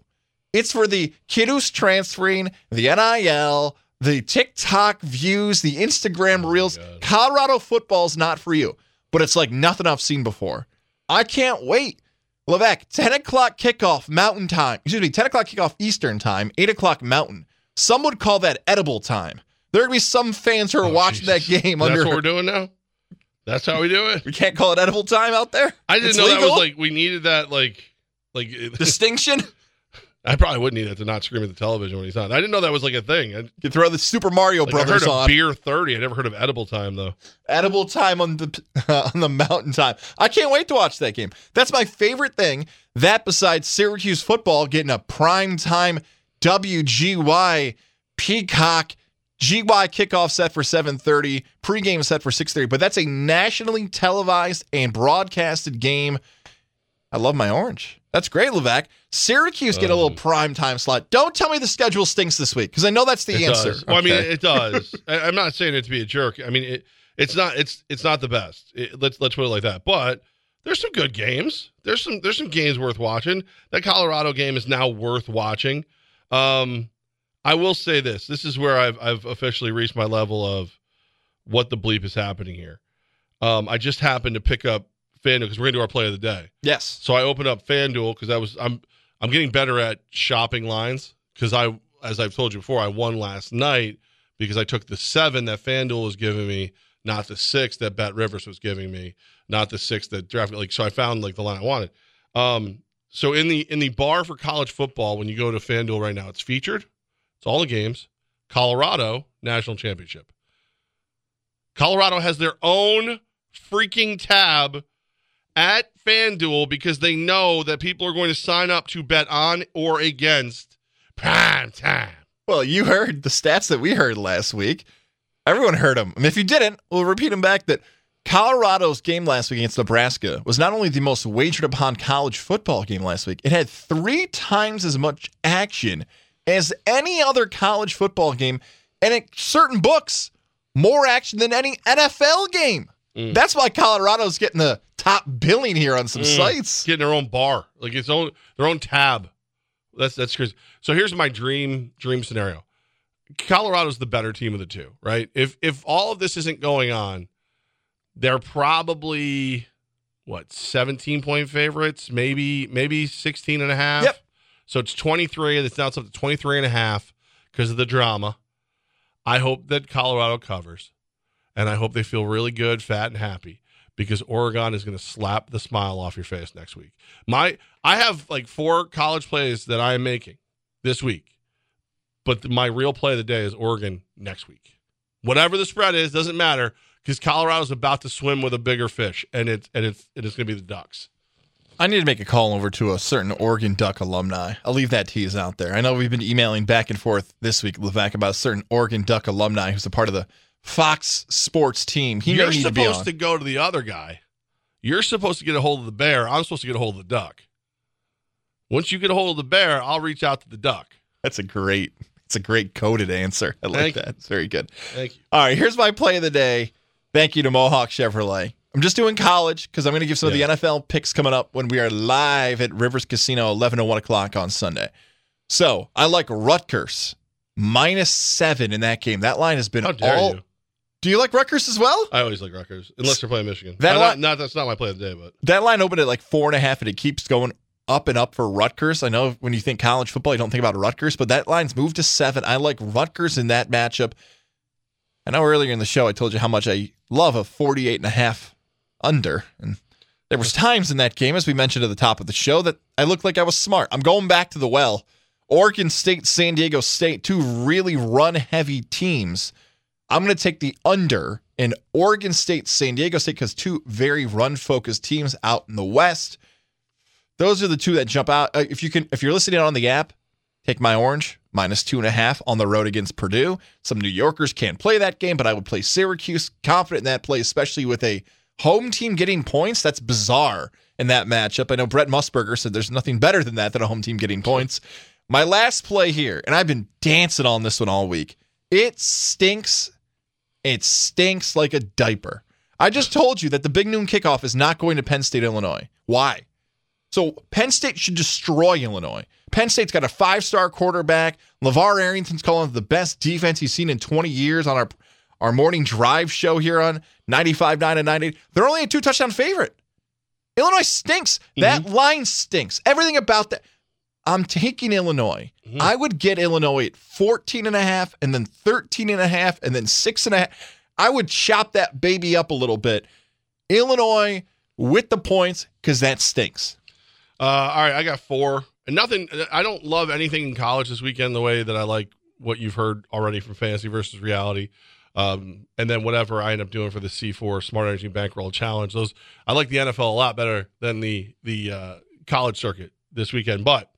It's 0.53 0.73
for 0.73 0.87
the 0.87 1.13
kid 1.27 1.49
who's 1.49 1.71
transferring, 1.71 2.51
the 2.71 2.95
NIL, 2.95 3.77
the 4.01 4.21
TikTok 4.21 5.01
views, 5.01 5.63
the 5.63 5.77
Instagram 5.77 6.45
oh 6.45 6.51
reels. 6.51 6.79
Colorado 7.01 7.59
football's 7.59 8.17
not 8.17 8.39
for 8.39 8.53
you, 8.53 8.77
but 9.11 9.23
it's 9.23 9.37
like 9.37 9.51
nothing 9.51 9.87
I've 9.87 10.01
seen 10.03 10.23
before. 10.23 10.67
I 11.09 11.25
can't 11.25 11.65
wait. 11.65 12.01
Levac, 12.49 12.83
10 12.93 13.13
o'clock 13.15 13.57
kickoff 13.59 14.09
Mountain 14.09 14.49
Time. 14.49 14.81
Excuse 14.85 15.01
me, 15.01 15.11
10 15.11 15.27
o'clock 15.27 15.47
kickoff 15.47 15.75
Eastern 15.79 16.19
Time, 16.19 16.51
8 16.59 16.69
o'clock 16.71 17.03
Mountain. 17.03 17.47
Some 17.77 18.03
would 18.05 18.21
call 18.21 18.39
that 18.41 18.63
edible 18.67 19.01
time. 19.01 19.41
There'd 19.73 19.91
be 19.91 19.99
some 19.99 20.33
fans 20.33 20.73
who 20.73 20.79
are 20.81 20.85
Oh, 20.85 20.91
watching 20.91 21.27
Jesus. 21.27 21.49
that 21.49 21.63
game 21.63 21.79
That's 21.79 21.91
under 21.91 22.05
what 22.05 22.15
we're 22.15 22.21
doing 22.21 22.47
now. 22.47 22.69
That's 23.47 23.67
how 23.67 23.81
we 23.81 23.89
do 23.89 24.07
it. 24.09 24.25
We 24.25 24.33
can't 24.33 24.57
call 24.57 24.73
it 24.73 24.79
edible 24.79 25.05
time 25.05 25.35
out 25.35 25.53
there. 25.53 25.75
I 25.89 25.95
didn't 25.97 26.11
It's 26.11 26.19
know 26.19 26.29
that 26.29 26.41
was 26.41 26.59
like 26.59 26.79
we 26.79 26.91
needed 26.91 27.25
that 27.25 27.51
like 27.51 27.83
like 28.35 28.49
distinction. 28.79 29.41
I 30.27 30.37
probably 30.37 30.59
wouldn't 30.61 30.81
need 30.83 30.91
that 30.91 30.97
to 30.99 31.05
not 31.05 31.23
scream 31.23 31.43
at 31.43 31.51
the 31.51 31.55
television 31.55 31.99
when 31.99 32.07
he's 32.07 32.17
on. 32.17 32.33
I 32.33 32.37
didn't 32.37 32.51
know 32.51 32.63
that 32.63 32.73
was 32.73 32.83
like 32.83 32.95
a 32.95 33.03
thing. 33.03 33.37
I, 33.37 33.49
You 33.63 33.69
throw 33.69 33.89
the 33.91 33.99
Super 33.99 34.31
Mario 34.31 34.65
like, 34.65 34.75
I 34.75 34.79
heard 34.79 34.87
Brothers 34.87 35.03
of 35.03 35.09
on. 35.11 35.27
beer 35.29 35.53
thirty. 35.53 35.95
I 35.95 35.99
never 35.99 36.15
heard 36.15 36.25
of 36.27 36.33
edible 36.35 36.65
time 36.65 36.97
though. 36.97 37.15
edible 37.49 37.85
time 37.85 38.21
on 38.21 38.39
the 38.39 38.63
on 39.15 39.21
the 39.21 39.29
mountain 39.29 39.73
time. 39.73 39.97
I 40.17 40.29
can't 40.29 40.51
wait 40.51 40.69
to 40.69 40.75
watch 40.75 40.99
that 41.01 41.15
game. 41.15 41.31
That's 41.53 41.73
my 41.73 41.85
favorite 41.85 42.35
thing. 42.37 42.67
That 42.95 43.25
besides 43.25 43.69
Syracuse 43.69 44.23
football 44.23 44.67
getting 44.67 44.91
a 44.91 44.99
prime 44.99 45.57
time 45.57 45.99
WGY 46.41 47.75
Peacock 48.17 48.93
GY 49.41 49.89
kickoff 49.89 50.31
set 50.31 50.53
for 50.53 50.63
7:30, 50.63 51.43
pregame 51.63 52.05
set 52.05 52.23
for 52.23 52.31
6:30, 52.31 52.69
but 52.69 52.81
that's 52.81 52.97
a 52.97 53.05
nationally 53.05 53.89
televised 53.89 54.65
and 54.73 54.93
broadcasted 54.93 55.81
game. 55.81 56.19
I 57.13 57.19
love 57.19 57.35
my 57.35 57.51
orange. 57.51 58.01
That's 58.13 58.29
great, 58.29 58.51
Levac. 58.51 58.87
Syracuse 59.15 59.79
get 59.79 59.91
a 59.91 59.95
little 59.95 60.11
prime 60.11 60.55
time 60.55 60.79
slot. 60.79 61.09
Don't 61.11 61.35
tell 61.35 61.49
me 61.51 61.59
the 61.59 61.67
schedule 61.67 62.05
stinks 62.05 62.37
this 62.37 62.55
week 62.57 62.71
because 62.71 62.85
I 62.85 62.91
know 62.91 63.05
that's 63.05 63.25
the 63.25 63.35
It 63.35 63.49
answer. 63.49 63.71
does. 63.71 63.85
Well, 63.87 63.97
I 63.97 64.01
mean, 64.01 64.15
it 64.15 64.41
does. 64.41 64.95
I, 65.09 65.21
I'm 65.21 65.35
not 65.35 65.55
saying 65.55 65.75
it 65.75 65.85
to 65.85 65.91
be 65.91 66.01
a 66.01 66.05
jerk. 66.05 66.41
I 66.45 66.51
mean, 66.51 66.65
it, 66.65 66.85
it's 67.17 67.37
not. 67.37 67.57
It's 67.57 67.85
it's 67.89 68.03
not 68.05 68.21
the 68.21 68.29
best. 68.29 68.73
It, 68.75 69.01
let's 69.01 69.21
let's 69.21 69.35
put 69.37 69.45
it 69.45 69.49
like 69.49 69.63
that. 69.63 69.85
But 69.85 70.23
there's 70.65 70.81
some 70.81 70.93
good 70.93 71.13
games. 71.13 71.71
There's 71.85 72.03
some 72.03 72.21
there's 72.23 72.39
some 72.39 72.49
games 72.49 72.79
worth 72.79 72.99
watching. 72.99 73.45
That 73.71 73.85
Colorado 73.85 74.33
game 74.33 74.57
is 74.57 74.67
now 74.67 74.89
worth 74.89 75.29
watching. 75.29 75.85
Um, 76.31 76.91
I 77.45 77.55
will 77.55 77.75
say 77.75 78.01
this. 78.01 78.27
This 78.27 78.45
is 78.45 78.59
where 78.59 78.77
I've 78.79 78.99
I've 79.01 79.25
officially 79.27 79.71
reached 79.71 79.95
my 79.95 80.05
level 80.05 80.45
of 80.45 80.73
what 81.47 81.71
the 81.71 81.77
bleep 81.79 82.05
is 82.05 82.15
happening 82.15 82.55
here. 82.57 82.81
Um, 83.41 83.69
I 83.69 83.79
just 83.79 84.01
happened 84.01 84.35
to 84.35 84.41
pick 84.41 84.65
up 84.65 84.89
FanDuel 85.25 85.41
because 85.41 85.59
we're 85.59 85.67
gonna 85.67 85.73
do 85.73 85.81
our 85.83 85.89
play 85.89 86.07
of 86.07 86.13
the 86.13 86.19
day. 86.19 86.51
yes. 86.63 86.99
So 87.03 87.15
I 87.15 87.23
opened 87.23 87.47
up 87.47 87.67
FanDuel 87.67 88.15
because 88.15 88.31
I 88.31 88.39
was 88.39 88.57
I'm 88.59 88.81
I'm 89.25 89.31
getting 89.31 89.49
better 89.49 89.81
at 89.81 90.01
shopping 90.11 90.65
lines 90.65 91.15
because 91.33 91.55
I 91.55 91.75
as 92.03 92.21
I've 92.21 92.35
told 92.35 92.53
you 92.53 92.61
before 92.61 92.79
I 92.79 92.89
won 92.89 93.19
last 93.19 93.55
night 93.55 93.99
because 94.37 94.59
I 94.59 94.65
took 94.65 94.87
the 94.87 94.99
seven 94.99 95.47
that 95.47 95.61
FanDuel 95.61 96.05
was 96.05 96.15
giving 96.15 96.47
me, 96.47 96.73
not 97.07 97.29
the 97.29 97.37
six 97.39 97.79
that 97.79 97.97
Bet 97.97 98.15
Rivers 98.15 98.47
was 98.47 98.59
giving 98.59 98.93
me, 98.93 99.15
not 99.49 99.71
the 99.71 99.79
six 99.79 100.09
that 100.09 100.29
draft 100.29 100.53
like 100.53 100.73
so 100.73 100.85
I 100.85 100.91
found 100.91 101.23
like 101.23 101.37
the 101.37 101.43
line 101.43 101.57
I 101.57 101.65
wanted. 101.65 101.91
Um, 102.35 102.83
so 103.09 103.33
in 103.33 103.49
the 103.49 103.61
in 103.61 103.79
the 103.79 103.89
bar 103.89 104.25
for 104.25 104.37
college 104.37 104.73
football 104.73 105.17
when 105.17 105.27
you 105.27 105.39
go 105.39 105.51
to 105.51 105.57
FanDuel 105.57 106.03
right 106.03 106.15
now, 106.15 106.29
it's 106.29 106.43
featured. 106.43 106.85
It's 107.39 107.47
all 107.47 107.61
the 107.61 107.67
games. 107.67 108.09
Colorado 108.51 109.25
national 109.41 109.77
championship. 109.77 110.31
Colorado 111.75 112.21
has 112.21 112.37
their 112.37 112.57
own 112.63 113.21
freaking 113.55 114.19
tab 114.19 114.85
at 115.57 115.91
FanDuel 116.05 116.69
because 116.69 116.99
they 116.99 117.17
know 117.17 117.63
that 117.63 117.81
people 117.81 118.07
are 118.07 118.13
going 118.13 118.29
to 118.29 118.35
sign 118.35 118.71
up 118.71 118.87
to 118.89 119.03
bet 119.03 119.29
on 119.29 119.65
or 119.75 120.01
against 120.01 120.77
prime 121.17 121.71
time. 121.71 122.11
Well, 122.47 122.65
you 122.65 122.85
heard 122.85 123.23
the 123.23 123.31
stats 123.31 123.69
that 123.69 123.81
we 123.81 123.95
heard 123.95 124.19
last 124.19 124.53
week. 124.53 124.85
Everyone 125.47 125.75
heard 125.75 125.97
them. 125.97 126.13
And 126.17 126.27
if 126.27 126.37
you 126.37 126.45
didn't, 126.45 126.81
we'll 126.91 127.05
repeat 127.05 127.31
them 127.31 127.41
back 127.41 127.67
that 127.67 127.81
Colorado's 128.25 129.01
game 129.01 129.25
last 129.25 129.51
week 129.51 129.59
against 129.61 129.79
Nebraska 129.79 130.43
was 130.45 130.59
not 130.59 130.73
only 130.73 130.89
the 130.89 131.01
most 131.01 131.27
wagered 131.27 131.65
upon 131.65 131.97
college 131.97 132.39
football 132.39 132.85
game 132.85 133.03
last 133.03 133.27
week, 133.27 133.41
it 133.45 133.53
had 133.53 133.69
three 133.69 134.27
times 134.27 134.85
as 134.85 134.99
much 134.99 135.31
action 135.43 136.07
as 136.47 136.73
any 136.87 137.23
other 137.23 137.47
college 137.47 137.95
football 137.95 138.33
game. 138.33 138.61
And 139.03 139.13
at 139.13 139.29
certain 139.35 139.81
books, 139.81 140.31
more 140.75 141.07
action 141.07 141.39
than 141.39 141.53
any 141.53 141.77
NFL 141.87 142.51
game. 142.51 142.91
Mm. 143.17 143.35
That's 143.35 143.55
why 143.55 143.69
Colorado's 143.69 144.39
getting 144.39 144.59
the 144.59 144.81
top 144.97 145.25
billing 145.39 145.77
here 145.77 145.97
on 145.97 146.09
some 146.09 146.23
mm. 146.23 146.37
sites. 146.37 146.85
Getting 146.85 147.07
their 147.07 147.15
own 147.15 147.29
bar, 147.29 147.67
like 147.79 147.95
its 147.95 148.09
own 148.09 148.31
their 148.57 148.67
own 148.67 148.79
tab. 148.79 149.31
That's 149.97 150.15
that's 150.15 150.35
crazy. 150.35 150.55
So 150.81 150.95
here's 150.95 151.15
my 151.15 151.29
dream 151.29 151.93
dream 151.99 152.25
scenario. 152.25 152.65
Colorado's 153.39 153.99
the 153.99 154.07
better 154.07 154.33
team 154.33 154.53
of 154.53 154.61
the 154.61 154.67
two, 154.67 154.93
right? 155.03 155.31
If 155.35 155.57
if 155.63 155.83
all 155.87 156.13
of 156.13 156.19
this 156.19 156.37
isn't 156.37 156.61
going 156.61 156.91
on, 156.91 157.29
they're 158.17 158.39
probably 158.39 159.69
what 160.25 160.53
17 160.53 161.23
point 161.23 161.49
favorites, 161.49 162.11
maybe 162.11 162.67
maybe 162.67 163.07
16 163.07 163.61
and 163.61 163.71
a 163.71 163.77
half. 163.77 164.05
Yep. 164.05 164.17
So 164.67 164.81
it's 164.81 164.95
23 164.95 165.59
and 165.59 165.67
it's 165.67 165.79
now 165.79 165.89
it's 165.89 165.99
up 165.99 166.07
to 166.07 166.11
23 166.11 166.59
and 166.59 166.67
a 166.67 166.71
half 166.71 167.13
because 167.53 167.71
of 167.71 167.77
the 167.77 167.87
drama. 167.87 168.39
I 169.27 169.39
hope 169.39 169.69
that 169.69 169.89
Colorado 169.89 170.39
covers 170.39 170.93
and 171.57 171.69
I 171.69 171.77
hope 171.77 171.93
they 171.93 172.03
feel 172.03 172.27
really 172.27 172.51
good, 172.51 172.83
fat 172.83 173.09
and 173.09 173.17
happy 173.17 173.61
because 173.97 174.23
Oregon 174.23 174.75
is 174.75 174.85
going 174.85 174.97
to 174.97 175.03
slap 175.03 175.51
the 175.51 175.61
smile 175.61 175.99
off 175.99 176.17
your 176.17 176.25
face 176.25 176.55
next 176.55 176.77
week. 176.77 176.93
My 177.27 177.59
I 177.83 177.97
have 177.97 178.29
like 178.29 178.49
four 178.49 178.87
college 178.87 179.29
plays 179.29 179.67
that 179.67 179.81
I 179.81 179.95
am 179.95 180.03
making 180.03 180.39
this 180.83 181.03
week. 181.03 181.37
But 182.25 182.49
my 182.49 182.67
real 182.67 182.95
play 182.95 183.13
of 183.13 183.19
the 183.19 183.25
day 183.25 183.45
is 183.45 183.55
Oregon 183.55 184.03
next 184.17 184.49
week. 184.49 184.79
Whatever 185.23 185.57
the 185.57 185.67
spread 185.67 185.95
is 185.95 186.11
doesn't 186.11 186.37
matter 186.37 186.75
because 187.03 187.21
Colorado's 187.21 187.71
about 187.71 188.01
to 188.03 188.09
swim 188.09 188.41
with 188.41 188.55
a 188.55 188.59
bigger 188.59 188.89
fish 188.89 189.25
and 189.33 189.49
it's 189.49 189.69
and 189.75 189.85
it's 189.85 190.09
it 190.15 190.25
is 190.25 190.35
going 190.35 190.47
to 190.47 190.55
be 190.55 190.59
the 190.59 190.67
Ducks. 190.67 191.09
I 191.79 191.89
need 191.89 191.99
to 191.99 192.07
make 192.07 192.21
a 192.21 192.25
call 192.25 192.55
over 192.55 192.71
to 192.71 192.93
a 192.93 193.01
certain 193.01 193.33
Oregon 193.33 193.75
Duck 193.75 193.99
alumni. 193.99 194.55
I'll 194.65 194.75
leave 194.75 194.91
that 194.91 195.09
tease 195.09 195.35
out 195.35 195.59
there. 195.59 195.75
I 195.75 195.81
know 195.81 195.95
we've 195.95 196.11
been 196.11 196.23
emailing 196.23 196.67
back 196.67 196.89
and 196.89 197.01
forth 197.01 197.35
this 197.41 197.65
week, 197.65 197.79
Levac, 197.79 198.15
about 198.15 198.31
a 198.31 198.35
certain 198.35 198.63
Oregon 198.71 199.03
Duck 199.03 199.27
alumni 199.27 199.73
who's 199.73 199.85
a 199.85 199.91
part 199.91 200.09
of 200.09 200.15
the 200.15 200.29
Fox 200.65 201.27
Sports 201.29 201.85
team. 201.85 202.21
He 202.21 202.35
You're 202.35 202.47
may 202.49 202.57
need 202.57 202.63
to 202.65 202.73
be 202.73 202.83
supposed 202.83 203.01
on. 203.01 203.05
to 203.05 203.13
go 203.13 203.39
to 203.39 203.45
the 203.45 203.59
other 203.59 203.83
guy. 203.83 204.21
You're 204.83 205.03
supposed 205.03 205.39
to 205.39 205.45
get 205.45 205.55
a 205.55 205.61
hold 205.61 205.81
of 205.81 205.87
the 205.87 205.93
bear. 205.93 206.29
I'm 206.29 206.43
supposed 206.43 206.63
to 206.63 206.67
get 206.67 206.75
a 206.75 206.79
hold 206.79 206.95
of 206.97 207.07
the 207.07 207.15
duck. 207.15 207.43
Once 208.71 208.91
you 208.91 208.99
get 208.99 209.11
a 209.11 209.15
hold 209.15 209.31
of 209.31 209.37
the 209.37 209.45
bear, 209.45 209.83
I'll 209.83 210.01
reach 210.01 210.23
out 210.23 210.41
to 210.41 210.49
the 210.49 210.57
duck. 210.57 210.95
That's 211.23 211.39
a 211.39 211.43
great, 211.43 211.93
it's 212.25 212.35
a 212.35 212.41
great 212.41 212.75
coded 212.75 213.11
answer. 213.11 213.57
I 213.63 213.67
like 213.69 213.77
Thank 213.79 213.97
you. 213.97 214.03
that. 214.03 214.09
It's 214.17 214.27
very 214.29 214.49
good. 214.49 214.71
Thank 214.95 215.17
you. 215.17 215.23
All 215.33 215.41
right, 215.41 215.57
here's 215.57 215.77
my 215.77 215.91
play 215.91 216.17
of 216.17 216.23
the 216.23 216.31
day. 216.31 216.73
Thank 217.13 217.37
you 217.37 217.43
to 217.45 217.51
Mohawk 217.51 217.91
Chevrolet. 217.91 218.55
I'm 218.75 218.81
just 218.81 218.97
doing 218.97 219.15
college 219.17 219.71
because 219.71 219.87
I'm 219.87 219.93
going 219.93 220.01
to 220.01 220.07
give 220.07 220.19
some 220.19 220.35
Yeah. 220.35 220.51
of 220.51 220.59
the 220.61 220.67
NFL 220.67 220.89
picks 220.89 221.13
coming 221.13 221.33
up 221.33 221.51
when 221.53 221.69
we 221.69 221.79
are 221.79 221.91
live 221.91 222.61
at 222.61 222.75
Rivers 222.75 223.05
Casino, 223.05 223.51
11 223.53 223.77
to 223.79 223.85
1 223.85 223.99
o'clock 223.99 224.35
on 224.35 224.51
Sunday. 224.51 224.89
So 225.49 225.91
I 225.95 226.07
like 226.07 226.27
Rutgers 226.29 227.15
minus 227.57 228.11
seven 228.11 228.73
in 228.73 228.81
that 228.81 229.01
game. 229.01 229.21
That 229.21 229.39
line 229.39 229.57
has 229.59 229.69
been 229.69 229.85
all. 229.87 230.35
you? 230.35 230.41
Do 231.05 231.11
you 231.11 231.19
like 231.19 231.35
Rutgers 231.35 231.69
as 231.69 231.79
well? 231.79 232.09
I 232.13 232.23
always 232.23 232.41
like 232.41 232.55
Rutgers, 232.55 232.91
unless 232.97 233.21
they're 233.21 233.29
playing 233.29 233.45
Michigan. 233.45 233.77
That 233.79 233.97
Uh, 233.97 233.99
li- 233.99 234.05
not, 234.07 234.19
not 234.19 234.39
that's 234.39 234.55
not 234.55 234.65
my 234.65 234.75
play 234.75 234.89
of 234.89 234.99
the 234.99 235.11
day, 235.11 235.13
but 235.13 235.35
That 235.43 235.63
line 235.63 235.83
opened 235.83 236.01
at 236.01 236.07
like 236.07 236.23
four 236.23 236.49
and 236.49 236.57
a 236.57 236.59
half, 236.59 236.81
and 236.81 236.89
it 236.89 236.97
keeps 236.97 237.29
going 237.29 237.53
up 237.87 238.09
and 238.09 238.17
up 238.17 238.35
for 238.35 238.49
Rutgers. 238.49 239.03
I 239.03 239.11
know 239.11 239.33
when 239.41 239.53
you 239.53 239.61
think 239.61 239.81
college 239.81 240.11
football, 240.11 240.33
you 240.33 240.39
don't 240.39 240.49
think 240.49 240.63
about 240.63 240.77
Rutgers, 240.79 241.15
but 241.15 241.29
that 241.29 241.47
line's 241.47 241.77
moved 241.77 241.97
to 241.97 242.03
seven. 242.03 242.43
I 242.47 242.57
like 242.57 242.79
Rutgers 242.81 243.37
in 243.37 243.49
that 243.49 243.71
matchup. 243.71 244.13
I 245.27 245.33
know 245.33 245.43
earlier 245.45 245.73
in 245.73 245.79
the 245.79 245.85
show 245.85 246.07
I 246.07 246.13
told 246.13 246.33
you 246.33 246.39
how 246.39 246.49
much 246.49 246.67
I 246.67 246.93
love 247.11 247.37
a 247.37 247.45
48 247.45 247.97
and 247.97 248.07
a 248.07 248.09
half 248.09 248.55
under. 249.03 249.45
And 249.61 249.77
there 250.31 250.39
was 250.39 250.55
times 250.55 250.91
in 250.91 250.97
that 250.97 251.17
game, 251.17 251.37
as 251.37 251.47
we 251.47 251.53
mentioned 251.53 251.85
at 251.85 251.89
the 251.89 251.97
top 251.97 252.19
of 252.19 252.27
the 252.27 252.33
show, 252.33 252.63
that 252.63 252.79
I 252.97 253.05
looked 253.05 253.27
like 253.27 253.37
I 253.37 253.43
was 253.43 253.59
smart. 253.59 253.89
I'm 253.93 254.01
going 254.01 254.27
back 254.27 254.49
to 254.53 254.59
the 254.59 254.69
well. 254.69 255.05
Oregon 255.49 255.91
State, 255.91 256.27
San 256.27 256.55
Diego 256.55 256.81
State, 256.81 257.25
two 257.25 257.43
really 257.43 257.95
run 257.95 258.37
heavy 258.37 258.81
teams. 258.81 259.53
I'm 260.09 260.25
going 260.25 260.37
to 260.37 260.43
take 260.43 260.61
the 260.61 260.77
under 260.85 261.41
in 261.57 261.75
Oregon 261.93 262.33
State, 262.33 262.69
San 262.69 262.95
Diego 262.95 263.19
State, 263.19 263.37
because 263.37 263.55
two 263.55 263.83
very 263.87 264.27
run 264.27 264.57
focused 264.57 265.05
teams 265.05 265.35
out 265.43 265.65
in 265.69 265.77
the 265.77 265.85
West. 265.85 266.39
Those 267.39 267.63
are 267.63 267.69
the 267.69 267.77
two 267.77 267.95
that 267.95 268.07
jump 268.07 268.29
out. 268.29 268.51
Uh, 268.55 268.65
If 268.69 268.83
you 268.83 268.91
can, 268.91 269.09
if 269.13 269.23
you're 269.23 269.33
listening 269.33 269.61
on 269.61 269.75
the 269.75 269.89
app, 269.89 270.13
take 270.67 270.81
my 270.81 270.95
orange 270.95 271.41
minus 271.53 271.83
two 271.83 271.99
and 271.99 272.07
a 272.07 272.11
half 272.11 272.43
on 272.47 272.59
the 272.59 272.67
road 272.67 272.87
against 272.87 273.17
Purdue. 273.17 273.59
Some 273.83 274.01
New 274.01 274.09
Yorkers 274.09 274.53
can't 274.53 274.79
play 274.79 274.99
that 274.99 275.19
game, 275.19 275.37
but 275.37 275.47
I 275.47 275.53
would 275.53 275.65
play 275.65 275.83
Syracuse. 275.83 276.51
Confident 276.63 277.01
in 277.01 277.05
that 277.05 277.23
play, 277.23 277.41
especially 277.41 277.87
with 277.87 278.03
a 278.05 278.23
home 278.61 278.91
team 278.91 279.15
getting 279.15 279.43
points. 279.43 279.83
That's 279.83 280.01
bizarre 280.01 280.71
in 280.99 281.09
that 281.09 281.27
matchup. 281.27 281.71
I 281.71 281.77
know 281.77 281.87
Brent 281.87 282.11
Musburger 282.11 282.59
said 282.59 282.73
there's 282.73 282.91
nothing 282.91 283.19
better 283.19 283.43
than 283.43 283.57
that 283.57 283.73
than 283.73 283.83
a 283.83 283.87
home 283.87 284.03
team 284.03 284.17
getting 284.17 284.43
points. 284.43 284.81
My 285.29 285.43
last 285.43 285.85
play 285.85 286.13
here, 286.13 286.43
and 286.47 286.55
I've 286.55 286.67
been 286.67 286.89
dancing 287.01 287.47
on 287.47 287.63
this 287.63 287.81
one 287.81 287.89
all 287.89 288.09
week. 288.09 288.37
It 288.71 288.99
stinks. 288.99 289.91
It 290.63 290.83
stinks 290.83 291.55
like 291.55 291.75
a 291.75 291.81
diaper. 291.81 292.43
I 292.81 292.91
just 292.91 293.13
told 293.13 293.43
you 293.43 293.49
that 293.51 293.63
the 293.63 293.69
big 293.69 293.87
noon 293.87 294.07
kickoff 294.07 294.45
is 294.45 294.57
not 294.57 294.79
going 294.79 294.97
to 294.97 295.03
Penn 295.03 295.23
State, 295.23 295.45
Illinois. 295.45 295.89
Why? 296.07 296.43
So 297.13 297.33
Penn 297.51 297.71
State 297.71 297.99
should 297.99 298.15
destroy 298.17 298.79
Illinois. 298.79 299.25
Penn 299.53 299.69
State's 299.69 299.93
got 299.93 300.03
a 300.03 300.09
five-star 300.09 300.69
quarterback. 300.71 301.39
LaVar 301.63 302.03
Arrington's 302.03 302.43
calling 302.43 302.73
the 302.73 302.83
best 302.83 303.21
defense 303.21 303.61
he's 303.61 303.73
seen 303.73 303.89
in 303.89 303.99
20 303.99 304.29
years 304.29 304.67
on 304.67 304.77
our 304.77 304.89
our 305.41 305.53
morning 305.53 305.85
drive 305.85 306.33
show 306.33 306.59
here 306.59 306.81
on 306.81 307.03
95.9 307.31 307.99
and 307.99 308.07
98. 308.07 308.37
They're 308.55 308.67
only 308.67 308.85
a 308.85 308.87
two-touchdown 308.87 309.31
favorite. 309.31 309.79
Illinois 310.57 310.83
stinks. 310.83 311.39
That 311.57 311.83
mm-hmm. 311.83 311.95
line 311.95 312.25
stinks. 312.25 312.81
Everything 312.87 313.17
about 313.17 313.51
that. 313.51 313.63
I'm 314.27 314.45
taking 314.45 314.93
Illinois. 314.93 315.53
I 315.81 315.97
would 315.97 316.19
get 316.19 316.39
Illinois 316.39 316.87
at 316.87 316.97
14 316.97 317.67
and 317.67 317.75
a 317.75 317.83
half 317.83 318.15
and 318.23 318.33
then 318.33 318.45
13 318.45 319.11
and 319.11 319.21
a 319.21 319.29
half 319.29 319.61
and 319.63 319.75
then 319.75 319.87
six 319.87 320.25
and 320.27 320.35
a 320.35 320.39
half. 320.39 320.79
I 320.97 321.11
would 321.11 321.29
chop 321.29 321.73
that 321.73 322.01
baby 322.01 322.37
up 322.37 322.51
a 322.51 322.55
little 322.55 322.77
bit 322.77 323.07
Illinois 323.69 324.45
with 324.77 325.11
the 325.11 325.19
points 325.19 325.67
because 325.81 326.01
that 326.01 326.21
stinks. 326.21 326.77
Uh, 327.41 327.45
all 327.45 327.83
right, 327.83 327.95
I 327.95 328.03
got 328.03 328.21
four. 328.21 328.65
And 328.87 328.95
nothing, 328.95 329.29
I 329.51 329.63
don't 329.63 329.83
love 329.83 330.11
anything 330.11 330.49
in 330.49 330.55
college 330.55 330.91
this 330.91 331.03
weekend 331.03 331.35
the 331.35 331.41
way 331.41 331.63
that 331.63 331.77
I 331.77 331.83
like 331.83 332.11
what 332.39 332.59
you've 332.59 332.75
heard 332.75 333.07
already 333.13 333.41
from 333.41 333.55
fantasy 333.55 333.89
versus 333.89 334.21
reality. 334.21 334.69
Um, 335.17 335.67
and 335.79 335.89
then 335.89 336.03
whatever 336.03 336.43
I 336.43 336.53
end 336.53 336.61
up 336.61 336.71
doing 336.71 336.91
for 336.91 337.01
the 337.01 337.09
C4 337.09 337.63
Smart 337.63 337.89
Energy 337.89 338.09
Bankroll 338.09 338.51
Challenge. 338.51 338.93
Those 338.93 339.15
I 339.47 339.53
like 339.53 339.69
the 339.69 339.77
NFL 339.77 339.99
a 340.01 340.05
lot 340.05 340.37
better 340.37 340.69
than 340.81 341.01
the 341.01 341.35
the 341.45 341.71
uh, 341.73 341.95
college 342.27 342.59
circuit 342.59 342.93
this 343.13 343.33
weekend. 343.33 343.65
But 343.65 343.91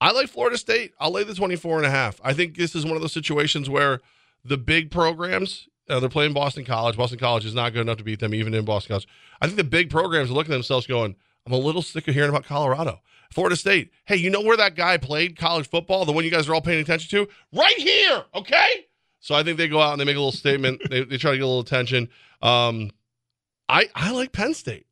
I 0.00 0.12
like 0.12 0.28
Florida 0.28 0.56
State. 0.58 0.92
I'll 1.00 1.10
lay 1.10 1.24
the 1.24 1.34
24 1.34 1.78
and 1.78 1.86
a 1.86 1.90
half. 1.90 2.20
I 2.22 2.32
think 2.32 2.56
this 2.56 2.74
is 2.74 2.84
one 2.84 2.94
of 2.94 3.00
those 3.02 3.12
situations 3.12 3.68
where 3.68 4.00
the 4.44 4.56
big 4.56 4.90
programs, 4.90 5.68
uh, 5.88 5.98
they're 6.00 6.08
playing 6.08 6.32
Boston 6.34 6.64
College. 6.64 6.96
Boston 6.96 7.18
College 7.18 7.44
is 7.44 7.54
not 7.54 7.72
good 7.72 7.80
enough 7.82 7.96
to 7.98 8.04
beat 8.04 8.20
them, 8.20 8.34
even 8.34 8.54
in 8.54 8.64
Boston 8.64 8.90
College. 8.90 9.08
I 9.40 9.46
think 9.46 9.56
the 9.56 9.64
big 9.64 9.90
programs 9.90 10.30
are 10.30 10.34
looking 10.34 10.52
at 10.52 10.56
themselves 10.56 10.86
going, 10.86 11.16
I'm 11.46 11.52
a 11.52 11.56
little 11.58 11.82
sick 11.82 12.06
of 12.06 12.14
hearing 12.14 12.30
about 12.30 12.44
Colorado. 12.44 13.00
Florida 13.32 13.56
State. 13.56 13.90
Hey, 14.04 14.16
you 14.16 14.30
know 14.30 14.40
where 14.40 14.56
that 14.56 14.74
guy 14.74 14.96
played 14.98 15.36
college 15.36 15.68
football? 15.68 16.04
The 16.04 16.12
one 16.12 16.24
you 16.24 16.30
guys 16.30 16.48
are 16.48 16.54
all 16.54 16.60
paying 16.62 16.80
attention 16.80 17.10
to? 17.10 17.30
Right 17.52 17.76
here, 17.76 18.24
okay? 18.34 18.86
So 19.20 19.34
I 19.34 19.42
think 19.42 19.58
they 19.58 19.68
go 19.68 19.80
out 19.80 19.92
and 19.92 20.00
they 20.00 20.04
make 20.04 20.16
a 20.16 20.20
little 20.20 20.32
statement. 20.32 20.80
they, 20.90 21.04
they 21.04 21.18
try 21.18 21.32
to 21.32 21.36
get 21.36 21.42
a 21.42 21.46
little 21.46 21.60
attention. 21.60 22.08
Um, 22.40 22.90
I 23.68 23.88
I 23.94 24.12
like 24.12 24.32
Penn 24.32 24.54
State. 24.54 24.86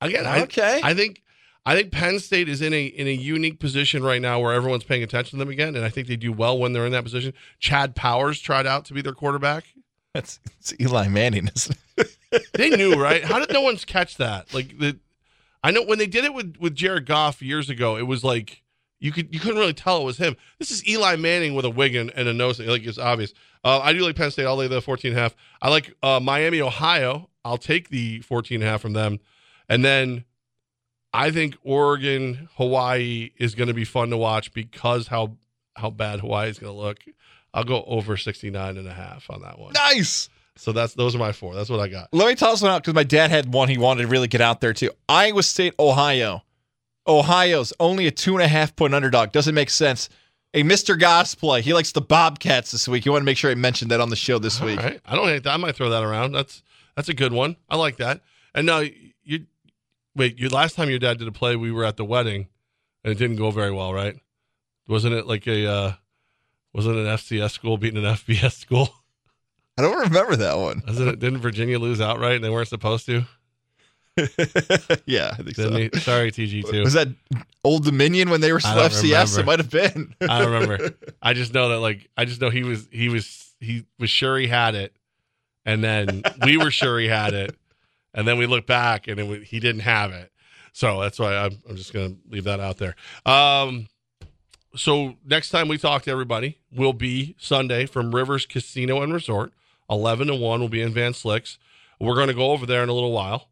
Again, 0.00 0.26
I, 0.26 0.42
Okay. 0.42 0.80
I 0.82 0.94
think 0.94 1.22
I 1.66 1.74
think 1.74 1.92
Penn 1.92 2.18
State 2.18 2.48
is 2.48 2.62
in 2.62 2.72
a 2.72 2.86
in 2.86 3.06
a 3.06 3.12
unique 3.12 3.58
position 3.58 4.02
right 4.02 4.22
now 4.22 4.40
where 4.40 4.54
everyone's 4.54 4.84
paying 4.84 5.02
attention 5.02 5.38
to 5.38 5.44
them 5.44 5.52
again, 5.52 5.76
and 5.76 5.84
I 5.84 5.90
think 5.90 6.08
they 6.08 6.16
do 6.16 6.32
well 6.32 6.58
when 6.58 6.72
they're 6.72 6.86
in 6.86 6.92
that 6.92 7.04
position. 7.04 7.34
Chad 7.58 7.94
Powers 7.94 8.40
tried 8.40 8.66
out 8.66 8.84
to 8.86 8.94
be 8.94 9.02
their 9.02 9.12
quarterback. 9.12 9.64
That's 10.14 10.40
it's 10.58 10.74
Eli 10.80 11.08
Manning, 11.08 11.50
isn't 11.54 11.78
it? 11.96 12.48
They 12.54 12.70
knew, 12.70 12.94
right? 12.94 13.24
How 13.24 13.38
did 13.38 13.52
no 13.52 13.62
one 13.62 13.76
catch 13.76 14.16
that? 14.16 14.52
Like 14.54 14.78
the, 14.78 14.98
I 15.62 15.70
know 15.70 15.82
when 15.82 15.98
they 15.98 16.06
did 16.06 16.24
it 16.24 16.34
with 16.34 16.56
with 16.58 16.74
Jared 16.74 17.06
Goff 17.06 17.42
years 17.42 17.68
ago, 17.68 17.96
it 17.96 18.06
was 18.06 18.24
like 18.24 18.62
you 19.00 19.12
could 19.12 19.32
you 19.32 19.40
couldn't 19.40 19.58
really 19.58 19.74
tell 19.74 20.00
it 20.00 20.04
was 20.04 20.18
him. 20.18 20.36
This 20.58 20.70
is 20.70 20.86
Eli 20.88 21.16
Manning 21.16 21.54
with 21.54 21.64
a 21.64 21.70
wig 21.70 21.94
and, 21.94 22.10
and 22.16 22.28
a 22.28 22.34
nose. 22.34 22.58
Like 22.60 22.84
it's 22.84 22.98
obvious. 22.98 23.32
Uh, 23.64 23.80
I 23.80 23.92
do 23.92 24.00
like 24.00 24.16
Penn 24.16 24.30
State. 24.30 24.46
I'll 24.46 24.56
lay 24.56 24.68
the 24.68 24.80
14 24.80 25.10
and 25.10 25.18
a 25.18 25.22
half. 25.22 25.36
I 25.60 25.68
like 25.68 25.94
uh, 26.02 26.20
Miami, 26.20 26.60
Ohio. 26.60 27.28
I'll 27.44 27.58
take 27.58 27.88
the 27.88 28.20
14 28.20 28.56
and 28.60 28.64
a 28.64 28.70
half 28.70 28.80
from 28.80 28.92
them, 28.92 29.20
and 29.68 29.84
then 29.84 30.24
I 31.18 31.32
think 31.32 31.56
Oregon, 31.64 32.48
Hawaii 32.56 33.32
is 33.38 33.56
going 33.56 33.66
to 33.66 33.74
be 33.74 33.84
fun 33.84 34.10
to 34.10 34.16
watch 34.16 34.52
because 34.52 35.08
how 35.08 35.36
how 35.74 35.90
bad 35.90 36.20
Hawaii 36.20 36.48
is 36.48 36.60
going 36.60 36.72
to 36.72 36.80
look. 36.80 36.98
I'll 37.52 37.64
go 37.64 37.82
over 37.88 38.16
69 38.16 38.76
and 38.76 38.86
a 38.86 38.92
half 38.92 39.28
on 39.28 39.42
that 39.42 39.58
one. 39.58 39.72
Nice. 39.72 40.28
So 40.54 40.70
that's 40.70 40.94
those 40.94 41.16
are 41.16 41.18
my 41.18 41.32
four. 41.32 41.56
That's 41.56 41.70
what 41.70 41.80
I 41.80 41.88
got. 41.88 42.08
Let 42.12 42.28
me 42.28 42.36
toss 42.36 42.62
one 42.62 42.70
out 42.70 42.82
because 42.82 42.94
my 42.94 43.02
dad 43.02 43.30
had 43.30 43.52
one 43.52 43.68
he 43.68 43.78
wanted 43.78 44.02
to 44.02 44.08
really 44.08 44.28
get 44.28 44.40
out 44.40 44.60
there 44.60 44.72
too. 44.72 44.90
Iowa 45.08 45.42
State, 45.42 45.74
Ohio. 45.78 46.44
Ohio's 47.08 47.72
only 47.80 48.06
a 48.06 48.12
two 48.12 48.34
and 48.34 48.42
a 48.44 48.48
half 48.48 48.76
point 48.76 48.94
underdog. 48.94 49.32
Doesn't 49.32 49.56
make 49.56 49.70
sense. 49.70 50.08
A 50.54 50.62
Mr. 50.62 50.98
Goss 50.98 51.34
play. 51.34 51.62
He 51.62 51.74
likes 51.74 51.90
the 51.90 52.00
Bobcats 52.00 52.70
this 52.70 52.86
week. 52.86 53.04
You 53.04 53.12
want 53.12 53.22
to 53.22 53.26
make 53.26 53.36
sure 53.36 53.50
I 53.50 53.56
mentioned 53.56 53.90
that 53.90 54.00
on 54.00 54.10
the 54.10 54.16
show 54.16 54.38
this 54.38 54.60
week. 54.60 54.78
All 54.78 54.84
right. 54.84 55.00
I 55.04 55.16
don't 55.16 55.26
hate 55.26 55.42
that. 55.42 55.54
I 55.54 55.56
might 55.56 55.74
throw 55.74 55.90
that 55.90 56.04
around. 56.04 56.30
That's 56.30 56.62
that's 56.94 57.08
a 57.08 57.14
good 57.14 57.32
one. 57.32 57.56
I 57.68 57.76
like 57.76 57.96
that. 57.96 58.20
And 58.54 58.66
now 58.66 58.82
wait. 60.14 60.38
your 60.38 60.50
last 60.50 60.76
time 60.76 60.90
your 60.90 60.98
dad 60.98 61.18
did 61.18 61.28
a 61.28 61.32
play, 61.32 61.56
we 61.56 61.72
were 61.72 61.84
at 61.84 61.96
the 61.96 62.04
wedding, 62.04 62.48
and 63.04 63.12
it 63.12 63.18
didn't 63.18 63.36
go 63.36 63.50
very 63.50 63.72
well, 63.72 63.92
right? 63.92 64.16
Wasn't 64.88 65.14
it 65.14 65.26
like 65.26 65.46
a 65.46 65.66
uh, 65.66 65.92
wasn't 66.72 66.96
an 66.96 67.06
FCS 67.06 67.50
school 67.50 67.76
beating 67.76 68.04
an 68.04 68.14
FBS 68.14 68.52
school? 68.52 68.90
I 69.78 69.82
don't 69.82 69.98
remember 69.98 70.36
that 70.36 70.58
one. 70.58 70.82
Wasn't 70.86 71.08
it? 71.08 71.18
Didn't 71.20 71.38
Virginia 71.38 71.78
lose 71.78 72.00
outright 72.00 72.36
and 72.36 72.44
they 72.44 72.50
weren't 72.50 72.68
supposed 72.68 73.06
to? 73.06 73.24
yeah, 75.06 75.30
I 75.38 75.42
think 75.42 75.54
so. 75.54 75.70
he? 75.70 75.90
Sorry, 76.00 76.32
TG 76.32 76.68
two. 76.68 76.80
Was 76.84 76.94
that 76.94 77.08
Old 77.62 77.84
Dominion 77.84 78.30
when 78.30 78.40
they 78.40 78.52
were 78.52 78.58
still 78.60 78.74
FCS? 78.74 79.36
remember. 79.36 79.40
It 79.40 79.46
might 79.46 79.58
have 79.58 79.70
been. 79.70 80.14
I 80.28 80.40
don't 80.40 80.52
remember. 80.52 80.94
I 81.22 81.34
just 81.34 81.54
know 81.54 81.68
that 81.68 81.78
like 81.78 82.08
I 82.16 82.24
just 82.24 82.40
know 82.40 82.50
he 82.50 82.64
was 82.64 82.88
he 82.90 83.08
was 83.08 83.54
he 83.60 83.84
was 83.98 84.10
sure 84.10 84.36
he 84.36 84.48
had 84.48 84.74
it, 84.74 84.96
and 85.64 85.82
then 85.84 86.22
we 86.42 86.56
were 86.56 86.72
sure 86.72 86.98
he 86.98 87.06
had 87.06 87.34
it, 87.34 87.54
and 88.14 88.26
then 88.26 88.38
we 88.38 88.46
look 88.46 88.66
back 88.66 89.08
and 89.08 89.18
it, 89.18 89.44
he 89.44 89.60
didn't 89.60 89.82
have 89.82 90.12
it. 90.12 90.32
So 90.72 91.00
that's 91.00 91.18
why 91.18 91.36
I'm, 91.36 91.58
I'm 91.68 91.76
just 91.76 91.92
gonna 91.92 92.14
leave 92.28 92.44
that 92.44 92.60
out 92.60 92.78
there. 92.78 92.94
Um, 93.26 93.88
so 94.76 95.16
next 95.24 95.50
time 95.50 95.68
we 95.68 95.78
talk 95.78 96.02
to 96.02 96.10
everybody 96.10 96.58
will 96.72 96.92
be 96.92 97.34
Sunday 97.38 97.86
from 97.86 98.14
Rivers 98.14 98.46
Casino 98.46 99.02
and 99.02 99.12
Resort. 99.12 99.52
Eleven 99.90 100.28
to 100.28 100.34
one 100.34 100.60
will 100.60 100.68
be 100.68 100.82
in 100.82 100.92
Van 100.92 101.12
Slyck's. 101.12 101.58
We're 102.00 102.14
going 102.14 102.28
to 102.28 102.34
go 102.34 102.52
over 102.52 102.66
there 102.66 102.82
in 102.82 102.88
a 102.88 102.92
little 102.92 103.12
while 103.12 103.48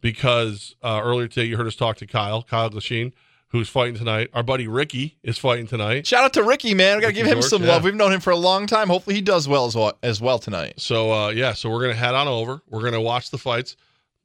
because 0.00 0.74
uh, 0.82 1.00
earlier 1.02 1.28
today 1.28 1.44
you 1.44 1.56
heard 1.56 1.66
us 1.66 1.76
talk 1.76 1.96
to 1.98 2.06
Kyle 2.06 2.42
Kyle 2.42 2.70
Glasheen, 2.70 3.12
who's 3.48 3.68
fighting 3.68 3.96
tonight. 3.96 4.30
Our 4.32 4.42
buddy 4.42 4.66
Ricky 4.66 5.18
is 5.22 5.38
fighting 5.38 5.66
tonight. 5.66 6.06
Shout 6.06 6.24
out 6.24 6.32
to 6.34 6.42
Ricky, 6.42 6.74
man. 6.74 6.96
We 6.96 7.02
got 7.02 7.08
to 7.08 7.12
give 7.12 7.26
him 7.26 7.34
George, 7.34 7.44
some 7.44 7.62
yeah. 7.64 7.70
love. 7.70 7.84
We've 7.84 7.94
known 7.94 8.12
him 8.12 8.20
for 8.20 8.30
a 8.30 8.36
long 8.36 8.66
time. 8.66 8.88
Hopefully, 8.88 9.16
he 9.16 9.22
does 9.22 9.46
well 9.48 9.66
as 9.66 9.74
well, 9.74 9.98
as 10.02 10.20
well 10.20 10.38
tonight. 10.38 10.80
So 10.80 11.12
uh, 11.12 11.28
yeah, 11.30 11.52
so 11.52 11.68
we're 11.68 11.82
gonna 11.82 11.94
head 11.94 12.14
on 12.14 12.28
over. 12.28 12.62
We're 12.70 12.82
gonna 12.82 13.00
watch 13.00 13.30
the 13.30 13.38
fights. 13.38 13.76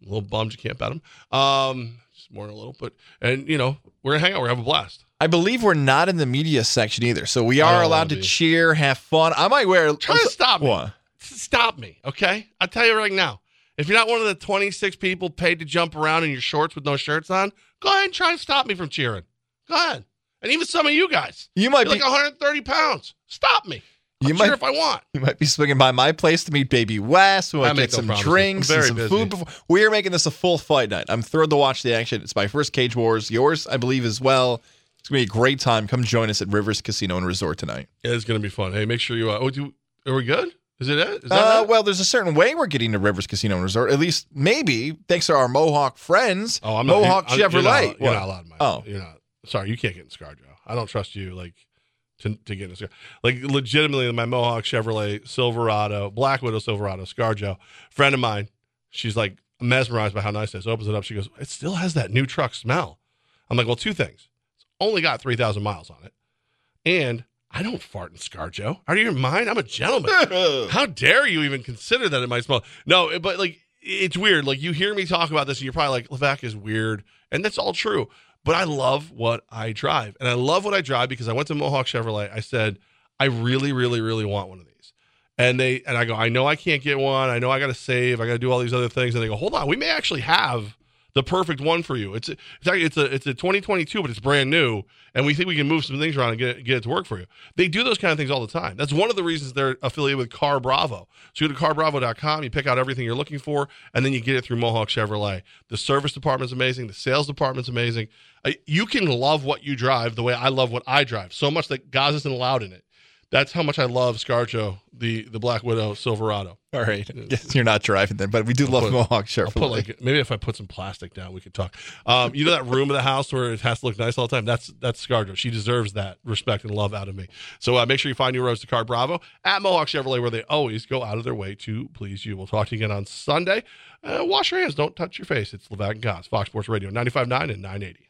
A 0.02 0.06
little 0.06 0.22
bummed 0.22 0.52
you 0.52 0.58
can't 0.58 0.78
bet 0.78 0.90
them. 0.90 1.02
Um, 1.38 1.98
just 2.16 2.32
more 2.32 2.46
than 2.46 2.54
a 2.54 2.58
little, 2.58 2.76
but 2.80 2.94
and 3.22 3.48
you 3.48 3.58
know 3.58 3.78
we're 4.04 4.14
gonna 4.14 4.26
hang 4.26 4.34
out. 4.34 4.42
We're 4.42 4.48
gonna 4.48 4.58
have 4.58 4.66
a 4.66 4.70
blast. 4.70 5.06
I 5.20 5.28
believe 5.28 5.64
we're 5.64 5.74
not 5.74 6.10
in 6.10 6.18
the 6.18 6.26
media 6.28 6.64
section 6.64 7.04
either, 7.04 7.26
so 7.26 7.44
we 7.44 7.60
are 7.62 7.74
don't 7.74 7.86
allowed 7.86 8.10
to 8.10 8.22
cheer, 8.22 8.76
have 8.76 9.00
fun. 9.00 9.34
I 9.36 9.48
might 9.48 9.68
wear. 9.68 9.92
Try 9.96 10.16
to 10.16 10.30
stop 10.30 10.62
me. 10.62 10.92
Stop 11.20 11.78
me, 11.80 11.98
okay? 12.06 12.48
I'll 12.62 12.68
tell 12.68 12.86
you 12.86 12.96
right 12.96 13.12
now. 13.12 13.42
If 13.78 13.88
you're 13.88 13.98
not 13.98 14.08
one 14.08 14.20
of 14.20 14.26
the 14.28 14.36
26 14.36 14.96
people 14.96 15.30
paid 15.30 15.60
to 15.60 15.66
jump 15.66 15.96
around 15.96 16.24
in 16.24 16.32
your 16.32 16.42
shorts 16.42 16.74
with 16.76 16.86
no 16.86 16.98
shirts 16.98 17.30
on, 17.30 17.52
go 17.80 17.90
ahead 17.90 18.06
and 18.06 18.14
try 18.14 18.32
and 18.32 18.40
stop 18.40 18.66
me 18.66 18.76
from 18.76 18.90
cheering. 18.90 19.24
Go 19.68 19.76
ahead. 19.76 20.06
And 20.42 20.52
even 20.52 20.66
some 20.66 20.86
of 20.86 20.94
you 20.94 21.10
guys. 21.10 21.50
You 21.56 21.70
might 21.70 21.88
You're 21.88 21.96
be. 21.96 22.02
like 22.02 22.12
130 22.12 22.62
pounds. 22.62 23.14
Stop 23.28 23.66
me. 23.68 23.84
I'll 24.24 24.30
You 24.30 24.34
might- 24.36 24.52
if 24.52 24.64
I 24.64 24.72
want. 24.72 25.04
You 25.14 25.20
might 25.22 25.38
be 25.38 25.46
swinging 25.46 25.78
by 25.78 25.92
my 25.92 26.12
place 26.12 26.44
to 26.46 26.52
meet 26.52 26.70
Baby 26.70 27.00
West. 27.00 27.54
We 27.54 27.60
might 27.60 27.76
get 27.76 27.92
some 27.92 28.06
promises. 28.08 28.24
drinks 28.26 28.70
and 28.70 28.84
some 28.86 28.96
busy. 28.96 29.10
food. 29.10 29.30
Before. 29.30 29.48
We 29.68 29.84
are 29.86 29.92
making 29.92 30.12
this 30.12 30.26
a 30.26 30.32
full 30.32 30.58
fight 30.58 30.90
night. 30.90 31.06
I'm 31.10 31.22
thrilled 31.22 31.52
to 31.52 31.56
watch 31.56 31.84
the 31.84 31.94
action. 31.94 32.22
It's 32.22 32.36
my 32.36 32.48
first 32.48 32.74
Cage 32.74 32.96
Wars. 32.96 33.30
Yours, 33.30 33.68
I 33.68 33.78
believe, 33.78 34.06
as 34.06 34.20
well. 34.20 34.62
It's 35.00 35.10
gonna 35.10 35.20
be 35.20 35.24
a 35.24 35.28
great 35.28 35.60
time. 35.60 35.88
Come 35.88 36.04
join 36.04 36.30
us 36.30 36.42
at 36.42 36.48
Rivers 36.50 36.82
Casino 36.82 37.16
and 37.18 37.26
Resort 37.28 37.58
tonight. 37.60 37.88
Yeah, 38.04 38.12
it's 38.12 38.26
gonna 38.26 38.40
be 38.40 38.50
fun. 38.50 38.74
Hey, 38.74 38.86
make 38.86 39.00
sure 39.00 39.16
you. 39.16 39.30
Uh, 39.30 39.38
oh, 39.40 39.50
do, 39.52 39.74
are 40.08 40.16
we 40.16 40.24
good? 40.24 40.52
Is 40.80 40.90
it? 40.90 40.98
Is 41.00 41.22
that 41.30 41.32
Uh, 41.32 41.62
it? 41.62 41.68
well, 41.70 41.82
there's 41.84 42.00
a 42.00 42.06
certain 42.06 42.34
way 42.36 42.54
we're 42.56 42.68
getting 42.68 42.92
to 42.92 43.00
Rivers 43.00 43.26
Casino 43.28 43.56
and 43.56 43.64
Resort. 43.64 43.92
At 43.92 44.00
least 44.00 44.28
maybe 44.34 44.98
thanks 45.08 45.28
to 45.28 45.34
our 45.36 45.48
Mohawk 45.48 45.98
friends. 45.98 46.60
Oh, 46.64 46.76
I'm 46.78 46.88
not. 46.88 47.02
Mohawk 47.02 47.26
I'm- 47.30 47.40
you're 47.40 47.50
not- 47.62 48.00
You're 48.00 48.14
not, 48.14 48.24
allowed. 48.24 48.48
My, 48.48 48.56
Oh. 48.60 48.84
you're 48.86 49.00
not. 49.00 49.18
Sorry, 49.46 49.70
you 49.70 49.78
can't 49.78 49.96
get 49.96 50.04
in 50.04 50.10
ScarJo. 50.10 50.38
I 50.66 50.76
don't 50.76 50.88
trust 50.88 51.16
you. 51.16 51.34
Like 51.36 51.54
to 52.20 52.36
to 52.46 52.56
get 52.56 52.70
in 52.70 52.76
Scar. 52.76 52.90
Like 53.24 53.42
legitimately, 53.42 54.12
my 54.12 54.26
Mohawk 54.26 54.64
Chevrolet 54.64 55.28
Silverado, 55.28 56.10
Black 56.10 56.42
Widow 56.42 56.60
Silverado, 56.60 57.04
ScarJo, 57.04 57.58
friend 57.90 58.14
of 58.14 58.20
mine. 58.20 58.50
She's 58.90 59.16
like 59.18 59.38
mesmerized 59.60 60.14
by 60.14 60.22
how 60.22 60.32
nice 60.32 60.54
it 60.54 60.60
is. 60.60 60.68
Opens 60.68 60.88
it 60.88 60.96
up. 60.96 61.04
She 61.04 61.16
goes, 61.16 61.30
"It 61.40 61.48
still 61.48 61.76
has 61.76 61.94
that 61.94 62.12
new 62.12 62.26
truck 62.26 62.54
smell." 62.54 63.00
I'm 63.50 63.58
like, 63.58 63.68
"Well, 63.68 63.76
two 63.76 63.94
things. 63.94 64.28
It's 64.56 64.66
only 64.80 65.02
got 65.02 65.22
three 65.22 65.36
thousand 65.36 65.64
miles 65.64 65.90
on 65.90 65.98
it, 66.04 66.14
and 66.86 67.26
I 67.52 67.64
don't 67.64 67.82
fart 67.82 68.12
in 68.12 68.18
ScarJo. 68.18 68.82
Out 68.88 68.98
of 68.98 69.04
your 69.04 69.12
mind? 69.12 69.50
I'm 69.50 69.58
a 69.58 69.64
gentleman." 69.64 70.12
How 70.70 70.86
dare 70.86 71.28
you 71.28 71.44
even 71.44 71.64
consider 71.64 72.10
that 72.10 72.24
it 72.24 72.30
might 72.30 72.44
smell? 72.46 72.64
No, 72.86 73.20
but 73.20 73.38
like 73.38 73.60
it's 73.82 74.18
weird. 74.18 74.46
Like 74.46 74.62
you 74.62 74.72
hear 74.72 74.94
me 74.94 75.06
talk 75.06 75.30
about 75.30 75.48
this, 75.48 75.60
and 75.60 75.66
you're 75.66 75.74
probably 75.74 76.02
like, 76.02 76.10
Levac 76.10 76.44
is 76.44 76.56
weird, 76.56 77.04
and 77.32 77.44
that's 77.44 77.58
all 77.58 77.74
true. 77.74 78.10
But 78.48 78.56
I 78.56 78.64
love 78.64 79.12
what 79.12 79.44
I 79.52 79.74
drive, 79.74 80.16
and 80.22 80.30
I 80.30 80.34
love 80.34 80.64
what 80.64 80.74
I 80.74 80.80
drive 80.80 81.10
because 81.10 81.28
I 81.28 81.34
went 81.34 81.50
to 81.50 81.56
Mohawk 81.56 81.86
Chevrolet. 81.86 82.32
I 82.34 82.40
said, 82.40 82.80
I 83.20 83.26
really, 83.26 83.74
really, 83.74 84.00
really 84.00 84.24
want 84.24 84.48
one 84.48 84.60
of 84.60 84.66
these, 84.66 84.94
and 85.38 85.60
they 85.60 85.82
and 85.86 85.98
I 85.98 86.06
go, 86.06 86.16
I 86.16 86.30
know 86.30 86.48
I 86.48 86.56
can't 86.56 86.82
get 86.82 86.98
one. 86.98 87.30
I 87.30 87.40
know 87.40 87.52
I 87.52 87.60
got 87.60 87.68
to 87.68 87.74
save. 87.74 88.22
I 88.22 88.26
got 88.26 88.32
to 88.32 88.40
do 88.40 88.50
all 88.50 88.60
these 88.60 88.74
other 88.74 88.88
things, 88.88 89.16
and 89.16 89.22
they 89.22 89.28
go, 89.28 89.36
hold 89.36 89.54
on, 89.54 89.68
we 89.68 89.76
may 89.76 89.90
actually 89.90 90.22
have 90.22 90.77
the 91.18 91.24
perfect 91.24 91.60
one 91.60 91.82
for 91.82 91.96
you. 91.96 92.14
It's 92.14 92.30
it's 92.30 92.96
a 92.96 93.06
it's 93.14 93.26
a 93.26 93.34
2022, 93.34 94.02
but 94.04 94.12
it's 94.12 94.20
brand 94.20 94.52
new, 94.52 94.84
and 95.16 95.26
we 95.26 95.34
think 95.34 95.48
we 95.48 95.56
can 95.56 95.68
move 95.68 95.84
some 95.84 95.98
things 95.98 96.16
around 96.16 96.30
and 96.30 96.38
get 96.38 96.58
it, 96.58 96.64
get 96.64 96.78
it 96.78 96.84
to 96.84 96.90
work 96.90 97.08
for 97.08 97.18
you. 97.18 97.26
They 97.56 97.68
do 97.68 97.84
those 97.84 97.98
kind 97.98 98.12
of 98.12 98.20
things 98.20 98.30
all 98.30 98.40
the 98.46 98.54
time. 98.54 98.78
That's 98.78 98.94
one 98.94 99.10
of 99.10 99.16
the 99.16 99.24
reasons 99.24 99.54
they're 99.54 99.78
affiliated 99.82 100.20
with 100.20 100.30
Car 100.30 100.60
Bravo. 100.60 101.08
So 101.34 101.46
you 101.46 101.50
go 101.50 101.56
to 101.56 101.60
carbravo.com, 101.60 102.44
you 102.44 102.52
pick 102.52 102.68
out 102.68 102.78
everything 102.78 103.04
you're 103.04 103.16
looking 103.16 103.40
for, 103.40 103.68
and 103.96 104.06
then 104.06 104.14
you 104.14 104.22
get 104.22 104.36
it 104.36 104.46
through 104.46 104.58
Mohawk 104.58 104.90
Chevrolet. 104.90 105.42
The 105.70 105.78
service 105.78 106.14
department's 106.14 106.54
amazing. 106.54 106.86
The 106.86 106.94
sales 106.94 107.26
department's 107.26 107.68
amazing. 107.68 108.10
Uh, 108.46 108.52
You 108.68 108.86
can 108.86 109.08
love 109.08 109.44
what 109.44 109.64
you 109.64 109.76
drive 109.76 110.16
the 110.16 110.22
way 110.24 110.36
I 110.36 110.50
love 110.50 110.72
what 110.72 110.84
I 110.86 111.04
drive 111.04 111.34
so 111.34 111.50
much 111.50 111.68
that 111.70 111.90
Goss 111.90 112.14
isn't 112.14 112.32
allowed 112.32 112.62
in 112.62 112.72
it. 112.72 112.84
That's 113.30 113.52
how 113.52 113.62
much 113.62 113.78
I 113.78 113.84
love 113.86 114.16
ScarJo, 114.18 114.80
the 114.94 115.24
the 115.24 115.40
Black 115.40 115.62
Widow 115.62 115.96
Silverado. 115.96 116.58
All 116.74 116.82
right. 116.84 117.10
Guess 117.30 117.54
you're 117.56 117.66
not 117.66 117.84
driving 117.84 118.16
then, 118.18 118.30
but 118.30 118.46
we 118.46 118.54
do 118.54 118.66
love 118.68 118.84
put- 118.84 118.94
Mohawk 118.94 119.12
I'll 119.38 119.46
put 119.48 119.54
Chevrolet. 119.54 119.70
like 119.72 120.02
maybe 120.02 120.20
if 120.20 120.32
I 120.32 120.38
put 120.38 120.56
some 120.56 120.68
plastic 120.68 121.14
down, 121.14 121.34
we 121.34 121.42
could 121.42 121.54
talk. 121.54 121.76
Um, 122.06 122.34
you 122.34 122.46
know 122.46 122.52
that 122.52 122.66
room 122.66 122.90
of 122.90 122.96
the 122.96 123.02
house 123.02 123.34
where 123.34 123.52
it 123.52 123.60
has 123.62 123.82
to 123.82 123.88
look 123.88 124.00
nice 124.00 124.18
all 124.18 124.28
the 124.28 124.36
time. 124.38 124.46
That's 124.46 124.68
that's 124.80 125.06
ScarJo. 125.06 125.36
She 125.36 125.50
deserves 125.50 125.92
that 125.94 126.20
respect 126.24 126.64
and 126.64 126.74
love 126.74 126.94
out 126.94 127.10
of 127.10 127.16
me. 127.16 127.28
So 127.60 127.76
uh, 127.78 127.86
make 127.86 128.00
sure 128.00 128.08
you 128.10 128.16
find 128.16 128.34
your 128.34 128.46
roads 128.46 128.62
to 128.62 128.68
Car 128.68 128.86
Bravo 128.86 129.20
at 129.44 129.62
Mohawk 129.62 129.90
Chevrolet, 129.90 130.22
where 130.22 130.30
they 130.30 130.44
always 130.44 130.86
go 130.86 131.04
out 131.04 131.18
of 131.18 131.26
their 131.26 131.36
way 131.36 131.54
to 131.56 131.90
please 131.94 132.26
you. 132.26 132.38
We'll 132.38 132.48
talk 132.48 132.70
to 132.70 132.76
you 132.78 132.86
again 132.86 132.96
on 132.96 133.06
Sunday. 133.06 133.64
Uh, 134.04 134.20
wash 134.22 134.52
your 134.52 134.62
hands. 134.62 134.74
Don't 134.76 134.96
touch 134.96 135.20
your 135.20 135.26
face. 135.26 135.54
It's 135.54 135.68
Levac 135.68 135.92
and 135.92 136.02
Goss, 136.02 136.28
Fox 136.28 136.48
Sports 136.50 136.70
Radio, 136.70 136.90
95.9 136.92 137.52
and 137.52 137.62
980. 137.62 138.07